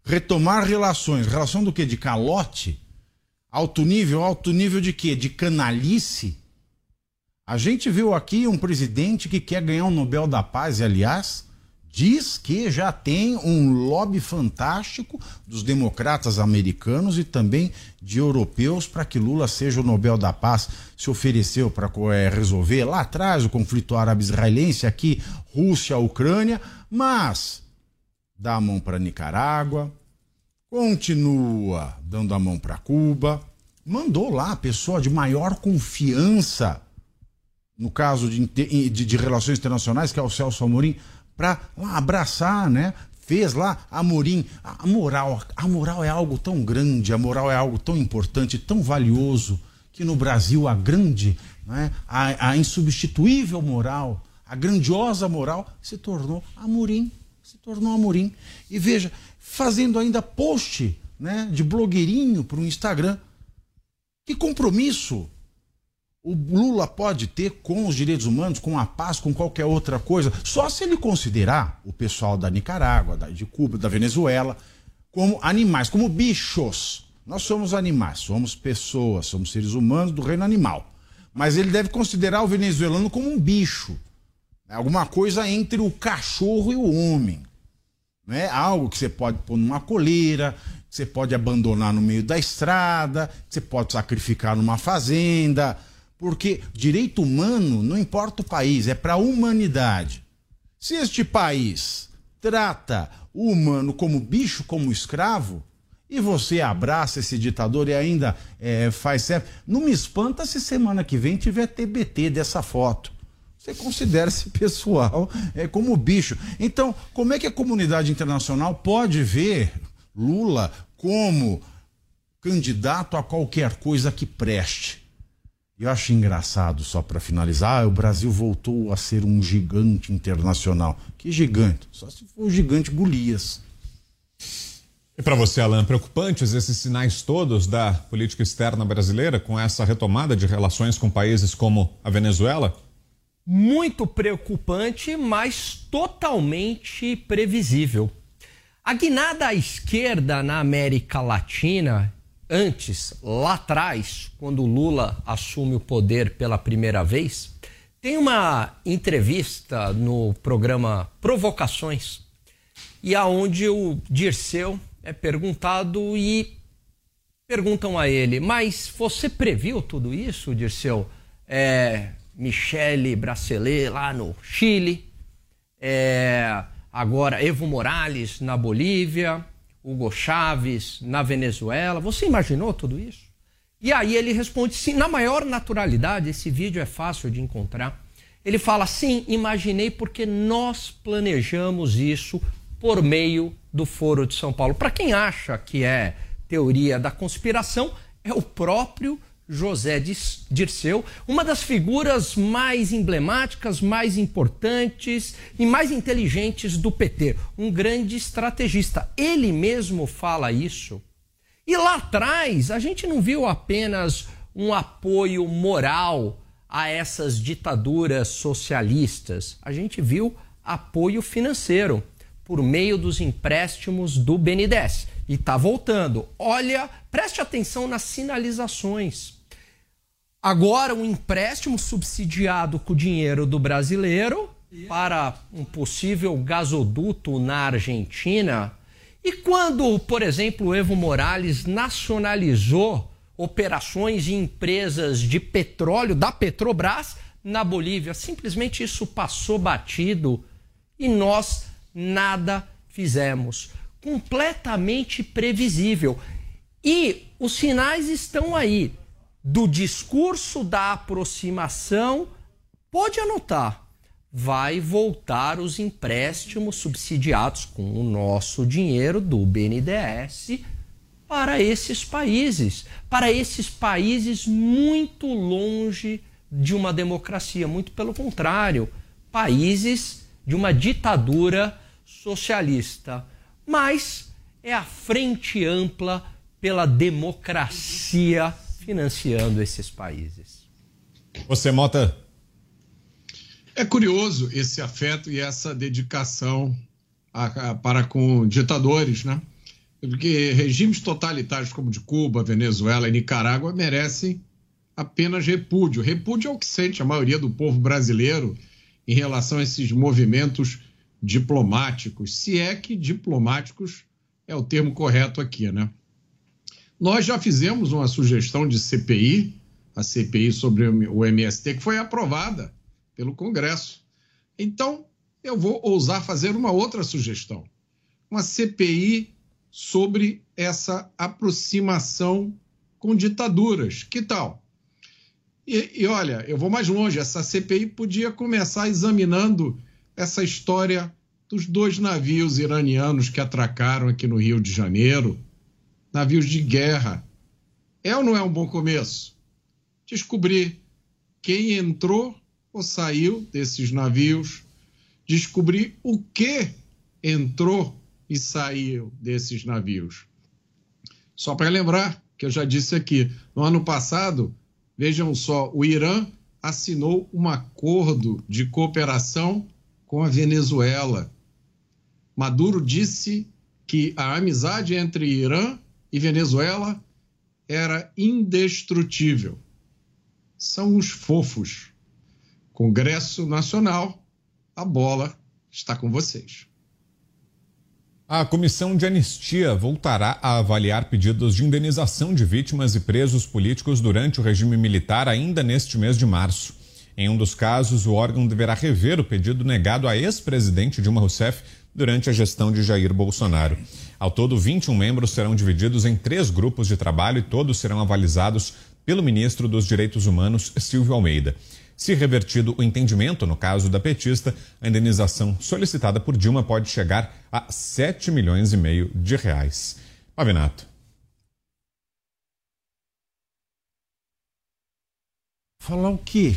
Retomar 0.06 0.64
relações. 0.64 1.26
Relação 1.26 1.64
do 1.64 1.74
quê? 1.74 1.88
De 1.88 1.98
calote? 1.98 2.80
Alto 3.50 3.82
nível? 3.82 4.24
Alto 4.24 4.54
nível 4.54 4.80
de 4.80 4.94
quê? 4.94 5.16
De 5.16 5.28
canalice? 5.28 6.38
A 7.48 7.58
gente 7.58 7.90
viu 7.90 8.14
aqui 8.14 8.46
um 8.46 8.60
presidente 8.60 9.28
que 9.28 9.40
quer 9.40 9.64
ganhar 9.64 9.86
o 9.86 9.90
Nobel 9.90 10.28
da 10.28 10.44
Paz, 10.44 10.80
e, 10.80 10.84
aliás, 10.84 11.47
diz 11.98 12.38
que 12.38 12.70
já 12.70 12.92
tem 12.92 13.36
um 13.38 13.74
lobby 13.74 14.20
fantástico 14.20 15.20
dos 15.48 15.64
democratas 15.64 16.38
americanos 16.38 17.18
e 17.18 17.24
também 17.24 17.72
de 18.00 18.20
europeus 18.20 18.86
para 18.86 19.04
que 19.04 19.18
Lula 19.18 19.48
seja 19.48 19.82
o 19.82 19.84
Nobel 19.84 20.16
da 20.16 20.32
Paz. 20.32 20.70
Se 20.96 21.10
ofereceu 21.10 21.72
para 21.72 21.92
é, 22.14 22.30
resolver 22.30 22.86
lá 22.86 23.02
atrás 23.02 23.46
o 23.46 23.50
conflito 23.50 23.96
árabe-israelense, 23.96 24.86
aqui 24.86 25.24
Rússia, 25.56 25.98
Ucrânia, 25.98 26.62
mas 26.88 27.64
dá 28.38 28.58
a 28.58 28.62
mão 28.62 28.80
para 28.80 29.00
Nicarágua, 29.00 29.92
continua 30.70 31.98
dando 32.04 32.32
a 32.36 32.38
mão 32.38 32.60
para 32.60 32.78
Cuba, 32.78 33.42
mandou 33.84 34.32
lá 34.32 34.52
a 34.52 34.56
pessoa 34.56 35.02
de 35.02 35.10
maior 35.10 35.56
confiança 35.56 36.80
no 37.78 37.92
caso 37.92 38.28
de, 38.28 38.46
de, 38.48 38.90
de 38.90 39.18
relações 39.18 39.60
internacionais, 39.60 40.12
que 40.12 40.20
é 40.20 40.24
o 40.24 40.30
Celso 40.30 40.64
Amorim 40.64 40.96
para 41.38 41.62
abraçar, 41.78 42.70
né? 42.70 42.94
Fez 43.26 43.54
lá 43.54 43.86
Amorim. 43.92 44.46
A 44.64 44.88
moral, 44.88 45.42
a 45.56 45.68
moral 45.68 46.04
é 46.04 46.10
algo 46.10 46.38
tão 46.38 46.64
grande, 46.64 47.14
a 47.14 47.18
moral 47.18 47.52
é 47.52 47.56
algo 47.56 47.78
tão 47.78 47.96
importante, 47.96 48.58
tão 48.58 48.82
valioso, 48.82 49.60
que 49.94 50.04
no 50.04 50.16
Brasil 50.16 50.68
a 50.68 50.74
grande, 50.74 51.38
né, 51.66 51.92
a, 52.08 52.50
a 52.50 52.58
insubstituível 52.58 53.62
moral, 53.62 54.24
a 54.46 54.56
grandiosa 54.56 55.28
moral 55.28 55.72
se 55.82 55.98
tornou 55.98 56.44
Amorim. 56.56 57.12
Se 57.44 57.58
tornou 57.58 57.94
Amorim. 57.94 58.34
E 58.70 58.80
veja, 58.80 59.12
fazendo 59.40 60.00
ainda 60.00 60.22
post 60.22 60.98
né, 61.20 61.50
de 61.52 61.64
blogueirinho 61.64 62.44
para 62.44 62.60
o 62.60 62.66
Instagram. 62.66 63.18
Que 64.26 64.36
compromisso 64.36 65.30
o 66.28 66.34
Lula 66.34 66.86
pode 66.86 67.26
ter 67.26 67.52
com 67.64 67.88
os 67.88 67.96
direitos 67.96 68.26
humanos, 68.26 68.60
com 68.60 68.78
a 68.78 68.86
paz, 68.86 69.18
com 69.18 69.34
qualquer 69.34 69.64
outra 69.64 69.98
coisa, 69.98 70.30
só 70.44 70.68
se 70.68 70.84
ele 70.84 70.98
considerar 70.98 71.80
o 71.86 71.94
pessoal 71.94 72.38
da 72.38 72.50
Nicarágua, 72.50 73.16
de 73.32 73.46
Cuba, 73.46 73.78
da 73.78 73.88
Venezuela, 73.88 74.58
como 75.10 75.40
animais, 75.42 75.90
como 75.90 76.10
bichos. 76.10 77.06
Nós 77.26 77.44
somos 77.44 77.74
animais, 77.74 78.20
somos 78.20 78.54
pessoas, 78.54 79.26
somos 79.26 79.54
seres 79.54 79.72
humanos 79.72 80.12
do 80.12 80.22
reino 80.22 80.44
animal. 80.44 80.94
Mas 81.34 81.56
ele 81.56 81.72
deve 81.72 81.88
considerar 81.88 82.44
o 82.44 82.48
venezuelano 82.48 83.10
como 83.10 83.32
um 83.32 83.40
bicho, 83.40 83.98
né? 84.68 84.76
alguma 84.76 85.06
coisa 85.06 85.48
entre 85.48 85.80
o 85.80 85.90
cachorro 85.90 86.74
e 86.74 86.76
o 86.76 86.92
homem. 86.94 87.42
Né? 88.28 88.50
Algo 88.50 88.90
que 88.90 88.98
você 88.98 89.08
pode 89.08 89.38
pôr 89.46 89.56
numa 89.56 89.80
coleira, 89.80 90.58
que 90.90 90.96
você 90.98 91.06
pode 91.06 91.34
abandonar 91.34 91.94
no 91.94 92.02
meio 92.02 92.22
da 92.22 92.38
estrada, 92.38 93.32
que 93.48 93.54
você 93.54 93.62
pode 93.62 93.94
sacrificar 93.94 94.58
numa 94.58 94.78
fazenda 94.78 95.78
porque 96.18 96.62
direito 96.74 97.22
humano 97.22 97.84
não 97.84 97.98
importa 97.98 98.42
o 98.42 98.46
país, 98.46 98.88
é 98.88 98.96
para 98.96 99.14
a 99.14 99.18
humanidade. 99.18 100.24
Se 100.80 100.96
este 100.96 101.24
país 101.24 102.10
trata 102.40 103.10
o 103.34 103.52
humano 103.52 103.94
como 103.94 104.20
bicho, 104.20 104.64
como 104.64 104.92
escravo, 104.92 105.64
e 106.10 106.20
você 106.20 106.62
abraça 106.62 107.20
esse 107.20 107.38
ditador 107.38 107.90
e 107.90 107.94
ainda 107.94 108.36
é, 108.60 108.90
faz 108.92 109.24
certo, 109.24 109.50
não 109.68 109.82
me 109.82 109.92
espanta 109.92 110.46
se 110.46 110.62
semana 110.62 111.04
que 111.04 111.18
vem 111.18 111.36
tiver 111.36 111.68
TBT 111.68 112.30
dessa 112.30 112.62
foto. 112.62 113.12
Você 113.58 113.74
considera 113.74 114.30
esse 114.30 114.50
pessoal 114.52 115.30
é, 115.54 115.68
como 115.68 115.96
bicho. 115.98 116.38
Então, 116.60 116.96
como 117.14 117.34
é 117.34 117.40
que 117.40 117.48
a 117.48 117.52
comunidade 117.52 118.12
internacional 118.12 118.76
pode 118.76 119.22
ver 119.22 119.74
Lula 120.16 120.72
como 120.96 121.62
candidato 122.40 123.18
a 123.18 123.24
qualquer 123.24 123.76
coisa 123.76 124.12
que 124.12 124.26
preste? 124.26 125.07
Eu 125.80 125.92
acho 125.92 126.12
engraçado, 126.12 126.84
só 126.84 127.04
para 127.04 127.20
finalizar, 127.20 127.86
o 127.86 127.92
Brasil 127.92 128.32
voltou 128.32 128.92
a 128.92 128.98
ser 128.98 129.24
um 129.24 129.40
gigante 129.44 130.12
internacional. 130.12 131.00
Que 131.16 131.32
gigante? 131.32 131.88
Só 131.92 132.10
se 132.10 132.26
for 132.26 132.46
o 132.46 132.50
gigante 132.50 132.90
Golias. 132.90 133.62
E 135.16 135.22
para 135.22 135.36
você, 135.36 135.62
Alan, 135.62 135.86
preocupantes 135.86 136.54
esses 136.54 136.78
sinais 136.78 137.22
todos 137.22 137.68
da 137.68 137.94
política 137.94 138.42
externa 138.42 138.84
brasileira 138.84 139.40
com 139.40 139.60
essa 139.60 139.86
retomada 139.86 140.36
de 140.36 140.48
relações 140.48 140.98
com 140.98 141.12
países 141.12 141.54
como 141.54 141.94
a 142.04 142.10
Venezuela? 142.10 142.76
Muito 143.46 144.08
preocupante, 144.08 145.16
mas 145.16 145.88
totalmente 145.92 147.16
previsível. 147.16 148.12
A 148.84 148.96
guinada 148.96 149.48
à 149.48 149.54
esquerda 149.54 150.42
na 150.42 150.60
América 150.60 151.22
Latina 151.22 152.14
antes, 152.50 153.14
lá 153.22 153.54
atrás, 153.54 154.32
quando 154.38 154.66
Lula 154.66 155.22
assume 155.26 155.76
o 155.76 155.80
poder 155.80 156.32
pela 156.32 156.58
primeira 156.58 157.04
vez, 157.04 157.56
tem 158.00 158.18
uma 158.18 158.78
entrevista 158.86 159.92
no 159.92 160.34
programa 160.36 161.10
Provocações, 161.20 162.22
e 163.02 163.16
aonde 163.16 163.68
o 163.68 164.00
Dirceu 164.10 164.80
é 165.04 165.14
perguntado 165.14 166.16
e 166.18 166.58
perguntam 167.48 167.98
a 167.98 168.08
ele: 168.08 168.40
Mas 168.40 168.92
você 168.98 169.30
previu 169.30 169.82
tudo 169.82 170.14
isso, 170.14 170.54
Dirceu? 170.54 171.10
É, 171.48 172.10
Michele 172.36 173.16
Bracelet 173.16 173.90
lá 173.90 174.14
no 174.14 174.36
Chile, 174.44 175.10
é, 175.80 176.64
agora 176.92 177.44
Evo 177.44 177.66
Morales 177.66 178.42
na 178.42 178.58
Bolívia, 178.58 179.46
Hugo 179.88 180.12
Chávez 180.12 181.00
na 181.02 181.24
Venezuela. 181.24 182.02
Você 182.02 182.26
imaginou 182.26 182.74
tudo 182.74 183.00
isso? 183.00 183.26
E 183.80 183.94
aí 183.94 184.18
ele 184.18 184.34
responde 184.34 184.74
sim, 184.74 184.94
na 184.94 185.08
maior 185.08 185.46
naturalidade, 185.46 186.30
esse 186.30 186.50
vídeo 186.50 186.82
é 186.82 186.86
fácil 186.86 187.32
de 187.32 187.40
encontrar. 187.40 188.04
Ele 188.44 188.58
fala 188.58 188.86
sim, 188.86 189.24
imaginei 189.30 189.90
porque 189.90 190.26
nós 190.26 190.92
planejamos 190.92 191.96
isso 191.96 192.42
por 192.82 193.02
meio 193.02 193.56
do 193.72 193.86
Foro 193.86 194.28
de 194.28 194.34
São 194.36 194.52
Paulo. 194.52 194.76
Para 194.76 194.92
quem 194.92 195.14
acha 195.14 195.58
que 195.58 195.86
é 195.86 196.18
teoria 196.50 197.00
da 197.00 197.10
conspiração, 197.10 197.94
é 198.26 198.34
o 198.34 198.42
próprio 198.42 199.18
José 199.50 200.00
Dirceu, 200.52 201.06
uma 201.28 201.44
das 201.44 201.64
figuras 201.64 202.36
mais 202.36 202.92
emblemáticas, 202.92 203.80
mais 203.80 204.18
importantes 204.18 205.36
e 205.58 205.66
mais 205.66 205.92
inteligentes 205.92 206.78
do 206.78 206.92
PT, 206.92 207.36
um 207.58 207.72
grande 207.72 208.16
estrategista. 208.16 209.10
Ele 209.16 209.52
mesmo 209.52 210.06
fala 210.06 210.52
isso. 210.52 211.02
E 211.66 211.76
lá 211.78 211.96
atrás, 211.96 212.72
a 212.72 212.80
gente 212.80 213.08
não 213.08 213.22
viu 213.22 213.46
apenas 213.46 214.28
um 214.56 214.74
apoio 214.74 215.48
moral 215.48 216.42
a 216.68 216.90
essas 216.90 217.40
ditaduras 217.40 218.28
socialistas, 218.28 219.58
a 219.62 219.72
gente 219.72 220.02
viu 220.02 220.36
apoio 220.64 221.22
financeiro 221.22 222.04
por 222.44 222.62
meio 222.62 222.98
dos 222.98 223.22
empréstimos 223.22 224.18
do 224.18 224.38
BNDES. 224.38 225.08
E 225.28 225.34
está 225.34 225.58
voltando. 225.58 226.26
Olha, 226.40 226.90
preste 227.12 227.42
atenção 227.42 227.88
nas 227.88 228.04
sinalizações. 228.04 229.37
Agora, 230.42 230.94
um 230.94 231.04
empréstimo 231.04 231.80
subsidiado 231.80 232.80
com 232.80 232.94
o 232.94 232.96
dinheiro 232.96 233.46
do 233.46 233.58
brasileiro 233.58 234.50
para 234.88 235.36
um 235.52 235.66
possível 235.66 236.36
gasoduto 236.38 237.40
na 237.40 237.66
Argentina. 237.68 238.74
E 239.24 239.34
quando, 239.34 239.98
por 240.00 240.22
exemplo, 240.22 240.68
o 240.68 240.76
Evo 240.76 240.96
Morales 240.96 241.66
nacionalizou 241.66 243.12
operações 243.36 244.28
e 244.28 244.34
empresas 244.34 245.20
de 245.20 245.40
petróleo 245.40 246.16
da 246.16 246.32
Petrobras 246.32 247.18
na 247.44 247.64
Bolívia, 247.64 248.14
simplesmente 248.14 248.84
isso 248.84 249.08
passou 249.08 249.58
batido 249.58 250.44
e 251.00 251.08
nós 251.08 251.66
nada 251.94 252.68
fizemos. 252.88 253.72
Completamente 254.04 255.24
previsível. 255.24 256.20
E 256.84 257.28
os 257.40 257.54
sinais 257.54 258.08
estão 258.08 258.56
aí 258.56 258.94
do 259.50 259.66
discurso 259.66 260.62
da 260.62 260.92
aproximação, 260.92 262.28
pode 262.92 263.18
anotar, 263.18 263.88
vai 264.32 264.78
voltar 264.82 265.58
os 265.58 265.80
empréstimos 265.80 266.76
subsidiados 266.76 267.64
com 267.64 267.98
o 267.98 268.04
nosso 268.04 268.66
dinheiro 268.66 269.22
do 269.22 269.38
BNDES 269.46 270.60
para 271.26 271.62
esses 271.62 272.04
países, 272.04 272.86
para 273.10 273.32
esses 273.32 273.70
países 273.70 274.46
muito 274.46 275.28
longe 275.28 276.22
de 276.52 276.76
uma 276.76 276.92
democracia, 276.92 277.70
muito 277.70 277.94
pelo 277.94 278.14
contrário, 278.14 278.92
países 279.32 280.28
de 280.46 280.56
uma 280.56 280.74
ditadura 280.74 281.80
socialista. 282.06 283.26
Mas 283.66 284.30
é 284.62 284.74
a 284.74 284.84
frente 284.84 285.64
ampla 285.64 286.26
pela 286.60 286.86
democracia 286.86 288.54
financiando 288.88 289.62
esses 289.62 289.90
países. 289.90 290.66
Você, 291.50 291.74
Mota? 291.74 292.18
É 293.76 293.84
curioso 293.84 294.50
esse 294.54 294.82
afeto 294.82 295.30
e 295.30 295.42
essa 295.42 295.76
dedicação 295.76 296.74
a, 297.34 297.72
a, 297.72 297.76
para 297.76 298.06
com 298.06 298.48
ditadores, 298.48 299.26
né? 299.26 299.42
Porque 300.00 300.54
regimes 300.54 301.02
totalitários 301.02 301.74
como 301.74 301.92
de 301.92 302.00
Cuba, 302.00 302.46
Venezuela 302.46 303.10
e 303.10 303.12
Nicarágua 303.12 303.74
merecem 303.74 304.42
apenas 304.96 305.46
repúdio. 305.46 306.02
Repúdio 306.02 306.48
é 306.48 306.54
o 306.54 306.58
que 306.58 306.66
sente 306.66 307.02
a 307.02 307.06
maioria 307.06 307.38
do 307.38 307.50
povo 307.50 307.78
brasileiro 307.78 308.58
em 309.06 309.14
relação 309.14 309.58
a 309.58 309.64
esses 309.64 309.92
movimentos 309.92 310.80
diplomáticos, 311.22 312.38
se 312.38 312.58
é 312.58 312.74
que 312.74 312.96
diplomáticos 312.96 314.06
é 314.48 314.56
o 314.56 314.64
termo 314.64 314.94
correto 314.94 315.42
aqui, 315.42 315.70
né? 315.74 315.90
Nós 317.00 317.26
já 317.26 317.38
fizemos 317.40 317.92
uma 317.92 318.08
sugestão 318.08 318.68
de 318.68 318.80
CPI, 318.80 319.62
a 319.96 320.02
CPI 320.02 320.52
sobre 320.52 320.88
o 320.88 321.26
MST, 321.26 321.76
que 321.76 321.84
foi 321.84 321.98
aprovada 321.98 322.74
pelo 323.16 323.36
Congresso. 323.36 324.04
Então, 324.58 325.06
eu 325.44 325.58
vou 325.58 325.80
ousar 325.84 326.24
fazer 326.24 326.56
uma 326.56 326.72
outra 326.72 327.04
sugestão. 327.04 327.64
Uma 328.30 328.42
CPI 328.42 329.36
sobre 329.70 330.44
essa 330.56 331.12
aproximação 331.18 332.54
com 332.98 333.16
ditaduras. 333.16 334.04
Que 334.04 334.22
tal? 334.22 334.64
E, 335.66 335.92
e, 336.02 336.08
olha, 336.08 336.44
eu 336.48 336.58
vou 336.58 336.70
mais 336.70 336.88
longe. 336.88 337.20
Essa 337.20 337.44
CPI 337.44 337.88
podia 337.88 338.32
começar 338.32 338.90
examinando 338.90 339.80
essa 340.16 340.44
história 340.44 341.14
dos 341.48 341.66
dois 341.66 342.00
navios 342.00 342.58
iranianos 342.58 343.30
que 343.30 343.40
atracaram 343.40 344.08
aqui 344.08 344.28
no 344.28 344.38
Rio 344.38 344.60
de 344.60 344.72
Janeiro, 344.72 345.40
navios 346.18 346.50
de 346.50 346.62
guerra. 346.62 347.24
É 348.04 348.16
ou 348.18 348.24
não 348.24 348.36
é 348.36 348.42
um 348.42 348.52
bom 348.52 348.68
começo? 348.68 349.38
Descobrir 350.04 350.82
quem 351.44 351.74
entrou 351.74 352.36
ou 352.74 352.82
saiu 352.82 353.48
desses 353.52 353.92
navios, 353.92 354.64
descobrir 355.28 355.96
o 356.02 356.18
que 356.18 356.72
entrou 357.22 358.02
e 358.28 358.36
saiu 358.36 359.14
desses 359.22 359.64
navios. 359.64 360.26
Só 361.36 361.54
para 361.54 361.70
lembrar 361.70 362.20
que 362.36 362.48
eu 362.48 362.50
já 362.50 362.66
disse 362.66 362.96
aqui, 362.96 363.32
no 363.56 363.62
ano 363.62 363.84
passado, 363.84 364.56
vejam 364.98 365.36
só, 365.36 365.72
o 365.72 365.86
Irã 365.86 366.26
assinou 366.64 367.30
um 367.32 367.48
acordo 367.48 368.44
de 368.50 368.66
cooperação 368.66 369.68
com 370.08 370.24
a 370.24 370.30
Venezuela. 370.30 371.32
Maduro 372.36 372.82
disse 372.82 373.48
que 373.86 374.14
a 374.18 374.36
amizade 374.36 374.96
entre 374.96 375.28
Irã 375.28 375.78
e 376.12 376.20
Venezuela 376.20 377.02
era 377.68 378.12
indestrutível. 378.18 379.60
São 380.58 380.96
os 380.96 381.10
fofos. 381.10 381.92
Congresso 382.72 383.46
Nacional, 383.46 384.24
a 384.76 384.86
bola 384.86 385.38
está 385.70 385.96
com 385.96 386.10
vocês. 386.10 386.68
A 388.30 388.44
comissão 388.44 388.98
de 388.98 389.06
anistia 389.06 389.74
voltará 389.74 390.38
a 390.42 390.58
avaliar 390.58 391.06
pedidos 391.06 391.56
de 391.56 391.64
indenização 391.64 392.34
de 392.34 392.44
vítimas 392.44 392.94
e 392.94 393.00
presos 393.00 393.46
políticos 393.46 394.02
durante 394.02 394.42
o 394.42 394.44
regime 394.44 394.76
militar 394.76 395.30
ainda 395.30 395.64
neste 395.64 395.98
mês 395.98 396.18
de 396.18 396.26
março. 396.26 396.76
Em 397.16 397.30
um 397.30 397.38
dos 397.38 397.56
casos, 397.56 398.06
o 398.06 398.14
órgão 398.14 398.46
deverá 398.46 398.74
rever 398.74 399.20
o 399.20 399.24
pedido 399.24 399.64
negado 399.64 400.08
a 400.08 400.16
ex-presidente 400.16 401.02
Dilma 401.02 401.22
Rousseff 401.22 401.64
durante 401.98 402.30
a 402.30 402.34
gestão 402.34 402.72
de 402.72 402.84
Jair 402.84 403.12
Bolsonaro. 403.12 403.76
Ao 404.20 404.30
todo, 404.30 404.56
21 404.56 404.96
membros 404.96 405.32
serão 405.32 405.56
divididos 405.56 406.06
em 406.06 406.16
três 406.16 406.52
grupos 406.52 406.88
de 406.88 406.96
trabalho 406.96 407.40
e 407.40 407.42
todos 407.42 407.80
serão 407.80 408.00
avalizados 408.00 408.76
pelo 409.04 409.24
ministro 409.24 409.68
dos 409.68 409.88
Direitos 409.88 410.28
Humanos, 410.28 410.72
Silvio 410.78 411.16
Almeida. 411.16 411.56
Se 411.96 412.14
revertido 412.14 412.76
o 412.78 412.84
entendimento 412.84 413.48
no 413.48 413.56
caso 413.56 413.90
da 413.90 414.00
petista, 414.00 414.54
a 414.80 414.88
indenização 414.88 415.58
solicitada 415.60 416.20
por 416.20 416.38
Dilma 416.38 416.62
pode 416.62 416.88
chegar 416.90 417.36
a 417.52 417.72
7 417.72 418.30
milhões 418.30 418.72
e 418.72 418.78
meio 418.78 419.10
de 419.16 419.36
reais. 419.36 419.98
Pavinato. 420.36 420.86
Falar 425.82 426.10
o 426.10 426.18
quê? 426.20 426.56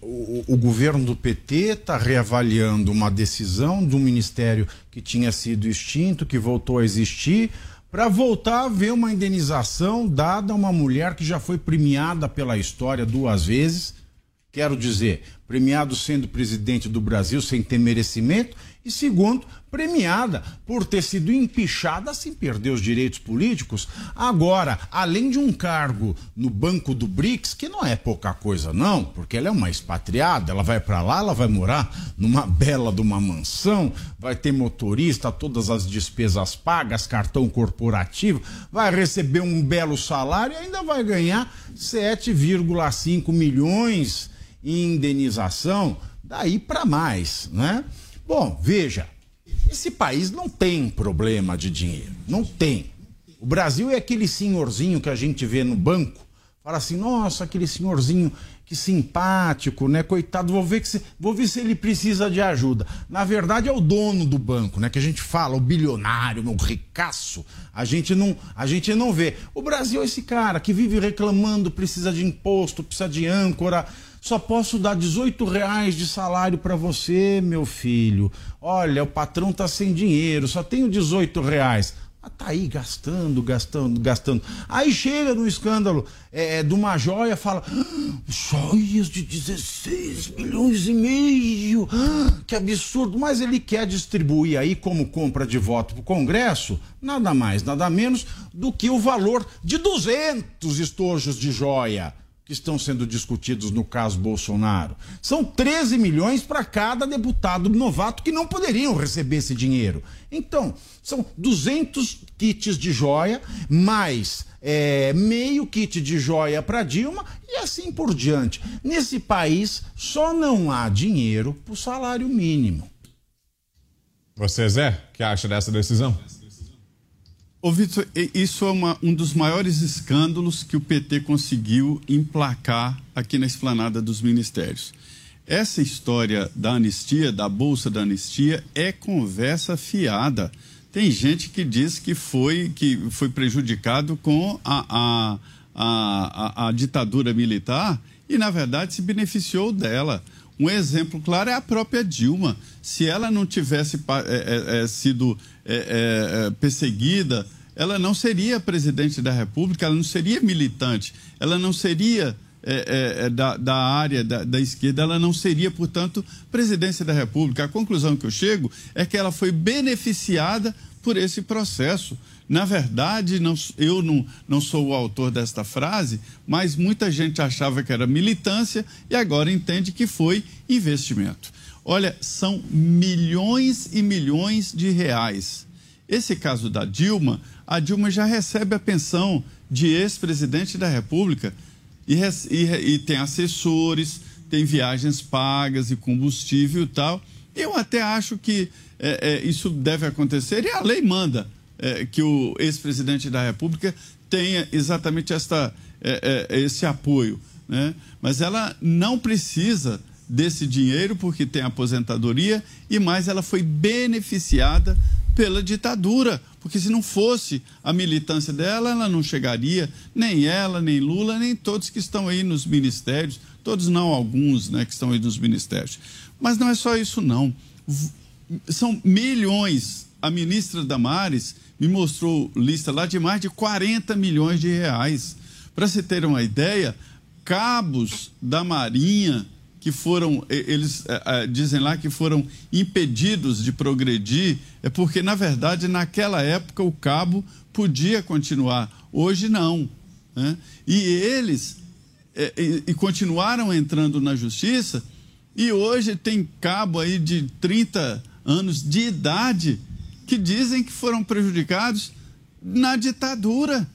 O, 0.00 0.44
o, 0.46 0.56
governo 0.56 1.04
do 1.04 1.16
PT 1.16 1.72
está 1.72 1.96
reavaliando 1.96 2.92
uma 2.92 3.10
decisão 3.10 3.84
de 3.84 3.96
um 3.96 3.98
ministério 3.98 4.66
que 4.90 5.00
tinha 5.00 5.32
sido 5.32 5.66
extinto, 5.66 6.24
que 6.24 6.38
voltou 6.38 6.78
a 6.78 6.84
existir, 6.84 7.50
para 7.90 8.08
voltar 8.08 8.64
a 8.64 8.68
ver 8.68 8.92
uma 8.92 9.12
indenização 9.12 10.06
dada 10.06 10.52
a 10.52 10.56
uma 10.56 10.72
mulher 10.72 11.14
que 11.14 11.24
já 11.24 11.40
foi 11.40 11.58
premiada 11.58 12.28
pela 12.28 12.56
história 12.56 13.04
duas 13.04 13.46
vezes. 13.46 13.94
Quero 14.52 14.76
dizer, 14.76 15.22
premiado 15.46 15.96
sendo 15.96 16.28
presidente 16.28 16.88
do 16.88 17.00
Brasil 17.00 17.40
sem 17.40 17.62
ter 17.62 17.78
merecimento 17.78 18.56
e 18.88 18.92
segundo, 18.92 19.46
premiada 19.70 20.42
por 20.66 20.84
ter 20.84 21.02
sido 21.02 21.30
empichada 21.30 22.14
sem 22.14 22.32
perder 22.32 22.70
os 22.70 22.80
direitos 22.80 23.18
políticos. 23.18 23.86
Agora, 24.16 24.78
além 24.90 25.30
de 25.30 25.38
um 25.38 25.52
cargo 25.52 26.16
no 26.34 26.48
Banco 26.48 26.94
do 26.94 27.06
BRICS, 27.06 27.52
que 27.52 27.68
não 27.68 27.84
é 27.84 27.94
pouca 27.94 28.32
coisa 28.32 28.72
não, 28.72 29.04
porque 29.04 29.36
ela 29.36 29.48
é 29.48 29.50
uma 29.50 29.68
expatriada, 29.68 30.52
ela 30.52 30.62
vai 30.62 30.80
para 30.80 31.02
lá, 31.02 31.18
ela 31.18 31.34
vai 31.34 31.48
morar 31.48 31.94
numa 32.16 32.46
bela 32.46 32.90
de 32.90 33.02
uma 33.02 33.20
mansão, 33.20 33.92
vai 34.18 34.34
ter 34.34 34.52
motorista, 34.52 35.30
todas 35.30 35.68
as 35.68 35.86
despesas 35.86 36.56
pagas, 36.56 37.06
cartão 37.06 37.48
corporativo, 37.48 38.42
vai 38.72 38.90
receber 38.90 39.40
um 39.40 39.62
belo 39.62 39.96
salário 39.98 40.54
e 40.54 40.56
ainda 40.56 40.82
vai 40.82 41.04
ganhar 41.04 41.52
7,5 41.76 43.30
milhões 43.32 44.30
em 44.64 44.94
indenização, 44.94 45.98
daí 46.24 46.58
para 46.58 46.84
mais, 46.84 47.48
né? 47.52 47.84
Bom, 48.28 48.60
veja, 48.62 49.08
esse 49.70 49.90
país 49.90 50.30
não 50.30 50.50
tem 50.50 50.90
problema 50.90 51.56
de 51.56 51.70
dinheiro, 51.70 52.12
não 52.28 52.44
tem. 52.44 52.90
O 53.40 53.46
Brasil 53.46 53.88
é 53.90 53.96
aquele 53.96 54.28
senhorzinho 54.28 55.00
que 55.00 55.08
a 55.08 55.14
gente 55.14 55.46
vê 55.46 55.64
no 55.64 55.74
banco, 55.74 56.20
fala 56.62 56.76
assim, 56.76 56.98
nossa, 56.98 57.44
aquele 57.44 57.66
senhorzinho 57.66 58.30
que 58.66 58.76
simpático, 58.76 59.88
né? 59.88 60.02
Coitado, 60.02 60.52
vou 60.52 60.62
ver, 60.62 60.82
que 60.82 60.88
se, 60.88 61.02
vou 61.18 61.32
ver 61.32 61.48
se 61.48 61.58
ele 61.60 61.74
precisa 61.74 62.30
de 62.30 62.38
ajuda. 62.38 62.86
Na 63.08 63.24
verdade, 63.24 63.66
é 63.66 63.72
o 63.72 63.80
dono 63.80 64.26
do 64.26 64.38
banco, 64.38 64.78
né? 64.78 64.90
Que 64.90 64.98
a 64.98 65.02
gente 65.02 65.22
fala, 65.22 65.56
o 65.56 65.60
bilionário, 65.60 66.46
o 66.46 66.54
ricaço. 66.54 67.46
A 67.72 67.86
gente 67.86 68.14
não, 68.14 68.36
a 68.54 68.66
gente 68.66 68.94
não 68.94 69.10
vê. 69.10 69.36
O 69.54 69.62
Brasil 69.62 70.02
é 70.02 70.04
esse 70.04 70.20
cara 70.20 70.60
que 70.60 70.74
vive 70.74 71.00
reclamando, 71.00 71.70
precisa 71.70 72.12
de 72.12 72.22
imposto, 72.22 72.84
precisa 72.84 73.08
de 73.08 73.24
âncora 73.24 73.86
só 74.28 74.38
posso 74.38 74.78
dar 74.78 74.94
18 74.94 75.42
reais 75.46 75.94
de 75.94 76.06
salário 76.06 76.58
para 76.58 76.76
você, 76.76 77.40
meu 77.42 77.64
filho. 77.64 78.30
Olha, 78.60 79.02
o 79.02 79.06
patrão 79.06 79.54
tá 79.54 79.66
sem 79.66 79.94
dinheiro, 79.94 80.46
só 80.46 80.62
tenho 80.62 80.86
18 80.86 81.40
reais. 81.40 81.94
Ah, 82.22 82.28
tá 82.28 82.48
aí 82.48 82.68
gastando, 82.68 83.40
gastando, 83.40 83.98
gastando. 83.98 84.42
Aí 84.68 84.92
chega 84.92 85.34
no 85.34 85.48
escândalo 85.48 86.04
é, 86.30 86.62
de 86.62 86.74
uma 86.74 86.98
joia, 86.98 87.38
fala: 87.38 87.62
ah, 87.66 88.18
joias 88.28 89.08
de 89.08 89.22
16 89.22 90.28
milhões 90.36 90.86
e 90.86 90.92
meio, 90.92 91.88
ah, 91.90 92.30
que 92.46 92.54
absurdo. 92.54 93.18
Mas 93.18 93.40
ele 93.40 93.58
quer 93.58 93.86
distribuir 93.86 94.58
aí 94.58 94.74
como 94.74 95.08
compra 95.08 95.46
de 95.46 95.56
voto 95.56 95.94
para 95.94 96.02
o 96.02 96.04
Congresso, 96.04 96.78
nada 97.00 97.32
mais, 97.32 97.62
nada 97.62 97.88
menos 97.88 98.26
do 98.52 98.70
que 98.70 98.90
o 98.90 98.98
valor 98.98 99.46
de 99.64 99.78
200 99.78 100.80
estojos 100.80 101.38
de 101.38 101.50
joia 101.50 102.12
que 102.48 102.54
estão 102.54 102.78
sendo 102.78 103.06
discutidos 103.06 103.70
no 103.70 103.84
caso 103.84 104.18
Bolsonaro. 104.18 104.96
São 105.20 105.44
13 105.44 105.98
milhões 105.98 106.42
para 106.42 106.64
cada 106.64 107.06
deputado 107.06 107.68
novato 107.68 108.22
que 108.22 108.32
não 108.32 108.46
poderiam 108.46 108.96
receber 108.96 109.36
esse 109.36 109.54
dinheiro. 109.54 110.02
Então, 110.32 110.72
são 111.02 111.26
200 111.36 112.20
kits 112.38 112.78
de 112.78 112.90
joia, 112.90 113.42
mais 113.68 114.46
é, 114.62 115.12
meio 115.12 115.66
kit 115.66 116.00
de 116.00 116.18
joia 116.18 116.62
para 116.62 116.82
Dilma 116.82 117.22
e 117.46 117.56
assim 117.58 117.92
por 117.92 118.14
diante. 118.14 118.62
Nesse 118.82 119.20
país 119.20 119.82
só 119.94 120.32
não 120.32 120.72
há 120.72 120.88
dinheiro 120.88 121.52
para 121.52 121.74
o 121.74 121.76
salário 121.76 122.26
mínimo. 122.26 122.88
Você, 124.34 124.66
Zé, 124.70 124.98
que 125.12 125.22
acha 125.22 125.46
dessa 125.46 125.70
decisão? 125.70 126.18
Ô, 127.60 127.72
Vitor, 127.72 128.06
isso 128.32 128.64
é 128.66 128.70
uma, 128.70 128.96
um 129.02 129.12
dos 129.12 129.34
maiores 129.34 129.82
escândalos 129.82 130.62
que 130.62 130.76
o 130.76 130.80
PT 130.80 131.20
conseguiu 131.20 132.00
emplacar 132.08 132.96
aqui 133.12 133.36
na 133.36 133.46
esplanada 133.46 134.00
dos 134.00 134.22
ministérios. 134.22 134.94
Essa 135.44 135.82
história 135.82 136.48
da 136.54 136.74
anistia, 136.74 137.32
da 137.32 137.48
bolsa 137.48 137.90
da 137.90 138.02
anistia, 138.02 138.62
é 138.76 138.92
conversa 138.92 139.76
fiada. 139.76 140.52
Tem 140.92 141.10
gente 141.10 141.48
que 141.48 141.64
diz 141.64 141.98
que 141.98 142.14
foi, 142.14 142.70
que 142.76 142.96
foi 143.10 143.28
prejudicado 143.28 144.16
com 144.16 144.60
a, 144.64 144.84
a, 144.88 145.38
a, 145.74 146.68
a, 146.68 146.72
ditadura 146.72 147.34
militar 147.34 148.00
e, 148.28 148.38
na 148.38 148.50
verdade, 148.50 148.94
se 148.94 149.02
beneficiou 149.02 149.72
dela. 149.72 150.22
Um 150.58 150.68
exemplo 150.68 151.20
claro 151.20 151.50
é 151.50 151.54
a 151.54 151.60
própria 151.60 152.02
Dilma. 152.04 152.56
Se 152.82 153.06
ela 153.06 153.30
não 153.30 153.46
tivesse 153.46 153.96
é, 153.96 154.78
é, 154.78 154.82
é, 154.82 154.86
sido 154.86 155.38
é, 155.64 156.46
é, 156.46 156.50
perseguida, 156.50 157.46
ela 157.76 157.98
não 157.98 158.12
seria 158.12 158.58
presidente 158.58 159.22
da 159.22 159.30
República, 159.30 159.86
ela 159.86 159.94
não 159.94 160.02
seria 160.02 160.40
militante, 160.40 161.14
ela 161.38 161.56
não 161.56 161.72
seria 161.72 162.36
é, 162.60 163.26
é, 163.26 163.30
da, 163.30 163.56
da, 163.56 163.76
área 163.76 164.24
da, 164.24 164.42
da, 164.42 164.60
esquerda, 164.60 165.02
ela 165.02 165.18
não 165.18 165.32
seria, 165.32 165.70
portanto, 165.70 166.24
presidência 166.50 167.04
da 167.04 167.12
República. 167.12 167.64
A 167.64 167.68
conclusão 167.68 168.16
que 168.16 168.26
eu 168.26 168.30
chego 168.32 168.70
é 168.96 169.06
que 169.06 169.16
ela 169.16 169.30
foi 169.30 169.52
beneficiada 169.52 170.74
por 171.08 171.16
esse 171.16 171.40
processo. 171.40 172.18
Na 172.46 172.66
verdade, 172.66 173.40
não, 173.40 173.54
eu 173.78 174.02
não, 174.02 174.26
não 174.46 174.60
sou 174.60 174.88
o 174.88 174.92
autor 174.92 175.30
desta 175.30 175.64
frase, 175.64 176.20
mas 176.46 176.76
muita 176.76 177.10
gente 177.10 177.40
achava 177.40 177.82
que 177.82 177.90
era 177.90 178.06
militância 178.06 178.84
e 179.08 179.16
agora 179.16 179.50
entende 179.50 179.90
que 179.90 180.06
foi 180.06 180.44
investimento. 180.68 181.50
Olha, 181.82 182.14
são 182.20 182.62
milhões 182.70 183.88
e 183.90 184.02
milhões 184.02 184.70
de 184.70 184.90
reais. 184.90 185.66
Esse 186.06 186.36
caso 186.36 186.68
da 186.68 186.84
Dilma, 186.84 187.40
a 187.66 187.80
Dilma 187.80 188.10
já 188.10 188.26
recebe 188.26 188.74
a 188.74 188.78
pensão 188.78 189.42
de 189.70 189.86
ex-presidente 189.86 190.76
da 190.76 190.90
República 190.90 191.54
e, 192.06 192.16
e, 192.50 192.94
e, 192.94 192.98
tem 192.98 193.16
assessores, 193.16 194.20
tem 194.50 194.66
viagens 194.66 195.22
pagas 195.22 195.90
e 195.90 195.96
combustível 195.96 196.82
e 196.82 196.86
tal. 196.86 197.22
Eu 197.56 197.74
até 197.74 198.02
acho 198.02 198.36
que 198.36 198.68
é, 198.98 199.30
é, 199.32 199.44
isso 199.44 199.70
deve 199.70 200.06
acontecer 200.06 200.64
e 200.64 200.70
a 200.70 200.80
lei 200.80 201.00
manda 201.00 201.46
é, 201.78 202.04
que 202.04 202.22
o 202.22 202.54
ex-presidente 202.58 203.30
da 203.30 203.44
República 203.44 203.94
tenha 204.28 204.68
exatamente 204.72 205.32
esta, 205.32 205.72
é, 206.00 206.46
é, 206.50 206.60
esse 206.60 206.84
apoio. 206.84 207.40
Né? 207.68 207.94
Mas 208.20 208.40
ela 208.40 208.74
não 208.80 209.18
precisa 209.18 210.00
desse 210.28 210.66
dinheiro 210.66 211.16
porque 211.16 211.46
tem 211.46 211.62
aposentadoria 211.62 212.62
e 212.90 212.98
mais 212.98 213.28
ela 213.28 213.42
foi 213.42 213.62
beneficiada 213.62 214.96
pela 215.34 215.62
ditadura, 215.62 216.42
porque 216.60 216.80
se 216.80 216.90
não 216.90 217.00
fosse 217.00 217.62
a 217.82 217.92
militância 217.92 218.52
dela, 218.52 218.90
ela 218.90 219.08
não 219.08 219.22
chegaria, 219.22 219.88
nem 220.12 220.46
ela, 220.46 220.82
nem 220.82 220.98
Lula, 220.98 221.38
nem 221.38 221.54
todos 221.54 221.90
que 221.90 222.00
estão 222.00 222.26
aí 222.26 222.42
nos 222.42 222.66
ministérios, 222.66 223.38
todos 223.62 223.86
não, 223.86 224.08
alguns 224.08 224.68
né, 224.68 224.84
que 224.84 224.92
estão 224.92 225.12
aí 225.12 225.20
nos 225.20 225.38
ministérios. 225.38 226.00
Mas 226.40 226.58
não 226.58 226.68
é 226.68 226.74
só 226.74 226.96
isso, 226.96 227.20
não. 227.20 227.54
São 228.68 229.00
milhões. 229.04 230.08
A 230.20 230.30
ministra 230.30 230.84
Damares 230.84 231.56
me 231.78 231.86
mostrou 231.86 232.50
lista 232.56 232.90
lá 232.90 233.06
de 233.06 233.18
mais 233.18 233.40
de 233.40 233.48
40 233.48 234.16
milhões 234.16 234.60
de 234.60 234.68
reais. 234.68 235.36
Para 235.74 235.86
se 235.86 236.02
ter 236.02 236.24
uma 236.24 236.42
ideia, 236.42 236.94
cabos 237.44 238.32
da 238.42 238.64
Marinha 238.64 239.46
que 239.80 239.92
foram, 239.92 240.44
eles 240.48 241.04
é, 241.06 241.46
dizem 241.46 241.80
lá 241.80 241.96
que 241.96 242.10
foram 242.10 242.46
impedidos 242.72 243.62
de 243.62 243.72
progredir, 243.72 244.58
é 244.82 244.90
porque, 244.90 245.22
na 245.22 245.34
verdade, 245.34 245.86
naquela 245.86 246.42
época 246.42 246.82
o 246.82 246.92
cabo 246.92 247.44
podia 247.72 248.22
continuar, 248.22 249.08
hoje 249.12 249.48
não. 249.48 249.88
Né? 250.34 250.56
E 250.86 250.94
eles 250.94 251.78
é, 252.34 252.52
e 252.86 252.94
continuaram 252.94 253.72
entrando 253.72 254.20
na 254.20 254.36
justiça, 254.36 255.02
e 255.56 255.72
hoje 255.72 256.14
tem 256.14 256.48
cabo 256.60 257.00
aí 257.00 257.18
de 257.18 257.42
30 257.60 258.22
anos 258.48 258.82
de 258.82 259.00
idade 259.00 259.78
que 260.26 260.38
dizem 260.38 260.82
que 260.82 260.90
foram 260.90 261.22
prejudicados 261.22 262.12
na 262.62 262.96
ditadura. 262.96 263.86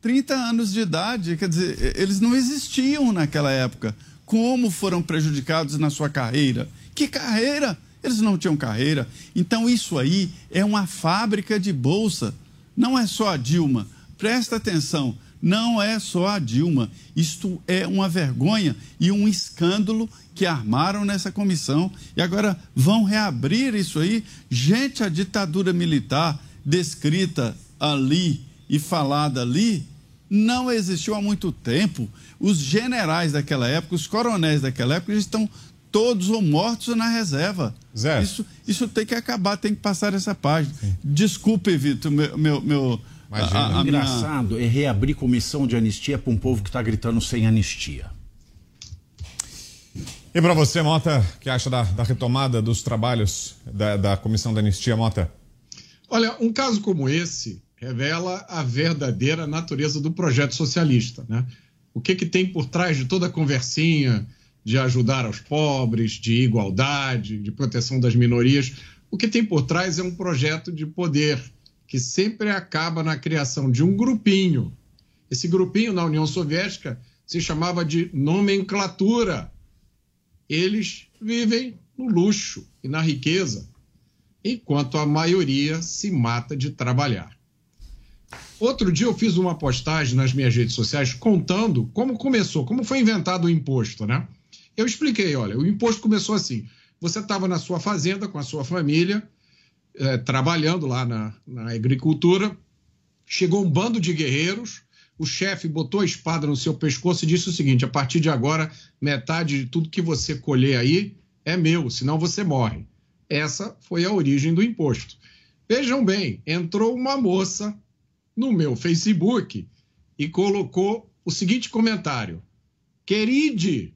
30 0.00 0.34
anos 0.34 0.72
de 0.72 0.80
idade, 0.80 1.36
quer 1.36 1.48
dizer, 1.48 1.96
eles 1.96 2.18
não 2.18 2.34
existiam 2.34 3.12
naquela 3.12 3.52
época 3.52 3.94
como 4.26 4.70
foram 4.70 5.00
prejudicados 5.00 5.78
na 5.78 5.90
sua 5.90 6.08
carreira. 6.08 6.68
Que 6.94 7.06
carreira? 7.06 7.78
Eles 8.02 8.18
não 8.18 8.36
tinham 8.36 8.56
carreira. 8.56 9.08
Então, 9.34 9.68
isso 9.68 9.96
aí 9.96 10.30
é 10.50 10.64
uma 10.64 10.86
fábrica 10.86 11.60
de 11.60 11.72
bolsa. 11.72 12.34
Não 12.76 12.98
é 12.98 13.06
só 13.06 13.28
a 13.28 13.36
Dilma. 13.36 13.86
Presta 14.18 14.56
atenção, 14.56 15.16
não 15.42 15.82
é 15.82 15.98
só 15.98 16.28
a 16.28 16.38
Dilma. 16.38 16.88
Isto 17.16 17.60
é 17.66 17.84
uma 17.84 18.08
vergonha 18.08 18.76
e 19.00 19.10
um 19.10 19.26
escândalo 19.26 20.08
que 20.34 20.46
armaram 20.46 21.04
nessa 21.04 21.32
comissão. 21.32 21.90
E 22.16 22.22
agora 22.22 22.56
vão 22.74 23.02
reabrir 23.02 23.74
isso 23.74 23.98
aí. 23.98 24.22
Gente, 24.48 25.02
a 25.02 25.08
ditadura 25.08 25.72
militar 25.72 26.40
descrita 26.64 27.56
ali 27.80 28.40
e 28.70 28.78
falada 28.78 29.42
ali 29.42 29.84
não 30.30 30.70
existiu 30.70 31.14
há 31.14 31.20
muito 31.20 31.50
tempo. 31.50 32.08
Os 32.38 32.58
generais 32.58 33.32
daquela 33.32 33.68
época, 33.68 33.96
os 33.96 34.06
coronéis 34.06 34.62
daquela 34.62 34.94
época, 34.94 35.12
estão 35.12 35.48
todos 35.90 36.30
ou 36.30 36.40
mortos 36.40 36.96
na 36.96 37.08
reserva. 37.08 37.74
Zé. 37.96 38.22
Isso, 38.22 38.46
isso 38.66 38.88
tem 38.88 39.04
que 39.04 39.14
acabar, 39.14 39.58
tem 39.58 39.74
que 39.74 39.80
passar 39.80 40.14
essa 40.14 40.34
página. 40.34 40.74
Sim. 40.80 40.96
Desculpe, 41.04 41.76
Vitor, 41.76 42.10
meu. 42.10 42.38
meu, 42.38 42.60
meu 42.62 43.00
Imagina. 43.32 43.60
A, 43.60 43.66
a, 43.66 43.78
a 43.78 43.82
engraçado 43.82 44.54
minha... 44.54 44.66
é 44.66 44.68
reabrir 44.68 45.14
comissão 45.14 45.66
de 45.66 45.74
anistia 45.74 46.18
para 46.18 46.30
um 46.30 46.36
povo 46.36 46.62
que 46.62 46.68
está 46.68 46.82
gritando 46.82 47.20
sem 47.20 47.46
anistia. 47.46 48.10
E 50.34 50.40
para 50.40 50.54
você, 50.54 50.82
Mota, 50.82 51.24
que 51.40 51.48
acha 51.48 51.68
da, 51.68 51.82
da 51.82 52.02
retomada 52.02 52.60
dos 52.60 52.82
trabalhos 52.82 53.56
da, 53.66 53.96
da 53.96 54.16
comissão 54.16 54.52
da 54.52 54.60
anistia, 54.60 54.96
Mota? 54.96 55.32
Olha, 56.08 56.36
um 56.40 56.52
caso 56.52 56.80
como 56.80 57.08
esse 57.08 57.62
revela 57.76 58.44
a 58.48 58.62
verdadeira 58.62 59.46
natureza 59.46 60.00
do 60.00 60.12
projeto 60.12 60.54
socialista. 60.54 61.24
Né? 61.28 61.44
O 61.92 62.00
que, 62.00 62.14
que 62.14 62.26
tem 62.26 62.46
por 62.46 62.66
trás 62.66 62.96
de 62.96 63.06
toda 63.06 63.26
a 63.26 63.30
conversinha 63.30 64.26
de 64.64 64.78
ajudar 64.78 65.26
aos 65.26 65.40
pobres, 65.40 66.12
de 66.12 66.42
igualdade, 66.42 67.38
de 67.38 67.50
proteção 67.50 67.98
das 67.98 68.14
minorias? 68.14 68.72
O 69.10 69.16
que 69.16 69.26
tem 69.26 69.44
por 69.44 69.62
trás 69.62 69.98
é 69.98 70.02
um 70.02 70.14
projeto 70.14 70.70
de 70.70 70.86
poder 70.86 71.42
que 71.92 72.00
sempre 72.00 72.48
acaba 72.48 73.02
na 73.02 73.18
criação 73.18 73.70
de 73.70 73.84
um 73.84 73.94
grupinho. 73.94 74.74
Esse 75.30 75.46
grupinho 75.46 75.92
na 75.92 76.02
União 76.02 76.26
Soviética 76.26 76.98
se 77.26 77.38
chamava 77.38 77.84
de 77.84 78.08
nomenclatura. 78.14 79.52
Eles 80.48 81.08
vivem 81.20 81.78
no 81.94 82.08
luxo 82.08 82.66
e 82.82 82.88
na 82.88 83.02
riqueza, 83.02 83.68
enquanto 84.42 84.96
a 84.96 85.04
maioria 85.04 85.82
se 85.82 86.10
mata 86.10 86.56
de 86.56 86.70
trabalhar. 86.70 87.36
Outro 88.58 88.90
dia 88.90 89.04
eu 89.04 89.12
fiz 89.12 89.36
uma 89.36 89.58
postagem 89.58 90.16
nas 90.16 90.32
minhas 90.32 90.56
redes 90.56 90.74
sociais 90.74 91.12
contando 91.12 91.90
como 91.92 92.16
começou, 92.16 92.64
como 92.64 92.84
foi 92.84 93.00
inventado 93.00 93.44
o 93.44 93.50
imposto, 93.50 94.06
né? 94.06 94.26
Eu 94.74 94.86
expliquei, 94.86 95.36
olha, 95.36 95.58
o 95.58 95.66
imposto 95.66 96.00
começou 96.00 96.34
assim. 96.34 96.66
Você 96.98 97.18
estava 97.18 97.46
na 97.46 97.58
sua 97.58 97.78
fazenda 97.78 98.26
com 98.28 98.38
a 98.38 98.42
sua 98.42 98.64
família, 98.64 99.22
é, 99.94 100.18
trabalhando 100.18 100.86
lá 100.86 101.04
na, 101.04 101.34
na 101.46 101.72
agricultura, 101.72 102.56
chegou 103.26 103.64
um 103.64 103.70
bando 103.70 104.00
de 104.00 104.12
guerreiros, 104.12 104.82
o 105.18 105.26
chefe 105.26 105.68
botou 105.68 106.00
a 106.00 106.04
espada 106.04 106.46
no 106.46 106.56
seu 106.56 106.74
pescoço 106.74 107.24
e 107.24 107.28
disse 107.28 107.48
o 107.48 107.52
seguinte: 107.52 107.84
a 107.84 107.88
partir 107.88 108.20
de 108.20 108.28
agora, 108.28 108.70
metade 109.00 109.58
de 109.58 109.66
tudo 109.66 109.90
que 109.90 110.02
você 110.02 110.36
colher 110.36 110.78
aí 110.78 111.16
é 111.44 111.56
meu, 111.56 111.90
senão 111.90 112.18
você 112.18 112.42
morre. 112.42 112.86
Essa 113.28 113.76
foi 113.80 114.04
a 114.04 114.12
origem 114.12 114.54
do 114.54 114.62
imposto. 114.62 115.16
Vejam 115.68 116.04
bem, 116.04 116.42
entrou 116.46 116.94
uma 116.94 117.16
moça 117.16 117.76
no 118.36 118.52
meu 118.52 118.74
Facebook 118.76 119.66
e 120.18 120.28
colocou 120.28 121.10
o 121.24 121.30
seguinte 121.30 121.70
comentário: 121.70 122.42
Queride, 123.06 123.94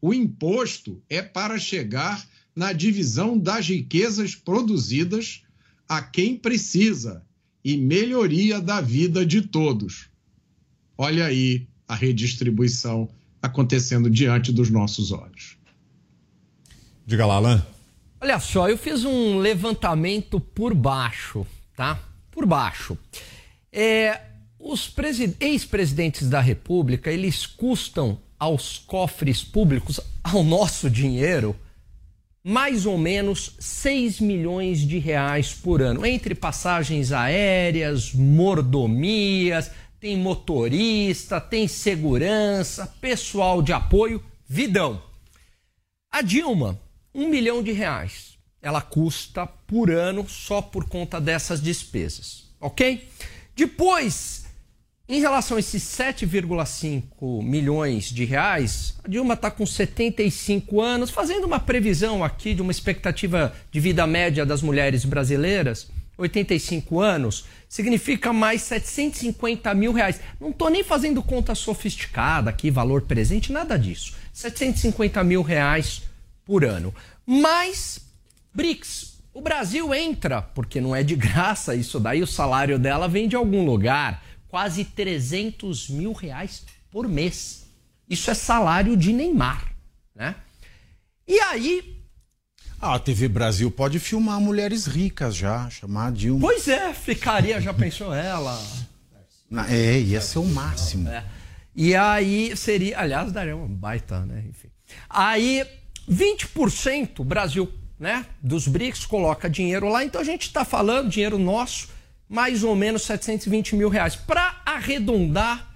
o 0.00 0.14
imposto 0.14 1.02
é 1.08 1.22
para 1.22 1.58
chegar 1.58 2.26
na 2.56 2.72
divisão 2.72 3.38
das 3.38 3.68
riquezas 3.68 4.34
produzidas 4.34 5.42
a 5.86 6.00
quem 6.00 6.34
precisa 6.34 7.22
e 7.62 7.76
melhoria 7.76 8.60
da 8.60 8.80
vida 8.80 9.26
de 9.26 9.42
todos. 9.42 10.08
Olha 10.96 11.26
aí 11.26 11.68
a 11.86 11.94
redistribuição 11.94 13.10
acontecendo 13.42 14.08
diante 14.08 14.50
dos 14.50 14.70
nossos 14.70 15.12
olhos. 15.12 15.56
Diga 17.04 17.26
lá, 17.26 17.34
Alain. 17.34 17.62
Olha 18.20 18.40
só, 18.40 18.68
eu 18.68 18.78
fiz 18.78 19.04
um 19.04 19.38
levantamento 19.38 20.40
por 20.40 20.74
baixo, 20.74 21.46
tá? 21.76 22.00
Por 22.30 22.46
baixo. 22.46 22.98
É, 23.70 24.22
os 24.58 24.92
ex-presidentes 25.38 26.28
da 26.28 26.40
República, 26.40 27.12
eles 27.12 27.44
custam 27.46 28.18
aos 28.38 28.78
cofres 28.78 29.44
públicos, 29.44 30.00
ao 30.24 30.42
nosso 30.42 30.90
dinheiro, 30.90 31.54
mais 32.48 32.86
ou 32.86 32.96
menos 32.96 33.56
6 33.58 34.20
milhões 34.20 34.78
de 34.78 34.98
reais 34.98 35.52
por 35.52 35.82
ano, 35.82 36.06
entre 36.06 36.32
passagens 36.32 37.10
aéreas, 37.10 38.12
mordomias, 38.12 39.68
tem 39.98 40.16
motorista, 40.16 41.40
tem 41.40 41.66
segurança, 41.66 42.86
pessoal 43.00 43.60
de 43.60 43.72
apoio, 43.72 44.22
vidão. 44.48 45.02
A 46.08 46.22
Dilma, 46.22 46.80
um 47.12 47.28
milhão 47.28 47.64
de 47.64 47.72
reais, 47.72 48.38
ela 48.62 48.80
custa 48.80 49.44
por 49.44 49.90
ano 49.90 50.28
só 50.28 50.62
por 50.62 50.88
conta 50.88 51.20
dessas 51.20 51.60
despesas, 51.60 52.44
ok? 52.60 53.08
Depois, 53.56 54.45
em 55.08 55.20
relação 55.20 55.56
a 55.56 55.60
esses 55.60 55.84
7,5 55.84 57.42
milhões 57.42 58.06
de 58.06 58.24
reais, 58.24 58.96
a 59.04 59.08
Dilma 59.08 59.34
está 59.34 59.50
com 59.50 59.64
75 59.64 60.80
anos, 60.80 61.10
fazendo 61.10 61.44
uma 61.44 61.60
previsão 61.60 62.24
aqui 62.24 62.54
de 62.54 62.62
uma 62.62 62.72
expectativa 62.72 63.54
de 63.70 63.78
vida 63.78 64.04
média 64.04 64.44
das 64.44 64.62
mulheres 64.62 65.04
brasileiras. 65.04 65.88
85 66.18 66.98
anos, 66.98 67.44
significa 67.68 68.32
mais 68.32 68.62
750 68.62 69.72
mil 69.74 69.92
reais. 69.92 70.18
Não 70.40 70.50
estou 70.50 70.70
nem 70.70 70.82
fazendo 70.82 71.22
conta 71.22 71.54
sofisticada 71.54 72.50
aqui, 72.50 72.70
valor 72.70 73.02
presente, 73.02 73.52
nada 73.52 73.78
disso. 73.78 74.14
750 74.32 75.22
mil 75.22 75.42
reais 75.42 76.02
por 76.44 76.64
ano. 76.64 76.94
Mais 77.26 78.00
BRICS, 78.54 79.18
o 79.34 79.42
Brasil 79.42 79.94
entra, 79.94 80.40
porque 80.40 80.80
não 80.80 80.96
é 80.96 81.02
de 81.02 81.14
graça 81.14 81.74
isso 81.74 82.00
daí, 82.00 82.22
o 82.22 82.26
salário 82.26 82.78
dela 82.78 83.06
vem 83.06 83.28
de 83.28 83.36
algum 83.36 83.66
lugar, 83.66 84.24
quase 84.56 84.86
300 84.86 85.90
mil 85.90 86.14
reais 86.14 86.64
por 86.90 87.06
mês. 87.06 87.66
Isso 88.08 88.30
é 88.30 88.32
salário 88.32 88.96
de 88.96 89.12
Neymar, 89.12 89.70
né? 90.14 90.34
E 91.28 91.38
aí 91.40 92.00
Ah, 92.80 92.94
a 92.94 92.98
TV 92.98 93.28
Brasil 93.28 93.70
pode 93.70 93.98
filmar 93.98 94.40
mulheres 94.40 94.86
ricas 94.86 95.36
já, 95.36 95.68
chamar 95.68 96.10
de 96.10 96.30
um. 96.30 96.40
Pois 96.40 96.68
é, 96.68 96.94
ficaria, 96.94 97.60
já 97.60 97.74
pensou 97.74 98.14
ela? 98.14 98.58
É, 99.68 100.00
ia 100.00 100.22
ser 100.22 100.38
o 100.38 100.46
máximo. 100.46 101.06
É. 101.10 101.22
E 101.74 101.94
aí 101.94 102.56
seria, 102.56 102.98
aliás, 102.98 103.30
daria 103.32 103.54
uma 103.54 103.68
baita, 103.68 104.24
né? 104.24 104.42
Enfim. 104.48 104.68
Aí 105.10 105.66
20% 106.10 107.18
o 107.18 107.24
Brasil, 107.24 107.70
né, 108.00 108.24
dos 108.40 108.66
BRICS 108.66 109.04
coloca 109.04 109.50
dinheiro 109.50 109.86
lá, 109.90 110.02
então 110.02 110.18
a 110.18 110.24
gente 110.24 110.46
está 110.46 110.64
falando 110.64 111.10
dinheiro 111.10 111.36
nosso, 111.36 111.88
mais 112.28 112.64
ou 112.64 112.74
menos 112.74 113.02
720 113.02 113.76
mil 113.76 113.88
reais. 113.88 114.16
Para 114.16 114.60
arredondar, 114.64 115.74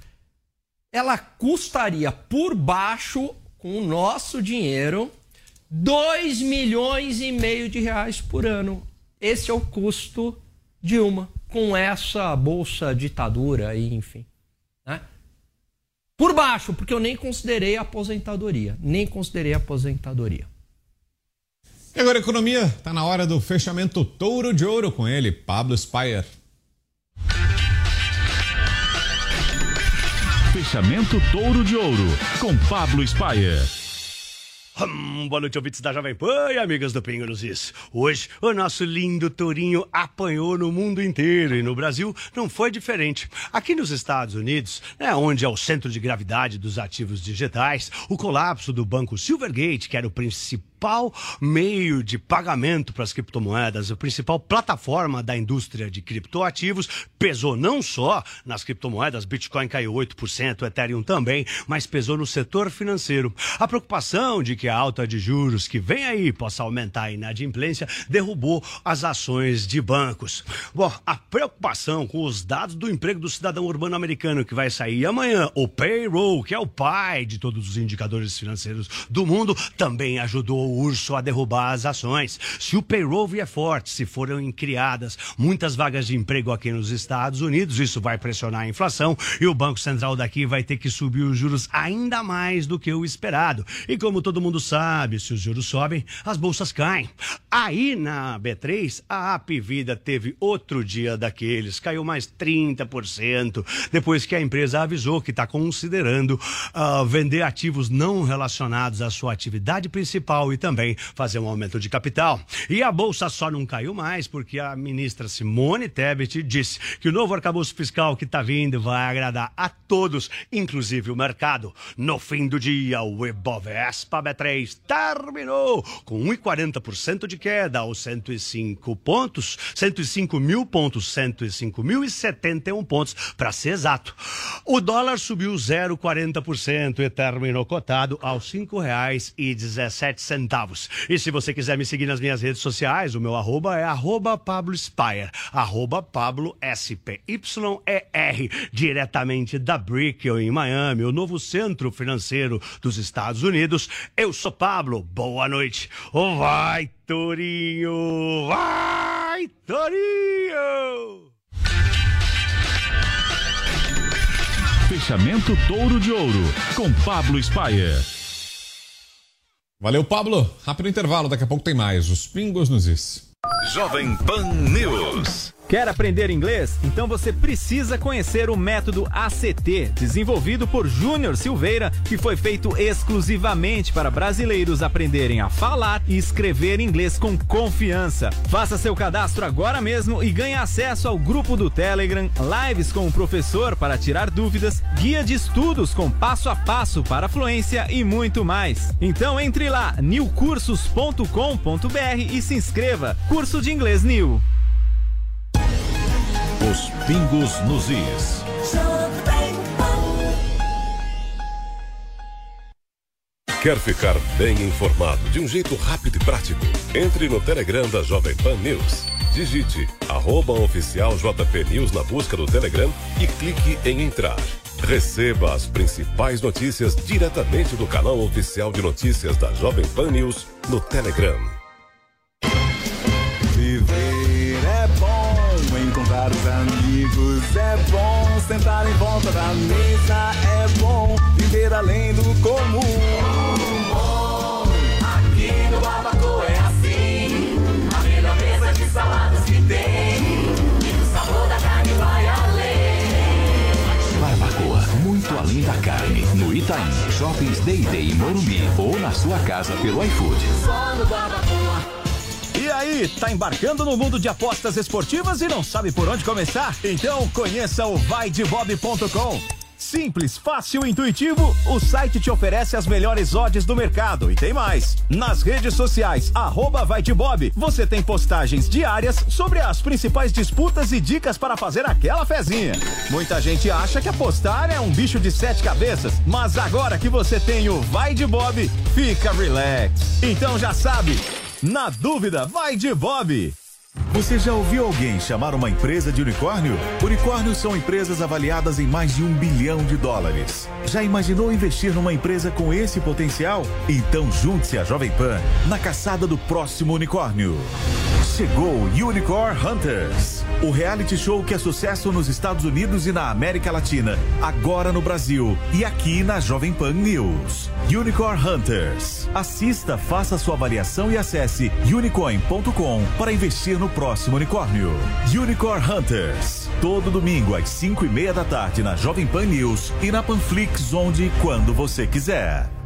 ela 0.92 1.16
custaria 1.16 2.10
por 2.10 2.54
baixo, 2.54 3.34
com 3.58 3.78
o 3.78 3.84
nosso 3.84 4.42
dinheiro, 4.42 5.10
2 5.70 6.40
milhões 6.42 7.20
e 7.20 7.30
meio 7.30 7.68
de 7.68 7.78
reais 7.78 8.20
por 8.20 8.44
ano. 8.44 8.86
Esse 9.20 9.50
é 9.50 9.54
o 9.54 9.60
custo 9.60 10.36
de 10.82 10.98
uma, 10.98 11.28
com 11.48 11.76
essa 11.76 12.34
bolsa 12.34 12.94
ditadura 12.94 13.68
aí, 13.68 13.92
enfim. 13.94 14.24
Né? 14.84 15.00
Por 16.16 16.34
baixo, 16.34 16.72
porque 16.72 16.92
eu 16.92 16.98
nem 16.98 17.14
considerei 17.14 17.76
a 17.76 17.82
aposentadoria. 17.82 18.76
Nem 18.80 19.06
considerei 19.06 19.54
a 19.54 19.58
aposentadoria. 19.58 20.48
E 21.94 22.00
agora, 22.00 22.18
economia, 22.18 22.68
tá 22.82 22.92
na 22.92 23.04
hora 23.04 23.26
do 23.26 23.40
fechamento 23.40 24.04
touro 24.04 24.54
de 24.54 24.64
ouro 24.64 24.90
com 24.90 25.06
ele, 25.06 25.30
Pablo 25.30 25.76
Spire. 25.76 26.24
Fechamento 30.60 31.16
Touro 31.32 31.64
de 31.64 31.74
Ouro 31.74 32.06
com 32.38 32.54
Pablo 32.68 33.02
Spayer. 33.08 33.58
Hum, 34.78 35.26
boa 35.26 35.40
noite, 35.40 35.56
ouvintes 35.56 35.80
da 35.80 35.90
Jovem 35.90 36.14
Pan 36.14 36.52
e 36.52 36.58
amigas 36.58 36.92
do 36.92 37.00
Pingo 37.00 37.24
nos 37.24 37.42
Is. 37.42 37.72
Hoje, 37.90 38.28
o 38.42 38.52
nosso 38.52 38.84
lindo 38.84 39.30
tourinho 39.30 39.88
apanhou 39.90 40.58
no 40.58 40.70
mundo 40.70 41.02
inteiro 41.02 41.56
e 41.56 41.62
no 41.62 41.74
Brasil 41.74 42.14
não 42.36 42.46
foi 42.46 42.70
diferente. 42.70 43.26
Aqui 43.50 43.74
nos 43.74 43.90
Estados 43.90 44.34
Unidos, 44.34 44.82
né, 44.98 45.14
onde 45.14 45.46
é 45.46 45.48
o 45.48 45.56
centro 45.56 45.88
de 45.88 45.98
gravidade 45.98 46.58
dos 46.58 46.78
ativos 46.78 47.22
digitais, 47.24 47.90
o 48.10 48.18
colapso 48.18 48.70
do 48.70 48.84
banco 48.84 49.16
Silvergate, 49.16 49.88
que 49.88 49.96
era 49.96 50.06
o 50.06 50.10
principal 50.10 50.69
meio 51.40 52.02
de 52.02 52.18
pagamento 52.18 52.92
para 52.92 53.04
as 53.04 53.12
criptomoedas, 53.12 53.90
a 53.90 53.96
principal 53.96 54.38
plataforma 54.38 55.22
da 55.22 55.36
indústria 55.36 55.90
de 55.90 56.00
criptoativos, 56.00 56.88
pesou 57.18 57.56
não 57.56 57.82
só 57.82 58.22
nas 58.44 58.64
criptomoedas, 58.64 59.24
Bitcoin 59.24 59.68
caiu 59.68 59.92
8%, 59.92 60.66
Ethereum 60.66 61.02
também, 61.02 61.44
mas 61.66 61.86
pesou 61.86 62.16
no 62.16 62.26
setor 62.26 62.70
financeiro. 62.70 63.34
A 63.58 63.68
preocupação 63.68 64.42
de 64.42 64.56
que 64.56 64.68
a 64.68 64.76
alta 64.76 65.06
de 65.06 65.18
juros 65.18 65.68
que 65.68 65.78
vem 65.78 66.04
aí 66.04 66.32
possa 66.32 66.62
aumentar 66.62 67.02
a 67.04 67.12
inadimplência 67.12 67.86
derrubou 68.08 68.64
as 68.84 69.04
ações 69.04 69.66
de 69.66 69.80
bancos. 69.80 70.44
Bom, 70.74 70.92
a 71.04 71.16
preocupação 71.16 72.06
com 72.06 72.24
os 72.24 72.44
dados 72.44 72.74
do 72.74 72.90
emprego 72.90 73.20
do 73.20 73.28
cidadão 73.28 73.64
urbano 73.64 73.96
americano 73.96 74.44
que 74.44 74.54
vai 74.54 74.70
sair 74.70 75.04
amanhã, 75.06 75.50
o 75.54 75.68
payroll, 75.68 76.42
que 76.42 76.54
é 76.54 76.58
o 76.58 76.66
pai 76.66 77.26
de 77.26 77.38
todos 77.38 77.68
os 77.68 77.76
indicadores 77.76 78.38
financeiros 78.38 78.88
do 79.08 79.26
mundo, 79.26 79.54
também 79.76 80.18
ajudou 80.18 80.69
urso 80.70 81.16
a 81.16 81.20
derrubar 81.20 81.72
as 81.72 81.86
ações. 81.86 82.38
Se 82.58 82.76
o 82.76 82.82
payroll 82.82 83.28
vier 83.28 83.46
forte, 83.46 83.90
se 83.90 84.06
forem 84.06 84.50
criadas 84.52 85.18
muitas 85.36 85.74
vagas 85.76 86.06
de 86.06 86.16
emprego 86.16 86.52
aqui 86.52 86.72
nos 86.72 86.90
Estados 86.90 87.40
Unidos, 87.40 87.78
isso 87.78 88.00
vai 88.00 88.18
pressionar 88.18 88.62
a 88.62 88.68
inflação 88.68 89.16
e 89.40 89.46
o 89.46 89.54
Banco 89.54 89.80
Central 89.80 90.16
daqui 90.16 90.46
vai 90.46 90.62
ter 90.62 90.76
que 90.76 90.90
subir 90.90 91.22
os 91.22 91.36
juros 91.36 91.68
ainda 91.72 92.22
mais 92.22 92.66
do 92.66 92.78
que 92.78 92.92
o 92.92 93.04
esperado. 93.04 93.64
E 93.88 93.96
como 93.96 94.22
todo 94.22 94.40
mundo 94.40 94.60
sabe, 94.60 95.18
se 95.20 95.34
os 95.34 95.40
juros 95.40 95.66
sobem, 95.66 96.04
as 96.24 96.36
bolsas 96.36 96.72
caem. 96.72 97.08
Aí 97.50 97.96
na 97.96 98.38
B3, 98.38 99.02
a 99.08 99.34
AP 99.34 99.50
Vida 99.60 99.96
teve 99.96 100.36
outro 100.38 100.84
dia 100.84 101.16
daqueles, 101.16 101.80
caiu 101.80 102.04
mais 102.04 102.26
30%, 102.26 103.64
depois 103.92 104.24
que 104.26 104.34
a 104.34 104.40
empresa 104.40 104.80
avisou 104.80 105.20
que 105.20 105.30
está 105.30 105.46
considerando 105.46 106.40
ah, 106.72 107.04
vender 107.04 107.42
ativos 107.42 107.88
não 107.88 108.22
relacionados 108.22 109.02
à 109.02 109.10
sua 109.10 109.32
atividade 109.32 109.88
principal 109.88 110.52
e 110.52 110.58
também 110.60 110.96
fazer 111.14 111.40
um 111.40 111.48
aumento 111.48 111.80
de 111.80 111.88
capital. 111.88 112.40
E 112.68 112.82
a 112.82 112.92
bolsa 112.92 113.28
só 113.28 113.50
não 113.50 113.66
caiu 113.66 113.92
mais 113.92 114.28
porque 114.28 114.60
a 114.60 114.76
ministra 114.76 115.28
Simone 115.28 115.88
Tebet 115.88 116.42
disse 116.42 116.78
que 117.00 117.08
o 117.08 117.12
novo 117.12 117.34
arcabouço 117.34 117.74
fiscal 117.74 118.16
que 118.16 118.24
está 118.24 118.42
vindo 118.42 118.80
vai 118.80 119.10
agradar 119.10 119.52
a 119.56 119.68
todos, 119.68 120.30
inclusive 120.52 121.10
o 121.10 121.16
mercado. 121.16 121.74
No 121.96 122.18
fim 122.18 122.46
do 122.46 122.60
dia, 122.60 123.02
o 123.02 123.26
Ibovespa 123.26 124.22
B3 124.22 124.78
terminou 124.86 125.82
com 126.04 126.22
1,40% 126.22 127.26
de 127.26 127.36
queda 127.38 127.80
aos 127.80 127.98
105 128.02 128.94
pontos, 128.96 129.58
105 129.74 130.38
mil 130.38 130.66
pontos, 130.66 131.12
105 131.12 131.82
mil 131.82 132.04
e 132.04 132.10
71 132.10 132.84
pontos, 132.84 133.34
para 133.36 133.50
ser 133.52 133.70
exato. 133.70 134.14
O 134.64 134.80
dólar 134.80 135.18
subiu 135.18 135.54
0,40% 135.54 137.00
e 137.00 137.10
terminou 137.10 137.64
cotado 137.64 138.18
aos 138.20 138.52
R$ 138.52 138.60
5,17 138.60 140.18
centavos. 140.50 140.90
E 141.08 141.16
se 141.18 141.30
você 141.30 141.54
quiser 141.54 141.78
me 141.78 141.86
seguir 141.86 142.06
nas 142.06 142.18
minhas 142.18 142.42
redes 142.42 142.60
sociais, 142.60 143.14
o 143.14 143.20
meu 143.20 143.36
arroba 143.36 143.78
é 143.78 143.84
arroba 143.84 144.36
Pablo 144.36 144.76
Spire, 144.76 145.30
arroba 145.52 146.02
Pablo 146.02 146.56
S-P-Y-E-R, 146.60 148.50
diretamente 148.72 149.58
da 149.58 149.78
Brickell 149.78 150.40
em 150.40 150.50
Miami, 150.50 151.04
o 151.04 151.12
novo 151.12 151.38
centro 151.38 151.92
financeiro 151.92 152.60
dos 152.82 152.98
Estados 152.98 153.44
Unidos. 153.44 153.88
Eu 154.16 154.32
sou 154.32 154.50
Pablo, 154.50 155.02
boa 155.02 155.48
noite. 155.48 155.88
Vai, 156.12 156.90
Torinho! 157.06 158.48
Vai, 158.48 159.48
Torinho! 159.64 161.30
Fechamento 164.88 165.56
Touro 165.68 166.00
de 166.00 166.10
Ouro 166.10 166.42
com 166.74 166.92
Pablo 167.04 167.40
Spayer. 167.40 168.19
Valeu, 169.80 170.04
Pablo. 170.04 170.46
Rápido 170.62 170.90
intervalo, 170.90 171.26
daqui 171.26 171.42
a 171.42 171.46
pouco 171.46 171.64
tem 171.64 171.72
mais. 171.72 172.10
Os 172.10 172.26
pingos 172.26 172.68
nos 172.68 172.86
is. 172.86 173.30
Jovem 173.72 174.14
Pan 174.18 174.44
News. 174.52 175.54
Quer 175.70 175.86
aprender 175.86 176.30
inglês? 176.30 176.76
Então 176.82 177.06
você 177.06 177.32
precisa 177.32 177.96
conhecer 177.96 178.50
o 178.50 178.56
método 178.56 179.06
ACT, 179.08 179.92
desenvolvido 179.94 180.66
por 180.66 180.88
Júnior 180.88 181.36
Silveira, 181.36 181.92
que 182.06 182.18
foi 182.18 182.36
feito 182.36 182.76
exclusivamente 182.76 183.92
para 183.92 184.10
brasileiros 184.10 184.82
aprenderem 184.82 185.40
a 185.40 185.48
falar 185.48 186.02
e 186.08 186.18
escrever 186.18 186.80
inglês 186.80 187.16
com 187.16 187.38
confiança. 187.38 188.30
Faça 188.48 188.76
seu 188.76 188.96
cadastro 188.96 189.44
agora 189.44 189.80
mesmo 189.80 190.24
e 190.24 190.32
ganhe 190.32 190.54
acesso 190.54 191.06
ao 191.06 191.16
grupo 191.16 191.56
do 191.56 191.70
Telegram, 191.70 192.28
lives 192.68 192.90
com 192.90 193.06
o 193.06 193.12
professor 193.12 193.76
para 193.76 193.96
tirar 193.96 194.28
dúvidas, 194.28 194.82
guia 194.98 195.22
de 195.22 195.34
estudos 195.34 195.94
com 195.94 196.10
passo 196.10 196.50
a 196.50 196.56
passo 196.56 197.04
para 197.04 197.28
fluência 197.28 197.86
e 197.88 198.02
muito 198.02 198.44
mais. 198.44 198.92
Então 199.00 199.38
entre 199.38 199.70
lá, 199.70 199.94
newcursos.com.br 200.02 202.18
e 202.18 202.42
se 202.42 202.56
inscreva. 202.56 203.16
Curso 203.28 203.62
de 203.62 203.70
Inglês 203.70 204.02
New. 204.02 204.42
Os 206.68 206.90
pingos 207.06 207.58
nos 207.60 207.88
is. 207.88 208.44
Quer 213.62 213.78
ficar 213.78 214.14
bem 214.36 214.52
informado 214.62 215.20
de 215.30 215.40
um 215.40 215.48
jeito 215.48 215.74
rápido 215.74 216.16
e 216.16 216.24
prático? 216.24 216.60
Entre 216.94 217.28
no 217.28 217.40
Telegram 217.40 217.88
da 217.88 218.02
Jovem 218.02 218.36
Pan 218.36 218.56
News. 218.56 219.04
Digite 219.32 219.88
arroba 220.08 220.52
oficial 220.52 221.16
JP 221.16 221.64
News 221.70 221.92
na 221.92 222.02
busca 222.04 222.36
do 222.36 222.46
Telegram 222.46 222.92
e 223.20 223.26
clique 223.26 223.78
em 223.88 224.02
entrar. 224.02 224.36
Receba 224.82 225.54
as 225.54 225.66
principais 225.66 226.42
notícias 226.42 226.94
diretamente 226.94 227.74
do 227.74 227.86
canal 227.86 228.18
oficial 228.20 228.70
de 228.70 228.82
notícias 228.82 229.36
da 229.38 229.52
Jovem 229.54 229.86
Pan 229.88 230.10
News 230.10 230.46
no 230.68 230.80
Telegram. 230.80 231.59
Amigos 236.60 237.56
é 237.56 237.76
bom, 237.90 238.40
sentar 238.46 238.86
em 238.88 238.92
volta 238.94 239.30
da 239.32 239.48
mesa 239.54 240.32
é 240.58 240.68
bom, 240.78 241.16
viver 241.36 241.72
além 241.72 242.12
do 242.14 242.22
comum. 242.40 242.80
Aqui 245.02 245.52
no 245.70 245.80
Barbacoa 245.80 246.44
é 246.44 246.58
assim, 246.58 247.56
a 247.96 248.00
melhor 248.02 248.36
mesa 248.36 248.72
de 248.72 248.84
saladas 248.90 249.44
que 249.44 249.62
tem, 249.62 250.22
e 250.84 251.02
o 251.02 251.06
sabor 251.12 251.48
da 251.48 251.56
carne 251.56 251.92
vai 251.94 252.28
além. 252.28 252.80
Barbacoa, 254.20 254.80
muito 255.02 255.38
além 255.38 255.62
da 255.62 255.74
carne. 255.74 256.26
No 256.34 256.54
Itaim, 256.54 256.90
Shoppings 257.10 257.60
Day 257.60 257.78
Day 257.90 258.10
em 258.10 258.14
Morumbi 258.14 258.68
ou 258.76 258.98
na 259.00 259.12
sua 259.12 259.38
casa 259.40 259.72
pelo 259.76 260.04
iFood. 260.04 260.40
Só 260.64 260.94
no 260.96 261.06
Barbacoa. 261.06 261.59
E 262.70 262.72
aí, 262.72 263.08
tá 263.08 263.32
embarcando 263.32 263.84
no 263.84 263.96
mundo 263.96 264.16
de 264.16 264.28
apostas 264.28 264.76
esportivas 264.76 265.40
e 265.40 265.48
não 265.48 265.60
sabe 265.60 265.90
por 265.90 266.08
onde 266.08 266.22
começar? 266.22 266.72
Então 266.84 267.28
conheça 267.30 267.84
o 267.84 267.96
vaidebob.com. 267.96 269.40
Simples, 269.76 270.38
fácil 270.38 270.86
e 270.86 270.90
intuitivo, 270.90 271.52
o 271.66 271.80
site 271.80 272.20
te 272.20 272.30
oferece 272.30 272.76
as 272.76 272.86
melhores 272.86 273.34
odds 273.34 273.64
do 273.64 273.74
mercado 273.74 274.30
e 274.30 274.36
tem 274.36 274.52
mais. 274.52 274.96
Nas 275.08 275.42
redes 275.42 275.74
sociais, 275.74 276.30
arroba 276.32 276.84
vai 276.84 277.02
de 277.02 277.12
Bob, 277.12 277.52
você 277.56 277.84
tem 277.84 278.00
postagens 278.00 278.68
diárias 278.68 279.16
sobre 279.28 279.58
as 279.58 279.82
principais 279.82 280.32
disputas 280.32 280.92
e 280.92 281.00
dicas 281.00 281.36
para 281.36 281.56
fazer 281.56 281.84
aquela 281.86 282.24
fezinha. 282.24 282.74
Muita 283.10 283.40
gente 283.40 283.68
acha 283.68 284.00
que 284.00 284.08
apostar 284.08 284.70
é 284.70 284.78
um 284.78 284.92
bicho 284.92 285.18
de 285.18 285.32
sete 285.32 285.60
cabeças, 285.60 286.12
mas 286.24 286.56
agora 286.56 286.98
que 286.98 287.08
você 287.08 287.40
tem 287.40 287.68
o 287.68 287.80
Vai 287.80 288.14
de 288.14 288.28
Bob, 288.28 288.70
fica 288.94 289.32
relax. 289.32 290.22
Então 290.22 290.56
já 290.56 290.72
sabe, 290.72 291.18
na 291.62 291.90
dúvida, 291.90 292.46
vai 292.46 292.76
de 292.76 292.94
Bob. 292.94 293.52
Você 294.12 294.38
já 294.38 294.52
ouviu 294.52 294.86
alguém 294.86 295.18
chamar 295.18 295.54
uma 295.54 295.68
empresa 295.68 296.12
de 296.12 296.22
unicórnio? 296.22 296.78
Unicórnios 297.02 297.58
são 297.58 297.76
empresas 297.76 298.22
avaliadas 298.22 298.78
em 298.78 298.86
mais 298.86 299.16
de 299.16 299.22
um 299.22 299.32
bilhão 299.34 299.84
de 299.84 299.96
dólares. 299.96 300.68
Já 300.86 301.02
imaginou 301.02 301.52
investir 301.52 301.92
numa 301.92 302.12
empresa 302.12 302.50
com 302.50 302.72
esse 302.72 303.00
potencial? 303.00 303.62
Então 303.88 304.30
junte-se 304.30 304.78
à 304.78 304.84
Jovem 304.84 305.10
Pan 305.10 305.40
na 305.68 305.78
caçada 305.78 306.26
do 306.26 306.38
próximo 306.38 306.94
unicórnio. 306.94 307.56
Chegou 308.40 308.84
Unicorn 308.84 309.54
Hunters, 309.54 310.42
o 310.62 310.70
reality 310.70 311.14
show 311.14 311.44
que 311.44 311.52
é 311.52 311.58
sucesso 311.58 312.10
nos 312.10 312.26
Estados 312.26 312.64
Unidos 312.64 313.06
e 313.06 313.12
na 313.12 313.30
América 313.30 313.70
Latina, 313.70 314.18
agora 314.40 314.90
no 314.90 315.02
Brasil 315.02 315.58
e 315.74 315.84
aqui 315.84 316.22
na 316.22 316.40
Jovem 316.40 316.72
Pan 316.72 316.94
News. 316.94 317.70
Unicorn 317.94 318.42
Hunters. 318.42 319.28
Assista, 319.34 319.98
faça 319.98 320.38
sua 320.38 320.54
avaliação 320.54 321.12
e 321.12 321.18
acesse 321.18 321.70
unicorn.com 321.84 323.04
para 323.18 323.30
investir 323.30 323.78
no 323.78 323.90
próximo 323.90 324.36
unicórnio. 324.36 324.90
Unicorn 325.30 325.92
Hunters. 325.92 326.70
Todo 326.80 327.10
domingo 327.10 327.54
às 327.54 327.68
5 327.68 328.06
e 328.06 328.08
meia 328.08 328.32
da 328.32 328.44
tarde 328.44 328.82
na 328.82 328.96
Jovem 328.96 329.26
Pan 329.26 329.44
News 329.44 329.92
e 330.00 330.10
na 330.10 330.22
Panflix, 330.22 330.94
onde 330.94 331.24
e 331.24 331.32
quando 331.42 331.74
você 331.74 332.06
quiser. 332.06 332.79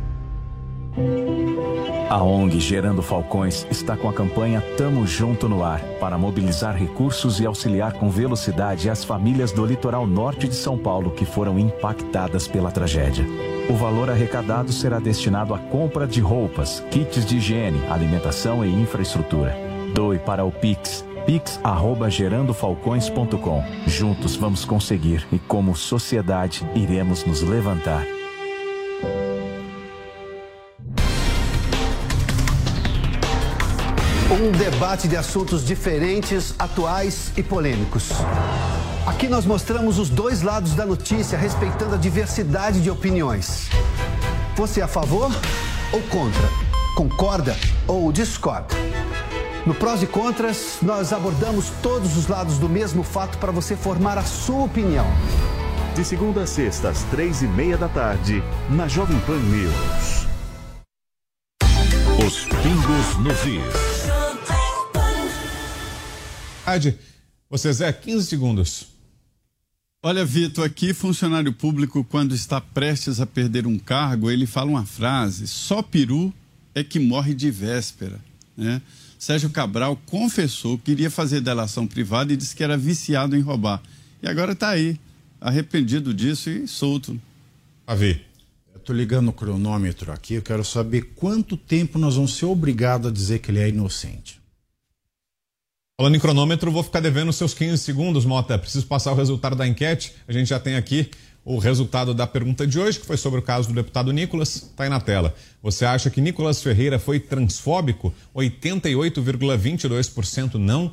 A 2.09 2.23
ONG 2.23 2.61
Gerando 2.61 3.03
Falcões 3.03 3.67
está 3.71 3.97
com 3.97 4.09
a 4.09 4.13
campanha 4.13 4.61
Tamo 4.77 5.05
Junto 5.07 5.49
no 5.49 5.65
Ar 5.65 5.81
para 5.99 6.17
mobilizar 6.17 6.77
recursos 6.77 7.41
e 7.41 7.47
auxiliar 7.47 7.95
com 7.95 8.09
velocidade 8.09 8.89
as 8.89 9.03
famílias 9.03 9.51
do 9.51 9.67
litoral 9.67 10.07
norte 10.07 10.47
de 10.47 10.55
São 10.55 10.79
Paulo 10.79 11.11
que 11.11 11.25
foram 11.25 11.59
impactadas 11.59 12.47
pela 12.47 12.71
tragédia. 12.71 13.27
O 13.69 13.75
valor 13.75 14.09
arrecadado 14.11 14.73
será 14.73 15.01
destinado 15.01 15.55
à 15.55 15.59
compra 15.59 16.07
de 16.07 16.21
roupas, 16.21 16.85
kits 16.91 17.25
de 17.25 17.39
higiene, 17.39 17.81
alimentação 17.91 18.63
e 18.65 18.73
infraestrutura. 18.73 19.57
Doe 19.95 20.19
para 20.19 20.45
o 20.45 20.53
Pix 20.53 21.05
pix@gerandofalcões.com. 21.27 23.65
Juntos 23.87 24.37
vamos 24.37 24.65
conseguir 24.65 25.27
e 25.33 25.39
como 25.39 25.75
sociedade 25.75 26.65
iremos 26.75 27.25
nos 27.25 27.43
levantar. 27.43 28.07
Um 34.35 34.51
debate 34.51 35.07
de 35.07 35.17
assuntos 35.17 35.65
diferentes, 35.65 36.57
atuais 36.59 37.31
e 37.37 37.43
polêmicos. 37.43 38.11
Aqui 39.07 39.29
nós 39.29 39.47
mostramos 39.47 40.01
os 40.01 40.11
dois 40.11 40.43
lados 40.43 40.75
da 40.75 40.85
notícia, 40.85 41.39
respeitando 41.39 41.95
a 41.95 41.99
diversidade 41.99 42.83
de 42.83 42.91
opiniões. 42.91 43.69
Você 44.57 44.81
é 44.81 44.83
a 44.83 44.89
favor 44.89 45.31
ou 45.93 46.03
contra? 46.03 46.49
Concorda 46.97 47.57
ou 47.87 48.11
discorda? 48.11 48.75
No 49.65 49.73
Prós 49.73 50.03
e 50.03 50.07
Contras, 50.07 50.79
nós 50.83 51.13
abordamos 51.13 51.71
todos 51.81 52.17
os 52.17 52.27
lados 52.27 52.59
do 52.59 52.69
mesmo 52.69 53.05
fato 53.05 53.39
para 53.39 53.53
você 53.53 53.77
formar 53.77 54.19
a 54.19 54.25
sua 54.25 54.65
opinião. 54.65 55.07
De 55.95 56.05
segunda 56.05 56.43
a 56.43 56.47
sexta, 56.47 56.89
às 56.89 57.05
três 57.05 57.41
e 57.41 57.47
meia 57.47 57.77
da 57.77 57.89
tarde, 57.89 58.43
na 58.69 58.89
Jovem 58.89 59.19
Pan 59.21 59.39
News. 59.39 60.27
Os 62.27 62.47
pingos 62.47 63.17
nos 63.19 63.47
is. 63.47 63.94
Adi, 66.67 66.97
você 67.51 67.71
Zé, 67.73 67.93
15 67.93 68.27
segundos. 68.27 68.87
Olha, 70.03 70.25
Vitor, 70.25 70.65
aqui 70.65 70.95
funcionário 70.95 71.53
público, 71.53 72.03
quando 72.05 72.35
está 72.35 72.59
prestes 72.61 73.21
a 73.21 73.27
perder 73.27 73.67
um 73.67 73.79
cargo, 73.79 74.31
ele 74.31 74.47
fala 74.47 74.71
uma 74.71 74.87
frase: 74.87 75.47
só 75.47 75.83
peru 75.83 76.33
é 76.75 76.83
que 76.83 76.99
morre 76.99 77.35
de 77.35 77.51
véspera. 77.51 78.19
Né? 78.57 78.81
Sérgio 79.19 79.51
Cabral 79.51 79.97
confessou 80.07 80.79
que 80.79 80.93
iria 80.93 81.11
fazer 81.11 81.41
delação 81.41 81.87
privada 81.87 82.33
e 82.33 82.37
disse 82.37 82.57
que 82.57 82.65
era 82.65 82.77
viciado 82.77 83.37
em 83.37 83.41
roubar. 83.41 83.83
E 84.23 84.29
agora 84.29 84.53
está 84.53 84.71
aí, 84.71 84.99
arrependido 85.41 86.15
disso 86.15 86.49
e 86.49 86.67
solto. 86.67 87.21
Avi. 87.87 88.23
Tô 88.85 88.93
ligando 88.93 89.29
o 89.29 89.33
cronômetro 89.33 90.13
aqui, 90.13 90.35
eu 90.35 90.43
quero 90.43 90.63
saber 90.63 91.13
quanto 91.17 91.57
tempo 91.57 91.99
nós 91.99 92.17
vamos 92.17 92.37
ser 92.37 92.45
obrigados 92.45 93.09
a 93.09 93.11
dizer 93.11 93.39
que 93.39 93.51
ele 93.51 93.61
é 93.61 93.69
inocente. 93.71 94.44
Falando 95.97 96.17
em 96.17 96.19
cronômetro, 96.19 96.73
vou 96.73 96.83
ficar 96.83 96.99
devendo 96.99 97.33
seus 97.33 97.55
15 97.55 97.79
segundos, 97.79 98.25
Mota. 98.25 98.59
Preciso 98.59 98.85
passar 98.85 99.13
o 99.13 99.15
resultado 99.15 99.55
da 99.55 99.65
enquete. 99.65 100.13
A 100.27 100.33
gente 100.33 100.49
já 100.49 100.59
tem 100.59 100.75
aqui 100.75 101.09
o 101.45 101.57
resultado 101.57 102.13
da 102.13 102.27
pergunta 102.27 102.67
de 102.67 102.81
hoje, 102.81 102.99
que 102.99 103.07
foi 103.07 103.17
sobre 103.17 103.39
o 103.39 103.43
caso 103.43 103.69
do 103.69 103.75
deputado 103.75 104.13
Nicolas. 104.13 104.57
Está 104.57 104.83
aí 104.83 104.91
na 104.91 104.99
tela. 104.99 105.33
Você 105.63 105.85
acha 105.85 106.11
que 106.11 106.21
Nicolas 106.21 106.61
Ferreira 106.61 106.99
foi 106.99 107.21
transfóbico? 107.21 108.13
88,22% 108.35 110.55
não. 110.55 110.93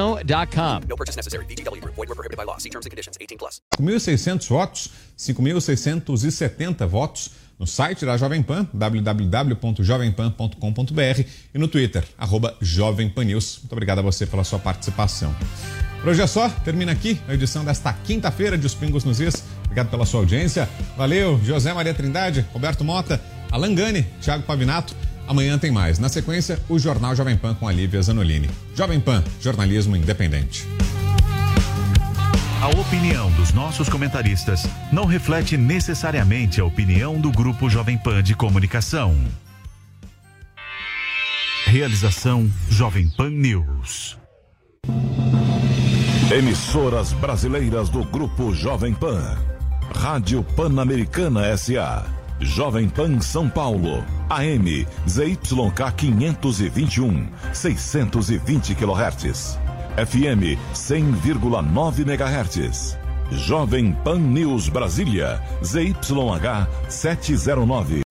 chumbacasino.com. 0.01 0.81
No 0.87 0.95
purchase 0.95 1.15
necessary. 1.15 1.45
Group. 1.45 1.95
Void 1.95 2.09
were 2.09 2.15
prohibited 2.15 2.37
by 2.37 2.45
law. 2.45 2.57
See 2.57 2.69
terms 2.69 2.85
and 2.85 2.91
conditions. 2.91 3.17
18 3.19 3.37
plus. 3.37 3.61
5.600 3.79 4.47
votos, 4.47 4.89
5.670 5.17 6.87
votos 6.87 7.31
no 7.59 7.67
site 7.67 8.05
da 8.05 8.17
Jovem 8.17 8.41
Pan, 8.41 8.67
www.jovempan.com.br 8.73 11.21
e 11.53 11.59
no 11.59 11.67
Twitter, 11.67 12.03
arroba 12.17 12.57
Jovem 12.59 13.07
Pan 13.07 13.25
News. 13.25 13.59
Muito 13.59 13.73
obrigado 13.73 13.99
a 13.99 14.01
você 14.01 14.25
pela 14.25 14.43
sua 14.43 14.57
participação. 14.57 15.35
Por 15.99 16.09
hoje 16.09 16.23
é 16.23 16.27
só, 16.27 16.49
termina 16.49 16.91
aqui 16.91 17.21
a 17.27 17.35
edição 17.35 17.63
desta 17.63 17.93
quinta-feira 17.93 18.57
de 18.57 18.65
Os 18.65 18.73
Pingos 18.73 19.03
nos 19.03 19.19
Is. 19.19 19.43
Obrigado 19.65 19.91
pela 19.91 20.07
sua 20.07 20.21
audiência. 20.21 20.67
Valeu, 20.97 21.39
José 21.43 21.71
Maria 21.71 21.93
Trindade, 21.93 22.43
Roberto 22.51 22.83
Mota, 22.83 23.21
Alan 23.51 23.75
Gani, 23.75 24.07
Thiago 24.19 24.41
Pavinato. 24.41 24.95
Amanhã 25.31 25.57
tem 25.57 25.71
mais. 25.71 25.97
Na 25.97 26.09
sequência, 26.09 26.59
o 26.67 26.77
Jornal 26.77 27.15
Jovem 27.15 27.37
Pan 27.37 27.53
com 27.53 27.65
a 27.65 27.71
Lívia 27.71 28.01
Zanolini. 28.01 28.49
Jovem 28.75 28.99
Pan, 28.99 29.23
jornalismo 29.39 29.95
independente. 29.95 30.67
A 32.61 32.67
opinião 32.67 33.31
dos 33.31 33.53
nossos 33.53 33.87
comentaristas 33.87 34.67
não 34.91 35.05
reflete 35.05 35.55
necessariamente 35.55 36.59
a 36.59 36.65
opinião 36.65 37.17
do 37.17 37.31
Grupo 37.31 37.69
Jovem 37.69 37.97
Pan 37.97 38.21
de 38.21 38.35
Comunicação. 38.35 39.15
Realização 41.65 42.51
Jovem 42.69 43.09
Pan 43.11 43.29
News. 43.29 44.17
Emissoras 46.29 47.13
brasileiras 47.13 47.87
do 47.87 48.03
Grupo 48.03 48.53
Jovem 48.53 48.93
Pan. 48.93 49.37
Rádio 49.95 50.43
Pan-Americana 50.43 51.55
SA. 51.55 52.20
Jovem 52.41 52.89
Pan 52.89 53.19
São 53.19 53.47
Paulo. 53.47 54.03
AM 54.29 54.65
ZYK 55.07 55.91
521, 55.95 57.27
620 57.53 58.75
kHz. 58.75 59.59
FM 59.95 60.57
100,9 60.73 62.05
MHz. 62.05 62.97
Jovem 63.31 63.93
Pan 64.03 64.19
News 64.19 64.69
Brasília. 64.69 65.39
ZYH 65.61 66.67
709. 66.89 68.10